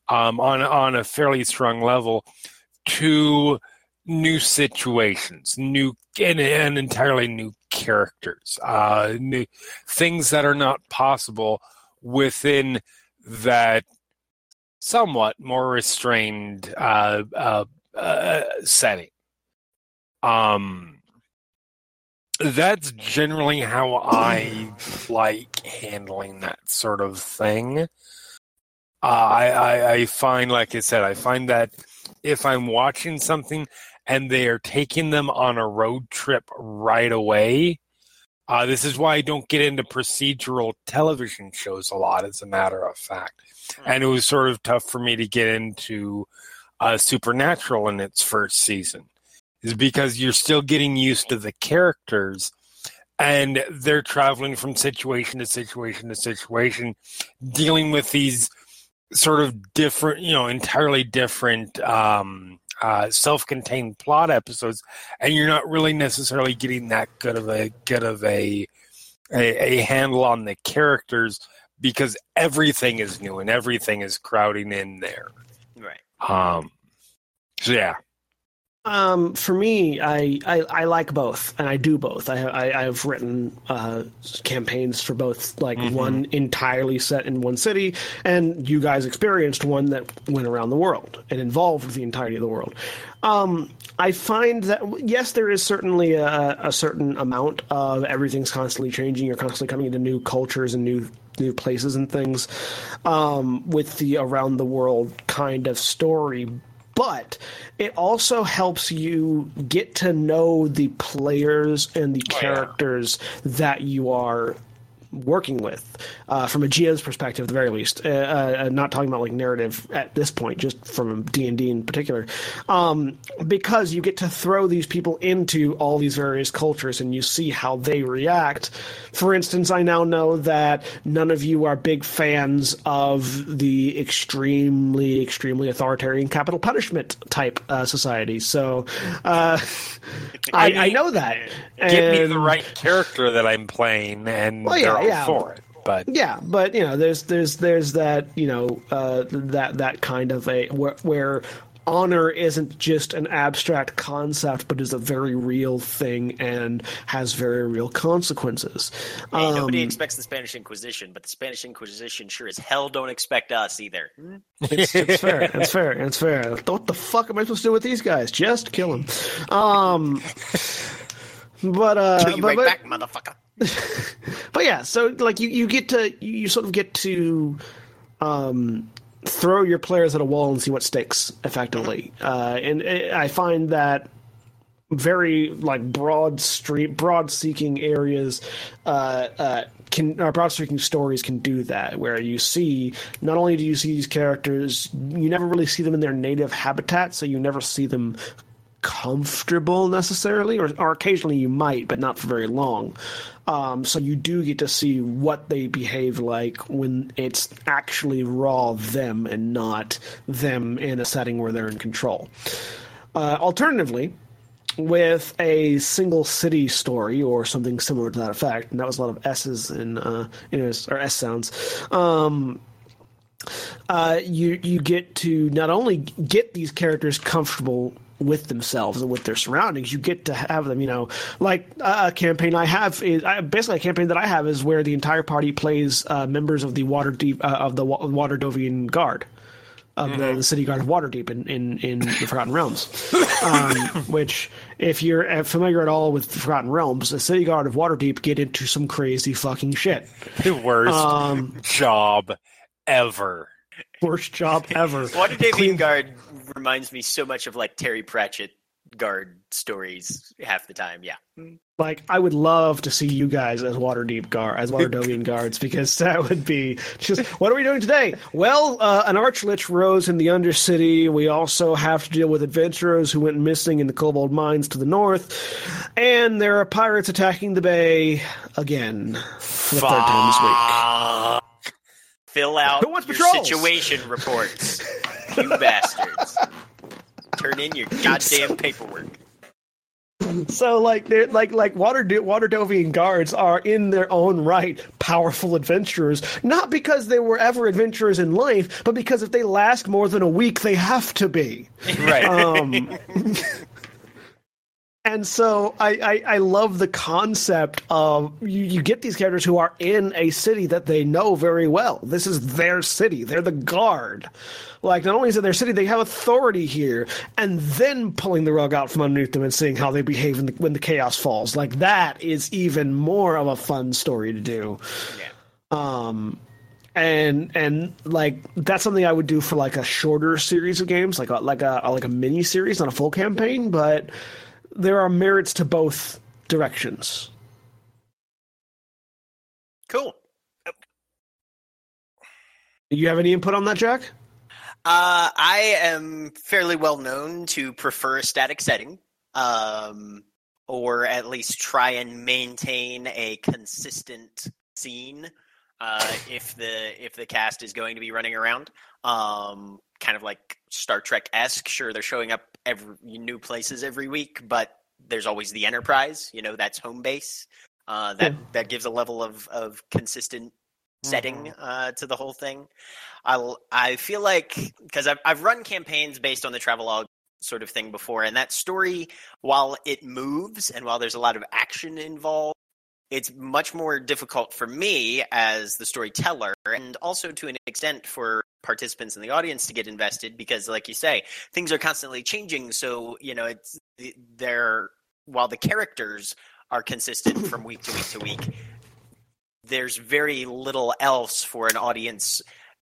um, 0.09 0.39
on 0.39 0.61
on 0.61 0.95
a 0.95 1.03
fairly 1.03 1.43
strong 1.43 1.81
level 1.81 2.25
to 2.85 3.59
new 4.05 4.39
situations, 4.39 5.57
new 5.57 5.93
and, 6.19 6.39
and 6.39 6.77
entirely 6.77 7.27
new 7.27 7.53
characters, 7.69 8.59
uh, 8.63 9.13
new 9.19 9.45
things 9.87 10.31
that 10.31 10.45
are 10.45 10.55
not 10.55 10.81
possible 10.89 11.61
within 12.01 12.81
that 13.27 13.85
somewhat 14.79 15.35
more 15.39 15.69
restrained 15.69 16.73
uh, 16.77 17.23
uh, 17.35 17.65
uh, 17.95 18.43
setting. 18.63 19.09
Um, 20.23 21.01
that's 22.39 22.91
generally 22.93 23.59
how 23.59 23.95
I 23.95 24.73
like 25.09 25.65
handling 25.65 26.39
that 26.39 26.59
sort 26.69 27.01
of 27.01 27.19
thing. 27.19 27.87
Uh, 29.01 29.07
I, 29.07 29.47
I 29.47 29.91
I 29.93 30.05
find, 30.05 30.51
like 30.51 30.75
I 30.75 30.81
said, 30.81 31.03
I 31.03 31.13
find 31.13 31.49
that 31.49 31.71
if 32.23 32.45
I'm 32.45 32.67
watching 32.67 33.17
something 33.17 33.67
and 34.05 34.29
they 34.29 34.47
are 34.47 34.59
taking 34.59 35.09
them 35.11 35.29
on 35.29 35.57
a 35.57 35.67
road 35.67 36.09
trip 36.09 36.43
right 36.57 37.11
away, 37.11 37.79
uh, 38.47 38.65
this 38.65 38.83
is 38.83 38.97
why 38.97 39.15
I 39.15 39.21
don't 39.21 39.47
get 39.47 39.61
into 39.61 39.83
procedural 39.83 40.73
television 40.85 41.51
shows 41.53 41.91
a 41.91 41.95
lot, 41.95 42.25
as 42.25 42.41
a 42.41 42.47
matter 42.47 42.85
of 42.85 42.97
fact. 42.97 43.41
And 43.85 44.03
it 44.03 44.07
was 44.07 44.25
sort 44.25 44.49
of 44.49 44.63
tough 44.63 44.83
for 44.83 44.99
me 44.99 45.15
to 45.15 45.27
get 45.27 45.47
into 45.47 46.27
uh, 46.79 46.97
Supernatural 46.97 47.87
in 47.87 47.99
its 47.99 48.21
first 48.23 48.59
season, 48.59 49.03
is 49.61 49.75
because 49.75 50.19
you're 50.19 50.33
still 50.33 50.61
getting 50.63 50.97
used 50.97 51.29
to 51.29 51.37
the 51.37 51.51
characters 51.51 52.51
and 53.19 53.63
they're 53.69 54.01
traveling 54.01 54.55
from 54.55 54.75
situation 54.75 55.39
to 55.39 55.45
situation 55.45 56.09
to 56.09 56.15
situation, 56.15 56.95
dealing 57.53 57.91
with 57.91 58.11
these 58.11 58.49
sort 59.13 59.41
of 59.41 59.73
different, 59.73 60.21
you 60.21 60.33
know, 60.33 60.47
entirely 60.47 61.03
different 61.03 61.79
um, 61.81 62.59
uh, 62.81 63.09
self-contained 63.09 63.97
plot 63.97 64.29
episodes, 64.29 64.81
and 65.19 65.33
you're 65.33 65.47
not 65.47 65.69
really 65.69 65.93
necessarily 65.93 66.53
getting 66.53 66.89
that 66.89 67.09
good 67.19 67.35
of 67.35 67.49
a 67.49 67.71
good 67.85 68.03
of 68.03 68.23
a 68.23 68.65
a, 69.31 69.73
a 69.73 69.81
handle 69.81 70.23
on 70.23 70.45
the 70.45 70.55
characters 70.63 71.39
because 71.81 72.17
everything 72.35 72.99
is 72.99 73.21
new 73.21 73.39
and 73.39 73.49
everything 73.49 74.01
is 74.01 74.17
crowding 74.17 74.71
in 74.71 74.99
there. 74.99 75.27
Right. 75.77 76.01
Um, 76.27 76.71
so 77.61 77.71
yeah, 77.73 77.95
Um, 78.85 79.33
for 79.33 79.53
me, 79.53 79.99
I, 79.99 80.39
I, 80.45 80.61
I 80.61 80.83
like 80.85 81.13
both, 81.13 81.53
and 81.59 81.67
I 81.67 81.75
do 81.75 81.97
both. 81.97 82.29
I 82.29 82.43
I, 82.43 82.85
I've 82.85 83.03
written 83.03 83.55
uh, 83.67 84.03
campaigns 84.43 85.01
for 85.01 85.13
both, 85.13 85.61
like 85.61 85.77
one 85.91 86.27
entirely 86.31 86.97
set 86.97 87.25
in 87.25 87.41
one 87.41 87.57
city, 87.57 87.95
and 88.23 88.67
you 88.69 88.79
guys 88.79 89.05
experienced 89.05 89.65
one 89.65 89.87
that 89.87 90.09
went 90.29 90.47
around 90.47 90.69
the 90.69 90.77
world 90.77 91.21
and 91.29 91.41
involved 91.41 91.91
the 91.91 92.03
entirety 92.03 92.37
of 92.37 92.41
the 92.41 92.47
world. 92.47 92.73
Um, 93.21 93.69
I 93.99 94.13
find 94.13 94.63
that 94.63 94.81
yes, 95.05 95.33
there 95.33 95.49
is 95.49 95.61
certainly 95.61 96.13
a, 96.13 96.57
a 96.61 96.71
certain 96.71 97.17
amount 97.17 97.63
of 97.69 98.05
everything's 98.05 98.49
constantly 98.49 98.91
changing. 98.91 99.27
You're 99.27 99.35
constantly 99.35 99.67
coming 99.67 99.87
into 99.87 99.99
new 99.99 100.21
cultures 100.21 100.73
and 100.73 100.85
new 100.85 101.09
new 101.37 101.53
places 101.53 101.95
and 101.95 102.09
things 102.09 102.47
um, 103.05 103.69
with 103.69 103.97
the 103.97 104.17
around 104.17 104.57
the 104.57 104.65
world 104.65 105.13
kind 105.27 105.67
of 105.67 105.77
story 105.77 106.49
but 106.99 107.37
it 107.77 107.95
also 107.95 108.43
helps 108.43 108.91
you 108.91 109.49
get 109.69 109.95
to 109.95 110.11
know 110.11 110.67
the 110.67 110.89
players 110.97 111.87
and 111.95 112.13
the 112.13 112.21
oh, 112.29 112.35
characters 112.35 113.17
that 113.45 113.79
you 113.79 114.11
are 114.11 114.57
working 115.11 115.57
with 115.57 115.97
uh, 116.27 116.47
from 116.47 116.63
a 116.63 116.67
GM's 116.67 117.01
perspective, 117.01 117.43
at 117.43 117.47
the 117.47 117.53
very 117.53 117.69
least. 117.69 118.05
Uh, 118.05 118.09
uh, 118.59 118.69
not 118.71 118.91
talking 118.91 119.07
about 119.07 119.21
like 119.21 119.31
narrative 119.31 119.87
at 119.91 120.13
this 120.15 120.31
point, 120.31 120.59
just 120.59 120.85
from 120.85 121.23
D 121.23 121.47
and 121.47 121.57
D 121.57 121.69
in 121.69 121.83
particular, 121.83 122.27
um, 122.67 123.17
because 123.47 123.93
you 123.93 124.01
get 124.01 124.17
to 124.17 124.29
throw 124.29 124.67
these 124.67 124.85
people 124.85 125.17
into 125.17 125.73
all 125.75 125.97
these 125.97 126.15
various 126.15 126.51
cultures 126.51 127.01
and 127.01 127.13
you 127.13 127.21
see 127.21 127.49
how 127.49 127.77
they 127.77 128.03
react. 128.03 128.69
For 129.13 129.33
instance, 129.33 129.71
I 129.71 129.83
now 129.83 130.03
know 130.03 130.37
that 130.37 130.83
none 131.05 131.31
of 131.31 131.43
you 131.43 131.65
are 131.65 131.75
big 131.75 132.03
fans 132.03 132.75
of 132.85 133.57
the 133.57 133.99
extremely, 133.99 135.21
extremely 135.21 135.69
authoritarian 135.69 136.27
capital 136.27 136.59
punishment 136.59 137.17
type 137.29 137.59
uh, 137.69 137.85
society. 137.85 138.39
So 138.39 138.85
uh, 139.25 139.59
I, 140.53 140.71
I, 140.71 140.85
mean, 140.85 140.93
know 140.93 141.11
that. 141.11 141.37
Give 141.77 142.11
me 142.11 142.25
the 142.25 142.39
right 142.39 142.65
character 142.75 143.31
that 143.31 143.47
I'm 143.47 143.67
playing, 143.67 144.27
and 144.27 144.65
Well, 144.65 144.77
yeah, 144.77 144.98
all 144.99 145.07
yeah. 145.07 145.25
for 145.25 145.53
it. 145.53 145.61
But 145.85 146.07
Yeah, 146.09 146.39
but 146.43 146.75
you 146.75 146.81
know, 146.81 146.97
there's 146.97 147.23
there's 147.23 147.57
there's 147.57 147.93
that 147.93 148.27
you 148.35 148.47
know 148.47 148.81
uh, 148.91 149.23
that 149.29 149.77
that 149.77 150.01
kind 150.01 150.31
of 150.31 150.47
a 150.47 150.67
where, 150.67 150.95
where 151.03 151.41
honor 151.87 152.29
isn't 152.29 152.77
just 152.77 153.15
an 153.15 153.25
abstract 153.27 153.95
concept, 153.95 154.67
but 154.67 154.79
is 154.79 154.93
a 154.93 154.97
very 154.99 155.33
real 155.33 155.79
thing 155.79 156.39
and 156.39 156.83
has 157.07 157.33
very 157.33 157.67
real 157.67 157.89
consequences. 157.89 158.91
Hey, 159.31 159.51
nobody 159.51 159.79
Um, 159.81 159.85
expects 159.85 160.15
the 160.15 160.21
Spanish 160.21 160.53
Inquisition, 160.53 161.13
but 161.13 161.23
the 161.23 161.29
Spanish 161.29 161.65
Inquisition 161.65 162.29
sure 162.29 162.47
as 162.47 162.59
hell 162.59 162.89
don't 162.89 163.09
expect 163.09 163.51
us 163.51 163.79
either. 163.79 164.11
It's, 164.61 164.93
it's 164.93 165.21
fair. 165.21 165.41
It's 165.41 165.71
fair. 165.71 165.91
It's 165.93 166.17
fair. 166.17 166.57
What 166.65 166.85
the 166.85 166.93
fuck 166.93 167.31
am 167.31 167.39
I 167.39 167.43
supposed 167.43 167.63
to 167.63 167.69
do 167.69 167.71
with 167.71 167.81
these 167.81 168.01
guys? 168.03 168.29
Just 168.29 168.71
kill 168.71 168.91
them. 168.91 169.05
Um, 169.49 170.21
but 171.63 171.97
uh, 171.97 172.23
but, 172.23 172.43
right 172.43 172.55
but- 172.55 172.65
back, 172.65 172.83
motherfucker. 172.83 173.33
but 174.53 174.63
yeah, 174.63 174.83
so 174.83 175.07
like 175.19 175.39
you, 175.39 175.49
you 175.49 175.67
get 175.67 175.89
to 175.89 176.13
you, 176.25 176.47
sort 176.47 176.65
of 176.65 176.71
get 176.71 176.93
to 176.95 177.57
um, 178.21 178.89
throw 179.25 179.63
your 179.63 179.79
players 179.79 180.15
at 180.15 180.21
a 180.21 180.25
wall 180.25 180.51
and 180.51 180.61
see 180.61 180.71
what 180.71 180.83
sticks 180.83 181.31
effectively. 181.43 182.11
Uh, 182.21 182.59
and 182.61 182.81
uh, 182.81 183.15
I 183.15 183.27
find 183.27 183.69
that 183.69 184.09
very 184.91 185.49
like 185.49 185.91
broad 185.91 186.39
street, 186.39 186.97
broad 186.97 187.29
seeking 187.31 187.79
areas 187.79 188.41
uh, 188.85 189.27
uh, 189.37 189.63
can 189.91 190.19
or 190.19 190.31
broad 190.31 190.49
seeking 190.49 190.79
stories 190.79 191.21
can 191.21 191.39
do 191.39 191.63
that. 191.63 191.99
Where 191.99 192.19
you 192.19 192.39
see 192.39 192.93
not 193.21 193.37
only 193.37 193.55
do 193.57 193.65
you 193.65 193.75
see 193.75 193.93
these 193.93 194.07
characters, 194.07 194.89
you 194.93 195.29
never 195.29 195.45
really 195.45 195.65
see 195.65 195.83
them 195.83 195.93
in 195.93 195.99
their 195.99 196.13
native 196.13 196.51
habitat, 196.51 197.13
so 197.13 197.25
you 197.25 197.39
never 197.39 197.61
see 197.61 197.85
them 197.85 198.17
comfortable 198.81 199.89
necessarily, 199.89 200.57
or, 200.57 200.71
or 200.77 200.91
occasionally 200.91 201.37
you 201.37 201.49
might, 201.49 201.87
but 201.87 201.99
not 201.99 202.17
for 202.17 202.27
very 202.27 202.47
long. 202.47 202.95
Um, 203.49 203.83
so 203.83 203.97
you 203.97 204.15
do 204.15 204.43
get 204.43 204.59
to 204.59 204.67
see 204.67 205.01
what 205.01 205.49
they 205.49 205.65
behave 205.65 206.19
like 206.19 206.69
when 206.69 207.11
it's 207.17 207.49
actually 207.65 208.21
raw 208.21 208.73
them 208.73 209.25
and 209.25 209.53
not 209.53 209.97
them 210.27 210.77
in 210.77 210.99
a 210.99 211.05
setting 211.05 211.39
where 211.39 211.51
they're 211.51 211.67
in 211.67 211.79
control. 211.79 212.29
Uh, 213.15 213.37
alternatively, 213.39 214.13
with 214.77 215.33
a 215.39 215.79
single 215.79 216.23
city 216.23 216.67
story 216.67 217.23
or 217.23 217.43
something 217.43 217.79
similar 217.79 218.11
to 218.11 218.19
that 218.19 218.29
effect, 218.29 218.69
and 218.69 218.79
that 218.79 218.85
was 218.85 218.99
a 218.99 219.01
lot 219.01 219.17
of 219.17 219.25
S's 219.25 219.71
in, 219.71 219.97
uh, 219.97 220.29
it, 220.51 220.87
or 220.91 220.99
S 220.99 221.15
sounds. 221.15 221.51
Um, 221.91 222.59
uh, 223.89 224.19
you 224.23 224.59
you 224.61 224.79
get 224.79 225.15
to 225.15 225.49
not 225.49 225.71
only 225.71 225.97
get 225.97 226.53
these 226.53 226.71
characters 226.71 227.17
comfortable 227.17 227.93
with 228.19 228.47
themselves 228.47 229.01
and 229.01 229.09
with 229.09 229.23
their 229.23 229.35
surroundings, 229.35 229.91
you 229.93 229.99
get 229.99 230.25
to 230.25 230.33
have 230.33 230.65
them. 230.65 230.81
You 230.81 230.87
know, 230.87 231.09
like 231.39 231.67
a 231.79 232.11
campaign 232.11 232.53
I 232.55 232.65
have 232.65 233.01
is 233.01 233.23
I, 233.23 233.41
basically 233.41 233.77
a 233.77 233.79
campaign 233.79 234.09
that 234.09 234.17
I 234.17 234.27
have 234.27 234.47
is 234.47 234.63
where 234.63 234.83
the 234.83 234.93
entire 234.93 235.23
party 235.23 235.51
plays 235.51 236.05
uh, 236.07 236.27
members 236.27 236.63
of 236.63 236.75
the 236.75 236.83
Waterdeep 236.83 237.43
uh, 237.43 237.47
of 237.47 237.75
the 237.75 237.85
Wa- 237.85 238.05
Water 238.05 238.37
Dovian 238.37 238.87
Guard. 238.91 239.25
Of 239.97 240.17
the, 240.17 240.33
the 240.35 240.43
city 240.43 240.63
guard 240.63 240.79
of 240.79 240.87
Waterdeep 240.87 241.29
in, 241.29 241.43
in, 241.49 241.77
in 241.79 241.99
the 241.99 242.07
Forgotten 242.25 242.53
Realms, 242.53 242.87
um, 243.43 243.75
which 244.07 244.49
if 244.77 245.03
you're 245.03 245.29
uh, 245.29 245.43
familiar 245.43 245.81
at 245.81 245.89
all 245.89 246.13
with 246.13 246.31
the 246.31 246.39
Forgotten 246.39 246.69
Realms, 246.69 247.09
the 247.09 247.19
city 247.19 247.43
guard 247.43 247.67
of 247.67 247.73
Waterdeep 247.73 248.21
get 248.21 248.39
into 248.39 248.65
some 248.65 248.87
crazy 248.87 249.33
fucking 249.33 249.73
shit. 249.73 250.07
the 250.41 250.55
worst 250.63 250.93
Um, 250.93 251.57
job 251.63 252.31
ever. 252.87 253.49
Worst 254.01 254.31
job 254.31 254.67
ever. 254.71 255.09
Water 255.13 255.35
Clean- 255.35 255.75
Davian 255.75 255.77
Guard 255.77 256.13
reminds 256.55 256.91
me 256.91 257.01
so 257.01 257.25
much 257.25 257.47
of 257.47 257.55
like 257.55 257.75
Terry 257.75 258.03
Pratchett 258.03 258.51
guard 258.97 259.39
stories 259.51 260.33
half 260.41 260.67
the 260.67 260.73
time. 260.73 261.03
Yeah. 261.03 261.15
Like, 261.77 262.03
I 262.09 262.19
would 262.19 262.33
love 262.33 262.81
to 262.81 262.91
see 262.91 263.07
you 263.07 263.27
guys 263.27 263.63
as 263.63 263.77
Waterdeep 263.77 264.29
guard, 264.29 264.59
as 264.59 264.71
Waterdovian 264.71 265.23
guards, 265.23 265.59
because 265.59 265.97
that 265.99 266.27
would 266.27 266.43
be 266.43 266.77
just. 266.97 267.25
What 267.39 267.51
are 267.51 267.55
we 267.55 267.63
doing 267.63 267.79
today? 267.79 268.15
Well, 268.33 268.77
uh, 268.79 269.03
an 269.05 269.15
archlich 269.15 269.69
rose 269.69 270.09
in 270.09 270.17
the 270.17 270.27
Undercity. 270.27 271.09
We 271.09 271.27
also 271.29 271.75
have 271.75 272.03
to 272.05 272.09
deal 272.09 272.27
with 272.27 272.43
adventurers 272.43 273.11
who 273.11 273.21
went 273.21 273.37
missing 273.37 273.79
in 273.79 273.87
the 273.87 273.93
Cobalt 273.93 274.31
Mines 274.31 274.67
to 274.69 274.77
the 274.77 274.85
north, 274.85 275.91
and 275.95 276.41
there 276.41 276.57
are 276.57 276.65
pirates 276.65 277.07
attacking 277.07 277.53
the 277.53 277.61
bay 277.61 278.21
again 278.57 279.17
for 279.39 279.75
the 279.75 279.81
third 279.81 279.89
time 279.89 280.27
this 280.27 280.41
week. 280.41 281.43
Fill 282.27 282.57
out 282.57 282.81
your 282.81 283.01
patrols? 283.01 283.47
situation 283.47 284.07
reports. 284.09 284.81
you 285.41 285.49
bastards. 285.49 286.37
Turn 287.37 287.59
in 287.59 287.75
your 287.75 287.87
goddamn 288.03 288.57
paperwork. 288.57 289.07
So 290.47 290.79
like 290.79 291.07
they're 291.07 291.27
like 291.27 291.51
like 291.53 291.75
water 291.75 292.03
Waterdovian 292.03 292.91
guards 292.91 293.33
are 293.33 293.59
in 293.59 293.89
their 293.89 294.11
own 294.11 294.41
right 294.41 294.85
powerful 294.99 295.55
adventurers, 295.55 296.21
not 296.43 296.69
because 296.69 297.07
they 297.07 297.19
were 297.19 297.37
ever 297.37 297.67
adventurers 297.67 298.19
in 298.19 298.33
life, 298.33 298.83
but 298.83 298.93
because 298.93 299.23
if 299.23 299.31
they 299.31 299.43
last 299.43 299.87
more 299.87 300.07
than 300.07 300.21
a 300.21 300.27
week, 300.27 300.61
they 300.61 300.75
have 300.75 301.13
to 301.15 301.29
be. 301.29 301.69
Right. 301.99 302.25
Um, 302.25 302.97
and 305.05 305.25
so 305.25 305.75
I, 305.79 305.97
I 305.97 306.23
I 306.35 306.37
love 306.39 306.77
the 306.77 306.87
concept 306.87 307.83
of 307.89 308.33
you, 308.41 308.63
you 308.63 308.81
get 308.81 309.01
these 309.01 309.15
characters 309.15 309.45
who 309.45 309.57
are 309.57 309.73
in 309.79 310.13
a 310.15 310.29
city 310.29 310.65
that 310.67 310.87
they 310.87 311.03
know 311.03 311.35
very 311.35 311.67
well. 311.67 311.99
This 312.03 312.27
is 312.27 312.55
their 312.55 312.81
city. 312.81 313.23
They're 313.23 313.41
the 313.41 313.51
guard. 313.51 314.29
Like 314.81 315.05
not 315.05 315.15
only 315.15 315.29
is 315.29 315.37
it 315.37 315.41
their 315.41 315.53
city, 315.53 315.71
they 315.71 315.85
have 315.85 315.99
authority 315.99 316.65
here, 316.65 317.07
and 317.37 317.59
then 317.59 318.13
pulling 318.13 318.43
the 318.43 318.53
rug 318.53 318.73
out 318.73 318.91
from 318.91 319.01
underneath 319.01 319.31
them 319.31 319.43
and 319.43 319.53
seeing 319.53 319.75
how 319.75 319.91
they 319.91 320.01
behave 320.01 320.37
in 320.37 320.47
the, 320.47 320.53
when 320.57 320.73
the 320.73 320.79
chaos 320.79 321.17
falls. 321.17 321.55
Like 321.55 321.79
that 321.79 322.21
is 322.21 322.51
even 322.51 322.93
more 322.93 323.37
of 323.37 323.47
a 323.47 323.55
fun 323.55 323.93
story 323.93 324.33
to 324.33 324.41
do. 324.41 324.79
Yeah. 325.17 325.29
Um, 325.71 326.39
and 326.95 327.51
and 327.55 327.93
like 328.03 328.43
that's 328.55 328.83
something 328.83 329.05
I 329.05 329.11
would 329.11 329.27
do 329.27 329.39
for 329.39 329.55
like 329.55 329.77
a 329.77 329.83
shorter 329.83 330.37
series 330.37 330.81
of 330.81 330.87
games, 330.87 331.19
like 331.19 331.29
a 331.29 331.35
like 331.35 331.61
a 331.61 331.81
like 331.89 332.03
a 332.03 332.09
mini 332.09 332.43
series, 332.43 332.79
not 332.79 332.89
a 332.89 332.91
full 332.91 333.11
campaign. 333.11 333.71
But 333.71 334.09
there 334.75 334.99
are 334.99 335.09
merits 335.09 335.53
to 335.55 335.65
both 335.65 336.19
directions. 336.47 337.29
Cool. 339.87 340.15
Do 342.89 342.97
you 342.97 343.07
have 343.07 343.19
any 343.19 343.33
input 343.33 343.53
on 343.53 343.65
that, 343.65 343.77
Jack? 343.77 344.01
Uh, 344.85 345.29
I 345.35 345.75
am 345.81 346.31
fairly 346.31 346.75
well 346.75 346.97
known 346.97 347.45
to 347.47 347.73
prefer 347.73 348.17
a 348.17 348.23
static 348.23 348.61
setting, 348.61 348.97
um, 349.35 350.23
or 350.67 351.05
at 351.05 351.27
least 351.27 351.59
try 351.59 351.91
and 351.91 352.25
maintain 352.25 353.07
a 353.07 353.37
consistent 353.37 354.47
scene. 354.75 355.29
Uh, 355.81 356.11
if 356.29 356.55
the 356.55 357.05
if 357.05 357.13
the 357.13 357.25
cast 357.25 357.63
is 357.63 357.73
going 357.73 357.95
to 357.95 358.01
be 358.01 358.11
running 358.11 358.35
around, 358.35 358.69
um, 359.03 359.79
kind 359.99 360.17
of 360.17 360.23
like 360.23 360.57
Star 360.69 361.01
Trek 361.01 361.29
esque. 361.31 361.67
Sure, 361.67 361.93
they're 361.93 362.01
showing 362.01 362.31
up 362.31 362.41
every 362.65 362.95
new 363.03 363.39
places 363.39 363.83
every 363.83 364.07
week, 364.07 364.41
but 364.47 364.75
there's 365.07 365.25
always 365.25 365.51
the 365.51 365.65
Enterprise. 365.65 366.31
You 366.33 366.41
know, 366.41 366.55
that's 366.55 366.79
home 366.79 367.01
base. 367.01 367.47
Uh, 367.87 368.13
that 368.15 368.35
that 368.51 368.69
gives 368.69 368.85
a 368.85 368.89
level 368.89 369.23
of 369.23 369.47
of 369.47 369.81
consistent 369.89 370.53
setting 371.03 371.53
uh, 371.57 371.91
to 371.93 372.07
the 372.07 372.15
whole 372.15 372.33
thing. 372.33 372.67
I 373.23 373.53
I 373.71 373.95
feel 373.95 374.21
like 374.21 374.73
because 374.83 375.07
I've 375.07 375.19
I've 375.25 375.43
run 375.43 375.63
campaigns 375.63 376.19
based 376.19 376.45
on 376.45 376.51
the 376.51 376.59
travelogue 376.59 377.07
sort 377.41 377.63
of 377.63 377.69
thing 377.69 377.91
before. 377.91 378.23
And 378.23 378.35
that 378.35 378.51
story, 378.51 379.07
while 379.41 379.77
it 379.85 380.03
moves 380.03 380.69
and 380.69 380.85
while 380.85 380.99
there's 380.99 381.15
a 381.15 381.19
lot 381.19 381.35
of 381.35 381.43
action 381.51 381.97
involved, 381.97 382.55
it's 383.11 383.33
much 383.35 383.73
more 383.73 383.99
difficult 383.99 384.53
for 384.53 384.67
me 384.67 385.23
as 385.31 385.77
the 385.77 385.85
storyteller 385.85 386.53
and 386.65 386.95
also 386.97 387.31
to 387.31 387.47
an 387.47 387.57
extent 387.65 388.05
for 388.05 388.43
participants 388.61 389.15
in 389.15 389.21
the 389.21 389.29
audience 389.29 389.67
to 389.67 389.73
get 389.73 389.87
invested 389.87 390.37
because 390.37 390.67
like 390.67 390.87
you 390.87 390.93
say 390.93 391.23
things 391.53 391.71
are 391.71 391.77
constantly 391.77 392.21
changing. 392.23 392.71
So 392.71 393.17
you 393.21 393.35
know 393.35 393.45
it's 393.45 393.79
they're 394.35 394.89
while 395.25 395.47
the 395.47 395.57
characters 395.57 396.35
are 396.71 396.83
consistent 396.83 397.47
from 397.49 397.63
week 397.63 397.81
to 397.83 397.91
week 397.93 398.09
to 398.09 398.19
week 398.19 398.49
there's 399.63 399.97
very 399.97 400.45
little 400.45 400.93
else 400.99 401.43
for 401.43 401.67
an 401.67 401.77
audience 401.77 402.41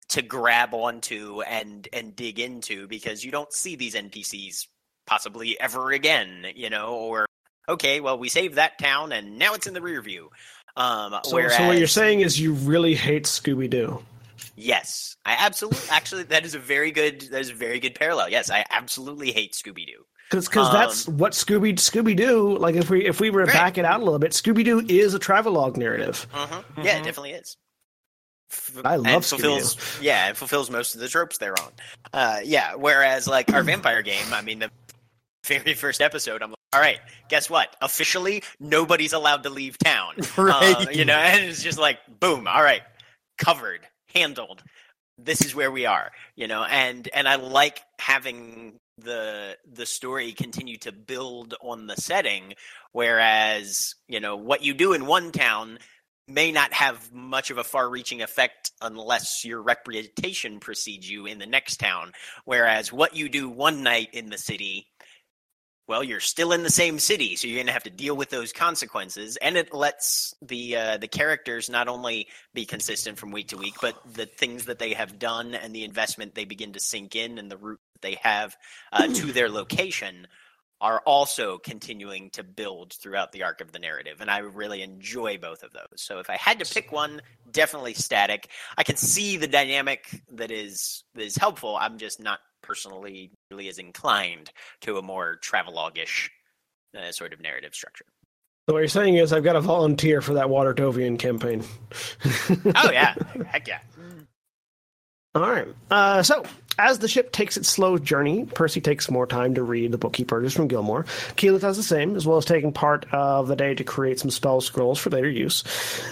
to 0.09 0.21
grab 0.21 0.73
onto 0.73 1.41
and 1.41 1.87
and 1.93 2.15
dig 2.15 2.39
into 2.39 2.87
because 2.87 3.23
you 3.23 3.31
don't 3.31 3.53
see 3.53 3.75
these 3.75 3.95
npcs 3.95 4.67
possibly 5.07 5.59
ever 5.59 5.91
again 5.91 6.45
you 6.55 6.69
know 6.69 6.93
or 6.93 7.25
okay, 7.67 7.99
well, 7.99 8.17
we 8.17 8.29
saved 8.29 8.55
that 8.55 8.77
town 8.79 9.11
and 9.11 9.37
now 9.37 9.53
it's 9.53 9.67
in 9.67 9.73
the 9.73 9.81
rear 9.81 10.01
view. 10.01 10.29
Um, 10.75 11.19
So, 11.23 11.35
whereas, 11.35 11.55
so 11.57 11.67
what 11.67 11.77
you're 11.77 11.87
saying 11.87 12.21
is 12.21 12.39
you 12.39 12.53
really 12.53 12.95
hate 12.95 13.25
Scooby 13.25 13.69
Doo. 13.69 14.03
yes, 14.55 15.15
I 15.25 15.35
absolutely, 15.39 15.79
actually, 15.89 16.23
that 16.23 16.45
is 16.45 16.55
a 16.55 16.59
very 16.59 16.91
good, 16.91 17.21
that 17.31 17.41
is 17.41 17.49
a 17.49 17.53
very 17.53 17.79
good 17.79 17.95
parallel. 17.95 18.29
Yes, 18.29 18.49
I 18.49 18.65
absolutely 18.71 19.31
hate 19.31 19.53
Scooby 19.53 19.85
Doo. 19.85 20.05
Because 20.29 20.47
because 20.47 20.71
that's 20.71 21.07
what 21.07 21.33
Scooby 21.33 21.73
Scooby 21.75 22.15
Doo. 22.15 22.57
Like 22.57 22.73
if 22.73 22.89
we 22.89 23.05
if 23.05 23.19
we 23.19 23.29
were 23.29 23.41
to 23.45 23.51
Um, 23.51 23.55
Right. 23.55 23.65
back 23.65 23.77
it 23.77 23.85
out 23.85 24.01
a 24.01 24.03
little 24.03 24.17
bit, 24.17 24.31
Scooby 24.31 24.63
Doo 24.65 24.83
is 24.89 25.13
a 25.13 25.19
travelogue 25.19 25.77
narrative. 25.77 26.25
Mm-hmm. 26.33 26.81
Yeah, 26.81 26.97
it 26.97 27.03
definitely 27.03 27.31
is. 27.33 27.55
F- 28.51 28.81
I 28.83 28.95
love 28.95 29.05
and 29.07 29.25
fulfills, 29.25 29.77
Yeah, 30.01 30.29
it 30.29 30.37
fulfills 30.37 30.71
most 30.71 30.95
of 30.95 31.01
the 31.01 31.07
tropes 31.07 31.37
they're 31.37 31.59
on. 31.59 31.71
Uh, 32.13 32.39
yeah, 32.43 32.73
whereas 32.75 33.27
like 33.27 33.53
our 33.53 33.61
vampire 33.63 34.01
game, 34.01 34.25
I 34.33 34.41
mean, 34.41 34.57
the 34.59 34.71
very 35.45 35.73
first 35.75 36.01
episode, 36.01 36.41
I'm 36.41 36.49
like, 36.51 36.57
all 36.73 36.79
right, 36.79 36.99
guess 37.29 37.49
what? 37.49 37.75
Officially, 37.81 38.43
nobody's 38.59 39.13
allowed 39.13 39.43
to 39.43 39.49
leave 39.49 39.77
town. 39.77 40.15
Right. 40.37 40.87
Uh, 40.87 40.89
you 40.91 41.05
know, 41.05 41.15
and 41.15 41.45
it's 41.45 41.61
just 41.61 41.77
like, 41.77 41.99
boom, 42.19 42.47
all 42.47 42.63
right, 42.63 42.81
covered, 43.37 43.81
handled. 44.13 44.63
This 45.17 45.45
is 45.45 45.53
where 45.53 45.71
we 45.71 45.85
are, 45.85 46.11
you 46.35 46.47
know, 46.47 46.63
and 46.63 47.07
and 47.13 47.27
I 47.27 47.35
like 47.35 47.79
having 47.99 48.73
the 48.97 49.57
the 49.71 49.85
story 49.85 50.33
continue 50.33 50.77
to 50.79 50.91
build 50.91 51.55
on 51.61 51.87
the 51.87 51.95
setting, 51.95 52.55
whereas 52.91 53.93
you 54.07 54.19
know 54.19 54.35
what 54.35 54.63
you 54.63 54.73
do 54.73 54.93
in 54.93 55.05
one 55.05 55.31
town 55.31 55.77
may 56.27 56.51
not 56.51 56.71
have 56.73 57.11
much 57.11 57.51
of 57.51 57.57
a 57.57 57.63
far-reaching 57.63 58.21
effect 58.21 58.71
unless 58.81 59.43
your 59.43 59.61
reputation 59.61 60.59
precedes 60.59 61.09
you 61.09 61.25
in 61.25 61.37
the 61.37 61.45
next 61.45 61.77
town. 61.77 62.13
Whereas 62.45 62.93
what 62.93 63.15
you 63.15 63.27
do 63.27 63.49
one 63.49 63.83
night 63.83 64.09
in 64.13 64.29
the 64.29 64.37
city 64.37 64.87
well, 65.87 66.03
you're 66.03 66.19
still 66.19 66.53
in 66.53 66.63
the 66.63 66.69
same 66.69 66.97
city, 66.97 67.35
so 67.35 67.47
you're 67.47 67.57
going 67.57 67.67
to 67.67 67.73
have 67.73 67.83
to 67.83 67.89
deal 67.89 68.15
with 68.15 68.29
those 68.29 68.53
consequences. 68.53 69.37
And 69.37 69.57
it 69.57 69.73
lets 69.73 70.33
the 70.41 70.77
uh, 70.77 70.97
the 70.97 71.07
characters 71.07 71.69
not 71.69 71.87
only 71.87 72.27
be 72.53 72.65
consistent 72.65 73.17
from 73.17 73.31
week 73.31 73.49
to 73.49 73.57
week, 73.57 73.75
but 73.81 73.95
the 74.13 74.25
things 74.25 74.65
that 74.65 74.79
they 74.79 74.93
have 74.93 75.19
done 75.19 75.55
and 75.55 75.75
the 75.75 75.83
investment 75.83 76.35
they 76.35 76.45
begin 76.45 76.73
to 76.73 76.79
sink 76.79 77.15
in 77.15 77.37
and 77.37 77.51
the 77.51 77.57
route 77.57 77.81
that 77.93 78.01
they 78.01 78.17
have 78.21 78.55
uh, 78.91 79.07
to 79.07 79.31
their 79.33 79.49
location 79.49 80.27
are 80.83 81.01
also 81.05 81.57
continuing 81.57 82.29
to 82.31 82.43
build 82.43 82.91
throughout 82.91 83.31
the 83.31 83.41
arc 83.41 83.61
of 83.61 83.71
the 83.71 83.79
narrative. 83.79 84.19
And 84.19 84.29
I 84.29 84.39
really 84.39 84.81
enjoy 84.81 85.37
both 85.37 85.63
of 85.63 85.71
those. 85.71 85.95
So 85.95 86.19
if 86.19 86.29
I 86.29 86.35
had 86.35 86.59
to 86.59 86.65
pick 86.65 86.91
one, 86.91 87.21
definitely 87.49 87.93
static. 87.93 88.49
I 88.77 88.83
can 88.83 88.97
see 88.97 89.37
the 89.37 89.47
dynamic 89.47 90.21
that 90.33 90.51
is 90.51 91.05
that 91.15 91.23
is 91.23 91.37
helpful. 91.37 91.77
I'm 91.79 91.97
just 91.97 92.21
not 92.21 92.39
personally 92.61 93.31
really 93.49 93.69
as 93.69 93.77
inclined 93.77 94.51
to 94.81 94.97
a 94.97 95.01
more 95.01 95.37
travelogue-ish 95.37 96.29
uh, 96.97 97.13
sort 97.13 97.31
of 97.31 97.39
narrative 97.39 97.73
structure. 97.73 98.05
So 98.67 98.73
what 98.73 98.79
you're 98.79 98.89
saying 98.89 99.15
is 99.15 99.31
I've 99.31 99.43
got 99.43 99.53
to 99.53 99.61
volunteer 99.61 100.21
for 100.21 100.33
that 100.33 100.49
Water 100.49 100.73
Dovian 100.73 101.17
campaign. 101.17 101.63
Oh 102.75 102.91
yeah, 102.91 103.15
heck 103.47 103.69
yeah. 103.69 103.79
All 105.35 105.49
right. 105.49 105.67
Uh, 105.89 106.21
so, 106.21 106.43
as 106.79 106.99
the 106.99 107.07
ship 107.07 107.31
takes 107.31 107.57
its 107.57 107.69
slow 107.69 107.97
journey, 107.97 108.45
Percy 108.45 108.81
takes 108.81 109.09
more 109.09 109.27
time 109.27 109.55
to 109.55 109.63
read 109.63 109.91
the 109.91 109.97
book 109.97 110.15
he 110.15 110.23
purchased 110.23 110.55
from 110.55 110.67
Gilmore. 110.67 111.03
Keyleth 111.35 111.61
does 111.61 111.77
the 111.77 111.83
same, 111.83 112.15
as 112.15 112.25
well 112.25 112.37
as 112.37 112.45
taking 112.45 112.71
part 112.71 113.05
of 113.11 113.47
the 113.47 113.55
day 113.55 113.75
to 113.75 113.83
create 113.83 114.19
some 114.19 114.31
spell 114.31 114.61
scrolls 114.61 114.99
for 114.99 115.09
later 115.09 115.29
use. 115.29 115.63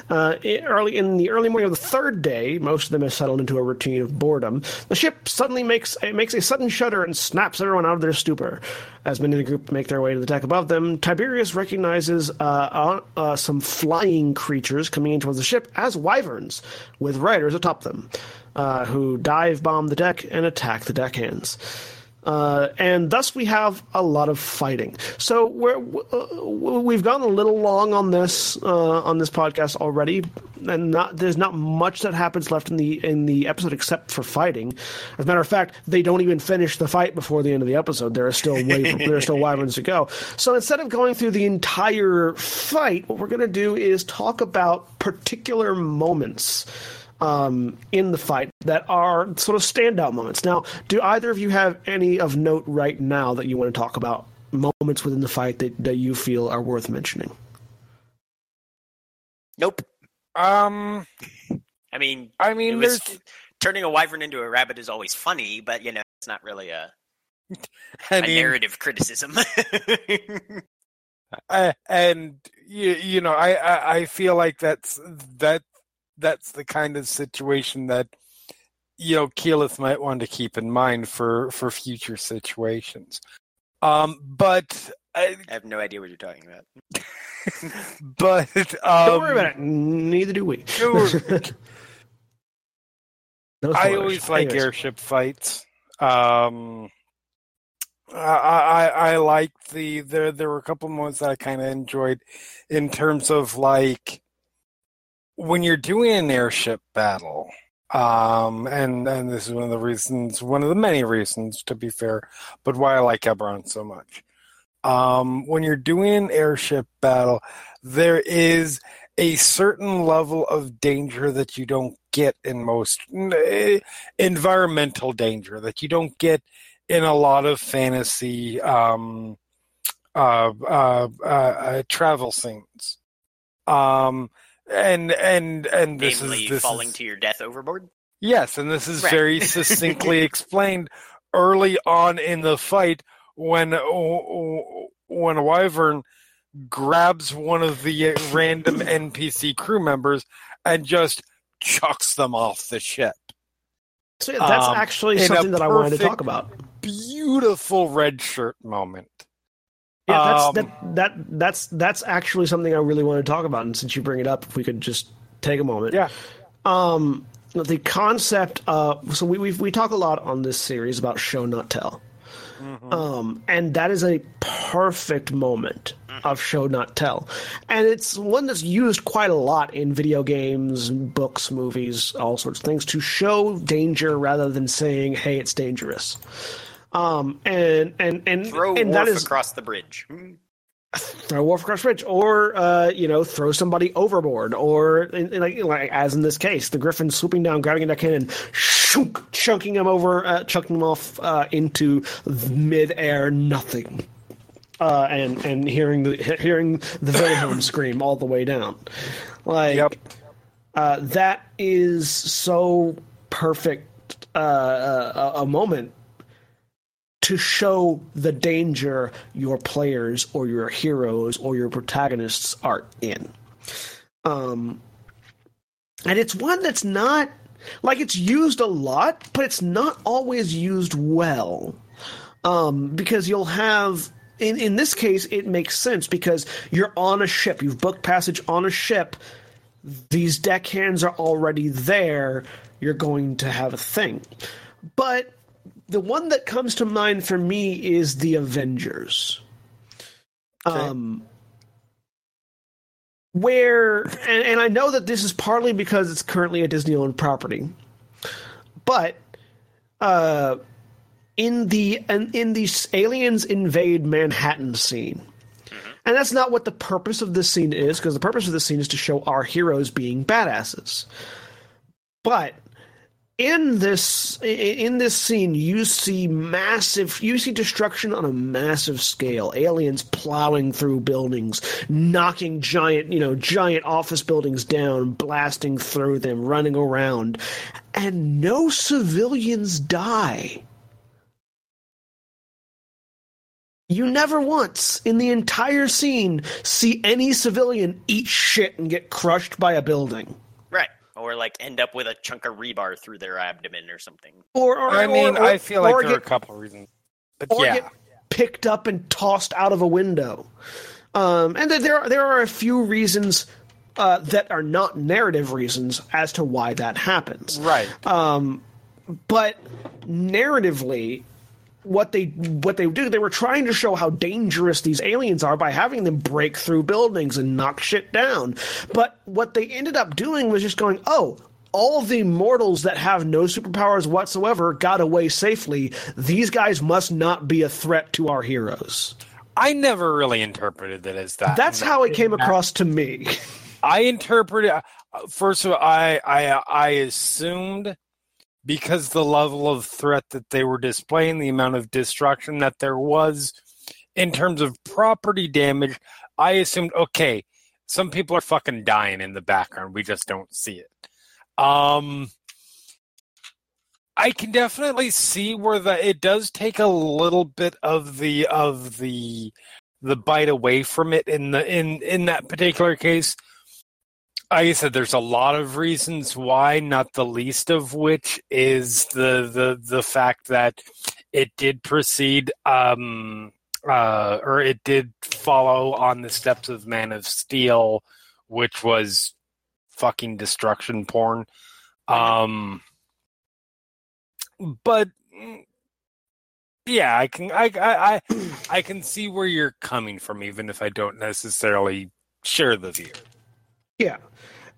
Uh, 0.10 0.36
early 0.66 0.98
in 0.98 1.18
the 1.18 1.30
early 1.30 1.50
morning 1.50 1.66
of 1.66 1.72
the 1.72 1.88
third 1.88 2.22
day, 2.22 2.58
most 2.58 2.86
of 2.86 2.92
them 2.92 3.02
have 3.02 3.14
settled 3.14 3.40
into 3.40 3.58
a 3.58 3.64
routine 3.64 4.02
of 4.02 4.18
boredom. 4.18 4.62
The 4.90 4.96
ship 4.96 5.28
suddenly 5.28 5.64
makes 5.64 5.98
it 6.02 6.14
makes 6.14 6.34
a 6.34 6.42
sudden 6.42 6.70
shudder 6.70 7.04
and 7.04 7.16
snaps 7.16 7.62
everyone 7.62 7.86
out 7.86 7.94
of 7.94 8.02
their 8.02 8.14
stupor. 8.14 8.62
As 9.04 9.20
many 9.20 9.34
of 9.34 9.40
the 9.40 9.44
group 9.44 9.72
make 9.72 9.88
their 9.88 10.02
way 10.02 10.14
to 10.14 10.20
the 10.20 10.28
deck 10.28 10.44
above 10.44 10.68
them, 10.68 11.00
Tiberius 11.00 11.56
recognizes 11.56 12.30
uh, 12.30 12.34
uh, 12.44 13.00
uh, 13.18 13.36
some 13.36 13.60
flying 13.60 14.36
creatures 14.36 14.90
coming 14.90 15.14
in 15.14 15.20
towards 15.20 15.40
the 15.40 15.44
ship 15.44 15.72
as 15.76 15.98
wyverns, 15.98 16.62
with 17.00 17.18
riders 17.18 17.56
atop 17.56 17.82
them 17.82 18.10
uh, 18.56 18.86
who 18.86 19.18
dive 19.18 19.64
bomb 19.64 19.88
the 19.88 19.96
deck 19.96 20.26
and 20.30 20.46
attack 20.46 20.86
the 20.86 20.94
deckhands. 20.94 21.58
Uh, 22.24 22.70
and 22.78 23.10
thus 23.10 23.34
we 23.34 23.46
have 23.46 23.82
a 23.94 24.04
lot 24.04 24.30
of 24.30 24.38
fighting. 24.38 24.96
So 25.18 25.48
we're, 25.48 25.78
uh, 25.78 26.46
we've 26.46 27.04
gone 27.04 27.22
a 27.22 27.28
little 27.28 27.60
long 27.60 27.94
on 27.94 28.12
this 28.12 28.62
uh, 28.62 29.02
on 29.02 29.18
this 29.18 29.32
podcast 29.32 29.78
already, 29.78 30.24
and 30.68 30.92
not, 30.92 31.18
there's 31.18 31.38
not 31.38 31.56
much 31.56 32.02
that 32.02 32.14
happens 32.14 32.52
left 32.52 32.70
in 32.70 32.78
the 32.78 33.04
in 33.04 33.26
the 33.26 33.48
episode 33.48 33.74
except 33.74 34.12
for 34.12 34.22
fighting. 34.22 34.74
As 35.18 35.26
a 35.26 35.28
matter 35.28 35.40
of 35.40 35.48
fact, 35.48 35.74
they 35.88 36.04
don't 36.04 36.22
even 36.22 36.38
finish 36.38 36.78
the 36.78 36.88
fight 36.88 37.16
before 37.16 37.42
the 37.42 37.54
end 37.54 37.64
of 37.64 37.68
the 37.68 37.76
episode. 37.76 38.14
There 38.14 38.28
are 38.28 38.32
still 38.32 38.54
way, 38.54 38.94
there 38.94 39.16
are 39.16 39.22
still 39.22 39.40
wyverns 39.40 39.74
to 39.76 39.82
go. 39.82 40.08
So 40.38 40.54
instead 40.54 40.80
of 40.80 40.90
going 40.90 41.16
through 41.16 41.32
the 41.32 41.46
entire 41.46 42.34
fight, 42.36 43.10
what 43.10 43.18
we're 43.18 43.28
going 43.28 43.40
to 43.40 43.48
do 43.48 43.76
is 43.76 44.04
talk 44.04 44.42
about 44.42 45.00
particular 45.00 45.74
moments 45.74 46.68
um, 47.22 47.78
in 47.92 48.12
the 48.12 48.18
fight 48.18 48.50
that 48.62 48.86
are 48.90 49.28
sort 49.38 49.56
of 49.56 49.62
standout 49.62 50.14
moments. 50.14 50.44
Now, 50.44 50.64
do 50.88 51.02
either 51.02 51.30
of 51.30 51.38
you 51.38 51.50
have 51.50 51.80
any 51.86 52.20
of 52.20 52.36
note 52.36 52.64
right 52.68 53.00
now 53.00 53.34
that 53.36 53.48
you 53.48 53.58
want 53.58 53.74
to 53.74 53.80
talk 53.80 53.96
about? 53.96 54.28
Moments 54.52 55.06
within 55.06 55.22
the 55.22 55.30
fight 55.30 55.60
that, 55.60 55.82
that 55.84 55.96
you 55.96 56.14
feel 56.14 56.50
are 56.50 56.62
worth 56.62 56.90
mentioning. 56.90 57.32
Nope. 59.58 59.82
Um, 60.36 61.06
I 61.94 61.98
mean, 62.00 62.32
I 62.40 62.54
mean, 62.54 62.80
was 62.80 63.00
turning 63.60 63.84
a 63.84 63.90
wyvern 63.90 64.22
into 64.22 64.42
a 64.42 64.50
rabbit 64.50 64.80
is 64.80 64.90
always 64.90 65.14
funny, 65.14 65.62
but 65.62 65.84
you 65.84 65.92
know, 65.92 66.02
it's 66.20 66.28
not 66.28 66.44
really 66.44 66.70
a, 66.70 66.92
I 68.12 68.18
a 68.18 68.22
mean, 68.24 68.36
narrative 68.36 68.80
criticism. 68.80 69.38
Uh, 71.50 71.72
and 71.88 72.40
you, 72.68 72.92
you 72.92 73.22
know 73.22 73.32
I, 73.32 73.54
I 73.54 73.96
i 73.96 74.06
feel 74.06 74.36
like 74.36 74.60
that's 74.60 75.00
that 75.38 75.64
that's 76.22 76.52
the 76.52 76.64
kind 76.66 76.96
of 76.96 77.08
situation 77.08 77.88
that 77.88 78.08
you 78.98 79.16
know 79.16 79.28
Keyleth 79.28 79.80
might 79.80 80.02
want 80.02 80.22
to 80.22 80.28
keep 80.28 80.58
in 80.58 80.72
mind 80.72 81.10
for 81.10 81.52
for 81.52 81.70
future 81.72 82.18
situations 82.18 83.20
um 83.82 84.20
but 84.24 84.92
I, 85.14 85.38
I 85.50 85.54
have 85.54 85.66
no 85.66 85.80
idea 85.80 86.00
what 86.00 86.10
you're 86.10 86.18
talking 86.18 86.46
about. 86.46 86.66
but 88.18 88.76
um, 88.86 89.06
Don't 89.08 89.22
worry 89.22 89.32
about 89.32 89.46
it. 89.48 89.60
Neither 89.60 90.34
do 90.34 90.46
we. 90.46 90.64
sure. 90.68 91.10
No 93.64 93.74
I 93.74 93.96
always 93.96 94.28
like 94.28 94.48
Anyways. 94.48 94.64
airship 94.64 94.98
fights. 94.98 95.64
Um, 96.00 96.90
I, 98.12 98.18
I 98.18 98.88
I 98.88 99.18
like 99.18 99.52
the 99.72 100.02
there 100.02 100.32
there 100.32 100.50
were 100.50 100.58
a 100.58 100.64
couple 100.64 100.90
moments 100.90 101.20
that 101.20 101.30
I 101.30 101.36
kind 101.36 101.62
of 101.62 101.68
enjoyed 101.68 102.24
in 102.72 102.90
terms 102.90 103.30
of 103.30 103.58
like 103.58 104.21
when 105.42 105.64
you're 105.64 105.78
doing 105.78 106.12
an 106.12 106.32
airship 106.32 106.82
battle. 106.94 107.50
Um, 107.94 108.68
and 108.68 109.06
and 109.08 109.30
this 109.30 109.48
is 109.48 109.54
one 109.54 109.66
of 109.66 109.70
the 109.70 109.78
reasons, 109.78 110.42
one 110.42 110.64
of 110.64 110.70
the 110.70 110.76
many 110.76 111.04
reasons, 111.04 111.62
to 111.64 111.76
be 111.76 111.90
fair, 111.90 112.22
but 112.64 112.78
why 112.78 112.96
I 112.96 113.00
like 113.00 113.22
Eberron 113.22 113.68
so 113.68 113.84
much. 113.84 114.24
Um, 114.84 115.46
when 115.46 115.64
you're 115.64 115.76
doing 115.76 116.14
an 116.14 116.32
airship 116.32 116.88
battle, 117.02 117.42
there 117.84 118.22
is 118.22 118.80
a 119.18 119.36
certain 119.36 120.04
level 120.06 120.48
of 120.48 120.80
danger 120.80 121.32
that 121.32 121.58
you 121.58 121.66
don't 121.66 121.98
get 122.14 122.36
in 122.46 122.64
most 122.64 123.02
eh, 123.12 123.80
environmental 124.18 125.12
danger 125.12 125.60
that 125.60 125.82
you 125.82 125.90
don't 125.90 126.18
get 126.18 126.42
in 126.88 127.04
a 127.04 127.14
lot 127.14 127.46
of 127.46 127.60
fantasy 127.60 128.62
um, 128.62 129.38
uh, 130.16 130.52
uh, 130.68 131.08
uh, 131.24 131.26
uh, 131.26 131.84
travel 131.90 132.32
scenes. 132.32 132.98
Um, 133.68 134.30
and 134.72 135.12
and 135.12 135.68
and 135.68 136.00
this 136.00 136.22
Namely, 136.22 136.44
is 136.44 136.50
this 136.50 136.64
falling 136.64 136.88
is, 136.90 136.94
to 136.96 137.04
your 137.04 137.16
death 137.16 137.42
overboard. 137.42 137.90
Yes, 138.20 138.58
and 138.58 138.72
this 138.72 138.88
is 138.88 139.04
Right. 139.04 139.12
very 139.12 139.40
succinctly 139.42 140.20
explained 140.20 140.90
early 141.34 141.78
on 141.86 142.20
in 142.20 142.42
the 142.42 142.58
fight 142.58 143.04
when 143.36 143.72
when 145.08 145.38
a 145.38 145.44
wyvern 145.44 146.04
grabs 146.70 147.34
one 147.34 147.64
of 147.64 147.84
the 147.84 148.14
random 148.34 148.80
NPC 148.80 149.56
crew 149.56 149.84
members 149.84 150.26
and 150.66 150.86
just 150.86 151.22
chucks 151.62 152.16
them 152.16 152.36
off 152.36 152.68
the 152.68 152.80
ship. 152.80 153.14
So 154.20 154.34
yeah, 154.34 154.40
that's 154.40 154.68
um, 154.68 154.76
actually 154.76 155.18
something 155.20 155.52
that 155.52 155.62
I 155.62 155.68
wanted 155.68 155.98
to 155.98 156.04
talk 156.04 156.22
about. 156.22 156.52
beautiful 156.82 157.90
red 157.90 158.22
shirt 158.22 158.56
moment. 158.64 159.08
Yeah, 160.12 160.24
that's 160.24 160.44
Um, 160.46 160.54
that, 160.56 160.96
that 160.96 161.40
that's 161.40 161.68
that's 161.68 162.04
actually 162.06 162.46
something 162.46 162.74
I 162.74 162.78
really 162.78 163.04
want 163.04 163.26
to 163.26 163.30
talk 163.30 163.46
about. 163.46 163.66
And 163.66 163.76
since 163.76 163.96
you 163.96 164.02
bring 164.02 164.20
it 164.20 164.28
up, 164.28 164.46
if 164.46 164.56
we 164.56 164.64
could 164.64 164.82
just 164.82 165.10
take 165.42 165.60
a 165.60 165.64
moment. 165.64 165.94
Yeah. 165.94 166.10
Um, 166.66 167.26
the 167.54 167.78
concept 167.80 168.62
of 168.68 169.16
so 169.18 169.26
we 169.26 169.38
we 169.38 169.52
we 169.54 169.72
talk 169.72 169.92
a 169.92 169.96
lot 169.96 170.20
on 170.20 170.42
this 170.44 170.58
series 170.58 171.00
about 171.00 171.20
show 171.20 171.46
not 171.46 171.70
tell. 171.70 172.02
Um, 172.92 173.42
and 173.48 173.74
that 173.74 173.90
is 173.90 174.04
a 174.04 174.20
perfect 174.40 175.32
moment 175.32 175.96
of 176.24 176.40
show 176.40 176.68
not 176.68 176.96
tell, 176.96 177.28
and 177.70 177.88
it's 177.88 178.16
one 178.16 178.46
that's 178.46 178.62
used 178.62 179.04
quite 179.04 179.32
a 179.32 179.36
lot 179.36 179.74
in 179.74 179.94
video 179.94 180.22
games, 180.22 180.92
books, 180.92 181.50
movies, 181.50 182.14
all 182.14 182.38
sorts 182.38 182.60
of 182.60 182.64
things 182.64 182.86
to 182.86 183.00
show 183.00 183.58
danger 183.58 184.16
rather 184.16 184.48
than 184.48 184.68
saying, 184.68 185.16
"Hey, 185.16 185.40
it's 185.40 185.56
dangerous." 185.56 186.18
Um, 186.94 187.40
and 187.46 187.94
and 188.00 188.24
and 188.28 188.48
Throw 188.48 188.76
and 188.76 188.90
Worf 188.92 189.06
that 189.06 189.08
is 189.08 189.24
across 189.24 189.54
the 189.54 189.62
bridge. 189.62 190.08
Throw 190.94 191.42
Worf 191.44 191.62
across 191.62 191.82
the 191.84 191.88
bridge, 191.88 192.04
or 192.06 192.54
uh, 192.58 192.90
you 192.90 193.08
know, 193.08 193.24
throw 193.24 193.54
somebody 193.54 193.94
overboard, 193.96 194.54
or 194.54 195.04
in, 195.04 195.34
in 195.34 195.40
like, 195.40 195.64
like 195.64 195.90
as 195.92 196.14
in 196.16 196.22
this 196.22 196.38
case, 196.38 196.68
the 196.70 196.78
Griffin 196.78 197.10
swooping 197.10 197.44
down, 197.44 197.62
grabbing 197.62 197.84
a 197.84 197.86
deckhand, 197.86 198.14
and 198.16 198.32
shook, 198.52 199.32
chunking 199.32 199.74
him 199.76 199.88
over, 199.88 200.26
uh, 200.26 200.44
chunking 200.44 200.76
him 200.76 200.84
off 200.84 201.18
uh, 201.22 201.48
into 201.52 202.04
mid-air 202.26 203.32
nothing, 203.32 204.06
uh, 204.82 205.08
and 205.10 205.46
and 205.46 205.66
hearing 205.70 206.04
the 206.04 206.18
he- 206.18 206.44
hearing 206.44 206.80
the 207.02 207.14
Wilhelm 207.14 207.62
scream 207.62 208.02
all 208.02 208.18
the 208.18 208.26
way 208.26 208.44
down, 208.44 208.78
like 209.46 209.78
Yep. 209.78 209.96
uh, 210.76 210.98
that 211.00 211.48
is 211.58 212.10
so 212.10 212.98
perfect 213.30 214.28
uh, 214.36 214.40
uh, 214.40 215.32
a 215.38 215.42
a 215.44 215.46
moment 215.46 215.94
to 217.22 217.38
show 217.38 218.02
the 218.16 218.32
danger 218.32 219.12
your 219.34 219.58
players 219.58 220.28
or 220.34 220.48
your 220.48 220.70
heroes 220.70 221.38
or 221.38 221.56
your 221.56 221.70
protagonists 221.70 222.56
are 222.64 222.86
in. 223.00 223.32
Um, 224.26 224.82
and 226.06 226.18
it's 226.18 226.36
one 226.36 226.64
that's 226.64 226.84
not 226.84 227.30
like 227.84 228.00
it's 228.00 228.16
used 228.16 228.60
a 228.60 228.66
lot, 228.66 229.28
but 229.34 229.46
it's 229.46 229.62
not 229.62 230.00
always 230.04 230.54
used 230.54 230.94
well. 230.96 231.76
Um, 232.44 232.90
because 232.90 233.30
you'll 233.30 233.46
have 233.46 234.12
in 234.40 234.60
in 234.60 234.76
this 234.76 234.96
case 234.96 235.26
it 235.26 235.46
makes 235.46 235.80
sense 235.80 236.08
because 236.08 236.48
you're 236.72 236.92
on 236.98 237.22
a 237.22 237.28
ship, 237.28 237.62
you've 237.62 237.80
booked 237.80 238.02
passage 238.02 238.42
on 238.48 238.66
a 238.66 238.72
ship. 238.72 239.16
These 240.10 240.40
deckhands 240.40 241.04
are 241.04 241.16
already 241.16 241.70
there. 241.70 242.44
You're 242.80 242.96
going 242.96 243.38
to 243.38 243.52
have 243.52 243.76
a 243.76 243.78
thing, 243.78 244.22
but 244.96 245.32
the 245.92 246.00
one 246.00 246.30
that 246.30 246.46
comes 246.46 246.76
to 246.76 246.86
mind 246.86 247.26
for 247.26 247.38
me 247.38 247.74
is 247.74 248.18
the 248.18 248.36
Avengers. 248.36 249.42
Um, 250.66 251.24
where 253.34 254.04
and, 254.04 254.44
and 254.44 254.60
I 254.60 254.68
know 254.70 254.92
that 254.92 255.06
this 255.06 255.24
is 255.24 255.34
partly 255.34 255.74
because 255.74 256.12
it's 256.12 256.22
currently 256.22 256.62
a 256.62 256.68
Disney 256.68 256.96
owned 256.96 257.18
property, 257.18 257.68
but 258.86 259.16
uh, 260.00 260.58
in 261.36 261.68
the 261.68 262.00
in, 262.10 262.32
in 262.34 262.54
the 262.54 262.70
aliens 262.94 263.44
invade 263.44 264.06
Manhattan 264.06 264.76
scene. 264.76 265.22
And 266.06 266.16
that's 266.16 266.32
not 266.32 266.52
what 266.52 266.66
the 266.66 266.72
purpose 266.72 267.22
of 267.22 267.34
this 267.34 267.50
scene 267.50 267.74
is, 267.74 268.00
because 268.00 268.14
the 268.14 268.20
purpose 268.20 268.48
of 268.48 268.54
this 268.54 268.66
scene 268.66 268.80
is 268.80 268.88
to 268.90 268.98
show 268.98 269.22
our 269.24 269.44
heroes 269.44 269.92
being 269.92 270.26
badasses. 270.26 271.06
But 272.24 272.56
in 273.42 273.80
this 273.80 274.38
in 274.44 275.00
this 275.00 275.16
scene 275.20 275.56
you 275.56 275.84
see 275.84 276.28
massive 276.28 277.20
you 277.24 277.40
see 277.40 277.52
destruction 277.52 278.14
on 278.14 278.24
a 278.24 278.32
massive 278.32 279.02
scale. 279.02 279.52
Aliens 279.56 280.04
plowing 280.04 280.72
through 280.72 281.00
buildings 281.00 281.60
knocking 281.90 282.62
giant 282.62 283.12
you 283.12 283.20
know 283.20 283.34
giant 283.34 283.84
office 283.84 284.22
buildings 284.22 284.64
down 284.64 285.10
blasting 285.14 285.80
through 285.80 286.20
them 286.20 286.46
running 286.46 286.76
around. 286.76 287.40
And 287.96 288.40
no 288.42 288.70
civilians 288.70 289.80
die. 289.80 290.62
You 293.90 294.06
never 294.06 294.40
once 294.40 295.02
in 295.04 295.18
the 295.18 295.32
entire 295.32 295.88
scene 295.88 296.44
see 296.62 297.02
any 297.04 297.34
civilian 297.34 298.04
eat 298.08 298.28
shit 298.28 298.78
and 298.78 298.88
get 298.88 299.10
crushed 299.10 299.60
by 299.60 299.74
a 299.74 299.82
building. 299.82 300.36
Or 301.22 301.36
like 301.36 301.56
end 301.60 301.80
up 301.80 301.94
with 301.94 302.08
a 302.08 302.16
chunk 302.22 302.46
of 302.46 302.58
rebar 302.58 302.98
through 302.98 303.20
their 303.20 303.38
abdomen 303.38 303.90
or 303.90 304.00
something. 304.00 304.34
or, 304.54 304.78
or 304.80 304.90
I 304.90 305.08
mean, 305.08 305.38
or- 305.38 305.44
I 305.44 305.58
feel 305.58 305.84
like 305.84 305.94
or 305.94 306.04
there 306.04 306.14
are 306.14 306.18
a 306.18 306.22
couple 306.22 306.56
of 306.56 306.62
reasons. 306.62 306.88
But 307.40 307.52
or 307.52 307.64
yeah. 307.66 307.76
get 307.76 307.92
picked 308.30 308.66
up 308.66 308.88
and 308.88 309.10
tossed 309.10 309.54
out 309.54 309.72
of 309.72 309.82
a 309.82 309.88
window. 309.88 310.48
Um, 311.14 311.56
and 311.56 311.70
there 311.70 312.00
are, 312.00 312.10
there 312.10 312.26
are 312.26 312.42
a 312.42 312.48
few 312.48 312.84
reasons 312.84 313.46
uh, 313.98 314.20
that 314.20 314.50
are 314.52 314.64
not 314.64 314.98
narrative 314.98 315.52
reasons 315.54 316.02
as 316.14 316.34
to 316.34 316.44
why 316.44 316.74
that 316.76 316.98
happens. 316.98 317.60
right. 317.60 317.90
But 319.28 319.58
narratively, 320.06 321.24
what 321.84 322.12
they 322.12 322.26
what 322.26 322.78
they 322.78 322.88
do, 322.88 323.10
they 323.10 323.20
were 323.20 323.30
trying 323.30 323.66
to 323.66 323.74
show 323.74 323.96
how 323.96 324.10
dangerous 324.10 324.82
these 324.82 325.02
aliens 325.02 325.44
are 325.44 325.58
by 325.58 325.72
having 325.72 326.04
them 326.04 326.18
break 326.18 326.58
through 326.58 326.84
buildings 326.84 327.38
and 327.38 327.58
knock 327.58 327.80
shit 327.80 328.12
down. 328.12 328.56
But 328.94 329.20
what 329.26 329.54
they 329.54 329.68
ended 329.68 329.96
up 329.96 330.16
doing 330.16 330.50
was 330.50 330.62
just 330.62 330.78
going, 330.78 331.00
oh. 331.08 331.38
All 331.74 332.02
the 332.02 332.24
mortals 332.24 332.84
that 332.84 332.98
have 332.98 333.26
no 333.26 333.44
superpowers 333.44 334.06
whatsoever 334.06 334.74
got 334.74 335.00
away 335.00 335.30
safely. 335.30 335.94
These 336.18 336.50
guys 336.50 336.82
must 336.82 337.14
not 337.14 337.48
be 337.48 337.62
a 337.62 337.70
threat 337.70 338.12
to 338.12 338.28
our 338.28 338.42
heroes. 338.42 339.16
I 339.56 339.72
never 339.72 340.14
really 340.18 340.42
interpreted 340.42 341.06
it 341.06 341.16
as 341.16 341.38
that. 341.38 341.56
That's 341.56 341.80
how 341.80 342.04
it 342.04 342.14
came 342.14 342.34
across 342.34 342.74
to 342.74 342.84
me. 342.84 343.26
I 343.82 344.02
interpreted. 344.02 344.72
uh, 344.72 344.82
First 345.30 345.64
of 345.64 345.72
all, 345.72 345.78
I 345.80 346.20
I 346.26 346.62
I 346.68 346.90
assumed 346.90 347.96
because 348.66 349.10
the 349.10 349.26
level 349.26 349.68
of 349.70 349.86
threat 349.86 350.26
that 350.32 350.50
they 350.50 350.64
were 350.64 350.78
displaying, 350.78 351.40
the 351.40 351.50
amount 351.50 351.76
of 351.76 351.92
destruction 351.92 352.60
that 352.60 352.80
there 352.80 352.98
was 352.98 353.54
in 354.16 354.32
terms 354.32 354.62
of 354.62 354.84
property 354.84 355.48
damage, 355.48 356.00
I 356.38 356.52
assumed 356.52 356.92
okay, 356.96 357.44
some 357.88 358.10
people 358.12 358.36
are 358.38 358.42
fucking 358.42 358.84
dying 358.84 359.22
in 359.22 359.34
the 359.34 359.42
background. 359.42 359.94
We 359.94 360.04
just 360.04 360.28
don't 360.28 360.54
see 360.54 360.80
it. 360.82 361.64
Um, 361.64 362.30
I 364.16 364.32
can 364.32 364.52
definitely 364.52 365.10
see 365.10 365.56
where 365.56 365.80
the 365.80 366.08
it 366.08 366.22
does 366.22 366.52
take 366.52 366.80
a 366.80 366.88
little 366.88 367.46
bit 367.46 367.76
of 367.82 368.18
the 368.18 368.48
of 368.48 368.98
the 368.98 369.52
the 370.02 370.16
bite 370.16 370.50
away 370.50 370.84
from 370.84 371.14
it 371.14 371.28
in 371.28 371.52
the 371.52 371.66
in 371.66 372.02
in 372.02 372.26
that 372.26 372.48
particular 372.48 372.96
case. 372.96 373.36
Like 374.52 374.68
I 374.68 374.74
said, 374.74 374.92
there's 374.92 375.14
a 375.14 375.20
lot 375.20 375.56
of 375.56 375.78
reasons 375.78 376.36
why, 376.36 376.82
not 376.82 377.14
the 377.14 377.24
least 377.26 377.70
of 377.70 377.94
which 377.94 378.42
is 378.52 379.06
the 379.06 379.50
the 379.52 379.80
the 379.82 380.04
fact 380.04 380.50
that 380.50 380.82
it 381.32 381.52
did 381.56 381.84
proceed 381.84 382.52
um 382.66 383.54
uh 383.88 384.40
or 384.44 384.60
it 384.60 384.84
did 384.84 385.14
follow 385.22 385.94
on 385.94 386.22
the 386.22 386.30
steps 386.30 386.68
of 386.68 386.86
Man 386.86 387.14
of 387.14 387.26
Steel, 387.26 388.04
which 388.48 388.84
was 388.84 389.34
fucking 389.90 390.36
destruction 390.36 391.06
porn. 391.06 391.46
Um 392.10 392.82
but 394.84 395.10
yeah, 396.86 397.18
I 397.18 397.28
can 397.28 397.54
I 397.54 397.72
I, 397.80 398.22
I 398.70 398.82
can 398.82 399.02
see 399.02 399.30
where 399.30 399.48
you're 399.48 399.76
coming 399.80 400.20
from 400.20 400.44
even 400.44 400.70
if 400.70 400.82
I 400.82 400.90
don't 400.90 401.18
necessarily 401.18 402.12
share 402.44 402.76
the 402.76 402.92
view. 402.92 403.12
Yeah, 404.02 404.18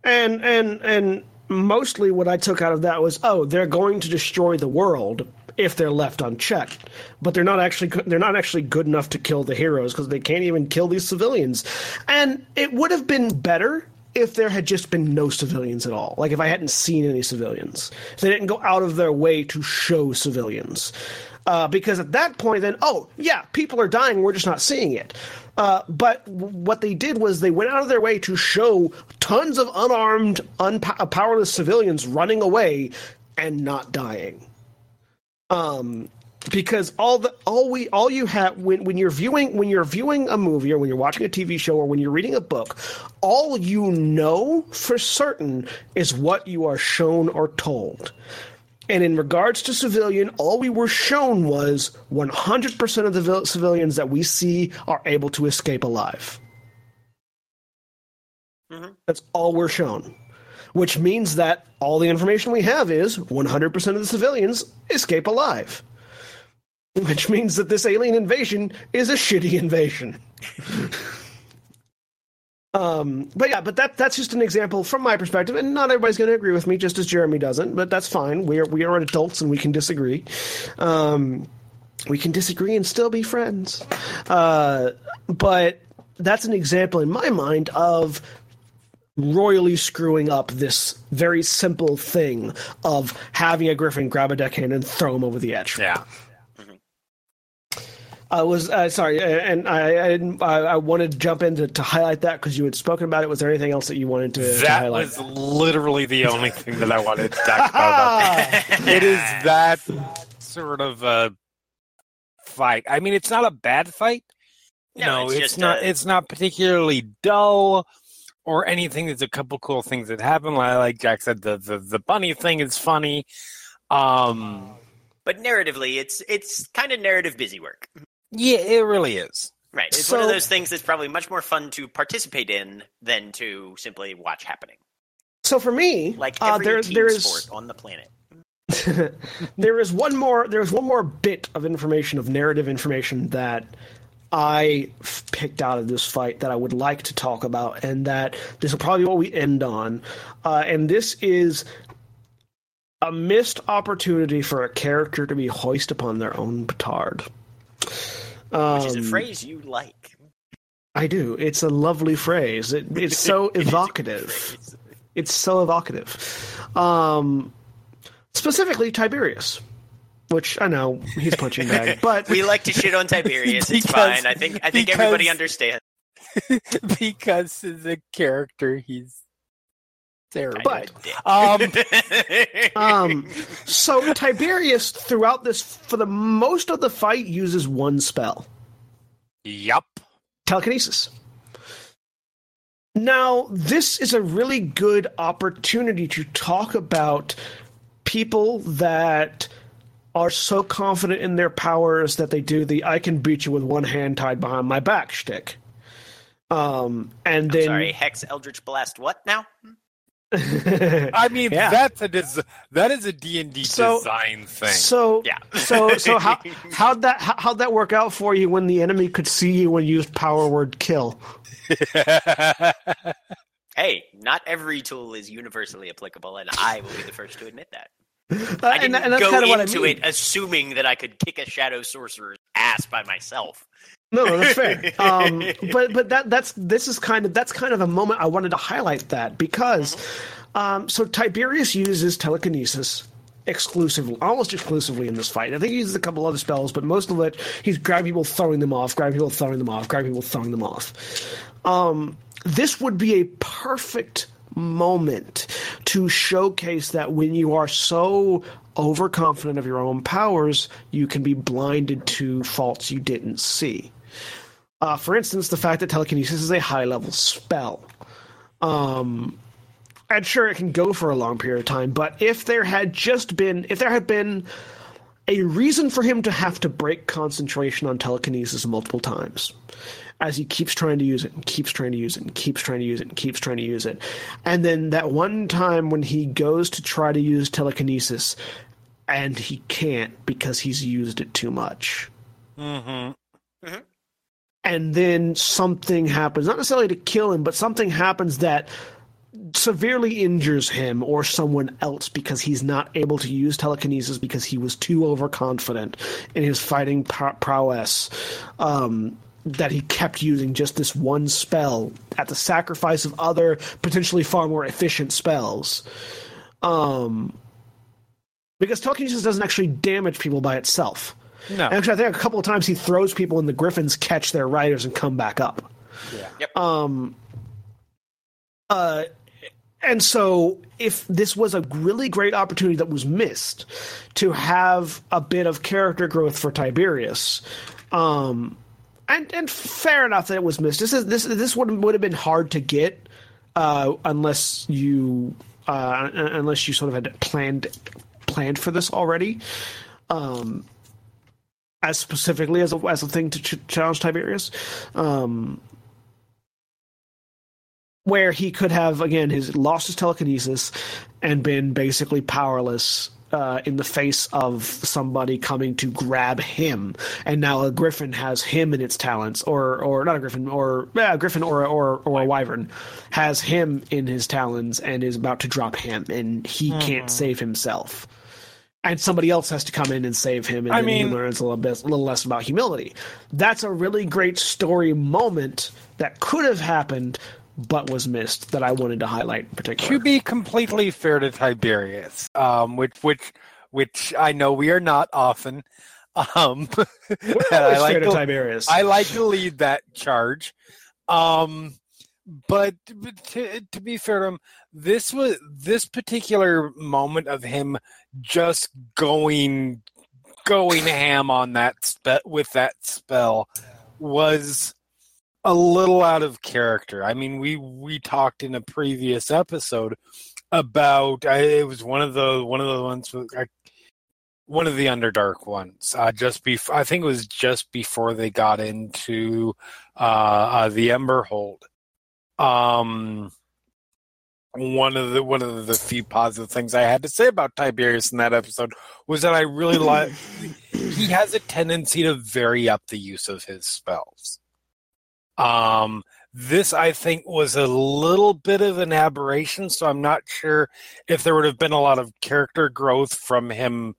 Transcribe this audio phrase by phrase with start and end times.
[0.04, 4.10] and and and mostly what I took out of that was, oh, they're going to
[4.10, 5.26] destroy the world
[5.56, 6.90] if they're left unchecked,
[7.22, 10.20] but they're not actually they're not actually good enough to kill the heroes because they
[10.20, 11.64] can't even kill these civilians,
[12.10, 16.16] and it would have been better if there had just been no civilians at all.
[16.18, 19.46] Like if I hadn't seen any civilians, if they didn't go out of their way
[19.46, 20.92] to show civilians.
[21.46, 24.94] Uh, because at that point, then, oh, yeah, people are dying, we're just not seeing
[24.94, 25.14] it.
[25.58, 29.58] Uh, but what they did was they went out of their way to show tons
[29.58, 32.90] of unarmed, unpo- powerless civilians running away
[33.38, 34.46] and not dying.
[35.50, 36.10] Um,
[36.50, 40.28] because all the all we all you have when when you're viewing when you're viewing
[40.30, 42.78] a movie or when you're watching a TV show or when you're reading a book,
[43.22, 48.12] all you know for certain is what you are shown or told.
[48.90, 54.10] And in regards to civilian, all we were shown was 100% of the civilians that
[54.10, 56.40] we see are able to escape alive.
[58.72, 58.96] Mhm.
[59.08, 60.16] That's all we're shown.
[60.74, 65.84] Which means that all the information we have is 100% of the civilians escape alive.
[66.96, 70.20] Which means that this alien invasion is a shitty invasion.
[72.74, 76.18] Um, but yeah, but that that's just an example from my perspective, and not everybody's
[76.18, 77.76] going to agree with me, just as Jeremy doesn't.
[77.76, 78.46] But that's fine.
[78.46, 80.24] We are we are adults, and we can disagree.
[80.80, 81.48] Um,
[82.10, 83.86] we can disagree and still be friends.
[84.28, 84.92] Uh,
[85.28, 85.82] but
[86.18, 88.22] that's an example in my mind of
[89.16, 92.52] royally screwing up this very simple thing
[92.84, 95.78] of having a griffin grab a deckhand and throw him over the edge.
[95.78, 96.04] Yeah.
[98.34, 101.56] I was uh, sorry, uh, and I I, didn't- I I wanted to jump in
[101.58, 103.30] to, to highlight that because you had spoken about it.
[103.30, 105.06] Was there anything else that you wanted to, to That highlight?
[105.06, 108.48] was literally the only thing that I wanted to talk about.
[108.88, 109.80] it is that
[110.40, 111.36] sort of a
[112.46, 112.86] fight.
[112.90, 114.24] I mean, it's not a bad fight.
[114.96, 115.78] No, No, it's it's, just not.
[115.80, 117.86] a- It's not particularly dull
[118.46, 119.06] or anything.
[119.08, 120.56] There's a couple cool things that happen.
[120.56, 123.26] Like, like Jack said, the, the the bunny thing is funny.
[123.90, 124.76] Um,
[125.24, 127.88] But narratively, it's it's kind of narrative busy work.
[128.34, 129.52] Yeah, it really is.
[129.72, 129.88] Right.
[129.88, 133.76] It's one of those things that's probably much more fun to participate in than to
[133.80, 134.78] simply watch happening.
[135.44, 138.12] so for me, Like uh, there, team there is, sport on the planet.
[139.58, 143.66] there is one more there's one more bit of information of narrative information that
[144.32, 148.06] I f- picked out of this fight that I would like to talk about, and
[148.06, 150.02] that this will probably be what we end on.
[150.44, 151.66] Uh, and this is
[153.02, 157.24] a missed opportunity for a character to be hoist upon their own petard.
[158.54, 160.16] Which is a Um, phrase you like.
[160.96, 161.36] I do.
[161.40, 162.72] It's a lovely phrase.
[162.74, 164.32] It, it's so It is a good evocative.
[164.32, 164.76] phrase.
[165.16, 166.68] It's so evocative.
[166.76, 167.54] Um,
[168.34, 169.60] specifically Tiberius,
[170.30, 173.70] which I know he's punching bag, but We like to shit on Tiberius.
[173.72, 174.26] It's Because- fine.
[174.28, 175.82] I think I think everybody understands.
[177.00, 179.16] because as a character, he's
[180.34, 180.62] terrible.
[180.64, 180.92] But-
[181.26, 181.72] um,
[182.76, 183.30] um,
[183.66, 188.46] so Tiberius throughout this for the most of the fight uses one spell,
[189.44, 189.86] yup.
[190.46, 191.10] telekinesis.
[192.96, 197.34] Now, this is a really good opportunity to talk about
[198.04, 199.48] people that
[200.14, 203.64] are so confident in their powers that they do the "I can beat you with
[203.64, 205.58] one hand tied behind my back" shtick.
[206.52, 209.00] Um, and then Sorry, Hex Eldritch Blast.
[209.00, 209.48] What now?
[211.14, 211.70] I mean, Yeah.
[211.70, 212.42] that's a des-
[212.72, 214.70] that is a D and D design thing.
[214.70, 215.38] So Yeah.
[215.56, 216.40] so so how
[216.72, 219.76] how'd that how, how'd that work out for you when the enemy could see you
[219.78, 221.20] and use power word kill?
[223.76, 227.70] Hey, not every tool is universally applicable, and I will be the first to admit
[227.72, 227.88] that.
[228.32, 229.98] Uh, I didn't and that's go kind of what I into mean.
[229.98, 233.66] it assuming that I could kick a shadow sorcerer's ass by myself.
[234.14, 234.94] No, no, that's fair.
[235.00, 238.28] Um, but but that that's this is kind of that's kind of a moment I
[238.28, 239.98] wanted to highlight that because
[240.56, 243.08] um, so Tiberius uses telekinesis
[243.46, 245.54] exclusively, almost exclusively in this fight.
[245.54, 248.24] I think he uses a couple other spells, but most of it he's grabbing people,
[248.24, 250.94] throwing them off, grabbing people, throwing them off, grabbing people, throwing them off.
[251.66, 255.48] Um, this would be a perfect moment
[255.86, 258.44] to showcase that when you are so
[258.78, 263.92] overconfident of your own powers, you can be blinded to faults you didn't see.
[264.84, 267.86] Uh, for instance, the fact that telekinesis is a high level spell.
[268.62, 269.40] Um,
[270.10, 272.92] and sure, it can go for a long period of time, but if there had
[272.92, 274.46] just been, if there had been
[275.30, 279.54] a reason for him to have to break concentration on telekinesis multiple times,
[280.20, 282.62] as he keeps trying to use it and keeps trying to use it and keeps
[282.62, 284.02] trying to use it and keeps trying to use it.
[284.44, 288.36] And then that one time when he goes to try to use telekinesis
[289.08, 292.12] and he can't because he's used it too much.
[292.58, 293.12] hmm
[294.64, 298.70] And then something happens, not necessarily to kill him, but something happens that
[299.56, 304.58] severely injures him or someone else because he's not able to use telekinesis because he
[304.58, 305.98] was too overconfident
[306.34, 308.10] in his fighting prowess.
[308.60, 314.24] Um, that he kept using just this one spell at the sacrifice of other potentially
[314.24, 315.84] far more efficient spells.
[316.62, 317.38] Um,
[318.60, 321.16] because telekinesis doesn't actually damage people by itself.
[321.50, 321.66] No.
[321.66, 324.48] Actually, I think a couple of times he throws people and the griffins catch their
[324.48, 325.72] riders and come back up.
[326.40, 326.58] Yep.
[326.58, 327.16] Um,
[328.70, 329.04] uh,
[329.82, 333.66] and so, if this was a really great opportunity that was missed
[334.16, 337.42] to have a bit of character growth for Tiberius,
[337.92, 338.58] um,
[339.08, 340.80] and and fair enough that it was missed.
[340.80, 343.08] This is this this would would have been hard to get
[343.56, 345.36] uh, unless you
[345.68, 347.68] uh, unless you sort of had planned
[348.26, 349.40] planned for this already,
[350.10, 350.66] um,
[351.84, 354.50] as specifically as a as a thing to ch- challenge Tiberius,
[354.96, 355.60] um,
[358.06, 360.72] where he could have again his lost his telekinesis
[361.22, 366.96] and been basically powerless uh, in the face of somebody coming to grab him,
[367.26, 370.88] and now a griffin has him in its talents, or or not a griffin, or
[370.94, 372.70] yeah, a griffin or or or a wyvern
[373.10, 377.40] has him in his talons and is about to drop him, and he can't save
[377.40, 378.08] himself.
[378.84, 381.40] And somebody else has to come in and save him, and I then he learns
[381.40, 382.94] a little bit, a little less about humility.
[383.32, 387.18] That's a really great story moment that could have happened,
[387.58, 388.52] but was missed.
[388.52, 389.98] That I wanted to highlight in particular.
[389.98, 393.32] to be completely fair to Tiberius, um, which which
[393.72, 395.64] which I know we are not often.
[396.36, 396.70] Um,
[397.52, 398.70] I like to Tiberius.
[398.70, 400.54] I like to lead that charge.
[401.08, 401.74] Um,
[402.48, 404.40] but, but to, to be fair to him,
[404.72, 407.78] this was this particular moment of him
[408.22, 409.82] just going
[410.46, 413.48] going ham on that spe- with that spell
[414.00, 414.74] was
[415.44, 417.04] a little out of character.
[417.04, 419.96] I mean, we we talked in a previous episode
[420.52, 423.46] about I, it was one of the one of the ones I,
[424.46, 425.96] one of the Underdark ones.
[425.98, 429.54] Uh, just before I think it was just before they got into
[429.98, 431.60] uh, uh, the Emberhold.
[432.40, 433.32] Um,
[434.56, 438.12] one of the one of the few positive things I had to say about Tiberius
[438.12, 438.74] in that episode
[439.08, 440.12] was that I really like
[440.72, 444.40] he has a tendency to vary up the use of his spells.
[445.38, 446.04] Um,
[446.34, 450.70] this I think was a little bit of an aberration, so I'm not sure
[451.08, 453.96] if there would have been a lot of character growth from him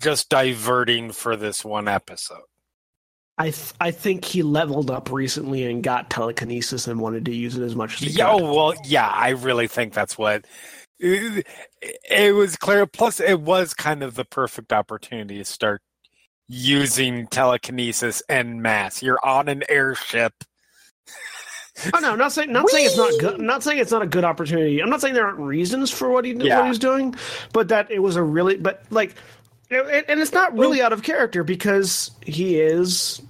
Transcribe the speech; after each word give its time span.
just 0.00 0.28
diverting 0.28 1.12
for 1.12 1.36
this 1.36 1.64
one 1.64 1.86
episode. 1.86 2.42
I 3.38 3.50
th- 3.50 3.74
I 3.80 3.90
think 3.92 4.24
he 4.24 4.42
leveled 4.42 4.90
up 4.90 5.10
recently 5.12 5.64
and 5.64 5.82
got 5.82 6.10
telekinesis 6.10 6.86
and 6.88 7.00
wanted 7.00 7.24
to 7.26 7.34
use 7.34 7.56
it 7.56 7.64
as 7.64 7.76
much 7.76 7.96
as 7.96 8.02
he 8.04 8.12
Yeah, 8.12 8.28
could. 8.28 8.30
oh, 8.30 8.54
well, 8.54 8.74
yeah, 8.84 9.08
I 9.08 9.30
really 9.30 9.68
think 9.68 9.94
that's 9.94 10.18
what 10.18 10.46
it, 11.00 11.46
it 12.10 12.34
was 12.34 12.56
clear. 12.56 12.86
Plus, 12.86 13.20
it 13.20 13.40
was 13.40 13.74
kind 13.74 14.02
of 14.02 14.14
the 14.14 14.24
perfect 14.24 14.72
opportunity 14.72 15.38
to 15.38 15.44
start 15.44 15.82
using 16.48 17.26
telekinesis 17.28 18.22
and 18.28 18.62
mass. 18.62 19.02
You're 19.02 19.24
on 19.24 19.48
an 19.48 19.64
airship. 19.68 20.32
Oh 21.92 22.00
no, 22.00 22.16
not 22.16 22.32
saying 22.32 22.52
not 22.52 22.70
saying 22.70 22.86
it's 22.86 22.96
not 22.96 23.18
good. 23.18 23.40
Not 23.40 23.64
saying 23.64 23.80
it's 23.80 23.92
not 23.92 24.02
a 24.02 24.06
good 24.06 24.24
opportunity. 24.24 24.80
I'm 24.80 24.90
not 24.90 25.00
saying 25.00 25.14
there 25.14 25.26
aren't 25.26 25.40
reasons 25.40 25.90
for 25.90 26.10
what 26.10 26.24
he 26.24 26.34
Yeah. 26.34 26.56
what 26.56 26.66
he's 26.66 26.78
doing, 26.78 27.16
but 27.52 27.68
that 27.68 27.90
it 27.90 28.00
was 28.00 28.16
a 28.16 28.22
really 28.22 28.58
but 28.58 28.84
like, 28.90 29.16
and 29.74 30.04
and 30.08 30.20
it's 30.20 30.32
not 30.32 30.56
really 30.56 30.80
out 30.82 30.92
of 30.92 31.02
character 31.02 31.44
because 31.44 32.10
he 32.24 32.60
is 32.60 33.20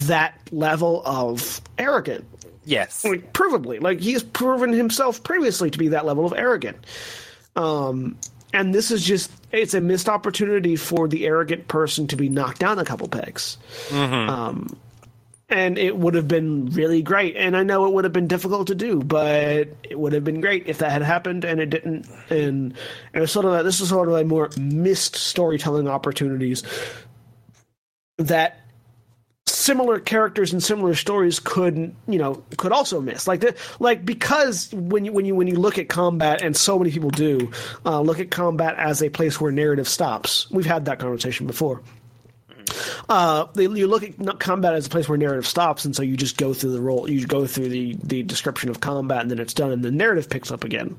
that 0.00 0.38
level 0.50 1.02
of 1.04 1.60
arrogant. 1.78 2.24
Yes. 2.64 3.04
like 3.04 3.32
provably 3.32 3.80
like 3.80 3.98
he's 4.00 4.22
proven 4.22 4.72
himself 4.72 5.24
previously 5.24 5.68
to 5.70 5.78
be 5.78 5.88
that 5.88 6.06
level 6.06 6.24
of 6.24 6.32
arrogant 6.32 6.76
um 7.56 8.16
and 8.54 8.72
this 8.72 8.92
is 8.92 9.02
just 9.04 9.32
it's 9.50 9.74
a 9.74 9.80
missed 9.80 10.08
opportunity 10.08 10.76
for 10.76 11.08
the 11.08 11.26
arrogant 11.26 11.66
person 11.66 12.06
to 12.06 12.14
be 12.14 12.28
knocked 12.28 12.60
down 12.60 12.78
a 12.78 12.84
couple 12.84 13.08
pegs 13.08 13.58
um 13.90 14.76
and 15.52 15.78
it 15.78 15.96
would 15.96 16.14
have 16.14 16.26
been 16.26 16.66
really 16.66 17.02
great. 17.02 17.36
And 17.36 17.56
i 17.56 17.62
know 17.62 17.86
it 17.86 17.92
would 17.92 18.04
have 18.04 18.12
been 18.12 18.26
difficult 18.26 18.68
to 18.68 18.74
do 18.74 19.00
but 19.00 19.68
it 19.82 19.98
would 19.98 20.12
have 20.12 20.24
been 20.24 20.40
great 20.40 20.66
if 20.66 20.78
that 20.78 20.90
had 20.90 21.02
happened 21.02 21.44
and 21.44 21.60
it 21.60 21.70
didn't. 21.70 22.06
And 22.30 22.74
it 23.14 23.20
was 23.20 23.30
sort 23.30 23.44
of 23.44 23.52
a, 23.52 23.62
this 23.62 23.80
is 23.80 23.90
sort 23.90 24.08
of 24.08 24.14
a 24.14 24.24
more 24.24 24.50
missed 24.58 25.16
storytelling 25.16 25.88
opportunities 25.88 26.62
that 28.18 28.58
similar 29.46 30.00
characters 30.00 30.52
and 30.52 30.62
similar 30.62 30.94
stories 30.94 31.38
could 31.38 31.94
you 32.08 32.18
know 32.18 32.42
could 32.56 32.72
also 32.72 33.00
miss. 33.00 33.28
Like 33.28 33.40
the, 33.40 33.54
like 33.78 34.04
because 34.04 34.72
when 34.72 35.04
you 35.04 35.12
when 35.12 35.24
you 35.24 35.34
when 35.34 35.46
you 35.46 35.56
look 35.56 35.78
at 35.78 35.88
combat 35.88 36.42
and 36.42 36.56
so 36.56 36.78
many 36.78 36.90
people 36.90 37.10
do 37.10 37.50
uh, 37.84 38.00
look 38.00 38.20
at 38.20 38.30
combat 38.30 38.74
as 38.78 39.02
a 39.02 39.10
place 39.10 39.40
where 39.40 39.52
narrative 39.52 39.88
stops. 39.88 40.50
We've 40.50 40.66
had 40.66 40.86
that 40.86 40.98
conversation 40.98 41.46
before 41.46 41.82
uh, 43.08 43.46
they- 43.54 43.64
you 43.64 43.86
look 43.86 44.02
at 44.02 44.38
combat 44.40 44.74
as 44.74 44.86
a 44.86 44.90
place 44.90 45.08
where 45.08 45.18
narrative 45.18 45.46
stops, 45.46 45.84
and 45.84 45.94
so 45.94 46.02
you 46.02 46.16
just 46.16 46.36
go 46.36 46.52
through 46.54 46.72
the 46.72 46.80
role, 46.80 47.08
you 47.10 47.26
go 47.26 47.46
through 47.46 47.68
the 47.68 47.96
the 48.02 48.22
description 48.22 48.70
of 48.70 48.80
combat, 48.80 49.22
and 49.22 49.30
then 49.30 49.38
it's 49.38 49.54
done, 49.54 49.72
and 49.72 49.84
the 49.84 49.90
narrative 49.90 50.28
picks 50.28 50.50
up 50.50 50.64
again. 50.64 50.96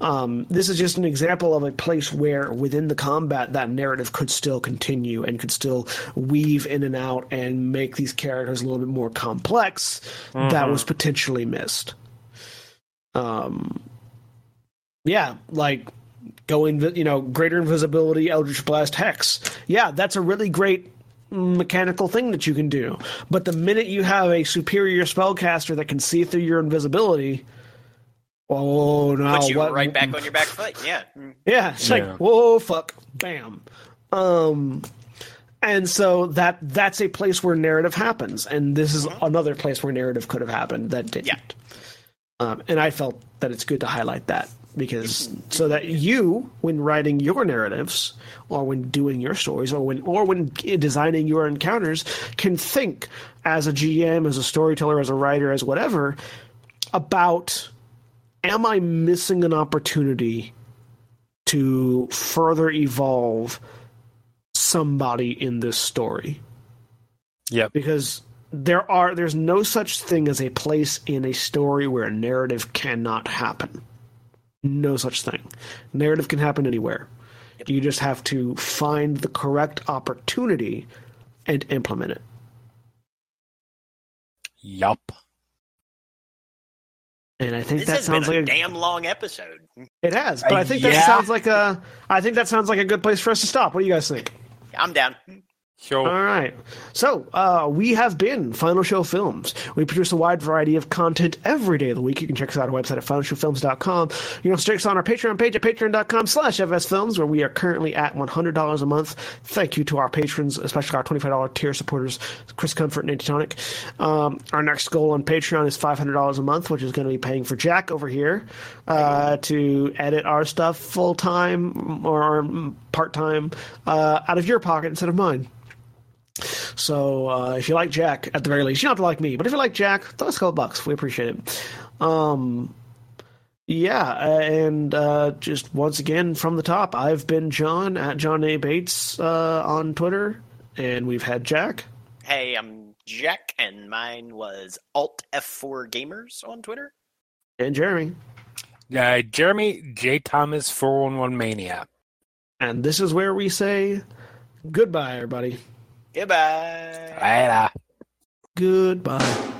Um, 0.00 0.46
this 0.50 0.68
is 0.68 0.78
just 0.78 0.96
an 0.98 1.04
example 1.04 1.54
of 1.56 1.62
a 1.62 1.72
place 1.72 2.12
where 2.12 2.52
within 2.52 2.88
the 2.88 2.94
combat, 2.94 3.52
that 3.54 3.70
narrative 3.70 4.12
could 4.12 4.30
still 4.30 4.60
continue 4.60 5.22
and 5.24 5.38
could 5.38 5.50
still 5.50 5.88
weave 6.14 6.66
in 6.66 6.82
and 6.82 6.96
out 6.96 7.26
and 7.30 7.72
make 7.72 7.96
these 7.96 8.12
characters 8.12 8.60
a 8.62 8.64
little 8.64 8.78
bit 8.78 8.88
more 8.88 9.10
complex. 9.10 10.00
That 10.32 10.68
was 10.70 10.84
potentially 10.84 11.44
missed. 11.44 11.94
Um, 13.14 13.80
yeah, 15.04 15.36
like 15.50 15.88
going, 16.48 16.80
you 16.96 17.04
know, 17.04 17.20
greater 17.20 17.58
invisibility, 17.58 18.28
Eldritch 18.28 18.64
Blast, 18.64 18.96
Hex. 18.96 19.38
Yeah, 19.68 19.92
that's 19.92 20.16
a 20.16 20.20
really 20.20 20.48
great 20.48 20.90
mechanical 21.30 22.08
thing 22.08 22.32
that 22.32 22.46
you 22.46 22.54
can 22.54 22.68
do. 22.68 22.98
But 23.30 23.44
the 23.44 23.52
minute 23.52 23.86
you 23.86 24.02
have 24.02 24.30
a 24.30 24.42
superior 24.42 25.04
spellcaster 25.04 25.76
that 25.76 25.84
can 25.86 26.00
see 26.00 26.24
through 26.24 26.40
your 26.40 26.58
invisibility, 26.58 27.44
oh 28.48 29.14
no, 29.14 29.38
Put 29.38 29.48
you 29.48 29.58
what, 29.58 29.72
right 29.72 29.92
back 29.92 30.12
on 30.14 30.22
your 30.24 30.32
back 30.32 30.46
foot. 30.46 30.74
Yeah. 30.84 31.02
yeah, 31.46 31.74
it's 31.74 31.88
Yeah. 31.88 31.96
like 32.10 32.16
whoa, 32.18 32.58
fuck, 32.58 32.94
bam. 33.14 33.60
Um, 34.10 34.82
and 35.60 35.88
so 35.88 36.28
that 36.28 36.58
that's 36.62 37.00
a 37.02 37.08
place 37.08 37.42
where 37.42 37.56
narrative 37.56 37.94
happens, 37.94 38.46
and 38.46 38.74
this 38.74 38.94
is 38.94 39.06
another 39.20 39.54
place 39.54 39.82
where 39.82 39.92
narrative 39.92 40.28
could 40.28 40.40
have 40.40 40.50
happened 40.50 40.90
that 40.90 41.10
didn't. 41.10 41.26
Yeah. 41.26 41.38
Um, 42.40 42.62
and 42.68 42.80
I 42.80 42.90
felt 42.90 43.20
that 43.40 43.50
it's 43.50 43.64
good 43.64 43.80
to 43.80 43.86
highlight 43.86 44.28
that 44.28 44.48
because 44.76 45.30
so 45.50 45.68
that 45.68 45.86
you, 45.86 46.50
when 46.60 46.80
writing 46.80 47.20
your 47.20 47.44
narratives, 47.44 48.12
or 48.48 48.64
when 48.64 48.90
doing 48.90 49.20
your 49.20 49.34
stories, 49.34 49.72
or 49.72 49.84
when 49.84 50.02
or 50.02 50.24
when 50.24 50.46
designing 50.78 51.26
your 51.26 51.46
encounters, 51.46 52.04
can 52.36 52.56
think 52.56 53.08
as 53.44 53.66
a 53.66 53.72
GM, 53.72 54.26
as 54.26 54.36
a 54.36 54.42
storyteller, 54.42 55.00
as 55.00 55.08
a 55.08 55.14
writer, 55.14 55.52
as 55.52 55.64
whatever 55.64 56.16
about 56.92 57.68
am 58.44 58.66
I 58.66 58.80
missing 58.80 59.44
an 59.44 59.52
opportunity 59.52 60.52
to 61.46 62.06
further 62.08 62.70
evolve 62.70 63.60
somebody 64.54 65.30
in 65.30 65.60
this 65.60 65.76
story? 65.76 66.40
yeah 67.50 67.68
Because 67.72 68.22
there 68.52 68.90
are 68.90 69.14
there's 69.14 69.34
no 69.34 69.62
such 69.62 70.00
thing 70.02 70.28
as 70.28 70.40
a 70.40 70.50
place 70.50 71.00
in 71.06 71.24
a 71.24 71.32
story 71.32 71.86
where 71.86 72.04
a 72.04 72.10
narrative 72.10 72.72
cannot 72.72 73.28
happen. 73.28 73.82
No 74.62 74.96
such 74.96 75.22
thing. 75.22 75.42
Narrative 75.92 76.28
can 76.28 76.38
happen 76.38 76.66
anywhere. 76.66 77.08
You 77.66 77.80
just 77.80 78.00
have 78.00 78.22
to 78.24 78.54
find 78.56 79.16
the 79.18 79.28
correct 79.28 79.88
opportunity 79.88 80.86
and 81.46 81.64
implement 81.70 82.12
it. 82.12 82.22
Yup. 84.60 85.12
And 87.40 87.54
I 87.54 87.62
think 87.62 87.80
This 87.80 87.88
that 87.88 88.02
sounds 88.02 88.26
like 88.26 88.38
a, 88.38 88.42
damn 88.42 88.74
long 88.74 89.06
episode. 89.06 89.60
it 90.02 90.12
has, 90.12 90.42
but 90.42 90.54
I 90.54 90.64
think 90.64 90.82
that 90.82 90.92
yeah. 90.92 91.06
sounds 91.06 91.28
like 91.28 91.46
a 91.46 91.80
I 92.10 92.20
think 92.20 92.34
that 92.34 92.48
sounds 92.48 92.68
like 92.68 92.80
a 92.80 92.84
good 92.84 93.02
place 93.02 93.20
for 93.20 93.30
us 93.30 93.40
to 93.42 93.46
stop. 93.46 93.74
What 93.74 93.80
do 93.82 93.86
you 93.86 93.92
guys 93.92 94.08
think? 94.08 94.32
I'm 94.76 94.92
down. 94.92 95.14
So 95.80 96.04
All 96.04 96.22
right. 96.22 96.54
So, 96.92 97.24
uh, 97.32 97.68
we 97.70 97.94
have 97.94 98.18
been 98.18 98.52
Final 98.52 98.82
Show 98.82 99.04
Films. 99.04 99.54
We 99.76 99.84
produce 99.84 100.10
a 100.10 100.16
wide 100.16 100.42
variety 100.42 100.74
of 100.74 100.90
content 100.90 101.38
every 101.44 101.78
day 101.78 101.90
of 101.90 101.96
the 101.96 102.02
week. 102.02 102.20
You 102.20 102.26
can 102.26 102.34
check 102.34 102.48
us 102.48 102.56
out 102.56 102.68
on 102.68 102.74
our 102.74 102.82
website 102.82 102.96
at 102.96 103.04
finalshowfilms.com. 103.04 104.08
You 104.08 104.42
can 104.42 104.50
also 104.50 104.72
check 104.72 104.80
us 104.80 104.86
on 104.86 104.96
our 104.96 105.04
Patreon 105.04 105.38
page 105.38 105.54
at 105.54 105.62
patreon.com 105.62 106.26
slash 106.26 106.58
fsfilms, 106.58 107.16
where 107.16 107.28
we 107.28 107.44
are 107.44 107.48
currently 107.48 107.94
at 107.94 108.16
$100 108.16 108.82
a 108.82 108.86
month. 108.86 109.14
Thank 109.44 109.76
you 109.76 109.84
to 109.84 109.98
our 109.98 110.10
patrons, 110.10 110.58
especially 110.58 110.96
our 110.96 111.04
$25 111.04 111.54
tier 111.54 111.72
supporters, 111.72 112.18
Chris 112.56 112.74
Comfort 112.74 113.02
and 113.02 113.12
Antitonic. 113.12 113.54
Um, 114.00 114.40
our 114.52 114.64
next 114.64 114.88
goal 114.88 115.12
on 115.12 115.22
Patreon 115.22 115.68
is 115.68 115.78
$500 115.78 116.38
a 116.38 116.42
month, 116.42 116.70
which 116.70 116.82
is 116.82 116.90
going 116.90 117.06
to 117.06 117.12
be 117.12 117.18
paying 117.18 117.44
for 117.44 117.54
Jack 117.54 117.92
over 117.92 118.08
here 118.08 118.46
uh, 118.88 119.36
to 119.38 119.94
edit 119.96 120.26
our 120.26 120.44
stuff 120.44 120.76
full 120.76 121.14
time 121.14 122.04
or 122.04 122.74
part 122.90 123.12
time 123.12 123.52
uh, 123.86 124.20
out 124.26 124.38
of 124.38 124.46
your 124.48 124.58
pocket 124.58 124.88
instead 124.88 125.08
of 125.08 125.14
mine. 125.14 125.48
So 126.76 127.28
uh, 127.28 127.52
if 127.52 127.68
you 127.68 127.74
like 127.74 127.90
Jack, 127.90 128.28
at 128.34 128.44
the 128.44 128.50
very 128.50 128.64
least, 128.64 128.82
you 128.82 128.86
don't 128.88 128.90
have 128.92 128.98
to 128.98 129.02
like 129.02 129.20
me, 129.20 129.36
but 129.36 129.46
if 129.46 129.52
you 129.52 129.58
like 129.58 129.74
Jack, 129.74 130.04
throw 130.04 130.28
us 130.28 130.36
a 130.36 130.40
couple 130.40 130.52
bucks. 130.52 130.84
We 130.86 130.94
appreciate 130.94 131.30
it. 131.36 131.64
Um, 132.00 132.74
yeah, 133.66 134.12
uh, 134.12 134.38
and 134.40 134.94
uh, 134.94 135.32
just 135.40 135.74
once 135.74 135.98
again 135.98 136.34
from 136.34 136.56
the 136.56 136.62
top, 136.62 136.94
I've 136.94 137.26
been 137.26 137.50
John 137.50 137.96
at 137.96 138.16
John 138.16 138.42
A 138.44 138.56
Bates 138.56 139.18
uh, 139.20 139.62
on 139.66 139.94
Twitter, 139.94 140.42
and 140.76 141.06
we've 141.06 141.22
had 141.22 141.44
Jack. 141.44 141.84
Hey, 142.24 142.54
I'm 142.56 142.94
Jack, 143.04 143.54
and 143.58 143.90
mine 143.90 144.34
was 144.34 144.78
Alt 144.94 145.22
F4 145.32 145.88
Gamers 145.90 146.46
on 146.48 146.62
Twitter. 146.62 146.92
And 147.58 147.74
Jeremy. 147.74 148.14
uh, 148.96 149.20
Jeremy 149.22 149.92
J 149.94 150.18
Thomas 150.20 150.70
four 150.70 151.02
one 151.02 151.18
one 151.18 151.36
mania. 151.36 151.86
And 152.60 152.82
this 152.84 153.00
is 153.00 153.12
where 153.12 153.34
we 153.34 153.48
say 153.48 154.02
goodbye, 154.70 155.16
everybody. 155.16 155.58
Goodbye. 156.14 157.14
Later. 157.20 157.70
Goodbye. 158.56 159.58